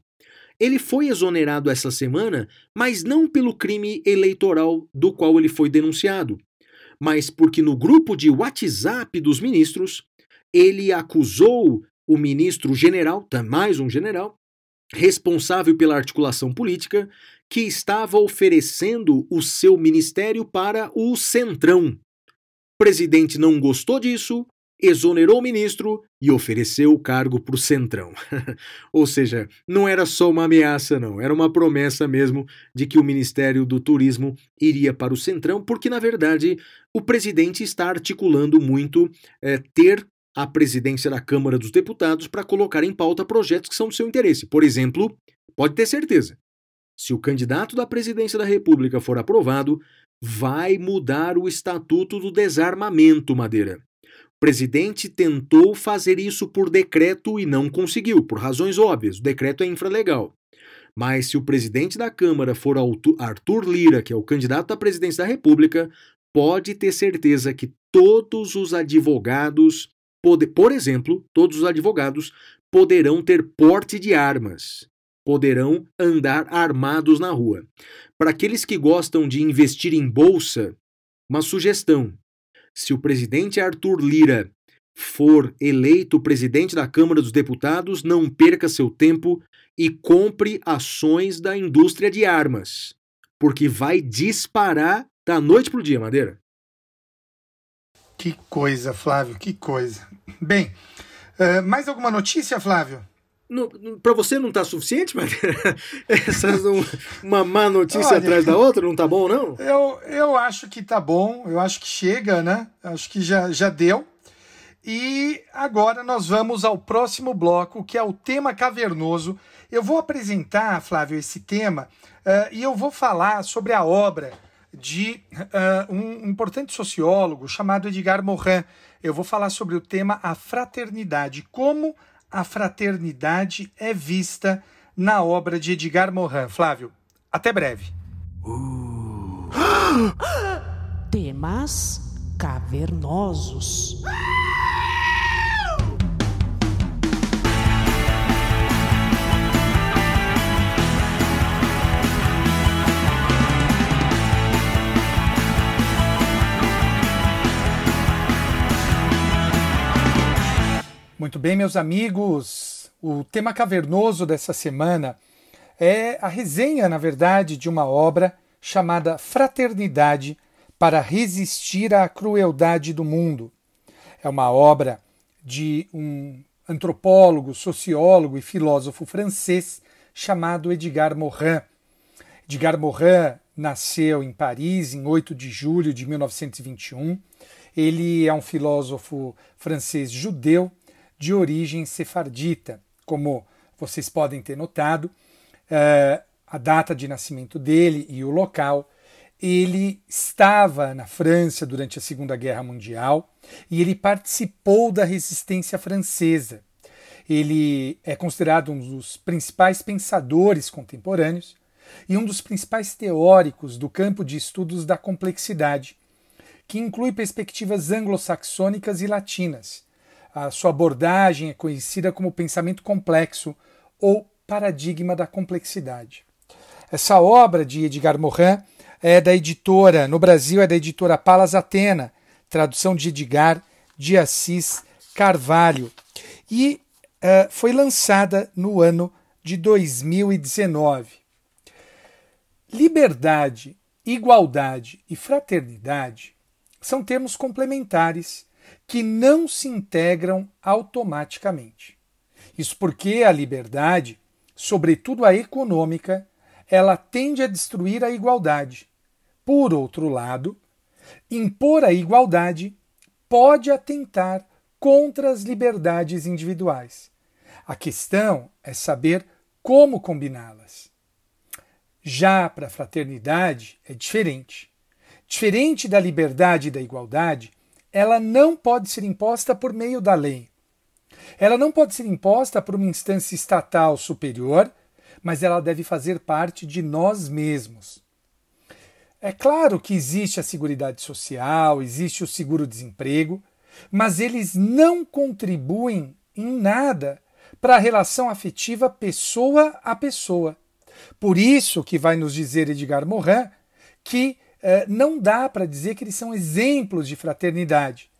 Ele 0.59 0.78
foi 0.78 1.09
exonerado 1.09 1.68
essa 1.68 1.90
semana, 1.90 2.48
mas 2.77 3.02
não 3.02 3.28
pelo 3.28 3.55
crime 3.55 4.02
eleitoral 4.06 4.89
do 4.94 5.12
qual 5.12 5.39
ele 5.39 5.48
foi 5.48 5.68
denunciado, 5.68 6.39
mas 7.01 7.28
porque 7.28 7.60
no 7.60 7.77
grupo 7.77 8.16
de 8.16 8.31
WhatsApp 8.31 9.20
dos 9.20 9.40
ministros, 9.40 10.02
ele 10.55 10.93
acusou 10.93 11.85
o 12.09 12.16
ministro 12.16 12.74
general, 12.74 13.28
mais 13.47 13.81
um 13.81 13.90
general, 13.90 14.39
responsável 14.94 15.77
pela 15.77 15.97
articulação 15.97 16.52
política, 16.52 17.09
que 17.51 17.60
estava 17.60 18.18
oferecendo 18.18 19.27
o 19.31 19.43
seu 19.43 19.77
ministério 19.77 20.44
para 20.44 20.90
o 20.94 21.16
Centrão. 21.16 21.89
O 21.89 22.78
presidente 22.78 23.39
não 23.39 23.59
gostou 23.60 23.98
disso, 24.01 24.47
exonerou 24.81 25.39
o 25.39 25.43
ministro 25.43 26.03
e 26.20 26.31
ofereceu 26.31 26.93
o 26.93 26.98
cargo 26.98 27.40
para 27.40 27.55
o 27.55 27.59
Centrão. 27.59 28.12
Ou 28.93 29.07
seja, 29.07 29.48
não 29.66 29.89
era 29.89 30.05
só 30.05 30.31
uma 30.31 30.44
ameaça, 30.44 31.01
não, 31.01 31.20
era 31.20 31.32
uma 31.32 31.53
promessa 31.53 32.07
mesmo 32.07 32.47
de 32.74 32.86
que 32.86 32.98
o 32.98 33.05
Ministério 33.05 33.65
do 33.65 33.81
Turismo 33.81 34.35
iria 34.61 34.93
para 34.93 35.15
o 35.15 35.16
Centrão, 35.16 35.62
porque 35.62 35.89
na 35.89 35.98
verdade 35.98 36.59
o 36.94 37.01
presidente 37.01 37.62
está 37.62 37.89
articulando 37.89 38.61
muito 38.61 39.11
é, 39.43 39.59
ter 39.74 40.07
a 40.36 40.47
presidência 40.47 41.11
da 41.11 41.20
Câmara 41.20 41.59
dos 41.59 41.70
Deputados 41.70 42.27
para 42.27 42.44
colocar 42.44 42.85
em 42.85 42.93
pauta 42.93 43.24
projetos 43.24 43.70
que 43.70 43.74
são 43.74 43.89
do 43.89 43.94
seu 43.94 44.07
interesse. 44.07 44.47
Por 44.47 44.62
exemplo, 44.62 45.16
pode 45.57 45.74
ter 45.74 45.86
certeza, 45.86 46.36
se 46.98 47.15
o 47.15 47.19
candidato 47.19 47.74
da 47.74 47.86
presidência 47.86 48.39
da 48.39 48.44
República 48.44 49.01
for 49.01 49.19
aprovado, 49.19 49.81
vai 50.20 50.78
mudar 50.78 51.36
o 51.36 51.47
Estatuto 51.47 52.19
do 52.19 52.31
Desarmamento, 52.31 53.36
Madeira. 53.36 53.78
Presidente 54.41 55.09
tentou 55.09 55.75
fazer 55.75 56.19
isso 56.19 56.47
por 56.47 56.69
decreto 56.69 57.41
e 57.41 57.47
não 57.47 57.71
conseguiu, 57.71 58.23
por 58.23 58.39
razões 58.39 58.79
óbvias. 58.79 59.19
O 59.19 59.23
decreto 59.23 59.65
é 59.65 59.67
infralegal. 59.67 60.35
Mas 60.99 61.29
se 61.29 61.37
o 61.37 61.43
presidente 61.43 61.99
da 61.99 62.11
Câmara 62.11 62.55
for 62.55 62.77
Arthur 63.19 63.69
Lira, 63.69 64.03
que 64.03 64.13
é 64.13 64.17
o 64.17 64.23
candidato 64.23 64.73
à 64.73 64.77
presidência 64.77 65.25
da 65.25 65.29
República, 65.29 65.91
pode 66.35 66.75
ter 66.75 66.93
certeza 66.93 67.55
que 67.55 67.73
todos 67.93 68.55
os 68.55 68.75
advogados, 68.75 69.89
pode, 70.23 70.47
por 70.47 70.71
exemplo, 70.73 71.25
todos 71.35 71.59
os 71.59 71.65
advogados 71.65 72.33
poderão 72.71 73.23
ter 73.23 73.43
porte 73.57 73.99
de 73.99 74.13
armas, 74.13 74.87
poderão 75.25 75.87
andar 75.99 76.47
armados 76.53 77.19
na 77.19 77.31
rua. 77.31 77.67
Para 78.19 78.31
aqueles 78.31 78.65
que 78.65 78.77
gostam 78.77 79.27
de 79.27 79.43
investir 79.43 79.95
em 79.95 80.09
bolsa, 80.09 80.77
uma 81.31 81.43
sugestão: 81.43 82.13
se 82.77 82.93
o 82.93 82.98
presidente 82.98 83.59
Arthur 83.59 84.01
Lira 84.01 84.51
for 84.94 85.55
eleito 85.61 86.20
presidente 86.20 86.74
da 86.74 86.86
Câmara 86.86 87.23
dos 87.23 87.32
Deputados, 87.32 88.03
não 88.03 88.28
perca 88.28 88.69
seu 88.69 88.90
tempo 88.90 89.43
e 89.77 89.90
compre 89.90 90.61
ações 90.65 91.40
da 91.40 91.57
indústria 91.57 92.11
de 92.11 92.24
armas, 92.24 92.94
porque 93.39 93.69
vai 93.69 94.01
disparar 94.01 95.07
da 95.27 95.40
noite 95.40 95.70
pro 95.70 95.82
dia, 95.82 95.98
Madeira. 95.98 96.39
Que 98.16 98.35
coisa, 98.48 98.94
Flávio, 98.94 99.39
que 99.39 99.53
coisa. 99.53 100.07
Bem, 100.40 100.73
uh, 101.39 101.62
mais 101.66 101.89
alguma 101.89 102.11
notícia, 102.11 102.59
Flávio? 102.61 103.07
Para 104.02 104.12
você 104.12 104.39
não 104.40 104.51
tá 104.51 104.64
suficiente, 104.64 105.16
mas 105.16 105.31
essas 106.09 106.62
uma 107.23 107.44
má 107.44 107.70
notícia 107.70 108.09
Olha, 108.09 108.18
atrás 108.18 108.44
da 108.44 108.56
outra 108.56 108.85
não 108.85 108.97
tá 108.97 109.06
bom, 109.06 109.28
não? 109.28 109.55
Eu, 109.59 110.01
eu 110.06 110.36
acho 110.36 110.68
que 110.68 110.82
tá 110.82 111.01
bom, 111.01 111.44
eu 111.47 111.60
acho 111.60 111.81
que 111.81 111.86
chega, 111.86 112.43
né? 112.43 112.66
Acho 112.82 113.09
que 113.09 113.20
já, 113.20 113.52
já 113.52 113.68
deu. 113.68 114.05
E 114.85 115.43
agora 115.52 116.02
nós 116.02 116.28
vamos 116.28 116.64
ao 116.64 116.78
próximo 116.78 117.35
bloco, 117.35 117.85
que 117.85 117.98
é 117.98 118.02
o 118.02 118.12
tema 118.12 118.55
cavernoso. 118.55 119.39
Eu 119.70 119.82
vou 119.82 119.98
apresentar, 119.98 120.81
Flávio, 120.81 121.18
esse 121.18 121.40
tema 121.40 121.89
uh, 122.24 122.48
e 122.52 122.62
eu 122.62 122.74
vou 122.74 122.90
falar 122.90 123.43
sobre 123.43 123.73
a 123.73 123.85
obra 123.85 124.32
de 124.73 125.20
uh, 125.32 125.93
um 125.93 126.28
importante 126.28 126.73
sociólogo 126.73 127.48
chamado 127.48 127.89
Edgar 127.89 128.23
Morin. 128.23 128.62
Eu 129.02 129.12
vou 129.12 129.24
falar 129.24 129.51
sobre 129.51 129.74
o 129.74 129.81
tema 129.81 130.20
a 130.23 130.35
fraternidade, 130.35 131.47
como 131.51 131.94
a 132.37 132.45
fraternidade 132.45 133.73
é 133.79 133.95
vista 133.95 134.63
na 134.95 135.23
obra 135.23 135.59
de 135.59 135.73
Edgar 135.73 136.13
Morin. 136.13 136.51
Flávio, 136.51 136.93
até 137.33 137.51
breve. 137.51 137.95
Uh. 138.45 139.49
Temas 141.11 141.99
cavernosos. 142.39 144.03
Muito 161.19 161.39
bem, 161.39 161.57
meus 161.57 161.77
amigos. 161.77 162.91
O 163.03 163.25
tema 163.25 163.55
cavernoso 163.55 164.27
dessa 164.27 164.53
semana 164.53 165.17
é 165.81 166.19
a 166.21 166.29
resenha, 166.29 166.91
na 166.91 166.99
verdade, 166.99 167.57
de 167.57 167.71
uma 167.71 167.87
obra 167.87 168.37
chamada 168.61 169.17
Fraternidade 169.17 170.37
para 170.79 171.01
resistir 171.01 171.95
à 171.95 172.07
crueldade 172.07 172.93
do 172.93 173.03
mundo. 173.03 173.51
É 174.23 174.29
uma 174.29 174.53
obra 174.53 175.01
de 175.43 175.89
um 175.95 176.39
antropólogo, 176.69 177.55
sociólogo 177.55 178.37
e 178.37 178.43
filósofo 178.43 179.07
francês 179.07 179.81
chamado 180.13 180.71
Edgar 180.71 181.17
Morin. 181.17 181.63
Edgar 182.45 182.79
Morin 182.79 183.39
nasceu 183.57 184.23
em 184.23 184.35
Paris 184.35 184.93
em 184.93 185.07
8 185.07 185.35
de 185.35 185.49
julho 185.49 185.95
de 185.95 186.05
1921. 186.05 187.19
Ele 187.75 188.27
é 188.27 188.35
um 188.35 188.43
filósofo 188.43 189.35
francês 189.57 190.11
judeu 190.11 190.71
de 191.19 191.33
origem 191.35 191.85
sefardita. 191.85 192.81
Como 193.05 193.47
vocês 193.79 194.09
podem 194.09 194.43
ter 194.43 194.57
notado, 194.57 195.07
uh, 195.07 196.23
a 196.47 196.59
data 196.59 196.95
de 196.95 197.09
nascimento 197.09 197.59
dele 197.59 198.07
e 198.09 198.25
o 198.25 198.31
local. 198.31 198.89
Ele 199.41 200.01
estava 200.09 200.95
na 200.95 201.07
França 201.07 201.67
durante 201.67 201.99
a 201.99 202.03
Segunda 202.03 202.37
Guerra 202.37 202.63
Mundial 202.63 203.31
e 203.71 203.83
ele 203.83 203.95
participou 203.95 204.91
da 204.91 205.05
resistência 205.05 205.79
francesa. 205.79 206.63
Ele 207.29 207.99
é 208.05 208.15
considerado 208.17 208.73
um 208.73 208.79
dos 208.79 209.17
principais 209.17 209.83
pensadores 209.83 210.71
contemporâneos 210.71 211.57
e 212.09 212.17
um 212.17 212.25
dos 212.25 212.41
principais 212.41 212.95
teóricos 212.95 213.77
do 213.77 213.91
campo 213.91 214.25
de 214.25 214.37
estudos 214.37 214.87
da 214.87 214.97
complexidade, 214.97 215.97
que 216.67 216.79
inclui 216.79 217.13
perspectivas 217.13 217.91
anglo-saxônicas 217.91 219.03
e 219.03 219.07
latinas. 219.07 219.86
A 220.37 220.51
sua 220.51 220.69
abordagem 220.69 221.49
é 221.49 221.55
conhecida 221.55 222.13
como 222.13 222.31
pensamento 222.31 222.83
complexo 222.83 223.57
ou 223.99 224.31
paradigma 224.47 225.17
da 225.17 225.27
complexidade. 225.27 226.27
Essa 226.93 227.19
obra 227.19 227.65
de 227.65 227.87
Edgar 227.87 228.19
Morin 228.19 228.59
é 229.03 229.19
da 229.19 229.35
editora, 229.35 230.07
no 230.07 230.19
Brasil 230.19 230.61
é 230.61 230.67
da 230.67 230.77
editora 230.77 231.17
Palas 231.17 231.55
Atena, 231.55 232.13
tradução 232.51 232.95
de 232.95 233.09
Edgar 233.09 233.63
de 233.97 234.19
Assis 234.19 234.85
Carvalho, 235.15 235.91
e 236.51 236.83
uh, 237.25 237.51
foi 237.51 237.73
lançada 237.73 238.51
no 238.55 238.83
ano 238.83 239.11
de 239.43 239.57
2019. 239.57 241.13
Liberdade, 242.71 243.75
igualdade 244.05 245.01
e 245.09 245.17
fraternidade 245.17 246.35
são 246.79 247.03
termos 247.03 247.37
complementares 247.37 248.45
que 248.87 249.03
não 249.03 249.49
se 249.49 249.69
integram 249.69 250.49
automaticamente. 250.63 251.99
Isso 252.57 252.77
porque 252.77 253.23
a 253.25 253.33
liberdade, 253.33 254.19
sobretudo 254.55 255.25
a 255.25 255.35
econômica, 255.35 256.29
ela 256.69 256.97
tende 256.97 257.43
a 257.43 257.47
destruir 257.47 258.05
a 258.05 258.11
igualdade. 258.11 258.89
Por 259.45 259.75
outro 259.75 260.09
lado, 260.09 260.57
impor 261.31 261.85
a 261.85 261.93
igualdade 261.93 262.77
pode 263.29 263.71
atentar 263.71 264.47
contra 264.79 265.31
as 265.31 265.43
liberdades 265.43 266.27
individuais. 266.27 267.11
A 267.67 267.75
questão 267.75 268.51
é 268.63 268.73
saber 268.73 269.27
como 269.63 270.01
combiná-las. 270.01 270.91
Já 272.03 272.49
para 272.49 272.69
a 272.69 272.71
fraternidade 272.71 273.81
é 273.85 273.93
diferente. 273.93 274.71
Diferente 275.27 275.89
da 275.89 275.99
liberdade 275.99 276.69
e 276.69 276.71
da 276.71 276.81
igualdade, 276.81 277.51
ela 277.97 278.20
não 278.20 278.55
pode 278.55 278.90
ser 278.90 279.05
imposta 279.05 279.55
por 279.55 279.73
meio 279.73 280.02
da 280.02 280.14
lei. 280.14 280.51
Ela 281.39 281.56
não 281.56 281.73
pode 281.73 281.94
ser 281.94 282.05
imposta 282.05 282.60
por 282.60 282.74
uma 282.74 282.85
instância 282.85 283.35
estatal 283.35 283.97
superior, 283.97 284.70
mas 285.23 285.43
ela 285.43 285.60
deve 285.60 285.82
fazer 285.82 286.20
parte 286.20 286.66
de 286.66 286.82
nós 286.82 287.27
mesmos. 287.27 288.05
É 289.18 289.32
claro 289.32 289.81
que 289.81 289.94
existe 289.94 290.39
a 290.39 290.43
Seguridade 290.43 291.01
Social, 291.01 291.81
existe 291.81 292.23
o 292.23 292.27
seguro-desemprego, 292.27 293.43
mas 293.90 294.20
eles 294.20 294.55
não 294.55 295.02
contribuem 295.02 296.14
em 296.36 296.52
nada 296.52 297.18
para 297.62 297.77
a 297.77 297.81
relação 297.81 298.28
afetiva 298.28 298.90
pessoa 298.90 299.68
a 299.82 299.97
pessoa. 299.97 300.55
Por 301.18 301.39
isso 301.39 301.82
que 301.82 301.97
vai 301.98 302.14
nos 302.14 302.35
dizer 302.35 302.68
Edgar 302.68 303.06
Morin 303.06 303.48
que 304.05 304.36
não 304.89 305.19
dá 305.19 305.49
para 305.49 305.66
dizer 305.66 305.95
que 305.95 306.05
eles 306.05 306.15
são 306.15 306.35
exemplos 306.35 307.09
de 307.09 307.16
fraternidade, 307.16 308.11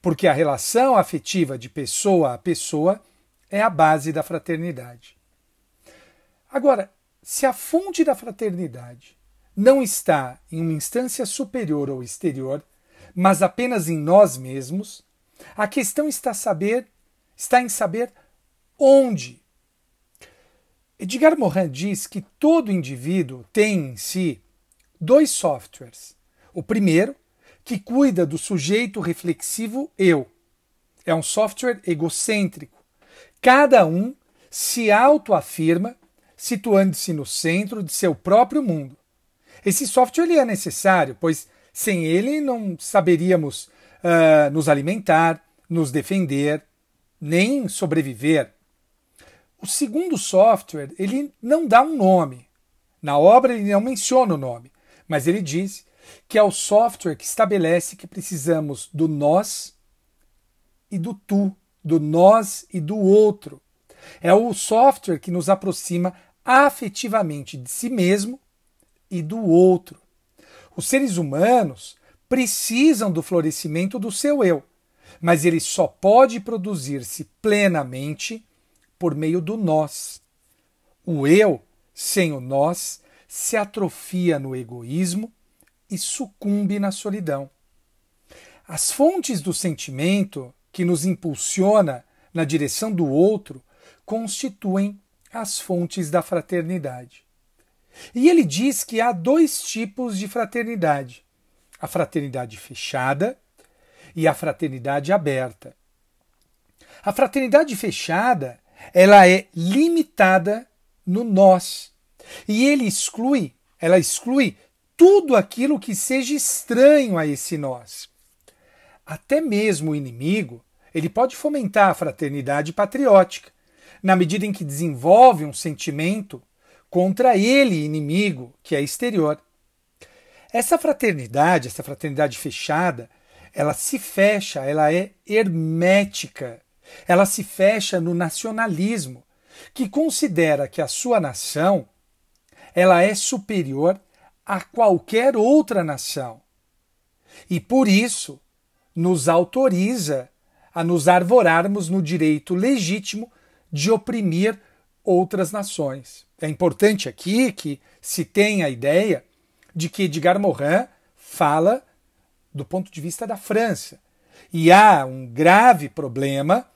porque 0.00 0.26
a 0.26 0.32
relação 0.32 0.96
afetiva 0.96 1.58
de 1.58 1.68
pessoa 1.68 2.34
a 2.34 2.38
pessoa 2.38 3.02
é 3.50 3.62
a 3.62 3.70
base 3.70 4.12
da 4.12 4.22
fraternidade. 4.22 5.16
Agora, 6.50 6.90
se 7.22 7.46
a 7.46 7.52
fonte 7.52 8.04
da 8.04 8.14
fraternidade 8.14 9.16
não 9.56 9.82
está 9.82 10.38
em 10.50 10.60
uma 10.60 10.72
instância 10.72 11.24
superior 11.24 11.88
ou 11.88 12.02
exterior, 12.02 12.62
mas 13.14 13.42
apenas 13.42 13.88
em 13.88 13.98
nós 13.98 14.36
mesmos, 14.36 15.02
a 15.56 15.66
questão 15.66 16.08
está 16.08 16.34
saber 16.34 16.86
está 17.36 17.60
em 17.60 17.68
saber 17.68 18.12
onde 18.78 19.42
Edgar 20.98 21.38
Morin 21.38 21.68
diz 21.68 22.06
que 22.06 22.22
todo 22.38 22.72
indivíduo 22.72 23.44
tem 23.52 23.90
em 23.90 23.96
si 23.96 24.40
dois 25.00 25.30
softwares. 25.30 26.16
O 26.52 26.62
primeiro, 26.62 27.14
que 27.64 27.78
cuida 27.78 28.24
do 28.24 28.38
sujeito 28.38 29.00
reflexivo 29.00 29.90
eu. 29.98 30.30
É 31.04 31.14
um 31.14 31.22
software 31.22 31.80
egocêntrico. 31.86 32.82
Cada 33.40 33.84
um 33.86 34.14
se 34.50 34.90
autoafirma, 34.90 35.96
situando-se 36.36 37.12
no 37.12 37.26
centro 37.26 37.82
de 37.82 37.92
seu 37.92 38.14
próprio 38.14 38.62
mundo. 38.62 38.96
Esse 39.64 39.86
software 39.86 40.24
ele 40.24 40.38
é 40.38 40.44
necessário, 40.44 41.16
pois 41.20 41.48
sem 41.72 42.04
ele 42.04 42.40
não 42.40 42.76
saberíamos 42.78 43.68
uh, 44.02 44.50
nos 44.52 44.68
alimentar, 44.68 45.44
nos 45.68 45.90
defender, 45.90 46.62
nem 47.20 47.68
sobreviver. 47.68 48.52
O 49.60 49.66
segundo 49.66 50.16
software, 50.16 50.90
ele 50.98 51.32
não 51.42 51.66
dá 51.66 51.82
um 51.82 51.96
nome. 51.96 52.46
Na 53.02 53.18
obra 53.18 53.54
ele 53.54 53.70
não 53.70 53.80
menciona 53.80 54.34
o 54.34 54.38
nome, 54.38 54.70
mas 55.08 55.26
ele 55.26 55.42
diz 55.42 55.84
que 56.28 56.38
é 56.38 56.42
o 56.42 56.50
software 56.50 57.16
que 57.16 57.24
estabelece 57.24 57.96
que 57.96 58.06
precisamos 58.06 58.88
do 58.92 59.08
nós 59.08 59.74
e 60.90 60.98
do 60.98 61.14
tu, 61.14 61.54
do 61.84 61.98
nós 61.98 62.66
e 62.72 62.80
do 62.80 62.96
outro. 62.96 63.60
É 64.20 64.32
o 64.32 64.52
software 64.54 65.18
que 65.18 65.30
nos 65.30 65.48
aproxima 65.48 66.14
afetivamente 66.44 67.56
de 67.56 67.70
si 67.70 67.90
mesmo 67.90 68.40
e 69.10 69.20
do 69.22 69.42
outro. 69.42 70.00
Os 70.76 70.86
seres 70.86 71.16
humanos 71.16 71.96
precisam 72.28 73.10
do 73.10 73.22
florescimento 73.22 73.98
do 73.98 74.10
seu 74.12 74.44
eu, 74.44 74.62
mas 75.20 75.44
ele 75.44 75.60
só 75.60 75.86
pode 75.86 76.38
produzir-se 76.40 77.24
plenamente 77.40 78.44
por 78.98 79.14
meio 79.14 79.40
do 79.40 79.56
nós. 79.56 80.20
O 81.04 81.26
eu, 81.26 81.62
sem 81.94 82.32
o 82.32 82.40
nós, 82.40 83.00
se 83.26 83.56
atrofia 83.56 84.38
no 84.38 84.54
egoísmo 84.54 85.32
e 85.90 85.98
sucumbe 85.98 86.78
na 86.78 86.90
solidão. 86.90 87.50
As 88.66 88.90
fontes 88.90 89.40
do 89.40 89.54
sentimento 89.54 90.52
que 90.72 90.84
nos 90.84 91.04
impulsiona 91.04 92.04
na 92.34 92.44
direção 92.44 92.92
do 92.92 93.06
outro 93.06 93.62
constituem 94.04 95.00
as 95.32 95.58
fontes 95.60 96.10
da 96.10 96.22
fraternidade. 96.22 97.24
E 98.14 98.28
ele 98.28 98.44
diz 98.44 98.84
que 98.84 99.00
há 99.00 99.12
dois 99.12 99.62
tipos 99.62 100.18
de 100.18 100.28
fraternidade: 100.28 101.24
a 101.80 101.86
fraternidade 101.86 102.56
fechada 102.56 103.38
e 104.14 104.26
a 104.26 104.34
fraternidade 104.34 105.12
aberta. 105.12 105.76
A 107.02 107.12
fraternidade 107.12 107.74
fechada 107.76 108.58
ela 108.92 109.26
é 109.28 109.46
limitada 109.54 110.66
no 111.06 111.24
nós. 111.24 111.92
E 112.46 112.66
ele 112.66 112.86
exclui, 112.86 113.54
ela 113.80 113.98
exclui 113.98 114.56
tudo 114.96 115.36
aquilo 115.36 115.78
que 115.78 115.94
seja 115.94 116.34
estranho 116.34 117.18
a 117.18 117.26
esse 117.26 117.58
nós. 117.58 118.08
Até 119.04 119.40
mesmo 119.40 119.90
o 119.90 119.94
inimigo, 119.94 120.64
ele 120.94 121.08
pode 121.08 121.36
fomentar 121.36 121.90
a 121.90 121.94
fraternidade 121.94 122.72
patriótica, 122.72 123.50
na 124.02 124.16
medida 124.16 124.46
em 124.46 124.52
que 124.52 124.64
desenvolve 124.64 125.44
um 125.44 125.52
sentimento 125.52 126.42
contra 126.88 127.36
ele, 127.36 127.84
inimigo, 127.84 128.54
que 128.62 128.74
é 128.74 128.80
exterior. 128.80 129.40
Essa 130.52 130.78
fraternidade, 130.78 131.68
essa 131.68 131.82
fraternidade 131.82 132.38
fechada, 132.38 133.10
ela 133.52 133.74
se 133.74 133.98
fecha, 133.98 134.64
ela 134.64 134.92
é 134.92 135.12
hermética 135.26 136.60
ela 137.06 137.26
se 137.26 137.42
fecha 137.42 138.00
no 138.00 138.14
nacionalismo, 138.14 139.24
que 139.72 139.88
considera 139.88 140.68
que 140.68 140.82
a 140.82 140.88
sua 140.88 141.18
nação 141.18 141.88
ela 142.76 143.02
é 143.02 143.14
superior 143.14 143.98
a 144.44 144.60
qualquer 144.60 145.34
outra 145.34 145.82
nação. 145.82 146.42
E 147.48 147.58
por 147.58 147.88
isso 147.88 148.38
nos 148.94 149.30
autoriza 149.30 150.28
a 150.74 150.84
nos 150.84 151.08
arvorarmos 151.08 151.88
no 151.88 152.02
direito 152.02 152.54
legítimo 152.54 153.32
de 153.72 153.90
oprimir 153.90 154.60
outras 155.02 155.50
nações. 155.50 156.26
É 156.38 156.46
importante 156.46 157.08
aqui 157.08 157.50
que 157.50 157.80
se 157.98 158.26
tenha 158.26 158.66
a 158.66 158.70
ideia 158.70 159.24
de 159.74 159.88
que 159.88 160.02
Edgar 160.02 160.38
Morin 160.38 160.86
fala 161.16 161.82
do 162.54 162.64
ponto 162.64 162.92
de 162.92 163.00
vista 163.00 163.26
da 163.26 163.38
França. 163.38 163.98
E 164.52 164.70
há 164.70 165.06
um 165.06 165.26
grave 165.26 165.88
problema 165.88 166.66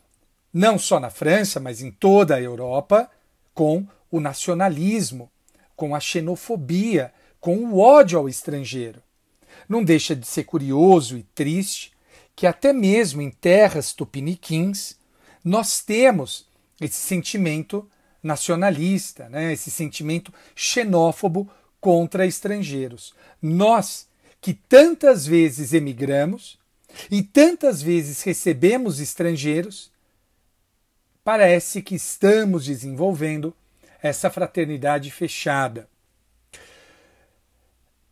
não 0.53 0.79
só 0.79 0.99
na 0.99 1.11
França, 1.11 1.61
mas 1.61 1.83
em 1.83 1.91
toda 1.91 2.37
a 2.37 2.41
Europa, 2.41 3.09
com 3.55 3.87
o 4.11 4.19
nacionalismo, 4.19 5.31
com 5.81 5.95
a 5.95 6.01
xenofobia, 6.01 7.11
com 7.41 7.57
o 7.57 7.79
ódio 7.79 8.19
ao 8.19 8.29
estrangeiro. 8.29 9.03
Não 9.67 9.83
deixa 9.83 10.15
de 10.15 10.27
ser 10.27 10.45
curioso 10.45 11.17
e 11.17 11.23
triste 11.23 11.93
que 12.37 12.47
até 12.47 12.71
mesmo 12.71 13.23
em 13.23 13.31
terras 13.31 13.95
tupiniquins 13.95 14.99
nós 15.43 15.81
temos 15.81 16.47
esse 16.79 16.99
sentimento 16.99 17.89
nacionalista, 18.23 19.31
né? 19.31 19.55
esse 19.55 19.71
sentimento 19.71 20.35
xenófobo 20.55 21.51
contra 21.81 22.27
estrangeiros. 22.27 23.15
Nós 23.41 24.07
que 24.39 24.53
tantas 24.53 25.27
vezes 25.27 25.73
emigramos 25.73 26.59
e 27.11 27.23
tantas 27.23 27.81
vezes 27.81 28.21
recebemos 28.21 29.01
estrangeiros, 29.01 29.91
parece 31.25 31.81
que 31.81 31.95
estamos 31.95 32.67
desenvolvendo 32.67 33.57
essa 34.03 34.31
fraternidade 34.31 35.11
fechada. 35.11 35.89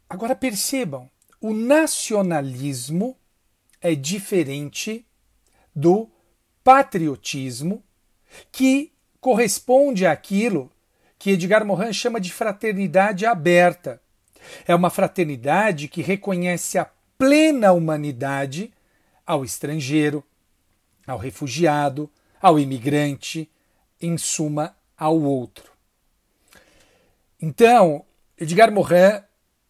Agora 0.09 0.35
percebam, 0.35 1.11
o 1.41 1.53
nacionalismo 1.53 3.17
é 3.81 3.95
diferente 3.95 5.07
do 5.75 6.11
patriotismo, 6.65 7.83
que 8.51 8.93
corresponde 9.21 10.07
àquilo 10.07 10.71
que 11.19 11.31
Edgar 11.31 11.65
Morin 11.65 11.93
chama 11.93 12.21
de 12.21 12.33
fraternidade 12.33 13.27
aberta. 13.27 14.01
É 14.67 14.75
uma 14.75 14.91
fraternidade 14.91 15.89
que 15.89 16.01
reconhece 16.01 16.79
a 16.79 16.89
plena 17.17 17.73
humanidade 17.73 18.73
ao 19.27 19.45
estrangeiro, 19.45 20.25
ao 21.07 21.19
refugiado, 21.19 22.11
ao 22.41 22.59
imigrante, 22.59 23.51
em 24.01 24.17
suma, 24.17 24.77
ao 24.97 25.21
outro. 25.21 25.78
Então, 27.41 28.05
Edgar 28.37 28.73
Morin 28.73 29.23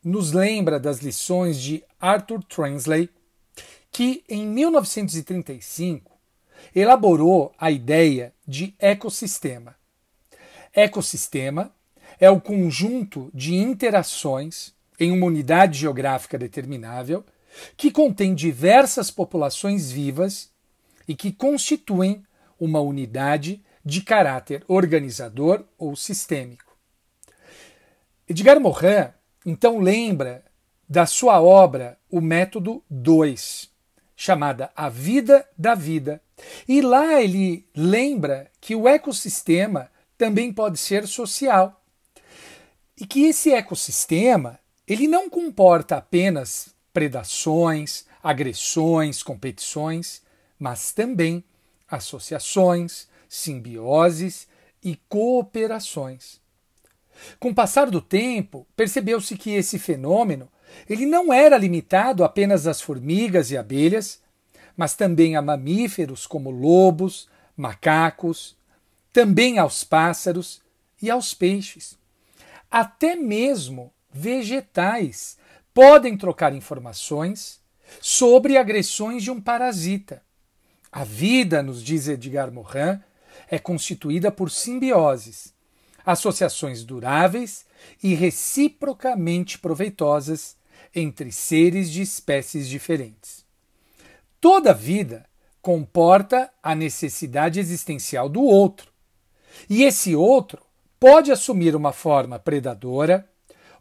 nos 0.03 0.33
lembra 0.33 0.81
das 0.81 1.01
lições 1.01 1.61
de 1.61 1.85
Arthur 2.01 2.43
Transley, 2.45 3.11
que 3.93 4.25
em 4.27 4.47
1935 4.47 6.11
elaborou 6.75 7.53
a 7.59 7.71
ideia 7.71 8.33
de 8.47 8.75
ecossistema. 8.79 9.75
Ecossistema 10.73 11.71
é 12.19 12.31
o 12.31 12.41
conjunto 12.41 13.31
de 13.35 13.55
interações 13.55 14.73
em 14.99 15.13
uma 15.13 15.27
unidade 15.27 15.79
geográfica 15.79 16.39
determinável 16.39 17.23
que 17.77 17.91
contém 17.91 18.35
diversas 18.35 19.11
populações 19.11 19.91
vivas 19.91 20.51
e 21.07 21.15
que 21.15 21.33
constituem 21.33 22.25
uma 22.59 22.81
unidade 22.81 23.63
de 23.85 24.01
caráter 24.01 24.65
organizador 24.69 25.65
ou 25.79 25.95
sistêmico. 25.95 26.68
Edgar 28.29 28.61
Morin 28.61 29.09
então 29.47 29.79
lembra 29.79 30.45
da 30.87 31.07
sua 31.07 31.41
obra 31.41 31.99
O 32.11 32.21
Método 32.21 32.85
2, 32.91 33.71
chamada 34.15 34.71
A 34.77 34.91
Vida 34.91 35.49
da 35.57 35.75
Vida. 35.75 36.21
E 36.69 36.83
lá 36.83 37.23
ele 37.23 37.67
lembra 37.75 38.51
que 38.61 38.75
o 38.75 38.87
ecossistema 38.87 39.91
também 40.19 40.53
pode 40.53 40.77
ser 40.77 41.07
social. 41.07 41.83
E 43.01 43.07
que 43.07 43.25
esse 43.25 43.51
ecossistema, 43.51 44.59
ele 44.87 45.09
não 45.09 45.31
comporta 45.31 45.97
apenas 45.97 46.75
predações, 46.93 48.05
agressões, 48.23 49.23
competições, 49.23 50.21
mas 50.59 50.93
também 50.93 51.43
associações, 51.89 53.09
simbioses 53.27 54.47
e 54.85 54.97
cooperações. 55.09 56.47
Com 57.39 57.51
o 57.51 57.55
passar 57.55 57.91
do 57.91 58.01
tempo, 58.01 58.67
percebeu-se 58.77 59.37
que 59.37 59.51
esse 59.51 59.79
fenômeno 59.79 60.49
ele 60.89 61.07
não 61.07 61.33
era 61.33 61.57
limitado 61.57 62.25
apenas 62.25 62.67
às 62.67 62.81
formigas 62.81 63.51
e 63.51 63.57
abelhas, 63.57 64.21
mas 64.77 64.95
também 64.95 65.37
a 65.37 65.43
mamíferos 65.43 66.27
como 66.27 66.51
lobos, 66.51 67.29
macacos, 67.57 68.57
também 69.13 69.59
aos 69.59 69.83
pássaros 69.83 70.61
e 71.03 71.11
aos 71.11 71.35
peixes. 71.35 71.99
Até 72.71 73.17
mesmo 73.17 73.93
vegetais 74.13 75.37
podem 75.73 76.17
trocar 76.17 76.55
informações 76.55 77.61
sobre 78.01 78.57
agressões 78.57 79.23
de 79.23 79.31
um 79.31 79.41
parasita. 79.41 80.23
A 80.91 81.05
vida, 81.05 81.63
nos 81.63 81.83
diz 81.83 82.09
Edgar 82.09 82.53
Morin, 82.53 83.01
é 83.51 83.59
constituída 83.59 84.31
por 84.31 84.51
simbioses, 84.51 85.55
associações 86.09 86.85
duráveis 86.85 87.67
e 88.03 88.15
reciprocamente 88.15 89.59
proveitosas 89.59 90.57
entre 90.95 91.31
seres 91.31 91.91
de 91.91 92.01
espécies 92.01 92.67
diferentes. 92.67 93.45
Toda 94.41 94.73
vida 94.73 95.27
comporta 95.61 96.51
a 96.63 96.75
necessidade 96.75 97.61
existencial 97.61 98.27
do 98.27 98.43
outro, 98.43 98.91
e 99.69 99.85
esse 99.85 100.17
outro 100.17 100.63
pode 100.99 101.31
assumir 101.31 101.77
uma 101.77 101.93
forma 101.93 102.39
predadora, 102.39 103.29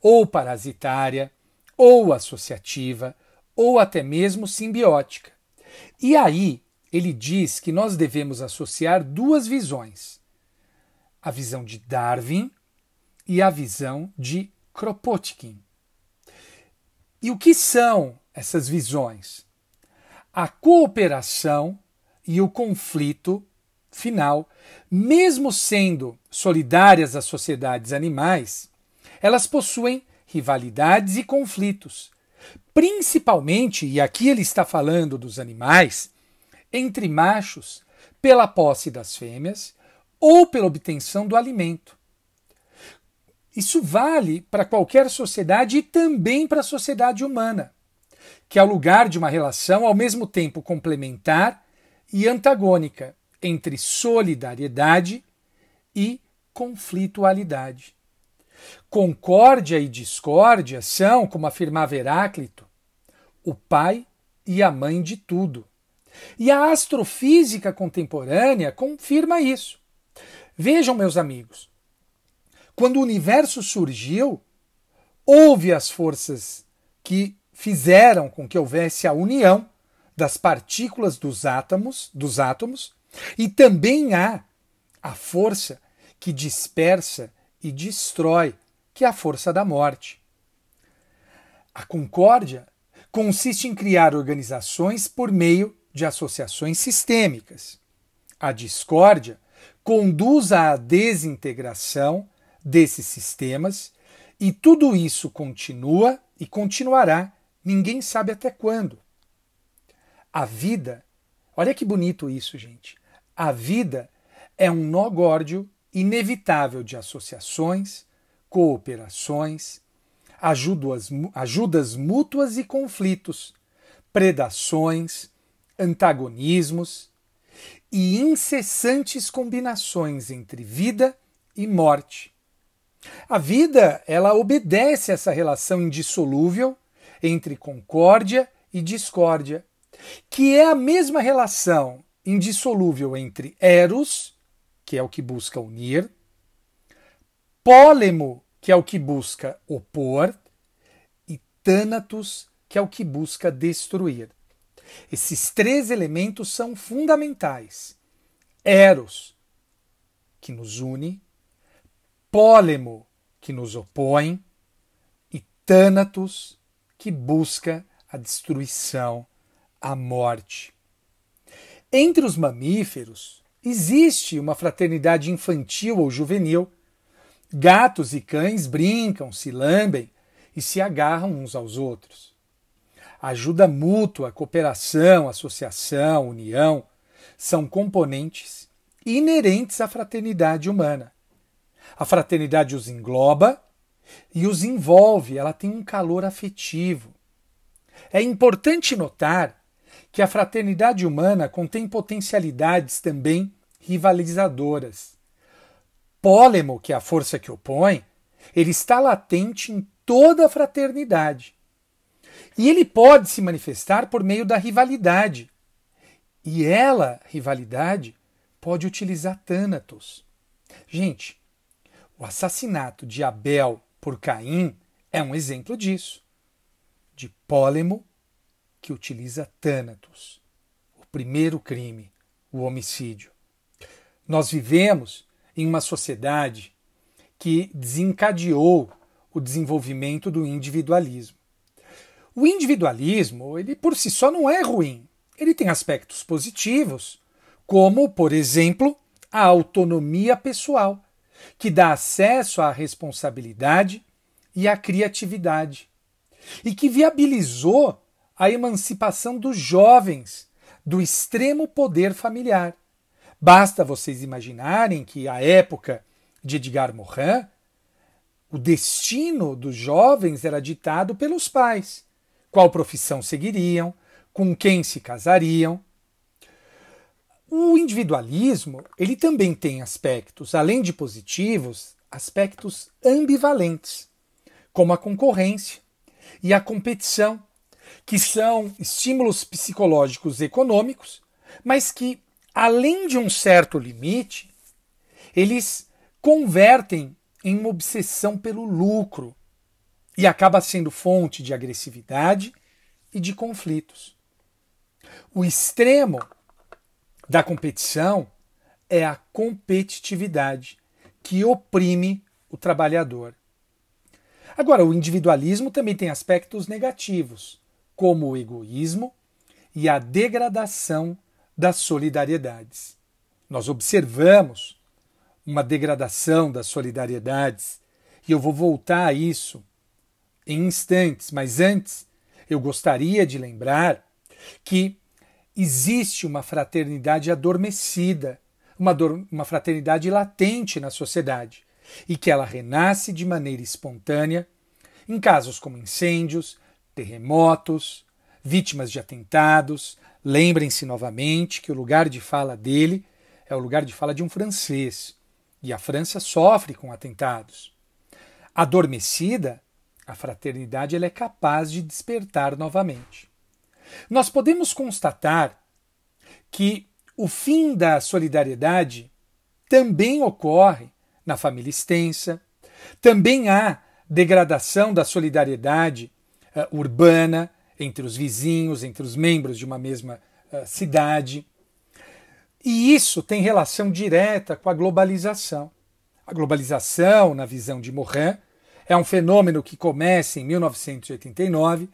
ou 0.01 0.27
parasitária, 0.27 1.31
ou 1.77 2.11
associativa, 2.11 3.15
ou 3.55 3.79
até 3.79 4.03
mesmo 4.03 4.45
simbiótica. 4.45 5.31
E 6.01 6.13
aí 6.17 6.61
ele 6.91 7.13
diz 7.13 7.61
que 7.61 7.71
nós 7.71 7.95
devemos 7.95 8.41
associar 8.41 9.01
duas 9.01 9.47
visões: 9.47 10.16
a 11.21 11.31
visão 11.31 11.63
de 11.63 11.79
Darwin 11.79 12.51
e 13.27 13.41
a 13.41 13.49
visão 13.49 14.11
de 14.17 14.51
Kropotkin. 14.73 15.59
E 17.21 17.31
o 17.31 17.37
que 17.37 17.53
são 17.53 18.17
essas 18.33 18.67
visões? 18.67 19.45
A 20.31 20.47
cooperação 20.47 21.77
e 22.27 22.39
o 22.39 22.49
conflito 22.49 23.43
final, 23.91 24.47
mesmo 24.89 25.51
sendo 25.51 26.17
solidárias 26.29 27.15
às 27.15 27.25
sociedades 27.25 27.91
animais, 27.91 28.69
elas 29.21 29.47
possuem 29.47 30.03
rivalidades 30.27 31.17
e 31.17 31.23
conflitos, 31.23 32.11
principalmente, 32.73 33.87
e 33.87 33.99
aqui 33.99 34.29
ele 34.29 34.41
está 34.41 34.63
falando 34.63 35.17
dos 35.17 35.39
animais, 35.39 36.11
entre 36.71 37.07
machos 37.07 37.81
pela 38.21 38.47
posse 38.47 38.91
das 38.91 39.15
fêmeas 39.15 39.73
ou 40.19 40.47
pela 40.47 40.67
obtenção 40.67 41.27
do 41.27 41.35
alimento. 41.35 41.97
Isso 43.55 43.81
vale 43.81 44.41
para 44.41 44.65
qualquer 44.65 45.09
sociedade 45.09 45.77
e 45.77 45.83
também 45.83 46.47
para 46.47 46.59
a 46.59 46.63
sociedade 46.63 47.25
humana, 47.25 47.73
que 48.47 48.59
é 48.59 48.63
o 48.63 48.67
lugar 48.67 49.09
de 49.09 49.17
uma 49.17 49.29
relação 49.29 49.85
ao 49.85 49.95
mesmo 49.95 50.27
tempo 50.27 50.61
complementar 50.61 51.65
e 52.13 52.27
antagônica 52.27 53.15
entre 53.41 53.77
solidariedade 53.77 55.23
e 55.95 56.21
conflitualidade. 56.53 57.95
Concórdia 58.89 59.79
e 59.79 59.87
discórdia 59.87 60.81
são, 60.81 61.27
como 61.27 61.47
afirmava 61.47 61.95
Heráclito, 61.95 62.65
o 63.43 63.53
pai 63.53 64.05
e 64.45 64.63
a 64.63 64.71
mãe 64.71 65.01
de 65.01 65.17
tudo. 65.17 65.67
E 66.37 66.49
a 66.49 66.71
astrofísica 66.71 67.71
contemporânea 67.71 68.71
confirma 68.71 69.39
isso. 69.39 69.79
Vejam, 70.57 70.95
meus 70.95 71.17
amigos, 71.17 71.69
quando 72.75 72.97
o 72.97 73.03
universo 73.03 73.61
surgiu, 73.61 74.41
houve 75.23 75.71
as 75.71 75.89
forças 75.89 76.65
que 77.03 77.37
fizeram 77.53 78.27
com 78.27 78.47
que 78.47 78.57
houvesse 78.57 79.07
a 79.07 79.13
união 79.13 79.69
das 80.15 80.35
partículas 80.35 81.17
dos 81.17 81.45
átomos, 81.45 82.09
dos 82.11 82.39
átomos, 82.39 82.95
e 83.37 83.47
também 83.47 84.15
há 84.15 84.43
a 85.01 85.13
força 85.13 85.79
que 86.19 86.33
dispersa 86.33 87.31
e 87.61 87.71
destrói, 87.71 88.55
que 88.95 89.05
é 89.05 89.07
a 89.07 89.13
força 89.13 89.53
da 89.53 89.63
morte. 89.63 90.19
A 91.73 91.85
concórdia 91.85 92.67
consiste 93.11 93.67
em 93.67 93.75
criar 93.75 94.15
organizações 94.15 95.07
por 95.07 95.31
meio 95.31 95.77
de 95.93 96.03
associações 96.03 96.79
sistêmicas. 96.79 97.79
A 98.39 98.51
discórdia 98.51 99.39
conduz 99.87 100.51
à 100.51 100.75
desintegração 100.75 102.27
desses 102.61 103.05
sistemas, 103.05 103.93
e 104.37 104.51
tudo 104.51 104.93
isso 104.93 105.29
continua 105.29 106.19
e 106.37 106.45
continuará, 106.45 107.31
ninguém 107.63 108.01
sabe 108.01 108.33
até 108.33 108.51
quando. 108.51 108.99
A 110.33 110.43
vida, 110.43 111.05
olha 111.55 111.73
que 111.73 111.85
bonito 111.85 112.29
isso, 112.29 112.57
gente. 112.57 112.97
A 113.33 113.53
vida 113.53 114.09
é 114.57 114.69
um 114.69 114.83
nó 114.83 115.09
górdio 115.09 115.69
inevitável 115.93 116.83
de 116.83 116.97
associações, 116.97 118.05
cooperações, 118.49 119.79
ajudas, 120.41 121.09
ajudas 121.33 121.95
mútuas 121.95 122.57
e 122.57 122.65
conflitos, 122.65 123.53
predações, 124.11 125.29
antagonismos 125.79 127.06
e 127.91 128.19
incessantes 128.19 129.29
combinações 129.29 130.29
entre 130.31 130.63
vida 130.63 131.17
e 131.55 131.65
morte 131.65 132.35
a 133.27 133.37
vida, 133.37 134.01
ela 134.07 134.33
obedece 134.33 135.11
a 135.11 135.13
essa 135.13 135.31
relação 135.31 135.81
indissolúvel 135.81 136.77
entre 137.21 137.55
concórdia 137.55 138.49
e 138.73 138.81
discórdia, 138.81 139.65
que 140.29 140.55
é 140.55 140.65
a 140.65 140.75
mesma 140.75 141.21
relação 141.21 142.03
indissolúvel 142.25 143.15
entre 143.15 143.55
Eros, 143.59 144.37
que 144.85 144.97
é 144.97 145.03
o 145.03 145.09
que 145.09 145.21
busca 145.21 145.59
unir, 145.59 146.09
Pólemo, 147.63 148.41
que 148.61 148.71
é 148.71 148.75
o 148.75 148.83
que 148.83 148.97
busca 148.97 149.59
opor, 149.67 150.33
e 151.27 151.37
Thanatos, 151.61 152.47
que 152.69 152.77
é 152.77 152.81
o 152.81 152.87
que 152.87 153.03
busca 153.03 153.51
destruir. 153.51 154.29
Esses 155.11 155.49
três 155.49 155.91
elementos 155.91 156.51
são 156.51 156.75
fundamentais. 156.75 157.97
Eros, 158.63 159.35
que 160.39 160.51
nos 160.51 160.79
une, 160.79 161.21
Pólemo, 162.29 163.07
que 163.39 163.53
nos 163.53 163.75
opõe, 163.75 164.43
e 165.31 165.43
Thanatos 165.65 166.57
que 166.97 167.11
busca 167.11 167.85
a 168.11 168.17
destruição, 168.17 169.25
a 169.79 169.95
morte. 169.95 170.73
Entre 171.91 172.25
os 172.25 172.35
mamíferos, 172.35 173.43
existe 173.63 174.39
uma 174.39 174.55
fraternidade 174.55 175.31
infantil 175.31 175.99
ou 175.99 176.11
juvenil. 176.11 176.71
Gatos 177.53 178.13
e 178.13 178.19
cães 178.19 178.67
brincam, 178.67 179.31
se 179.31 179.51
lambem 179.51 180.11
e 180.55 180.61
se 180.61 180.81
agarram 180.81 181.31
uns 181.31 181.55
aos 181.55 181.77
outros. 181.77 182.36
Ajuda 183.21 183.67
mútua, 183.67 184.31
cooperação, 184.31 185.27
associação, 185.27 186.29
união 186.29 186.83
são 187.37 187.67
componentes 187.67 188.67
inerentes 189.05 189.79
à 189.81 189.87
fraternidade 189.87 190.69
humana. 190.69 191.11
A 191.97 192.05
fraternidade 192.05 192.75
os 192.75 192.87
engloba 192.87 193.61
e 194.33 194.45
os 194.45 194.63
envolve, 194.63 195.37
ela 195.37 195.53
tem 195.53 195.69
um 195.69 195.83
calor 195.83 196.25
afetivo. 196.25 197.13
É 198.11 198.21
importante 198.21 198.95
notar 198.95 199.61
que 200.11 200.21
a 200.21 200.27
fraternidade 200.27 201.05
humana 201.05 201.49
contém 201.49 201.87
potencialidades 201.87 202.99
também 203.01 203.53
rivalizadoras. 203.79 205.17
Pólemo, 206.21 206.79
que 206.79 206.93
é 206.93 206.95
a 206.95 207.01
força 207.01 207.39
que 207.39 207.51
opõe, 207.51 208.03
ele 208.55 208.71
está 208.71 208.99
latente 208.99 209.71
em 209.71 209.87
toda 210.05 210.45
a 210.45 210.49
fraternidade. 210.49 211.56
E 212.57 212.69
ele 212.69 212.85
pode 212.85 213.29
se 213.29 213.41
manifestar 213.41 214.09
por 214.09 214.23
meio 214.23 214.45
da 214.45 214.57
rivalidade. 214.57 215.49
E 216.43 216.65
ela, 216.65 217.19
rivalidade, 217.25 218.15
pode 218.59 218.87
utilizar 218.87 219.41
Thanatos. 219.45 220.25
Gente, 220.87 221.39
o 222.17 222.25
assassinato 222.25 223.05
de 223.05 223.23
Abel 223.23 223.81
por 223.99 224.19
Caim 224.19 224.75
é 225.11 225.21
um 225.21 225.35
exemplo 225.35 225.77
disso. 225.77 226.23
De 227.15 227.29
Pólemo, 227.47 228.05
que 228.81 228.93
utiliza 228.93 229.51
Thanatos, 229.59 230.41
o 230.95 231.05
primeiro 231.05 231.59
crime, 231.59 232.11
o 232.51 232.61
homicídio. 232.61 233.31
Nós 234.27 234.51
vivemos 234.51 235.25
em 235.55 235.65
uma 235.65 235.81
sociedade 235.81 236.75
que 237.39 237.71
desencadeou 237.73 238.91
o 239.33 239.39
desenvolvimento 239.39 240.31
do 240.31 240.45
individualismo. 240.45 241.36
O 242.39 242.45
individualismo, 242.45 243.57
ele 243.57 243.75
por 243.75 243.97
si 243.97 244.11
só 244.11 244.29
não 244.29 244.47
é 244.47 244.61
ruim. 244.61 245.09
Ele 245.39 245.55
tem 245.55 245.69
aspectos 245.69 246.23
positivos, 246.23 247.19
como, 247.65 248.07
por 248.09 248.31
exemplo, 248.31 248.95
a 249.31 249.41
autonomia 249.43 250.37
pessoal, 250.37 251.03
que 251.57 251.71
dá 251.71 251.93
acesso 251.93 252.61
à 252.61 252.71
responsabilidade 252.71 254.05
e 254.55 254.67
à 254.67 254.77
criatividade, 254.77 255.89
e 256.63 256.75
que 256.75 256.87
viabilizou 256.87 257.99
a 258.37 258.51
emancipação 258.51 259.39
dos 259.39 259.57
jovens 259.57 260.47
do 260.85 261.01
extremo 261.01 261.67
poder 261.67 262.13
familiar. 262.13 262.77
Basta 263.41 263.83
vocês 263.83 264.21
imaginarem 264.21 265.03
que 265.03 265.27
a 265.27 265.41
época 265.41 266.05
de 266.43 266.57
Edgar 266.57 266.93
Morin, 266.93 267.47
o 268.51 268.59
destino 268.59 269.55
dos 269.55 269.75
jovens 269.75 270.45
era 270.45 270.61
ditado 270.61 271.15
pelos 271.15 271.47
pais 271.47 272.05
qual 272.57 272.71
profissão 272.71 273.21
seguiriam, 273.21 273.93
com 274.33 274.55
quem 274.55 274.81
se 274.81 274.99
casariam. 274.99 275.79
O 277.47 277.77
individualismo, 277.77 278.83
ele 278.97 279.15
também 279.15 279.53
tem 279.53 279.83
aspectos, 279.83 280.55
além 280.55 280.81
de 280.81 280.91
positivos, 280.91 281.93
aspectos 282.11 282.89
ambivalentes, 283.05 284.09
como 284.73 284.91
a 284.91 284.97
concorrência 284.97 285.83
e 286.41 286.51
a 286.51 286.59
competição, 286.59 287.39
que 288.03 288.17
são 288.17 288.73
estímulos 288.79 289.43
psicológicos 289.43 290.41
econômicos, 290.41 291.21
mas 291.63 291.91
que, 291.91 292.19
além 292.55 293.07
de 293.07 293.19
um 293.19 293.29
certo 293.29 293.77
limite, 293.77 294.49
eles 295.35 295.87
convertem 296.19 297.15
em 297.43 297.55
uma 297.55 297.69
obsessão 297.69 298.35
pelo 298.35 298.65
lucro, 298.65 299.35
e 300.17 300.25
acaba 300.25 300.59
sendo 300.59 300.89
fonte 300.89 301.43
de 301.43 301.53
agressividade 301.53 302.51
e 303.13 303.19
de 303.19 303.35
conflitos. 303.35 304.17
O 305.33 305.45
extremo 305.45 306.19
da 307.29 307.43
competição 307.43 308.27
é 308.89 309.05
a 309.05 309.15
competitividade, 309.31 310.79
que 311.21 311.45
oprime 311.45 312.23
o 312.49 312.57
trabalhador. 312.57 313.35
Agora, 314.57 314.83
o 314.83 314.93
individualismo 314.93 315.69
também 315.69 315.95
tem 315.95 316.09
aspectos 316.09 316.67
negativos, 316.67 317.61
como 317.95 318.27
o 318.27 318.37
egoísmo 318.37 319.13
e 319.75 319.87
a 319.87 319.99
degradação 319.99 321.17
das 321.55 321.75
solidariedades. 321.75 322.97
Nós 323.49 323.69
observamos 323.69 324.79
uma 325.45 325.63
degradação 325.63 326.51
das 326.51 326.67
solidariedades, 326.67 327.79
e 328.27 328.31
eu 328.31 328.39
vou 328.39 328.53
voltar 328.53 329.05
a 329.05 329.13
isso 329.13 329.63
em 330.47 330.65
instantes, 330.65 331.29
mas 331.29 331.59
antes 331.59 332.07
eu 332.49 332.59
gostaria 332.59 333.27
de 333.27 333.37
lembrar 333.37 334.03
que 334.63 334.97
existe 335.55 336.25
uma 336.25 336.41
fraternidade 336.41 337.29
adormecida, 337.29 338.39
uma, 338.79 338.95
uma 339.29 339.43
fraternidade 339.43 340.09
latente 340.09 340.79
na 340.79 340.89
sociedade 340.89 341.63
e 342.07 342.15
que 342.15 342.31
ela 342.31 342.45
renasce 342.45 343.11
de 343.11 343.25
maneira 343.25 343.61
espontânea 343.61 344.47
em 345.07 345.19
casos 345.19 345.59
como 345.59 345.77
incêndios, 345.77 346.57
terremotos, 346.95 348.05
vítimas 348.43 348.91
de 348.91 348.99
atentados. 348.99 349.97
Lembrem-se 350.23 350.85
novamente 350.85 351.61
que 351.61 351.71
o 351.71 351.75
lugar 351.75 352.07
de 352.07 352.21
fala 352.21 352.55
dele 352.55 353.05
é 353.45 353.55
o 353.55 353.59
lugar 353.59 353.83
de 353.83 353.93
fala 353.93 354.13
de 354.13 354.23
um 354.23 354.29
francês 354.29 355.15
e 355.61 355.73
a 355.73 355.77
França 355.77 356.19
sofre 356.19 356.73
com 356.73 356.91
atentados. 356.91 357.73
Adormecida 358.53 359.61
a 360.07 360.15
fraternidade 360.15 360.95
ela 360.95 361.05
é 361.05 361.09
capaz 361.09 361.69
de 361.69 361.81
despertar 361.81 362.57
novamente. 362.57 363.29
Nós 364.09 364.29
podemos 364.29 364.73
constatar 364.73 365.61
que 366.49 366.87
o 367.15 367.27
fim 367.27 367.75
da 367.75 367.99
solidariedade 367.99 369.11
também 369.67 370.23
ocorre 370.23 370.89
na 371.25 371.35
família 371.35 371.69
extensa, 371.69 372.41
também 373.01 373.49
há 373.49 373.81
degradação 374.09 374.93
da 374.93 375.03
solidariedade 375.03 376.09
uh, 376.55 376.77
urbana 376.77 377.49
entre 377.77 378.05
os 378.05 378.15
vizinhos, 378.15 378.83
entre 378.83 379.03
os 379.03 379.15
membros 379.15 379.57
de 379.57 379.65
uma 379.65 379.77
mesma 379.77 380.21
uh, 380.51 380.65
cidade. 380.65 381.45
E 382.63 382.95
isso 382.95 383.21
tem 383.21 383.41
relação 383.41 383.91
direta 383.91 384.55
com 384.55 384.69
a 384.69 384.73
globalização. 384.73 385.69
A 386.25 386.33
globalização, 386.33 387.33
na 387.33 387.45
visão 387.45 387.81
de 387.81 387.91
Morin, 387.91 388.37
é 388.87 388.95
um 388.95 389.03
fenômeno 389.03 389.61
que 389.61 389.75
começa 389.75 390.39
em 390.39 390.45
1989 390.45 391.89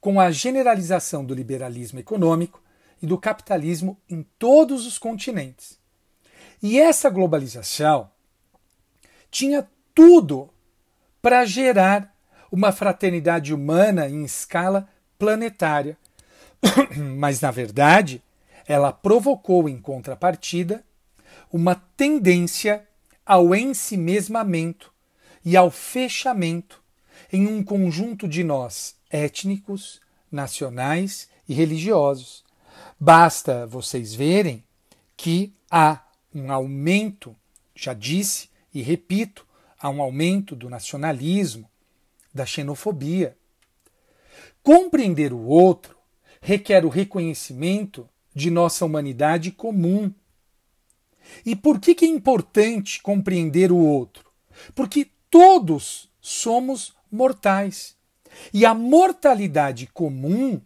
com 0.00 0.20
a 0.20 0.30
generalização 0.30 1.24
do 1.24 1.34
liberalismo 1.34 1.98
econômico 1.98 2.62
e 3.02 3.06
do 3.06 3.18
capitalismo 3.18 3.98
em 4.08 4.24
todos 4.38 4.86
os 4.86 4.98
continentes. 4.98 5.78
E 6.62 6.80
essa 6.80 7.10
globalização 7.10 8.10
tinha 9.30 9.68
tudo 9.94 10.48
para 11.20 11.44
gerar 11.44 12.14
uma 12.50 12.72
fraternidade 12.72 13.52
humana 13.52 14.08
em 14.08 14.24
escala 14.24 14.88
planetária. 15.18 15.98
Mas, 17.18 17.40
na 17.40 17.50
verdade, 17.50 18.22
ela 18.66 18.92
provocou, 18.92 19.68
em 19.68 19.78
contrapartida, 19.78 20.82
uma 21.52 21.74
tendência 21.74 22.86
ao 23.24 23.54
ensimesmamento 23.54 24.92
e 25.44 25.56
ao 25.56 25.70
fechamento 25.70 26.82
em 27.32 27.46
um 27.46 27.62
conjunto 27.62 28.28
de 28.28 28.42
nós 28.44 28.96
étnicos, 29.10 30.00
nacionais 30.30 31.28
e 31.48 31.54
religiosos. 31.54 32.44
Basta 32.98 33.66
vocês 33.66 34.14
verem 34.14 34.62
que 35.16 35.52
há 35.70 36.04
um 36.34 36.52
aumento, 36.52 37.34
já 37.74 37.94
disse 37.94 38.48
e 38.72 38.82
repito, 38.82 39.46
há 39.78 39.88
um 39.88 40.02
aumento 40.02 40.54
do 40.54 40.68
nacionalismo, 40.68 41.68
da 42.32 42.44
xenofobia. 42.44 43.36
Compreender 44.62 45.32
o 45.32 45.44
outro 45.44 45.98
requer 46.40 46.84
o 46.84 46.88
reconhecimento 46.88 48.08
de 48.34 48.50
nossa 48.50 48.84
humanidade 48.84 49.50
comum. 49.50 50.12
E 51.44 51.54
por 51.54 51.80
que, 51.80 51.94
que 51.94 52.04
é 52.04 52.08
importante 52.08 53.02
compreender 53.02 53.70
o 53.72 53.76
outro? 53.76 54.30
Porque 54.74 55.08
Todos 55.30 56.10
somos 56.20 56.94
mortais. 57.10 57.96
E 58.52 58.64
a 58.64 58.74
mortalidade 58.74 59.86
comum 59.88 60.60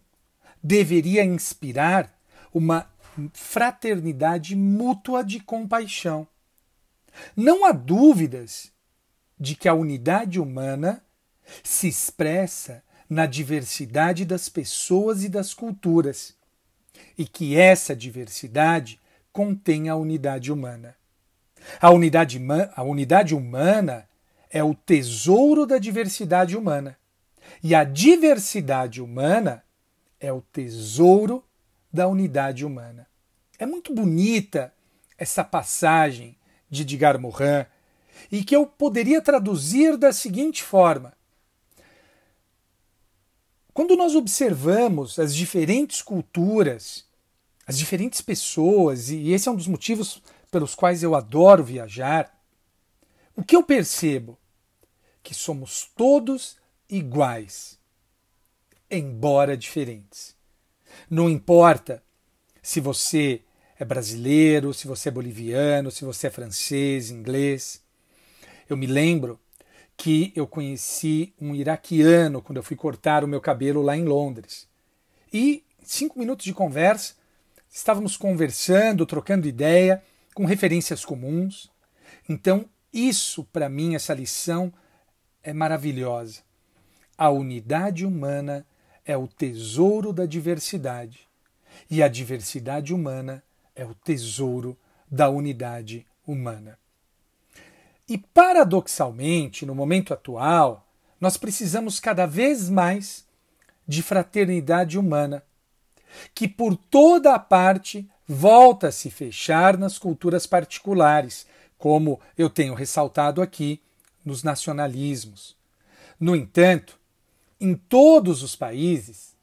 deveria 0.62 1.24
inspirar 1.24 2.12
uma 2.52 2.90
fraternidade 3.32 4.54
mútua 4.54 5.22
de 5.22 5.40
compaixão. 5.40 6.26
Não 7.36 7.64
há 7.64 7.72
dúvidas 7.72 8.72
de 9.38 9.54
que 9.54 9.68
a 9.68 9.74
unidade 9.74 10.40
humana 10.40 11.02
se 11.62 11.88
expressa 11.88 12.82
na 13.08 13.26
diversidade 13.26 14.24
das 14.24 14.48
pessoas 14.48 15.24
e 15.24 15.28
das 15.28 15.52
culturas, 15.52 16.34
e 17.18 17.26
que 17.26 17.56
essa 17.56 17.94
diversidade 17.94 18.98
contém 19.32 19.88
a 19.88 19.96
unidade 19.96 20.50
humana. 20.50 20.96
A 21.80 21.90
unidade, 21.90 22.40
a 22.74 22.82
unidade 22.82 23.34
humana 23.34 24.08
é 24.52 24.62
o 24.62 24.74
tesouro 24.74 25.64
da 25.64 25.78
diversidade 25.78 26.54
humana. 26.56 26.98
E 27.62 27.74
a 27.74 27.84
diversidade 27.84 29.00
humana 29.00 29.64
é 30.20 30.30
o 30.30 30.42
tesouro 30.42 31.42
da 31.90 32.06
unidade 32.06 32.64
humana. 32.64 33.08
É 33.58 33.64
muito 33.64 33.94
bonita 33.94 34.72
essa 35.16 35.42
passagem 35.42 36.36
de 36.68 36.82
Edgar 36.82 37.18
Morin 37.18 37.64
e 38.30 38.44
que 38.44 38.54
eu 38.54 38.66
poderia 38.66 39.22
traduzir 39.22 39.96
da 39.96 40.12
seguinte 40.12 40.62
forma: 40.62 41.14
quando 43.72 43.96
nós 43.96 44.14
observamos 44.14 45.18
as 45.18 45.34
diferentes 45.34 46.02
culturas, 46.02 47.06
as 47.66 47.78
diferentes 47.78 48.20
pessoas, 48.20 49.08
e 49.08 49.30
esse 49.30 49.48
é 49.48 49.52
um 49.52 49.56
dos 49.56 49.66
motivos 49.66 50.22
pelos 50.50 50.74
quais 50.74 51.02
eu 51.02 51.14
adoro 51.14 51.64
viajar, 51.64 52.38
o 53.34 53.42
que 53.42 53.56
eu 53.56 53.62
percebo? 53.62 54.38
Que 55.22 55.34
somos 55.34 55.90
todos 55.96 56.56
iguais, 56.88 57.78
embora 58.90 59.56
diferentes. 59.56 60.36
Não 61.08 61.28
importa 61.30 62.02
se 62.62 62.80
você 62.80 63.42
é 63.78 63.84
brasileiro, 63.84 64.72
se 64.72 64.86
você 64.86 65.08
é 65.08 65.12
boliviano, 65.12 65.90
se 65.90 66.04
você 66.04 66.26
é 66.26 66.30
francês, 66.30 67.10
inglês. 67.10 67.82
Eu 68.68 68.76
me 68.76 68.86
lembro 68.86 69.40
que 69.96 70.32
eu 70.34 70.46
conheci 70.46 71.32
um 71.40 71.54
iraquiano 71.54 72.42
quando 72.42 72.58
eu 72.58 72.62
fui 72.62 72.76
cortar 72.76 73.24
o 73.24 73.28
meu 73.28 73.40
cabelo 73.40 73.82
lá 73.82 73.96
em 73.96 74.04
Londres. 74.04 74.68
E 75.32 75.64
cinco 75.82 76.18
minutos 76.18 76.44
de 76.44 76.54
conversa, 76.54 77.14
estávamos 77.70 78.16
conversando, 78.16 79.06
trocando 79.06 79.48
ideia, 79.48 80.02
com 80.34 80.44
referências 80.44 81.04
comuns. 81.04 81.70
Então, 82.28 82.66
isso 82.92 83.44
para 83.44 83.68
mim, 83.68 83.94
essa 83.94 84.14
lição 84.14 84.72
é 85.42 85.52
maravilhosa. 85.52 86.40
A 87.16 87.30
unidade 87.30 88.06
humana 88.06 88.66
é 89.04 89.16
o 89.16 89.26
tesouro 89.26 90.12
da 90.12 90.26
diversidade, 90.26 91.28
e 91.90 92.02
a 92.02 92.08
diversidade 92.08 92.94
humana 92.94 93.42
é 93.74 93.84
o 93.84 93.94
tesouro 93.94 94.76
da 95.10 95.28
unidade 95.28 96.06
humana. 96.26 96.78
E 98.08 98.18
paradoxalmente, 98.18 99.64
no 99.64 99.74
momento 99.74 100.12
atual, 100.12 100.86
nós 101.20 101.36
precisamos 101.36 102.00
cada 102.00 102.26
vez 102.26 102.68
mais 102.68 103.26
de 103.86 104.02
fraternidade 104.02 104.98
humana, 104.98 105.42
que 106.34 106.46
por 106.46 106.76
toda 106.76 107.34
a 107.34 107.38
parte 107.38 108.08
volta 108.26 108.88
a 108.88 108.92
se 108.92 109.10
fechar 109.10 109.76
nas 109.76 109.98
culturas 109.98 110.46
particulares, 110.46 111.46
como 111.78 112.20
eu 112.36 112.48
tenho 112.48 112.74
ressaltado 112.74 113.42
aqui 113.42 113.80
nos 114.24 114.42
nacionalismos. 114.42 115.56
No 116.18 116.36
entanto, 116.36 116.98
em 117.60 117.74
todos 117.74 118.42
os 118.42 118.56
países, 118.56 119.36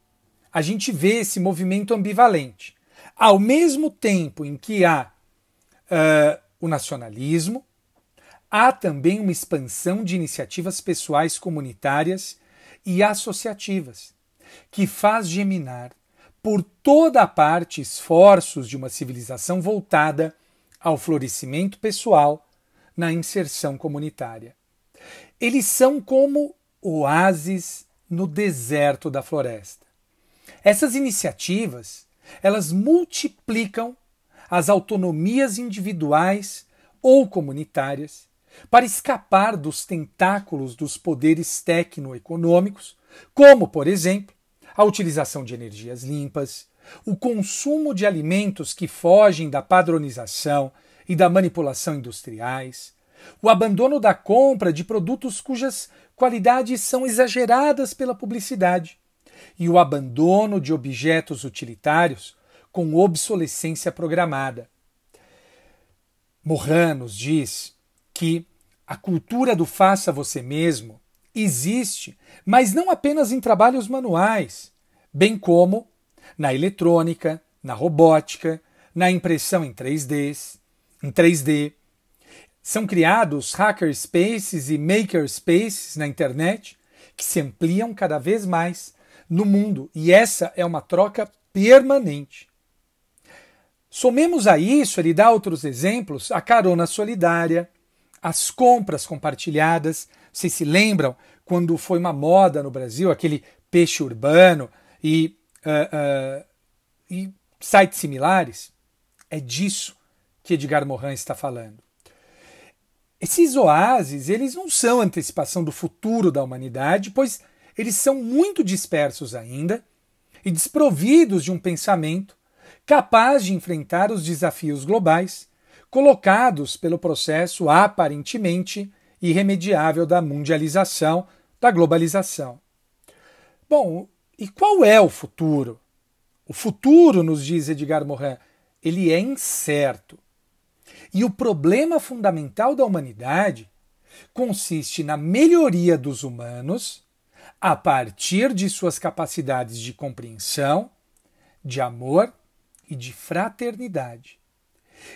a 0.51 0.61
gente 0.61 0.91
vê 0.91 1.19
esse 1.19 1.39
movimento 1.39 1.93
ambivalente. 1.93 2.75
Ao 3.15 3.39
mesmo 3.39 3.89
tempo 3.89 4.43
em 4.45 4.57
que 4.57 4.83
há 4.83 5.11
uh, 5.89 6.41
o 6.59 6.67
nacionalismo, 6.67 7.65
há 8.49 8.71
também 8.71 9.19
uma 9.19 9.31
expansão 9.31 10.03
de 10.03 10.15
iniciativas 10.15 10.81
pessoais 10.81 11.37
comunitárias 11.37 12.37
e 12.85 13.03
associativas, 13.03 14.13
que 14.71 14.87
faz 14.87 15.27
geminar 15.27 15.91
por 16.41 16.63
toda 16.63 17.21
a 17.21 17.27
parte 17.27 17.81
esforços 17.81 18.67
de 18.67 18.77
uma 18.77 18.89
civilização 18.89 19.61
voltada 19.61 20.35
ao 20.79 20.97
florescimento 20.97 21.77
pessoal 21.79 22.47
na 22.95 23.11
inserção 23.11 23.77
comunitária. 23.77 24.58
Eles 25.39 25.65
são 25.65 26.01
como 26.01 26.53
oásis 26.81 27.85
no 28.09 28.27
deserto 28.27 29.09
da 29.09 29.21
floresta. 29.21 29.85
Essas 30.63 30.95
iniciativas, 30.95 32.05
elas 32.41 32.71
multiplicam 32.71 33.95
as 34.49 34.67
autonomias 34.69 35.57
individuais 35.57 36.65
ou 37.01 37.27
comunitárias 37.27 38.27
para 38.69 38.85
escapar 38.85 39.55
dos 39.55 39.85
tentáculos 39.85 40.75
dos 40.75 40.97
poderes 40.97 41.61
tecno-econômicos, 41.61 42.97
como, 43.33 43.67
por 43.67 43.87
exemplo, 43.87 44.35
a 44.75 44.83
utilização 44.83 45.43
de 45.43 45.53
energias 45.53 46.03
limpas, 46.03 46.67
o 47.05 47.15
consumo 47.15 47.93
de 47.93 48.05
alimentos 48.05 48.73
que 48.73 48.87
fogem 48.87 49.49
da 49.49 49.61
padronização 49.61 50.71
e 51.07 51.15
da 51.15 51.29
manipulação 51.29 51.95
industriais, 51.95 52.93
o 53.41 53.49
abandono 53.49 53.99
da 53.99 54.13
compra 54.13 54.71
de 54.71 54.83
produtos 54.83 55.41
cujas 55.41 55.89
qualidades 56.15 56.81
são 56.81 57.05
exageradas 57.05 57.93
pela 57.93 58.15
publicidade 58.15 58.99
e 59.57 59.69
o 59.69 59.79
abandono 59.79 60.59
de 60.59 60.73
objetos 60.73 61.43
utilitários 61.43 62.35
com 62.71 62.95
obsolescência 62.95 63.91
programada. 63.91 64.69
Moranos 66.43 67.15
diz 67.15 67.75
que 68.13 68.45
a 68.85 68.95
cultura 68.95 69.55
do 69.55 69.65
faça 69.65 70.11
você 70.11 70.41
mesmo 70.41 70.99
existe, 71.33 72.17
mas 72.45 72.73
não 72.73 72.89
apenas 72.89 73.31
em 73.31 73.39
trabalhos 73.39 73.87
manuais, 73.87 74.71
bem 75.13 75.37
como 75.37 75.87
na 76.37 76.53
eletrônica, 76.53 77.41
na 77.61 77.73
robótica, 77.73 78.61
na 78.93 79.11
impressão 79.11 79.63
em 79.63 79.73
3D, 79.73 80.57
em 81.03 81.11
3D. 81.11 81.73
São 82.69 82.85
criados 82.85 83.53
hackerspaces 83.53 84.69
e 84.69 84.77
makerspaces 84.77 85.95
na 85.95 86.05
internet 86.05 86.77
que 87.17 87.25
se 87.25 87.41
ampliam 87.41 87.95
cada 87.95 88.19
vez 88.19 88.45
mais 88.45 88.93
no 89.27 89.43
mundo, 89.43 89.89
e 89.95 90.11
essa 90.11 90.53
é 90.55 90.63
uma 90.63 90.79
troca 90.79 91.27
permanente. 91.51 92.47
Somemos 93.89 94.45
a 94.45 94.59
isso, 94.59 94.99
ele 94.99 95.15
dá 95.15 95.31
outros 95.31 95.63
exemplos, 95.63 96.31
a 96.31 96.39
carona 96.41 96.85
solidária, 96.85 97.67
as 98.21 98.51
compras 98.51 99.03
compartilhadas. 99.03 100.07
Vocês 100.31 100.53
se 100.53 100.63
lembram 100.63 101.15
quando 101.43 101.75
foi 101.75 101.97
uma 101.97 102.13
moda 102.13 102.61
no 102.61 102.69
Brasil, 102.69 103.09
aquele 103.09 103.43
peixe 103.71 104.03
urbano 104.03 104.69
e, 105.03 105.35
uh, 105.65 106.41
uh, 106.41 106.45
e 107.09 107.33
sites 107.59 107.97
similares? 107.97 108.71
É 109.27 109.39
disso 109.39 109.97
que 110.43 110.53
Edgar 110.53 110.85
Morin 110.85 111.13
está 111.13 111.33
falando. 111.33 111.88
Esses 113.21 113.55
oásis, 113.55 114.29
eles 114.29 114.55
não 114.55 114.69
são 114.69 115.01
antecipação 115.01 115.63
do 115.63 115.71
futuro 115.71 116.31
da 116.31 116.43
humanidade, 116.43 117.11
pois 117.11 117.41
eles 117.77 117.95
são 117.95 118.15
muito 118.15 118.63
dispersos 118.63 119.33
ainda 119.33 119.83
e 120.43 120.51
desprovidos 120.51 121.43
de 121.43 121.51
um 121.51 121.59
pensamento 121.59 122.37
capaz 122.85 123.45
de 123.45 123.53
enfrentar 123.53 124.11
os 124.11 124.23
desafios 124.23 124.83
globais 124.85 125.47
colocados 125.89 126.77
pelo 126.77 126.99
processo 126.99 127.69
aparentemente 127.69 128.91
irremediável 129.21 130.05
da 130.05 130.21
mundialização, 130.21 131.27
da 131.59 131.71
globalização. 131.71 132.59
Bom, 133.69 134.07
e 134.37 134.47
qual 134.47 134.83
é 134.83 134.99
o 134.99 135.09
futuro? 135.09 135.79
O 136.45 136.53
futuro, 136.53 137.21
nos 137.21 137.45
diz 137.45 137.69
Edgar 137.69 138.05
Morin, 138.05 138.37
ele 138.83 139.11
é 139.11 139.19
incerto. 139.19 140.18
E 141.13 141.23
o 141.23 141.29
problema 141.29 141.99
fundamental 141.99 142.75
da 142.75 142.85
humanidade 142.85 143.69
consiste 144.33 145.03
na 145.03 145.17
melhoria 145.17 145.97
dos 145.97 146.23
humanos 146.23 147.03
a 147.59 147.75
partir 147.75 148.53
de 148.53 148.69
suas 148.69 148.97
capacidades 148.99 149.79
de 149.79 149.93
compreensão, 149.93 150.89
de 151.63 151.81
amor 151.81 152.33
e 152.89 152.95
de 152.95 153.11
fraternidade. 153.11 154.39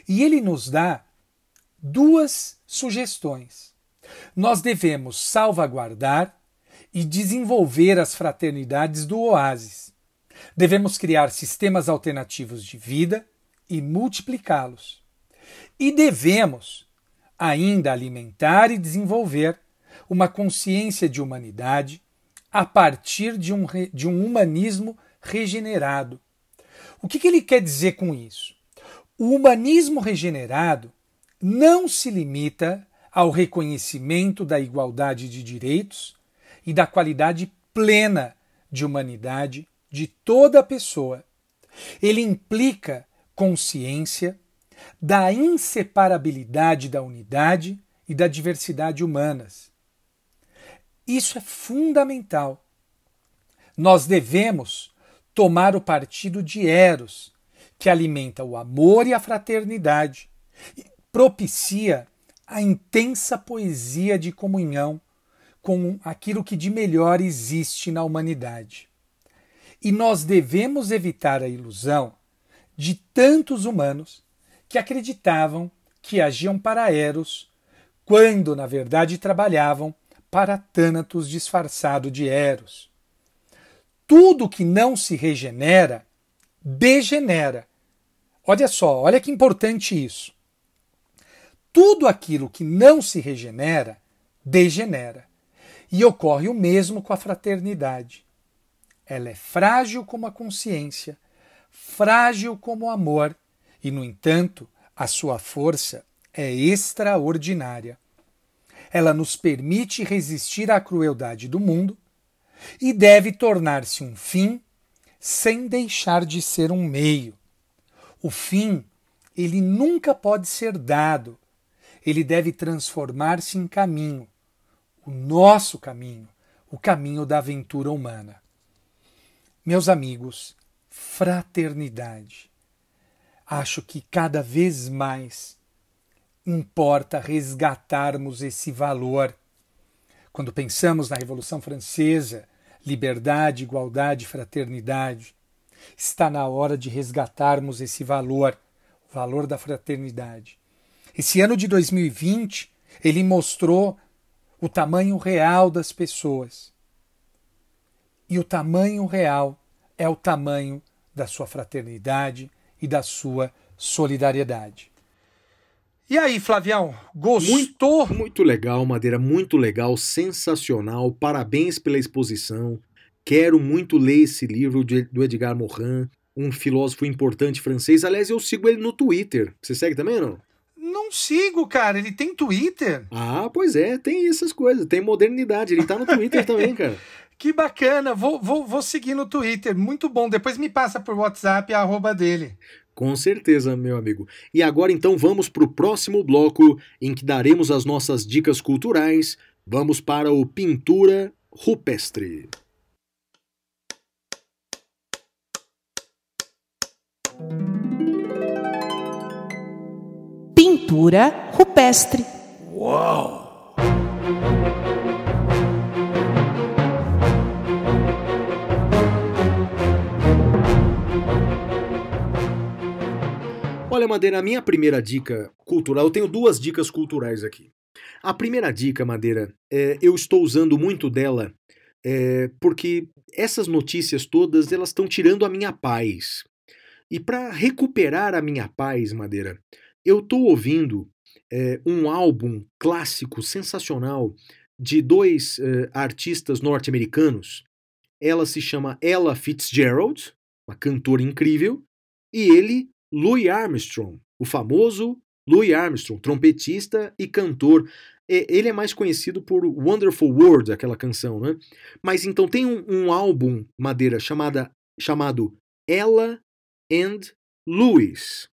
E 0.07 0.23
ele 0.23 0.41
nos 0.41 0.69
dá 0.69 1.03
duas 1.77 2.57
sugestões. 2.65 3.73
Nós 4.35 4.61
devemos 4.61 5.19
salvaguardar 5.19 6.37
e 6.93 7.03
desenvolver 7.03 7.99
as 7.99 8.13
fraternidades 8.13 9.05
do 9.05 9.19
oásis. 9.19 9.93
Devemos 10.55 10.97
criar 10.97 11.31
sistemas 11.31 11.89
alternativos 11.89 12.63
de 12.63 12.77
vida 12.77 13.27
e 13.69 13.81
multiplicá-los. 13.81 15.02
E 15.79 15.91
devemos 15.91 16.87
ainda 17.37 17.91
alimentar 17.91 18.71
e 18.71 18.77
desenvolver 18.77 19.59
uma 20.09 20.27
consciência 20.27 21.09
de 21.09 21.21
humanidade 21.21 22.01
a 22.51 22.65
partir 22.65 23.37
de 23.37 23.53
um, 23.53 23.65
de 23.93 24.07
um 24.07 24.25
humanismo 24.25 24.97
regenerado. 25.21 26.19
O 27.01 27.07
que, 27.07 27.19
que 27.19 27.27
ele 27.27 27.41
quer 27.41 27.61
dizer 27.61 27.93
com 27.93 28.13
isso? 28.13 28.55
O 29.17 29.31
humanismo 29.35 29.99
regenerado 29.99 30.91
não 31.41 31.87
se 31.87 32.09
limita 32.09 32.87
ao 33.11 33.29
reconhecimento 33.29 34.45
da 34.45 34.59
igualdade 34.59 35.27
de 35.29 35.43
direitos 35.43 36.15
e 36.65 36.73
da 36.73 36.87
qualidade 36.87 37.51
plena 37.73 38.35
de 38.71 38.85
humanidade 38.85 39.67
de 39.91 40.07
toda 40.07 40.63
pessoa. 40.63 41.23
Ele 42.01 42.21
implica 42.21 43.05
consciência 43.35 44.39
da 45.01 45.31
inseparabilidade 45.31 46.89
da 46.89 47.01
unidade 47.01 47.79
e 48.07 48.15
da 48.15 48.27
diversidade 48.27 49.03
humanas. 49.03 49.71
Isso 51.05 51.37
é 51.37 51.41
fundamental. 51.41 52.65
Nós 53.77 54.05
devemos 54.05 54.93
tomar 55.33 55.75
o 55.75 55.81
partido 55.81 56.41
de 56.41 56.67
Eros, 56.67 57.33
que 57.77 57.89
alimenta 57.89 58.43
o 58.43 58.55
amor 58.55 59.07
e 59.07 59.13
a 59.13 59.19
fraternidade, 59.19 60.29
e 60.77 60.85
propicia 61.11 62.07
a 62.45 62.61
intensa 62.61 63.37
poesia 63.37 64.17
de 64.17 64.31
comunhão 64.31 65.01
com 65.61 65.99
aquilo 66.03 66.43
que 66.43 66.55
de 66.55 66.69
melhor 66.69 67.21
existe 67.21 67.91
na 67.91 68.03
humanidade. 68.03 68.87
E 69.81 69.91
nós 69.91 70.23
devemos 70.23 70.91
evitar 70.91 71.41
a 71.41 71.47
ilusão 71.47 72.13
de 72.75 72.95
tantos 72.95 73.65
humanos 73.65 74.22
que 74.73 74.79
acreditavam 74.79 75.69
que 76.01 76.19
agiam 76.19 76.57
para 76.57 76.91
Eros, 76.91 77.47
quando 78.03 78.55
na 78.55 78.65
verdade 78.65 79.19
trabalhavam 79.19 79.93
para 80.31 80.57
Thanatos 80.57 81.29
disfarçado 81.29 82.09
de 82.09 82.27
Eros. 82.27 82.89
Tudo 84.07 84.49
que 84.49 84.65
não 84.65 84.97
se 84.97 85.15
regenera, 85.15 86.03
degenera. 86.59 87.67
Olha 88.43 88.67
só, 88.67 89.01
olha 89.01 89.21
que 89.21 89.29
importante 89.29 89.93
isso. 90.03 90.33
Tudo 91.71 92.07
aquilo 92.07 92.49
que 92.49 92.63
não 92.63 92.99
se 92.99 93.19
regenera, 93.21 94.01
degenera. 94.43 95.27
E 95.91 96.03
ocorre 96.03 96.47
o 96.47 96.53
mesmo 96.53 96.99
com 96.99 97.13
a 97.13 97.17
fraternidade. 97.17 98.25
Ela 99.05 99.29
é 99.29 99.35
frágil 99.35 100.03
como 100.03 100.25
a 100.25 100.31
consciência, 100.31 101.15
frágil 101.69 102.57
como 102.57 102.87
o 102.87 102.89
amor, 102.89 103.37
e, 103.83 103.91
no 103.91 104.03
entanto, 104.03 104.67
a 104.95 105.07
sua 105.07 105.37
força 105.37 106.05
é 106.33 106.51
extraordinária. 106.51 107.97
Ela 108.91 109.13
nos 109.13 109.35
permite 109.35 110.03
resistir 110.03 110.71
à 110.71 110.79
crueldade 110.79 111.47
do 111.47 111.59
mundo 111.59 111.97
e 112.79 112.93
deve 112.93 113.31
tornar-se 113.31 114.03
um 114.03 114.15
fim 114.15 114.61
sem 115.19 115.67
deixar 115.67 116.25
de 116.25 116.41
ser 116.41 116.71
um 116.71 116.83
meio. 116.83 117.33
O 118.21 118.29
fim, 118.29 118.85
ele 119.35 119.61
nunca 119.61 120.13
pode 120.13 120.47
ser 120.47 120.77
dado. 120.77 121.37
Ele 122.05 122.23
deve 122.23 122.51
transformar-se 122.51 123.57
em 123.57 123.67
caminho, 123.67 124.27
o 125.05 125.11
nosso 125.11 125.79
caminho, 125.79 126.27
o 126.69 126.77
caminho 126.77 127.25
da 127.25 127.37
aventura 127.37 127.89
humana. 127.89 128.41
Meus 129.65 129.87
amigos, 129.87 130.55
fraternidade. 130.89 132.52
Acho 133.55 133.83
que 133.83 134.01
cada 134.09 134.41
vez 134.41 134.89
mais 134.89 135.55
importa 136.43 137.19
resgatarmos 137.19 138.41
esse 138.41 138.71
valor. 138.71 139.35
Quando 140.31 140.51
pensamos 140.51 141.07
na 141.07 141.17
Revolução 141.17 141.61
Francesa, 141.61 142.49
liberdade, 142.83 143.61
igualdade, 143.61 144.25
fraternidade, 144.25 145.35
está 145.95 146.31
na 146.31 146.47
hora 146.47 146.75
de 146.75 146.89
resgatarmos 146.89 147.79
esse 147.79 148.03
valor, 148.03 148.57
o 149.11 149.13
valor 149.13 149.45
da 149.45 149.59
fraternidade. 149.59 150.57
Esse 151.15 151.39
ano 151.39 151.55
de 151.55 151.67
2020, 151.67 152.73
ele 153.03 153.23
mostrou 153.23 153.99
o 154.59 154.67
tamanho 154.67 155.15
real 155.17 155.69
das 155.69 155.91
pessoas. 155.91 156.73
E 158.27 158.39
o 158.39 158.43
tamanho 158.43 159.05
real 159.05 159.55
é 159.95 160.09
o 160.09 160.15
tamanho 160.15 160.81
da 161.13 161.27
sua 161.27 161.45
fraternidade 161.45 162.49
e 162.83 162.87
da 162.87 163.01
sua 163.01 163.49
solidariedade. 163.77 164.91
E 166.09 166.17
aí, 166.17 166.37
Flavião, 166.37 166.93
gostou? 167.15 168.05
Muito, 168.05 168.13
muito 168.13 168.43
legal, 168.43 168.85
Madeira, 168.85 169.17
muito 169.17 169.55
legal, 169.55 169.95
sensacional. 169.95 171.09
Parabéns 171.13 171.79
pela 171.79 171.97
exposição. 171.97 172.77
Quero 173.23 173.57
muito 173.57 173.97
ler 173.97 174.23
esse 174.23 174.45
livro 174.45 174.83
de, 174.83 175.03
do 175.03 175.23
Edgar 175.23 175.55
Morin, 175.55 176.09
um 176.35 176.51
filósofo 176.51 177.05
importante 177.05 177.61
francês. 177.61 178.03
Aliás, 178.03 178.29
eu 178.29 178.37
sigo 178.37 178.67
ele 178.67 178.81
no 178.81 178.91
Twitter. 178.91 179.53
Você 179.61 179.73
segue 179.73 179.95
também 179.95 180.19
não? 180.19 180.37
Não 180.75 181.09
sigo, 181.09 181.65
cara. 181.65 181.97
Ele 181.97 182.11
tem 182.11 182.35
Twitter? 182.35 183.07
Ah, 183.09 183.49
pois 183.51 183.77
é, 183.77 183.97
tem 183.97 184.27
essas 184.27 184.51
coisas. 184.51 184.85
Tem 184.85 184.99
modernidade. 184.99 185.73
Ele 185.73 185.85
tá 185.85 185.97
no 185.97 186.05
Twitter 186.05 186.43
também, 186.45 186.75
cara. 186.75 186.97
Que 187.43 187.51
bacana. 187.51 188.15
Vou, 188.15 188.41
vou, 188.41 188.65
vou 188.65 188.81
seguir 188.81 189.13
no 189.13 189.25
Twitter. 189.25 189.77
Muito 189.77 190.07
bom. 190.07 190.29
Depois 190.29 190.57
me 190.57 190.69
passa 190.69 190.97
por 190.97 191.13
WhatsApp 191.13 191.73
a 191.73 191.81
arroba 191.81 192.15
dele. 192.15 192.57
Com 192.95 193.13
certeza, 193.17 193.75
meu 193.75 193.97
amigo. 193.97 194.25
E 194.53 194.63
agora 194.63 194.93
então 194.93 195.17
vamos 195.17 195.49
para 195.49 195.65
o 195.65 195.67
próximo 195.67 196.23
bloco 196.23 196.79
em 197.01 197.13
que 197.13 197.25
daremos 197.25 197.69
as 197.69 197.83
nossas 197.83 198.25
dicas 198.25 198.61
culturais. 198.61 199.37
Vamos 199.67 199.99
para 199.99 200.31
o 200.31 200.45
Pintura 200.45 201.33
Rupestre. 201.51 202.47
Pintura 210.55 211.49
rupestre. 211.51 212.25
Uau! 212.71 213.75
Madeira, 224.07 224.39
a 224.39 224.41
minha 224.41 224.61
primeira 224.61 225.01
dica 225.01 225.51
cultural, 225.57 226.05
eu 226.05 226.11
tenho 226.11 226.27
duas 226.27 226.59
dicas 226.59 226.89
culturais 226.89 227.43
aqui. 227.43 227.71
A 228.21 228.33
primeira 228.33 228.71
dica, 228.71 229.05
Madeira, 229.05 229.53
é, 229.71 229.97
eu 230.01 230.15
estou 230.15 230.41
usando 230.41 230.77
muito 230.77 231.09
dela 231.09 231.53
é, 232.05 232.49
porque 232.59 233.07
essas 233.33 233.67
notícias 233.67 234.25
todas 234.25 234.71
elas 234.71 234.89
estão 234.89 235.07
tirando 235.07 235.45
a 235.45 235.49
minha 235.49 235.71
paz. 235.71 236.43
E 237.09 237.19
para 237.19 237.51
recuperar 237.51 238.33
a 238.33 238.41
minha 238.41 238.67
paz, 238.67 239.13
Madeira, 239.13 239.59
eu 240.05 240.19
estou 240.19 240.43
ouvindo 240.43 241.09
é, 241.51 241.79
um 241.85 242.09
álbum 242.09 242.65
clássico 242.79 243.41
sensacional 243.41 244.35
de 244.79 245.01
dois 245.01 245.59
é, 245.59 245.89
artistas 245.93 246.61
norte-americanos. 246.61 247.63
Ela 248.21 248.45
se 248.45 248.61
chama 248.61 248.97
Ella 249.01 249.35
Fitzgerald, 249.35 250.33
uma 250.67 250.75
cantora 250.75 251.21
incrível, 251.21 251.83
e 252.33 252.49
ele 252.49 252.89
Louis 253.13 253.47
Armstrong, 253.47 254.19
o 254.39 254.45
famoso 254.45 255.21
Louis 255.47 255.71
Armstrong, 255.71 256.19
trompetista 256.19 257.13
e 257.19 257.27
cantor. 257.27 257.87
Ele 258.27 258.69
é 258.69 258.73
mais 258.73 258.91
conhecido 258.91 259.39
por 259.41 259.63
Wonderful 259.65 260.31
World, 260.31 260.71
aquela 260.71 260.97
canção, 260.97 261.39
né? 261.39 261.55
Mas 262.01 262.25
então 262.25 262.47
tem 262.47 262.65
um, 262.65 262.83
um 262.87 263.11
álbum, 263.11 263.63
Madeira, 263.79 264.19
chamada, 264.19 264.71
chamado 264.99 265.55
Ella 265.87 266.39
and 266.91 267.19
Louis. 267.67 268.49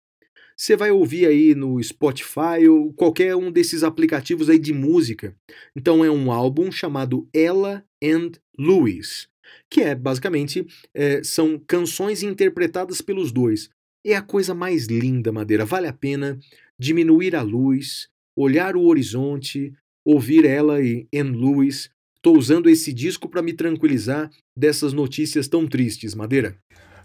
Você 0.55 0.77
vai 0.77 0.91
ouvir 0.91 1.27
aí 1.27 1.55
no 1.55 1.83
Spotify 1.83 2.69
ou 2.69 2.93
qualquer 2.93 3.35
um 3.35 3.51
desses 3.51 3.83
aplicativos 3.83 4.51
aí 4.51 4.59
de 4.59 4.75
música. 4.75 5.35
Então 5.75 6.05
é 6.05 6.11
um 6.11 6.31
álbum 6.31 6.71
chamado 6.71 7.27
Ella 7.33 7.83
and 8.05 8.33
Louis, 8.59 9.27
que 9.71 9.81
é 9.81 9.95
basicamente 9.95 10.67
é, 10.93 11.23
são 11.25 11.59
canções 11.67 12.23
interpretadas 12.23 13.01
pelos 13.01 13.33
dois. 13.33 13.71
É 14.05 14.15
a 14.15 14.23
coisa 14.23 14.55
mais 14.55 14.87
linda, 14.87 15.31
Madeira. 15.31 15.65
Vale 15.65 15.87
a 15.87 15.93
pena 15.93 16.39
diminuir 16.79 17.37
a 17.37 17.43
luz, 17.43 18.09
olhar 18.35 18.77
o 18.77 18.85
horizonte, 18.87 19.73
ouvir 20.05 20.45
ela 20.45 20.81
e 20.81 21.07
Anne 21.15 21.37
Lewis. 21.37 21.91
Estou 22.17 22.37
usando 22.37 22.69
esse 22.69 22.93
disco 22.93 23.29
para 23.29 23.43
me 23.43 23.53
tranquilizar 23.53 24.31
dessas 24.57 24.93
notícias 24.93 25.49
tão 25.49 25.67
tristes, 25.67 26.15
Madeira. 26.15 26.57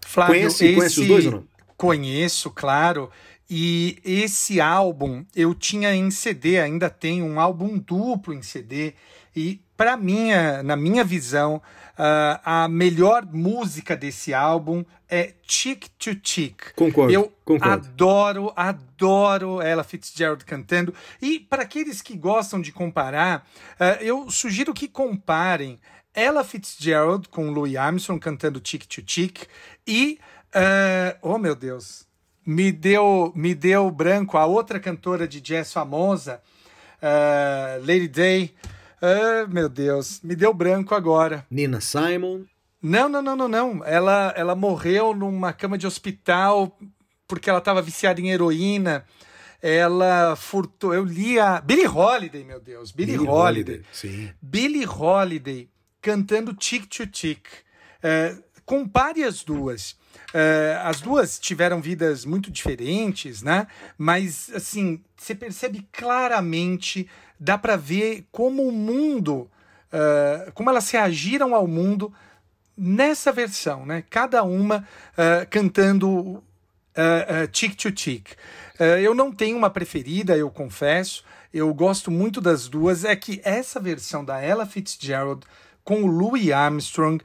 Flávio, 0.06 0.36
conhece, 0.36 0.66
esse... 0.66 0.76
conhece 0.76 1.02
os 1.02 1.08
dois 1.08 1.26
ou 1.26 1.32
não? 1.32 1.48
Conheço, 1.78 2.50
claro. 2.52 3.10
E 3.50 3.98
esse 4.04 4.60
álbum 4.60 5.24
eu 5.36 5.54
tinha 5.54 5.94
em 5.94 6.10
CD, 6.10 6.58
ainda 6.58 6.90
tem 6.90 7.22
um 7.22 7.40
álbum 7.40 7.78
duplo 7.78 8.34
em 8.34 8.42
CD. 8.42 8.94
E 9.36 9.62
para 9.78 9.98
minha, 9.98 10.64
na 10.64 10.76
minha 10.76 11.04
visão, 11.04 11.62
uh, 11.98 12.40
a 12.44 12.68
melhor 12.68 13.26
música 13.26 13.96
desse 13.96 14.34
álbum 14.34 14.84
é 15.10 15.34
Chick 15.44 15.90
to 15.92 16.18
Chick. 16.24 16.74
Concordo. 16.76 17.14
Eu 17.14 17.32
concordo. 17.44 17.74
adoro, 17.74 18.54
adoro 18.56 19.62
ela 19.62 19.84
Fitzgerald 19.84 20.44
cantando. 20.46 20.94
E 21.22 21.40
para 21.40 21.64
aqueles 21.64 22.02
que 22.02 22.16
gostam 22.16 22.62
de 22.62 22.72
comparar, 22.72 23.46
uh, 23.80 24.02
eu 24.02 24.30
sugiro 24.30 24.74
que 24.74 24.88
comparem 24.88 25.80
ela 26.14 26.44
Fitzgerald 26.44 27.28
com 27.28 27.52
Louis 27.52 27.76
Armstrong 27.76 28.22
cantando 28.22 28.62
Chick 28.64 28.88
to 28.88 29.04
Chick 29.06 29.48
e 29.86 30.18
uh, 30.56 31.18
oh 31.22 31.38
meu 31.38 31.56
Deus, 31.56 32.08
me 32.46 32.72
deu 32.72 33.34
me 33.36 33.54
deu 33.54 33.92
branco 33.92 34.38
a 34.38 34.46
outra 34.46 34.80
cantora 34.80 35.28
de 35.28 35.42
jazz 35.42 35.74
famosa, 35.74 36.42
Lady 37.86 38.08
Day 38.08 38.56
Ah, 39.06 39.46
meu 39.48 39.70
Deus, 39.70 40.20
me 40.24 40.36
deu 40.36 40.52
branco 40.52 40.96
agora. 40.96 41.46
Nina 41.52 41.80
Simon. 41.80 42.46
Não, 42.82 43.08
não, 43.08 43.22
não, 43.22 43.36
não, 43.36 43.48
não. 43.48 43.86
Ela, 43.86 44.34
ela 44.36 44.56
morreu 44.56 45.14
numa 45.14 45.54
cama 45.54 45.78
de 45.78 45.86
hospital 45.86 46.76
porque 47.28 47.50
ela 47.50 47.60
estava 47.60 47.84
viciada 47.84 48.20
em 48.20 48.32
heroína. 48.32 49.06
Ela 49.62 50.36
furtou. 50.36 50.92
Eu 50.92 51.04
li 51.04 51.40
a. 51.40 51.62
Billie 51.62 51.88
Holiday, 51.88 52.44
meu 52.44 52.60
Deus. 52.60 52.92
Billie, 52.92 53.16
Billie 53.18 53.30
Holiday. 53.30 53.76
Holiday, 53.76 53.86
sim. 53.92 54.30
Billie 54.42 54.88
Holiday 54.88 55.70
cantando 56.02 56.54
Tic 56.54 56.88
to 56.88 57.06
Tic. 57.06 57.48
É, 58.02 58.36
compare 58.66 59.24
as 59.24 59.44
duas. 59.44 59.96
É, 60.34 60.80
as 60.84 61.02
duas 61.02 61.40
tiveram 61.40 61.82
vidas 61.82 62.26
muito 62.26 62.52
diferentes, 62.52 63.42
né? 63.42 63.68
Mas, 63.98 64.52
assim, 64.54 65.04
você 65.16 65.34
percebe 65.34 65.88
claramente, 65.92 67.10
dá 67.40 67.58
para 67.58 67.76
ver 67.76 68.26
como 68.32 68.68
o 68.68 68.72
mundo, 68.72 69.50
é, 69.92 70.52
como 70.54 70.70
elas 70.70 70.90
reagiram 70.90 71.54
ao 71.56 71.68
mundo 71.68 72.14
nessa 72.78 73.32
versão, 73.32 73.86
né? 73.86 74.04
Cada 74.10 74.44
uma 74.44 74.88
é, 75.18 75.46
cantando 75.46 76.44
uh, 76.96 77.44
uh, 77.44 77.48
Tic 77.48 77.76
to 77.76 77.92
Tic. 77.92 78.32
Uh, 78.80 79.00
eu 79.00 79.14
não 79.14 79.32
tenho 79.32 79.58
uma 79.58 79.70
preferida, 79.70 80.38
eu 80.38 80.50
confesso. 80.50 81.24
Eu 81.54 81.74
gosto 81.74 82.12
muito 82.12 82.42
das 82.42 82.68
duas. 82.68 83.06
É 83.06 83.16
que 83.16 83.42
essa 83.44 83.80
versão 83.80 84.24
da 84.26 84.42
Ella 84.42 84.66
Fitzgerald 84.66 85.46
com 85.84 86.04
o 86.04 86.08
Louis 86.08 86.52
Armstrong 86.52 87.24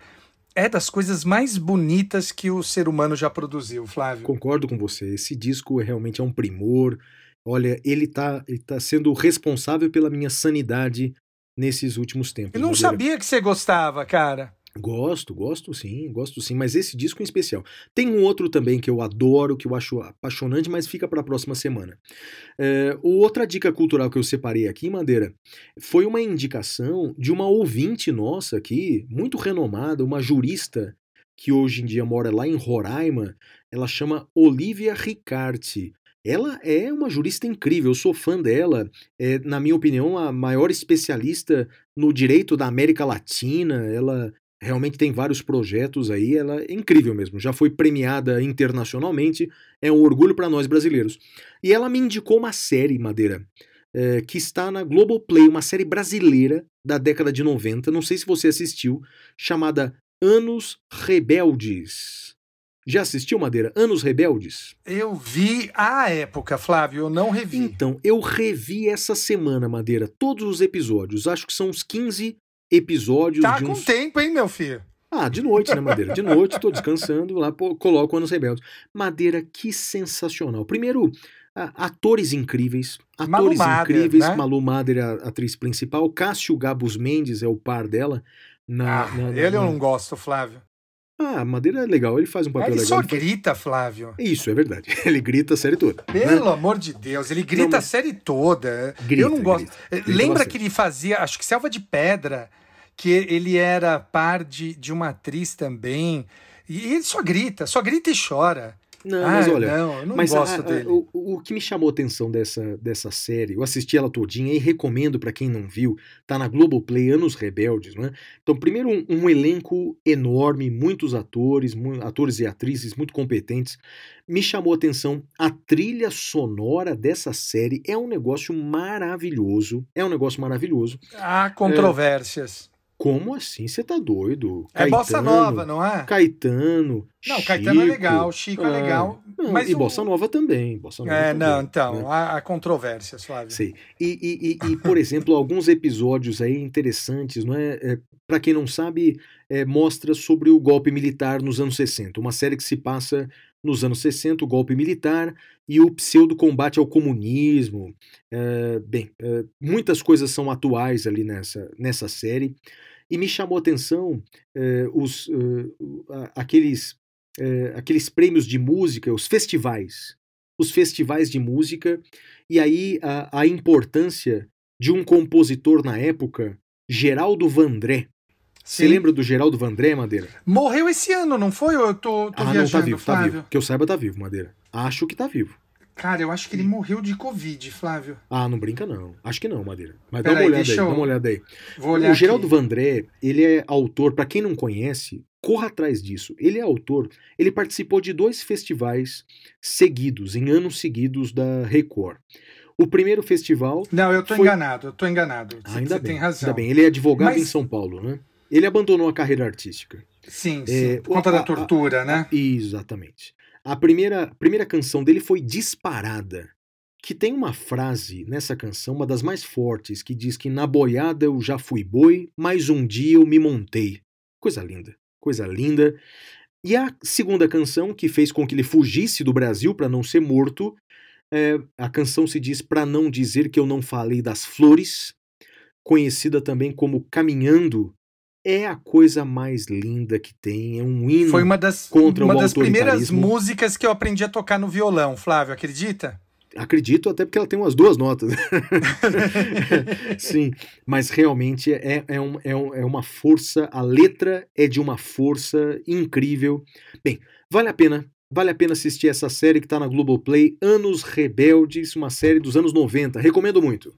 é 0.54 0.68
das 0.68 0.90
coisas 0.90 1.24
mais 1.24 1.56
bonitas 1.56 2.30
que 2.30 2.50
o 2.50 2.62
ser 2.62 2.88
humano 2.88 3.16
já 3.16 3.30
produziu, 3.30 3.86
Flávio. 3.86 4.24
Concordo 4.24 4.68
com 4.68 4.76
você. 4.76 5.14
Esse 5.14 5.34
disco 5.34 5.80
realmente 5.80 6.20
é 6.20 6.24
um 6.24 6.32
primor. 6.32 6.98
Olha, 7.44 7.80
ele 7.84 8.06
tá, 8.06 8.44
ele 8.46 8.58
tá 8.58 8.78
sendo 8.78 9.12
responsável 9.12 9.90
pela 9.90 10.10
minha 10.10 10.30
sanidade 10.30 11.14
nesses 11.56 11.96
últimos 11.96 12.32
tempos. 12.32 12.52
Eu 12.54 12.60
não 12.60 12.74
sabia 12.74 13.18
que 13.18 13.24
você 13.24 13.40
gostava, 13.40 14.04
cara. 14.04 14.54
Gosto, 14.78 15.34
gosto 15.34 15.74
sim, 15.74 16.12
gosto 16.12 16.40
sim, 16.40 16.54
mas 16.54 16.76
esse 16.76 16.96
disco 16.96 17.20
em 17.20 17.24
especial. 17.24 17.64
Tem 17.92 18.08
um 18.08 18.22
outro 18.22 18.48
também 18.48 18.78
que 18.78 18.88
eu 18.88 19.00
adoro, 19.00 19.56
que 19.56 19.66
eu 19.66 19.74
acho 19.74 20.00
apaixonante, 20.00 20.70
mas 20.70 20.86
fica 20.86 21.08
para 21.08 21.20
a 21.20 21.24
próxima 21.24 21.56
semana. 21.56 21.98
É, 22.56 22.96
outra 23.02 23.44
dica 23.44 23.72
cultural 23.72 24.08
que 24.08 24.16
eu 24.16 24.22
separei 24.22 24.68
aqui, 24.68 24.88
Madeira, 24.88 25.34
foi 25.80 26.06
uma 26.06 26.20
indicação 26.20 27.12
de 27.18 27.32
uma 27.32 27.48
ouvinte 27.48 28.12
nossa 28.12 28.58
aqui, 28.58 29.04
muito 29.10 29.36
renomada, 29.36 30.04
uma 30.04 30.22
jurista 30.22 30.96
que 31.36 31.50
hoje 31.50 31.82
em 31.82 31.86
dia 31.86 32.04
mora 32.04 32.30
lá 32.30 32.46
em 32.46 32.54
Roraima. 32.54 33.34
Ela 33.72 33.88
chama 33.88 34.28
Olivia 34.34 34.94
Ricarte. 34.94 35.92
Ela 36.24 36.60
é 36.62 36.92
uma 36.92 37.08
jurista 37.08 37.46
incrível, 37.46 37.90
eu 37.90 37.94
sou 37.94 38.12
fã 38.12 38.40
dela. 38.40 38.90
É, 39.18 39.38
na 39.38 39.58
minha 39.58 39.74
opinião, 39.74 40.18
a 40.18 40.30
maior 40.30 40.70
especialista 40.70 41.68
no 41.96 42.12
direito 42.12 42.56
da 42.56 42.66
América 42.66 43.04
Latina. 43.04 43.86
Ela 43.86 44.32
realmente 44.62 44.98
tem 44.98 45.10
vários 45.12 45.40
projetos 45.40 46.10
aí, 46.10 46.36
ela 46.36 46.60
é 46.60 46.72
incrível 46.72 47.14
mesmo. 47.14 47.40
Já 47.40 47.52
foi 47.52 47.70
premiada 47.70 48.42
internacionalmente, 48.42 49.48
é 49.80 49.90
um 49.90 50.02
orgulho 50.02 50.34
para 50.34 50.50
nós 50.50 50.66
brasileiros. 50.66 51.18
E 51.62 51.72
ela 51.72 51.88
me 51.88 51.98
indicou 51.98 52.36
uma 52.36 52.52
série, 52.52 52.98
Madeira, 52.98 53.46
é, 53.94 54.20
que 54.20 54.36
está 54.36 54.70
na 54.70 54.84
Globoplay, 54.84 55.48
uma 55.48 55.62
série 55.62 55.84
brasileira 55.84 56.64
da 56.84 56.98
década 56.98 57.32
de 57.32 57.42
90, 57.42 57.90
não 57.90 58.02
sei 58.02 58.18
se 58.18 58.26
você 58.26 58.48
assistiu, 58.48 59.00
chamada 59.36 59.94
Anos 60.22 60.78
Rebeldes. 60.92 62.29
Já 62.90 63.02
assistiu, 63.02 63.38
Madeira? 63.38 63.72
Anos 63.76 64.02
Rebeldes? 64.02 64.74
Eu 64.84 65.14
vi 65.14 65.70
à 65.74 66.10
época, 66.10 66.58
Flávio, 66.58 67.04
eu 67.04 67.10
não 67.10 67.30
revi. 67.30 67.58
Então, 67.58 67.98
eu 68.04 68.20
revi 68.20 68.88
essa 68.88 69.14
semana, 69.14 69.68
Madeira, 69.68 70.08
todos 70.18 70.44
os 70.46 70.60
episódios. 70.60 71.26
Acho 71.26 71.46
que 71.46 71.52
são 71.52 71.68
uns 71.68 71.82
15 71.82 72.36
episódios. 72.70 73.42
Tá 73.42 73.58
de 73.58 73.64
com 73.64 73.72
uns... 73.72 73.84
tempo, 73.84 74.20
hein, 74.20 74.32
meu 74.32 74.48
filho? 74.48 74.82
Ah, 75.10 75.28
de 75.28 75.42
noite, 75.42 75.74
né, 75.74 75.80
Madeira? 75.80 76.14
De 76.14 76.22
noite, 76.22 76.60
tô 76.60 76.70
descansando 76.70 77.34
lá, 77.34 77.50
pô, 77.50 77.74
coloco 77.74 78.16
Anos 78.16 78.30
Rebeldes. 78.30 78.62
Madeira, 78.94 79.42
que 79.42 79.72
sensacional. 79.72 80.64
Primeiro, 80.64 81.10
atores 81.54 82.32
incríveis. 82.32 82.96
Atores 83.18 83.30
Malu 83.30 83.56
Mader, 83.56 83.96
incríveis. 83.96 84.28
né? 84.28 84.36
Malu 84.36 84.60
Mader 84.60 84.98
é 84.98 85.02
a 85.02 85.12
atriz 85.14 85.56
principal. 85.56 86.08
Cássio 86.10 86.56
Gabus 86.56 86.96
Mendes 86.96 87.42
é 87.42 87.48
o 87.48 87.56
par 87.56 87.88
dela. 87.88 88.22
Na, 88.68 89.02
Ah, 89.02 89.10
na- 89.16 89.30
na- 89.32 89.36
ele 89.36 89.56
eu 89.56 89.62
não 89.62 89.76
gosto, 89.78 90.16
Flávio. 90.16 90.62
Ah, 91.22 91.44
Madeira 91.44 91.80
é 91.82 91.86
legal, 91.86 92.16
ele 92.18 92.26
faz 92.26 92.46
um 92.46 92.52
papel 92.52 92.68
Ele 92.68 92.80
legal. 92.80 92.88
só 92.88 92.98
ele 93.00 93.08
faz- 93.08 93.22
grita, 93.22 93.54
Flávio. 93.54 94.14
Isso, 94.18 94.48
é 94.48 94.54
verdade. 94.54 94.88
Ele 95.04 95.20
grita 95.20 95.52
a 95.52 95.56
série 95.56 95.76
toda. 95.76 96.02
né? 96.12 96.20
Pelo 96.20 96.48
amor 96.48 96.78
de 96.78 96.94
Deus, 96.94 97.30
ele 97.30 97.42
grita 97.42 97.68
Não, 97.68 97.78
a 97.78 97.82
série 97.82 98.12
toda. 98.14 98.94
Grita, 99.02 99.22
eu 99.22 99.28
não 99.28 99.42
gosto. 99.42 99.66
grita. 99.66 99.76
Grita 99.90 100.10
Lembra 100.10 100.46
que 100.46 100.56
ele 100.56 100.70
fazia, 100.70 101.18
acho 101.18 101.38
que 101.38 101.44
Selva 101.44 101.68
de 101.68 101.78
Pedra, 101.78 102.48
que 102.96 103.10
ele 103.10 103.56
era 103.58 103.98
par 104.00 104.42
de, 104.44 104.74
de 104.74 104.92
uma 104.92 105.10
atriz 105.10 105.54
também. 105.54 106.24
E 106.68 106.94
ele 106.94 107.02
só 107.02 107.22
grita, 107.22 107.66
só 107.66 107.82
grita 107.82 108.10
e 108.10 108.14
chora. 108.16 108.74
Não, 109.04 109.24
Ah, 109.24 109.30
mas 109.32 109.48
olha, 109.48 109.76
não, 109.78 110.06
não 110.06 110.16
Mas 110.16 110.30
gosto 110.30 110.60
a- 110.60 110.62
dele. 110.62 110.84
o, 110.88 111.06
o 111.12 111.40
que 111.40 111.54
me 111.54 111.60
chamou 111.60 111.88
a 111.88 111.92
atenção 111.92 112.30
dessa, 112.30 112.76
dessa 112.76 113.10
série, 113.10 113.54
eu 113.54 113.62
assisti 113.62 113.96
ela 113.96 114.10
todinha 114.10 114.52
e 114.52 114.58
recomendo 114.58 115.18
pra 115.18 115.32
quem 115.32 115.48
não 115.48 115.66
viu, 115.66 115.96
tá 116.26 116.38
na 116.38 116.46
Globoplay, 116.48 117.10
Anos 117.10 117.34
Rebeldes, 117.34 117.94
né? 117.94 118.10
Então, 118.42 118.54
primeiro 118.54 118.88
um, 118.90 119.04
um 119.08 119.30
elenco 119.30 119.96
enorme, 120.04 120.70
muitos 120.70 121.14
atores, 121.14 121.74
mu- 121.74 122.02
atores 122.02 122.38
e 122.40 122.46
atrizes 122.46 122.94
muito 122.94 123.12
competentes. 123.12 123.78
Me 124.28 124.42
chamou 124.42 124.72
a 124.72 124.76
atenção 124.76 125.22
a 125.38 125.50
trilha 125.50 126.10
sonora 126.10 126.94
dessa 126.94 127.32
série, 127.32 127.82
é 127.86 127.96
um 127.96 128.06
negócio 128.06 128.54
maravilhoso, 128.54 129.84
é 129.94 130.04
um 130.04 130.08
negócio 130.08 130.40
maravilhoso. 130.40 130.98
Há 131.16 131.50
controvérsias. 131.50 132.69
Como 133.00 133.34
assim? 133.34 133.66
Você 133.66 133.82
tá 133.82 133.98
doido? 133.98 134.66
É, 134.74 134.86
bossa 134.86 135.22
nova, 135.22 135.64
não 135.64 135.82
é? 135.82 136.04
Caetano, 136.04 137.08
Não, 137.26 137.40
Caetano 137.40 137.80
é 137.80 137.84
Chico, 137.84 137.92
legal, 137.94 138.32
Chico 138.32 138.62
é 138.62 138.66
ah, 138.66 138.68
legal. 138.68 139.22
não, 139.38 139.52
mas 139.52 139.70
e 139.70 139.74
o- 139.74 139.78
bossa 139.78 140.04
nova 140.04 140.28
também, 140.28 140.76
bossa 140.76 141.02
nova 141.02 141.16
É, 141.16 141.32
também, 141.32 141.48
não, 141.48 141.62
então, 141.62 141.94
né? 141.94 142.04
há, 142.06 142.36
há 142.36 142.42
controvérsias, 142.42 143.24
Flávio. 143.24 143.50
Sei. 143.50 143.74
E, 143.98 144.18
e, 144.60 144.68
e, 144.68 144.72
e, 144.72 144.76
por 144.76 144.98
exemplo, 144.98 145.34
alguns 145.34 145.66
episódios 145.66 146.42
aí 146.42 146.58
interessantes, 146.58 147.42
não 147.42 147.54
é? 147.54 147.78
é 147.80 147.98
para 148.26 148.38
quem 148.38 148.52
não 148.52 148.66
sabe, 148.66 149.18
é, 149.48 149.64
mostra 149.64 150.12
sobre 150.12 150.50
o 150.50 150.60
golpe 150.60 150.90
militar 150.92 151.40
nos 151.40 151.58
anos 151.58 151.76
60. 151.76 152.20
Uma 152.20 152.32
série 152.32 152.54
que 152.54 152.62
se 152.62 152.76
passa 152.76 153.26
nos 153.64 153.82
anos 153.82 154.00
60, 154.00 154.44
o 154.44 154.46
golpe 154.46 154.76
militar 154.76 155.34
e 155.66 155.80
o 155.80 155.90
pseudo-combate 155.90 156.78
ao 156.78 156.86
comunismo. 156.86 157.94
É, 158.30 158.78
bem, 158.80 159.10
é, 159.20 159.44
muitas 159.60 160.02
coisas 160.02 160.30
são 160.30 160.50
atuais 160.50 161.06
ali 161.06 161.24
nessa, 161.24 161.70
nessa 161.78 162.08
série. 162.08 162.54
E 163.10 163.18
me 163.18 163.28
chamou 163.28 163.56
a 163.56 163.60
atenção 163.60 164.22
é, 164.54 164.86
os, 164.92 165.28
a- 166.10 166.40
aqueles, 166.42 166.96
é, 167.38 167.72
aqueles 167.76 168.08
prêmios 168.08 168.46
de 168.46 168.58
música, 168.58 169.12
os 169.12 169.26
festivais. 169.26 170.16
Os 170.58 170.70
festivais 170.70 171.30
de 171.30 171.38
música 171.38 171.98
e 172.48 172.60
aí 172.60 172.98
a, 173.02 173.40
a 173.40 173.46
importância 173.46 174.46
de 174.78 174.92
um 174.92 175.02
compositor 175.02 175.82
na 175.84 175.96
época, 175.98 176.58
Geraldo 176.88 177.48
Vandré. 177.48 178.08
Você 178.62 178.86
lembra 178.86 179.10
do 179.10 179.22
Geraldo 179.22 179.56
Vandré, 179.56 179.94
Madeira? 179.94 180.28
Morreu 180.44 180.88
esse 180.88 181.12
ano, 181.12 181.38
não 181.38 181.50
foi? 181.50 181.76
Ou 181.76 181.88
eu 181.88 181.94
tô, 181.94 182.30
tô 182.30 182.42
ah, 182.42 182.44
não, 182.44 182.52
viajando, 182.52 182.72
tá 182.72 182.80
vivo, 182.82 182.98
tá 182.98 183.04
Flávio? 183.04 183.32
vivo. 183.32 183.46
Que 183.50 183.56
eu 183.56 183.62
saiba, 183.62 183.86
tá 183.86 183.96
vivo, 183.96 184.20
Madeira. 184.20 184.54
Acho 184.72 185.06
que 185.06 185.16
tá 185.16 185.26
vivo. 185.26 185.58
Cara, 186.00 186.22
eu 186.22 186.30
acho 186.30 186.48
que 186.48 186.56
ele 186.56 186.62
morreu 186.62 187.02
de 187.02 187.14
Covid, 187.14 187.70
Flávio. 187.70 188.16
Ah, 188.30 188.48
não 188.48 188.58
brinca 188.58 188.86
não. 188.86 189.14
Acho 189.22 189.38
que 189.40 189.46
não, 189.48 189.62
Madeira. 189.62 189.96
Mas 190.10 190.22
dá 190.22 190.30
uma 190.30 190.36
Peraí, 190.38 190.46
olhada 190.50 190.64
aí, 190.64 190.76
eu- 190.78 190.84
dá 190.86 190.88
uma 190.90 190.98
olhada 191.00 191.28
aí. 191.28 191.42
Vou 191.76 191.90
olhar 191.92 192.10
O 192.10 192.14
Geraldo 192.14 192.46
aqui. 192.46 192.56
Vandré, 192.56 193.04
ele 193.22 193.44
é 193.44 193.64
autor, 193.66 194.14
para 194.14 194.24
quem 194.24 194.40
não 194.40 194.54
conhece, 194.54 195.22
corra 195.42 195.66
atrás 195.66 196.02
disso. 196.02 196.34
Ele 196.38 196.58
é 196.58 196.62
autor, 196.62 197.10
ele 197.38 197.52
participou 197.52 198.00
de 198.00 198.14
dois 198.14 198.42
festivais 198.42 199.24
seguidos, 199.60 200.34
em 200.36 200.48
anos 200.48 200.80
seguidos 200.80 201.32
da 201.32 201.66
Record. 201.66 202.16
O 202.78 202.86
primeiro 202.86 203.22
festival 203.22 203.82
Não, 203.92 204.10
eu 204.10 204.22
tô 204.22 204.34
Foi- 204.36 204.46
enganado, 204.46 204.86
eu 204.86 204.92
tô 204.92 205.06
enganado. 205.06 205.56
Você 205.66 205.76
Ainda 205.78 205.96
você 205.96 206.00
bem, 206.00 206.12
tem 206.12 206.18
razão. 206.20 206.48
Ainda 206.48 206.56
bem, 206.56 206.70
ele 206.70 206.82
é 206.82 206.86
advogado 206.86 207.32
Mas- 207.34 207.42
em 207.42 207.44
São 207.44 207.66
Paulo, 207.66 208.02
né? 208.02 208.18
Ele 208.50 208.64
abandonou 208.66 209.06
a 209.06 209.12
carreira 209.12 209.44
artística. 209.44 210.02
Sim, 210.26 210.64
sim. 210.66 210.92
É, 210.92 210.96
por 210.96 211.14
conta 211.14 211.28
a- 211.28 211.32
da 211.32 211.40
a- 211.40 211.42
tortura, 211.42 212.04
né? 212.06 212.26
Exatamente. 212.32 213.34
A 213.64 213.76
primeira, 213.76 214.34
primeira 214.38 214.64
canção 214.64 215.04
dele 215.04 215.20
foi 215.20 215.40
Disparada, 215.40 216.50
que 217.02 217.14
tem 217.14 217.32
uma 217.32 217.52
frase 217.52 218.24
nessa 218.24 218.56
canção, 218.56 218.94
uma 218.94 219.06
das 219.06 219.22
mais 219.22 219.44
fortes, 219.44 220.02
que 220.02 220.14
diz 220.14 220.36
que 220.36 220.48
na 220.48 220.66
boiada 220.66 221.26
eu 221.26 221.40
já 221.42 221.58
fui 221.58 221.84
boi, 221.84 222.30
mas 222.36 222.70
um 222.70 222.86
dia 222.86 223.16
eu 223.16 223.26
me 223.26 223.38
montei. 223.38 224.00
Coisa 224.40 224.62
linda, 224.62 224.96
coisa 225.20 225.46
linda. 225.46 225.94
E 226.64 226.74
a 226.74 226.94
segunda 227.02 227.46
canção, 227.46 227.92
que 227.92 228.08
fez 228.08 228.32
com 228.32 228.46
que 228.46 228.54
ele 228.54 228.62
fugisse 228.62 229.22
do 229.22 229.32
Brasil 229.32 229.74
para 229.74 229.88
não 229.88 230.02
ser 230.02 230.20
morto, 230.20 230.74
é, 231.32 231.58
a 231.78 231.88
canção 231.88 232.26
se 232.26 232.40
diz 232.40 232.62
Pra 232.62 232.86
Não 232.86 233.10
Dizer 233.10 233.50
Que 233.50 233.60
Eu 233.60 233.66
Não 233.66 233.82
Falei 233.82 234.22
das 234.22 234.44
Flores, 234.44 235.14
conhecida 235.84 236.40
também 236.40 236.72
como 236.72 237.06
Caminhando, 237.10 237.94
é 238.44 238.66
a 238.66 238.76
coisa 238.76 239.24
mais 239.24 239.66
linda 239.66 240.18
que 240.18 240.34
tem, 240.34 240.78
é 240.78 240.82
um 240.82 241.08
hino. 241.08 241.30
Foi 241.30 241.42
uma 241.42 241.58
das, 241.58 241.88
contra 241.88 242.24
uma 242.24 242.34
das 242.34 242.52
primeiras 242.52 243.10
músicas 243.10 243.76
que 243.76 243.86
eu 243.86 243.90
aprendi 243.90 244.24
a 244.24 244.28
tocar 244.28 244.58
no 244.58 244.68
violão, 244.68 245.16
Flávio, 245.16 245.54
acredita? 245.54 246.20
Acredito, 246.56 247.08
até 247.08 247.24
porque 247.24 247.38
ela 247.38 247.46
tem 247.46 247.58
umas 247.58 247.74
duas 247.74 247.96
notas. 247.96 248.32
Sim, 250.18 250.50
mas 250.84 251.08
realmente 251.08 251.72
é, 251.72 252.02
é, 252.08 252.20
um, 252.20 252.40
é, 252.42 252.56
um, 252.56 252.74
é 252.74 252.84
uma 252.84 253.02
força, 253.02 253.68
a 253.72 253.80
letra 253.80 254.46
é 254.56 254.66
de 254.66 254.80
uma 254.80 254.98
força 254.98 255.80
incrível. 255.86 256.64
Bem, 257.04 257.20
vale 257.50 257.68
a 257.68 257.74
pena 257.74 258.04
Vale 258.32 258.50
a 258.50 258.54
pena 258.54 258.74
assistir 258.74 259.08
essa 259.08 259.28
série 259.28 259.58
que 259.58 259.66
está 259.66 259.80
na 259.80 259.88
Globoplay, 259.88 260.56
Anos 260.62 261.02
Rebeldes, 261.02 261.96
uma 261.96 262.10
série 262.10 262.38
dos 262.38 262.56
anos 262.56 262.72
90. 262.72 263.18
Recomendo 263.18 263.60
muito. 263.60 263.92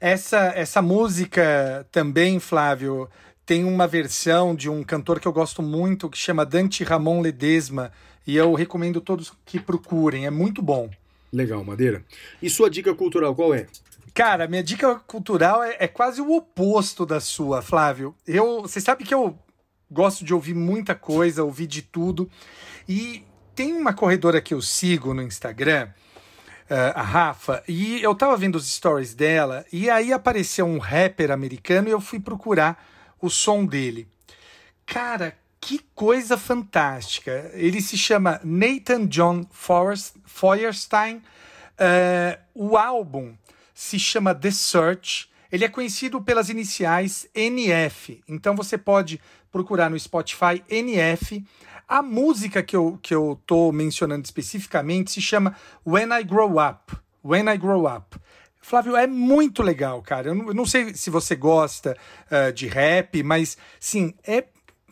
Essa, 0.00 0.52
essa 0.56 0.80
música 0.80 1.86
também, 1.92 2.40
Flávio, 2.40 3.10
tem 3.48 3.64
uma 3.64 3.86
versão 3.86 4.54
de 4.54 4.68
um 4.68 4.84
cantor 4.84 5.18
que 5.18 5.26
eu 5.26 5.32
gosto 5.32 5.62
muito 5.62 6.10
que 6.10 6.18
chama 6.18 6.44
Dante 6.44 6.84
Ramon 6.84 7.22
Ledesma 7.22 7.90
e 8.26 8.36
eu 8.36 8.52
recomendo 8.52 9.00
todos 9.00 9.32
que 9.46 9.58
procurem, 9.58 10.26
é 10.26 10.30
muito 10.30 10.60
bom. 10.60 10.90
Legal, 11.32 11.64
Madeira. 11.64 12.04
E 12.42 12.50
sua 12.50 12.68
dica 12.68 12.94
cultural 12.94 13.34
qual 13.34 13.54
é? 13.54 13.66
Cara, 14.12 14.46
minha 14.46 14.62
dica 14.62 14.96
cultural 14.96 15.62
é, 15.62 15.76
é 15.80 15.88
quase 15.88 16.20
o 16.20 16.30
oposto 16.30 17.06
da 17.06 17.20
sua, 17.20 17.62
Flávio. 17.62 18.14
Eu, 18.26 18.60
você 18.60 18.82
sabe 18.82 19.02
que 19.02 19.14
eu 19.14 19.38
gosto 19.90 20.26
de 20.26 20.34
ouvir 20.34 20.54
muita 20.54 20.94
coisa, 20.94 21.42
ouvir 21.42 21.68
de 21.68 21.80
tudo. 21.80 22.28
E 22.86 23.24
tem 23.54 23.72
uma 23.72 23.94
corredora 23.94 24.42
que 24.42 24.52
eu 24.52 24.60
sigo 24.60 25.14
no 25.14 25.22
Instagram, 25.22 25.88
uh, 26.70 26.92
a 26.94 27.02
Rafa, 27.02 27.64
e 27.66 28.02
eu 28.02 28.14
tava 28.14 28.36
vendo 28.36 28.56
os 28.56 28.70
stories 28.70 29.14
dela, 29.14 29.64
e 29.72 29.88
aí 29.88 30.12
apareceu 30.12 30.66
um 30.66 30.76
rapper 30.76 31.30
americano 31.30 31.88
e 31.88 31.92
eu 31.92 32.00
fui 32.00 32.20
procurar 32.20 32.97
o 33.20 33.28
som 33.28 33.64
dele. 33.64 34.08
Cara, 34.86 35.36
que 35.60 35.80
coisa 35.94 36.36
fantástica! 36.36 37.50
Ele 37.54 37.80
se 37.80 37.96
chama 37.98 38.40
Nathan 38.44 39.06
John 39.06 39.46
Forrest, 39.50 40.14
Feuerstein. 40.24 41.16
Uh, 41.16 42.38
o 42.54 42.76
álbum 42.76 43.34
se 43.74 43.98
chama 43.98 44.34
The 44.34 44.50
Search. 44.50 45.30
Ele 45.50 45.64
é 45.64 45.68
conhecido 45.68 46.20
pelas 46.20 46.48
iniciais 46.48 47.28
NF. 47.34 48.22
Então 48.28 48.54
você 48.54 48.76
pode 48.76 49.20
procurar 49.50 49.90
no 49.90 49.98
Spotify 49.98 50.62
NF. 50.68 51.44
A 51.86 52.02
música 52.02 52.62
que 52.62 52.76
eu, 52.76 52.98
que 53.02 53.14
eu 53.14 53.40
tô 53.46 53.72
mencionando 53.72 54.24
especificamente 54.24 55.10
se 55.10 55.20
chama 55.20 55.56
When 55.86 56.08
I 56.12 56.22
Grow 56.22 56.56
Up. 56.58 56.96
When 57.24 57.48
I 57.48 57.56
Grow 57.56 57.86
Up. 57.86 58.18
Flávio, 58.68 58.94
é 58.94 59.06
muito 59.06 59.62
legal, 59.62 60.02
cara. 60.02 60.28
Eu 60.28 60.34
não, 60.34 60.48
eu 60.48 60.54
não 60.54 60.66
sei 60.66 60.92
se 60.92 61.08
você 61.08 61.34
gosta 61.34 61.96
uh, 62.30 62.52
de 62.52 62.66
rap, 62.66 63.22
mas 63.22 63.56
sim, 63.80 64.12
é 64.26 64.44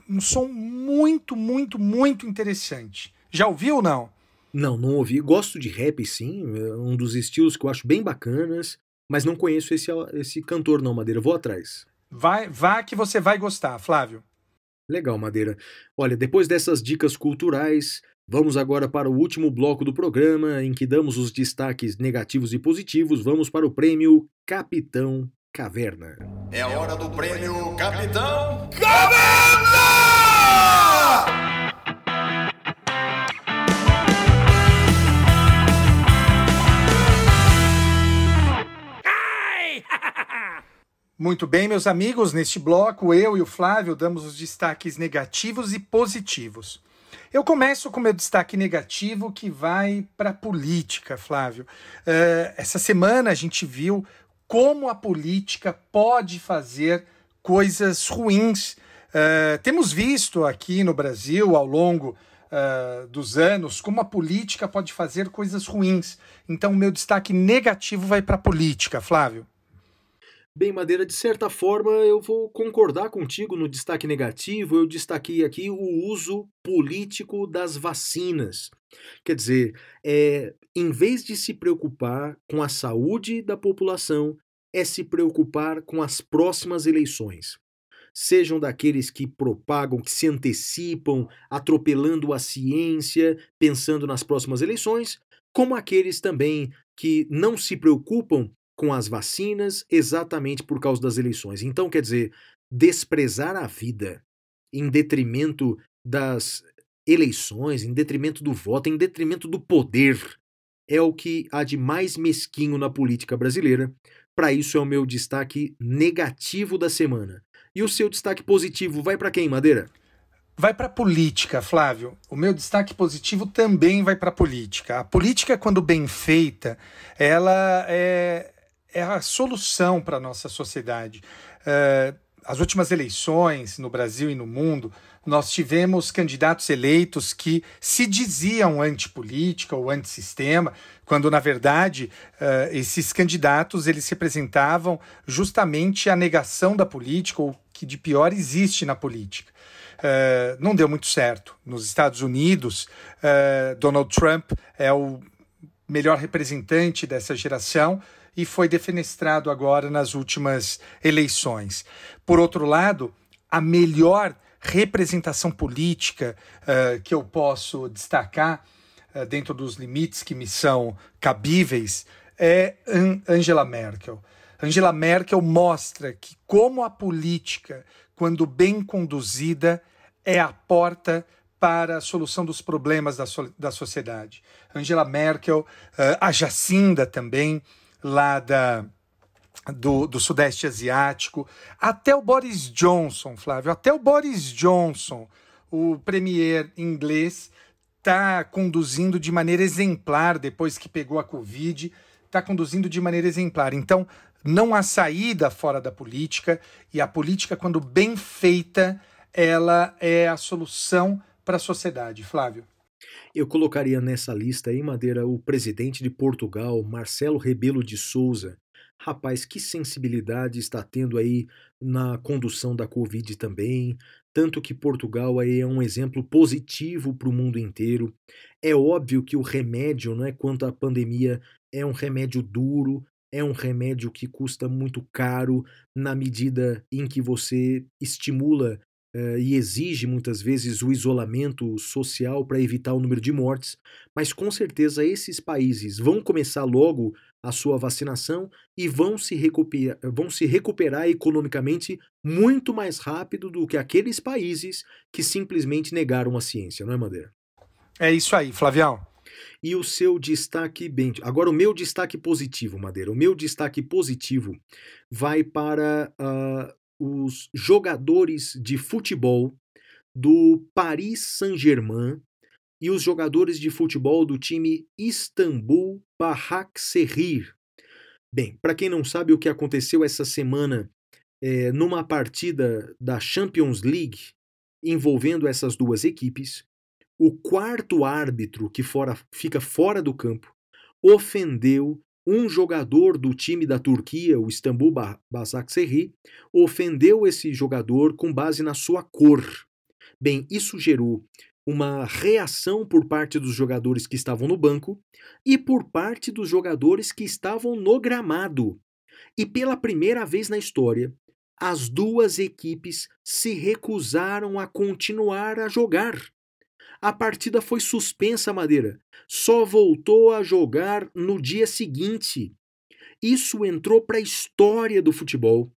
um 0.09 0.19
som 0.19 0.47
muito, 0.47 1.37
muito, 1.37 1.79
muito 1.79 2.27
interessante. 2.27 3.15
Já 3.31 3.47
ouviu 3.47 3.77
ou 3.77 3.83
não? 3.83 4.09
Não, 4.51 4.79
não 4.79 4.95
ouvi. 4.95 5.21
Gosto 5.21 5.59
de 5.59 5.69
rap, 5.69 6.05
sim. 6.07 6.43
É 6.57 6.75
um 6.77 6.97
dos 6.97 7.15
estilos 7.15 7.55
que 7.55 7.67
eu 7.67 7.71
acho 7.71 7.87
bem 7.87 8.03
bacanas, 8.03 8.79
mas 9.11 9.27
não 9.27 9.37
conheço 9.37 9.75
esse, 9.75 9.91
esse 10.15 10.41
cantor, 10.41 10.81
não, 10.81 10.95
Madeira. 10.95 11.21
Vou 11.21 11.35
atrás. 11.35 11.87
Vai, 12.11 12.49
vá 12.49 12.83
que 12.83 12.97
você 12.97 13.21
vai 13.21 13.37
gostar, 13.37 13.79
Flávio. 13.79 14.25
Legal, 14.89 15.19
Madeira. 15.19 15.55
Olha, 15.95 16.17
depois 16.17 16.49
dessas 16.49 16.83
dicas 16.83 17.15
culturais, 17.15 18.01
vamos 18.29 18.57
agora 18.57 18.89
para 18.89 19.09
o 19.09 19.17
último 19.17 19.51
bloco 19.51 19.85
do 19.85 19.93
programa, 19.95 20.63
em 20.63 20.73
que 20.73 20.87
damos 20.87 21.17
os 21.17 21.31
destaques 21.31 21.97
negativos 21.97 22.53
e 22.53 22.59
positivos. 22.59 23.23
Vamos 23.23 23.49
para 23.49 23.67
o 23.67 23.71
prêmio 23.71 24.29
Capitão 24.45 25.31
Caverna. 25.53 26.17
É 26.51 26.61
a 26.61 26.69
hora 26.69 26.97
do 26.97 27.09
prêmio 27.11 27.77
Capitão 27.77 28.69
Caverna! 28.79 29.77
Muito 41.19 41.47
bem, 41.47 41.67
meus 41.67 41.87
amigos, 41.87 42.33
neste 42.35 42.59
bloco 42.59 43.15
eu 43.15 43.37
e 43.39 43.41
o 43.41 43.47
Flávio 43.47 43.97
damos 43.97 44.25
os 44.25 44.37
destaques 44.37 44.99
negativos 44.99 45.73
e 45.73 45.79
positivos. 45.79 46.85
Eu 47.33 47.45
começo 47.45 47.91
com 47.91 48.01
meu 48.01 48.13
destaque 48.13 48.57
negativo 48.57 49.33
que 49.33 49.51
vai 49.51 50.07
para 50.17 50.31
a 50.31 50.35
política, 50.35 51.17
Flávio. 51.17 51.65
Uh, 52.03 52.53
essa 52.57 52.79
semana 52.79 53.31
a 53.31 53.35
gente 53.35 53.67
viu 53.67 54.05
como 54.49 54.89
a 54.89 54.95
política 54.95 55.73
pode 55.91 56.39
fazer 56.39 57.05
coisas 57.43 58.09
ruins. 58.09 58.77
Uh, 59.09 59.59
temos 59.63 59.93
visto 59.93 60.45
aqui 60.45 60.85
no 60.85 60.95
Brasil, 60.95 61.57
ao 61.57 61.67
longo 61.67 62.17
uh, 62.47 63.07
dos 63.09 63.37
anos, 63.39 63.81
como 63.81 64.01
a 64.01 64.05
política 64.05 64.69
pode 64.69 64.93
fazer 64.93 65.29
coisas 65.29 65.67
ruins. 65.67 66.19
Então, 66.49 66.73
o 66.73 66.77
meu 66.77 66.91
destaque 66.91 67.33
negativo 67.33 68.07
vai 68.07 68.23
para 68.23 68.37
a 68.37 68.39
política, 68.39 69.01
Flávio. 69.01 69.47
Bem, 70.59 70.73
Madeira, 70.73 71.05
de 71.05 71.13
certa 71.13 71.51
forma 71.51 71.91
eu 71.91 72.19
vou 72.19 72.49
concordar 72.49 73.11
contigo 73.11 73.55
no 73.59 73.69
destaque 73.69 74.07
negativo. 74.07 74.77
Eu 74.77 74.87
destaquei 74.87 75.45
aqui 75.45 75.69
o 75.69 75.79
uso 76.11 76.49
político 76.63 77.47
das 77.47 77.77
vacinas. 77.77 78.71
Quer 79.23 79.37
dizer, 79.37 79.79
é, 80.03 80.55
em 80.75 80.91
vez 80.91 81.23
de 81.23 81.37
se 81.37 81.53
preocupar 81.53 82.39
com 82.51 82.63
a 82.63 82.71
saúde 82.71 83.43
da 83.43 83.55
população, 83.55 84.35
é 84.73 84.83
se 84.83 85.05
preocupar 85.05 85.83
com 85.83 86.01
as 86.01 86.23
próximas 86.23 86.87
eleições. 86.87 87.59
Sejam 88.15 88.59
daqueles 88.59 89.11
que 89.11 89.27
propagam, 89.27 90.01
que 90.01 90.11
se 90.11 90.27
antecipam, 90.27 91.29
atropelando 91.51 92.33
a 92.33 92.39
ciência, 92.39 93.37
pensando 93.59 94.07
nas 94.07 94.23
próximas 94.23 94.63
eleições, 94.63 95.21
como 95.53 95.75
aqueles 95.75 96.19
também 96.19 96.73
que 96.97 97.27
não 97.29 97.59
se 97.59 97.77
preocupam 97.77 98.51
com 98.77 98.93
as 98.93 99.09
vacinas 99.09 99.85
exatamente 99.91 100.63
por 100.63 100.79
causa 100.79 101.01
das 101.01 101.19
eleições. 101.19 101.63
Então, 101.63 101.89
quer 101.89 102.03
dizer, 102.03 102.33
desprezar 102.71 103.57
a 103.57 103.67
vida 103.67 104.23
em 104.73 104.89
detrimento 104.89 105.79
das 106.05 106.63
eleições, 107.07 107.83
em 107.83 107.93
detrimento 107.93 108.45
do 108.45 108.53
voto, 108.53 108.89
em 108.89 108.97
detrimento 108.97 109.49
do 109.49 109.61
poder, 109.61 110.19
é 110.89 111.01
o 111.01 111.13
que 111.13 111.49
há 111.51 111.65
de 111.65 111.77
mais 111.77 112.17
mesquinho 112.17 112.79
na 112.79 112.91
política 112.91 113.37
brasileira. 113.37 113.93
Para 114.35 114.53
isso 114.53 114.77
é 114.77 114.81
o 114.81 114.85
meu 114.85 115.07
destaque 115.07 115.75
negativo 115.81 116.77
da 116.77 116.91
semana. 116.91 117.43
E 117.75 117.83
o 117.83 117.89
seu 117.89 118.09
destaque 118.09 118.43
positivo 118.43 119.03
vai 119.03 119.17
para 119.17 119.31
quem, 119.31 119.49
Madeira? 119.49 119.89
Vai 120.59 120.73
para 120.73 120.87
a 120.87 120.91
política, 120.91 121.61
Flávio. 121.61 122.17
O 122.31 122.37
meu 122.37 122.55
destaque 122.55 122.95
positivo 122.95 123.47
também 123.47 124.03
vai 124.03 124.17
para 124.17 124.31
a 124.31 124.33
política. 124.33 125.01
A 125.01 125.05
política, 125.05 125.59
quando 125.59 125.83
bem 125.83 126.07
feita, 126.07 126.79
ela 127.19 127.85
é, 127.89 128.53
é 128.97 129.03
a 129.03 129.21
solução 129.21 130.01
para 130.01 130.17
a 130.17 130.21
nossa 130.21 130.49
sociedade. 130.49 131.23
Uh, 131.61 132.17
as 132.47 132.61
últimas 132.61 132.91
eleições 132.91 133.77
no 133.77 133.91
Brasil 133.91 134.31
e 134.31 134.35
no 134.35 134.47
mundo, 134.47 134.91
nós 135.27 135.51
tivemos 135.51 136.11
candidatos 136.11 136.71
eleitos 136.71 137.35
que 137.35 137.63
se 137.79 138.07
diziam 138.07 138.81
antipolítica 138.81 139.77
ou 139.77 139.91
antissistema, 139.91 140.73
quando 141.05 141.31
na 141.31 141.41
verdade 141.41 142.11
uh, 142.41 142.75
esses 142.75 143.13
candidatos 143.13 143.87
eles 143.87 144.09
representavam 144.09 144.99
justamente 145.27 146.09
a 146.09 146.17
negação 146.17 146.75
da 146.75 146.87
política 146.87 147.43
ou 147.43 147.55
que 147.75 147.85
de 147.85 147.99
pior 147.99 148.33
existe 148.33 148.87
na 148.87 148.95
política. 148.95 149.53
Uh, 149.99 150.57
não 150.59 150.75
deu 150.75 150.89
muito 150.89 151.07
certo. 151.07 151.55
Nos 151.67 151.85
Estados 151.85 152.23
Unidos, 152.23 152.89
uh, 153.19 153.77
Donald 153.79 154.09
Trump 154.15 154.53
é 154.79 154.91
o 154.91 155.21
melhor 155.87 156.17
representante 156.17 157.07
dessa 157.07 157.37
geração 157.37 158.01
e 158.37 158.45
foi 158.45 158.69
defenestrado 158.69 159.51
agora 159.51 159.89
nas 159.89 160.15
últimas 160.15 160.79
eleições. 161.03 161.85
Por 162.25 162.39
outro 162.39 162.67
lado, 162.67 163.13
a 163.51 163.61
melhor 163.61 164.37
representação 164.61 165.51
política 165.51 166.37
uh, 166.63 167.01
que 167.03 167.15
eu 167.15 167.23
posso 167.23 167.89
destacar, 167.89 168.65
uh, 169.15 169.25
dentro 169.25 169.55
dos 169.55 169.77
limites 169.77 170.23
que 170.23 170.35
me 170.35 170.47
são 170.47 170.97
cabíveis, 171.21 172.05
é 172.39 172.75
Angela 173.27 173.65
Merkel. 173.65 174.23
Angela 174.63 174.93
Merkel 174.93 175.41
mostra 175.41 176.13
que, 176.13 176.37
como 176.47 176.83
a 176.83 176.91
política, 176.91 177.85
quando 178.15 178.45
bem 178.47 178.83
conduzida, 178.83 179.83
é 180.25 180.39
a 180.39 180.53
porta 180.53 181.27
para 181.59 181.97
a 181.97 182.01
solução 182.01 182.45
dos 182.45 182.61
problemas 182.61 183.17
da, 183.17 183.25
so 183.25 183.53
da 183.59 183.71
sociedade. 183.71 184.43
Angela 184.75 185.05
Merkel, 185.05 185.61
uh, 185.61 186.19
a 186.21 186.31
Jacinda 186.33 187.07
também, 187.07 187.63
lá 188.03 188.41
da, 188.41 188.85
do, 189.73 190.07
do 190.07 190.21
Sudeste 190.21 190.67
Asiático, 190.67 191.49
até 191.81 192.15
o 192.15 192.23
Boris 192.23 192.71
Johnson, 192.71 193.37
Flávio, 193.37 193.71
até 193.71 193.93
o 193.93 193.99
Boris 193.99 194.53
Johnson, 194.53 195.29
o 195.71 195.99
premier 195.99 196.71
inglês, 196.77 197.51
está 197.99 198.45
conduzindo 198.45 199.19
de 199.19 199.33
maneira 199.33 199.63
exemplar 199.63 200.39
depois 200.39 200.79
que 200.79 200.89
pegou 200.89 201.19
a 201.19 201.25
Covid, 201.25 201.93
está 202.25 202.41
conduzindo 202.41 202.89
de 202.89 203.01
maneira 203.01 203.27
exemplar. 203.27 203.75
Então, 203.75 204.07
não 204.45 204.75
há 204.75 204.83
saída 204.83 205.51
fora 205.51 205.81
da 205.81 205.91
política 205.91 206.61
e 206.95 207.01
a 207.01 207.09
política, 207.09 207.57
quando 207.57 207.81
bem 207.81 208.17
feita, 208.17 209.01
ela 209.33 209.95
é 210.01 210.29
a 210.29 210.37
solução 210.37 211.21
para 211.45 211.57
a 211.57 211.61
sociedade, 211.61 212.23
Flávio. 212.23 212.65
Eu 213.35 213.47
colocaria 213.47 214.01
nessa 214.01 214.33
lista 214.33 214.71
aí, 214.71 214.83
Madeira, 214.83 215.27
o 215.27 215.39
presidente 215.39 216.03
de 216.03 216.11
Portugal, 216.11 216.83
Marcelo 216.83 217.39
Rebelo 217.39 217.85
de 217.85 217.97
Souza. 217.97 218.59
Rapaz, 218.99 219.45
que 219.45 219.61
sensibilidade 219.61 220.59
está 220.59 220.83
tendo 220.83 221.19
aí 221.19 221.47
na 221.81 222.17
condução 222.19 222.75
da 222.75 222.89
Covid 222.89 223.37
também. 223.37 223.97
Tanto 224.33 224.61
que 224.61 224.75
Portugal 224.75 225.39
aí 225.39 225.61
é 225.61 225.67
um 225.67 225.83
exemplo 225.83 226.25
positivo 226.25 227.15
para 227.15 227.29
o 227.29 227.33
mundo 227.33 227.59
inteiro. 227.59 228.15
É 228.63 228.75
óbvio 228.75 229.23
que 229.23 229.37
o 229.37 229.43
remédio, 229.43 230.15
não 230.15 230.25
é 230.25 230.33
quanto 230.33 230.65
à 230.65 230.73
pandemia, 230.73 231.41
é 231.73 231.85
um 231.85 231.93
remédio 231.93 232.43
duro, 232.43 233.05
é 233.31 233.45
um 233.45 233.53
remédio 233.53 234.11
que 234.11 234.27
custa 234.27 234.69
muito 234.69 235.07
caro 235.13 235.65
na 235.95 236.15
medida 236.15 236.85
em 236.91 237.07
que 237.07 237.21
você 237.21 237.85
estimula 238.01 238.81
uh, 239.17 239.39
e 239.39 239.55
exige 239.55 240.07
muitas 240.07 240.43
vezes 240.43 240.83
o 240.83 240.93
isolamento 240.93 241.79
social 241.79 242.45
para 242.45 242.61
evitar 242.61 242.93
o 242.93 243.01
número 243.01 243.21
de 243.21 243.33
mortes, 243.33 243.79
mas 244.15 244.33
com 244.33 244.51
certeza 244.51 245.05
esses 245.05 245.41
países 245.41 245.99
vão 245.99 246.21
começar 246.21 246.65
logo 246.65 247.15
a 247.43 247.51
sua 247.51 247.79
vacinação 247.79 248.51
e 248.77 248.89
vão 248.89 249.17
se, 249.17 249.35
recuperar, 249.35 249.99
vão 250.03 250.29
se 250.29 250.45
recuperar 250.45 251.09
economicamente 251.09 251.99
muito 252.23 252.75
mais 252.75 252.99
rápido 252.99 253.51
do 253.51 253.67
que 253.67 253.77
aqueles 253.77 254.21
países 254.21 254.85
que 255.13 255.23
simplesmente 255.23 255.95
negaram 255.95 256.37
a 256.37 256.41
ciência, 256.41 256.85
não 256.85 256.93
é, 256.93 256.97
Madeira? 256.97 257.33
É 257.99 258.13
isso 258.13 258.37
aí, 258.37 258.53
Flavião. 258.53 259.01
E 259.63 259.75
o 259.75 259.83
seu 259.83 260.19
destaque 260.19 260.89
bem. 260.89 261.13
Agora, 261.23 261.49
o 261.51 261.53
meu 261.53 261.73
destaque 261.73 262.19
positivo, 262.19 262.79
Madeira. 262.79 263.11
O 263.11 263.15
meu 263.15 263.35
destaque 263.35 263.83
positivo 263.83 264.57
vai 265.11 265.43
para 265.43 266.13
uh, 266.21 266.75
os 266.99 267.49
jogadores 267.55 268.53
de 268.63 268.79
futebol 268.79 269.55
do 270.15 270.67
Paris 270.75 271.21
Saint-Germain 271.21 272.21
e 272.81 272.91
os 272.91 273.03
jogadores 273.03 273.59
de 273.59 273.71
futebol 273.71 274.25
do 274.25 274.39
time 274.39 274.87
Istambul 274.99 276.03
Basaksehir. 276.19 277.55
Bem, 278.33 278.59
para 278.61 278.75
quem 278.75 278.89
não 278.89 279.05
sabe 279.05 279.33
o 279.33 279.39
que 279.39 279.49
aconteceu 279.49 280.05
essa 280.05 280.25
semana 280.25 280.91
é, 281.43 281.73
numa 281.73 282.05
partida 282.05 282.95
da 283.01 283.21
Champions 283.21 283.83
League 283.83 284.31
envolvendo 284.83 285.49
essas 285.49 285.77
duas 285.77 286.05
equipes, 286.05 286.65
o 287.19 287.33
quarto 287.33 288.05
árbitro 288.05 288.71
que 288.71 288.83
fora, 288.83 289.19
fica 289.33 289.61
fora 289.61 290.03
do 290.03 290.15
campo 290.15 290.55
ofendeu 291.03 292.01
um 292.27 292.49
jogador 292.49 293.17
do 293.17 293.33
time 293.33 293.65
da 293.65 293.79
Turquia, 293.79 294.39
o 294.39 294.49
Istambul 294.49 294.93
Basaksehir, 295.31 296.13
ofendeu 296.53 297.27
esse 297.27 297.55
jogador 297.55 298.17
com 298.17 298.33
base 298.33 298.63
na 298.63 298.75
sua 298.75 299.03
cor. 299.03 299.45
Bem, 300.21 300.47
isso 300.51 300.79
gerou 300.79 301.25
uma 301.67 302.05
reação 302.05 302.87
por 302.87 303.07
parte 303.07 303.39
dos 303.39 303.55
jogadores 303.55 304.07
que 304.07 304.17
estavam 304.17 304.49
no 304.49 304.57
banco 304.57 305.01
e 305.45 305.59
por 305.59 305.85
parte 305.91 306.31
dos 306.31 306.49
jogadores 306.49 307.13
que 307.13 307.25
estavam 307.25 307.77
no 307.77 308.01
gramado. 308.01 308.81
E 309.37 309.45
pela 309.45 309.77
primeira 309.77 310.25
vez 310.25 310.49
na 310.49 310.59
história, 310.59 311.13
as 311.59 311.89
duas 311.89 312.39
equipes 312.39 313.09
se 313.25 313.53
recusaram 313.53 314.59
a 314.59 314.67
continuar 314.67 315.59
a 315.59 315.69
jogar. 315.69 316.15
A 317.01 317.13
partida 317.13 317.61
foi 317.61 317.81
suspensa, 317.81 318.53
Madeira. 318.53 319.01
Só 319.29 319.65
voltou 319.65 320.33
a 320.33 320.43
jogar 320.43 321.11
no 321.15 321.41
dia 321.41 321.67
seguinte. 321.67 322.55
Isso 323.23 323.65
entrou 323.65 324.01
para 324.01 324.19
a 324.19 324.21
história 324.21 325.03
do 325.03 325.13
futebol. 325.13 325.71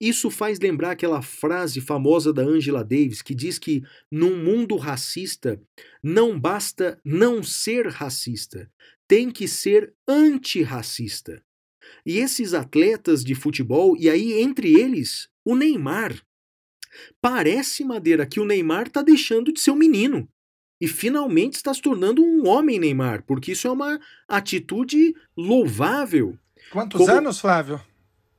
Isso 0.00 0.30
faz 0.30 0.58
lembrar 0.58 0.92
aquela 0.92 1.22
frase 1.22 1.80
famosa 1.80 2.32
da 2.32 2.42
Angela 2.42 2.84
Davis 2.84 3.22
que 3.22 3.34
diz 3.34 3.58
que 3.58 3.82
num 4.10 4.36
mundo 4.36 4.76
racista 4.76 5.60
não 6.02 6.38
basta 6.38 7.00
não 7.04 7.42
ser 7.42 7.86
racista, 7.86 8.70
tem 9.08 9.30
que 9.30 9.48
ser 9.48 9.94
antirracista. 10.06 11.42
E 12.04 12.18
esses 12.18 12.54
atletas 12.54 13.24
de 13.24 13.34
futebol, 13.34 13.96
e 13.96 14.08
aí 14.08 14.40
entre 14.40 14.72
eles 14.74 15.28
o 15.44 15.54
Neymar. 15.54 16.20
Parece, 17.20 17.84
Madeira, 17.84 18.26
que 18.26 18.38
o 18.38 18.44
Neymar 18.44 18.88
está 18.88 19.02
deixando 19.02 19.52
de 19.52 19.60
ser 19.60 19.70
um 19.70 19.76
menino 19.76 20.28
e 20.82 20.88
finalmente 20.88 21.54
está 21.54 21.72
se 21.72 21.80
tornando 21.80 22.20
um 22.24 22.48
homem 22.48 22.76
Neymar, 22.76 23.22
porque 23.22 23.52
isso 23.52 23.68
é 23.68 23.70
uma 23.70 24.00
atitude 24.26 25.14
louvável. 25.36 26.36
Quantos 26.72 26.98
Como... 26.98 27.12
anos, 27.12 27.38
Flávio? 27.38 27.80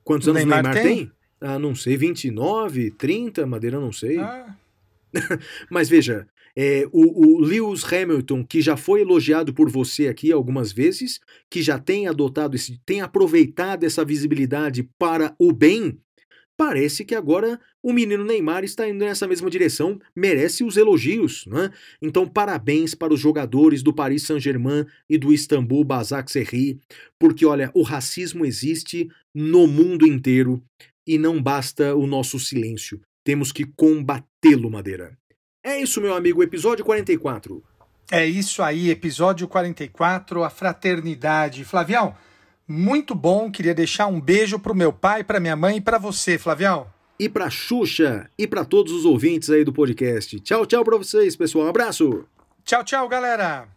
Quantos 0.03 0.28
anos 0.28 0.41
Neymar, 0.41 0.61
Neymar 0.61 0.84
tem? 0.84 0.98
tem? 0.98 1.11
Ah, 1.40 1.57
não 1.57 1.74
sei, 1.74 1.95
29, 1.95 2.91
30, 2.91 3.45
Madeira, 3.48 3.80
não 3.80 3.94
sei. 3.94 4.18
Ah. 4.18 4.57
Mas 5.72 5.88
veja, 5.88 6.28
é, 6.53 6.86
o, 6.91 7.38
o, 7.38 7.40
Lewis 7.40 7.82
Hamilton, 7.86 8.44
que 8.44 8.61
já 8.61 8.76
foi 8.76 8.99
elogiado 8.99 9.53
por 9.53 9.70
você 9.70 10.10
aqui 10.10 10.30
algumas 10.30 10.74
vezes, 10.74 11.22
que 11.49 11.61
já 11.61 11.80
tem 11.80 12.10
adotado 12.10 12.57
esse, 12.57 12.78
tem 12.86 12.99
aproveitado 12.99 13.86
essa 13.86 14.03
visibilidade 14.03 14.84
para 14.99 15.34
o 15.40 15.53
bem, 15.53 15.98
Parece 16.55 17.03
que 17.03 17.15
agora 17.15 17.59
o 17.81 17.91
menino 17.91 18.23
Neymar 18.23 18.63
está 18.63 18.88
indo 18.88 19.03
nessa 19.03 19.27
mesma 19.27 19.49
direção, 19.49 19.99
merece 20.15 20.63
os 20.63 20.77
elogios, 20.77 21.45
né? 21.47 21.71
Então, 22.01 22.27
parabéns 22.27 22.93
para 22.93 23.13
os 23.13 23.19
jogadores 23.19 23.81
do 23.81 23.93
Paris 23.93 24.23
Saint-Germain 24.23 24.85
e 25.09 25.17
do 25.17 25.34
Istambul 25.34 25.84
Basaksehir, 25.84 26.77
porque 27.19 27.45
olha, 27.45 27.71
o 27.73 27.81
racismo 27.81 28.45
existe 28.45 29.09
no 29.34 29.65
mundo 29.65 30.05
inteiro 30.05 30.63
e 31.07 31.17
não 31.17 31.41
basta 31.41 31.95
o 31.95 32.05
nosso 32.05 32.39
silêncio. 32.39 33.01
Temos 33.23 33.51
que 33.51 33.65
combatê-lo, 33.65 34.69
Madeira. 34.69 35.17
É 35.63 35.81
isso, 35.81 36.01
meu 36.01 36.13
amigo, 36.13 36.43
episódio 36.43 36.85
44. 36.85 37.63
É 38.11 38.25
isso 38.25 38.61
aí, 38.61 38.89
episódio 38.89 39.47
44, 39.47 40.43
a 40.43 40.49
fraternidade. 40.49 41.63
Flavião, 41.63 42.15
muito 42.73 43.13
bom. 43.13 43.51
Queria 43.51 43.73
deixar 43.73 44.07
um 44.07 44.19
beijo 44.19 44.57
pro 44.57 44.73
meu 44.73 44.91
pai, 44.91 45.23
pra 45.23 45.39
minha 45.39 45.55
mãe 45.55 45.77
e 45.77 45.81
pra 45.81 45.97
você, 45.97 46.37
Flavião. 46.37 46.87
E 47.19 47.29
pra 47.29 47.49
Xuxa 47.49 48.29
e 48.37 48.47
pra 48.47 48.65
todos 48.65 48.91
os 48.91 49.05
ouvintes 49.05 49.49
aí 49.49 49.63
do 49.63 49.71
podcast. 49.71 50.39
Tchau, 50.39 50.65
tchau 50.65 50.83
pra 50.83 50.97
vocês, 50.97 51.35
pessoal. 51.35 51.65
Um 51.65 51.69
abraço. 51.69 52.25
Tchau, 52.65 52.83
tchau, 52.83 53.07
galera. 53.07 53.67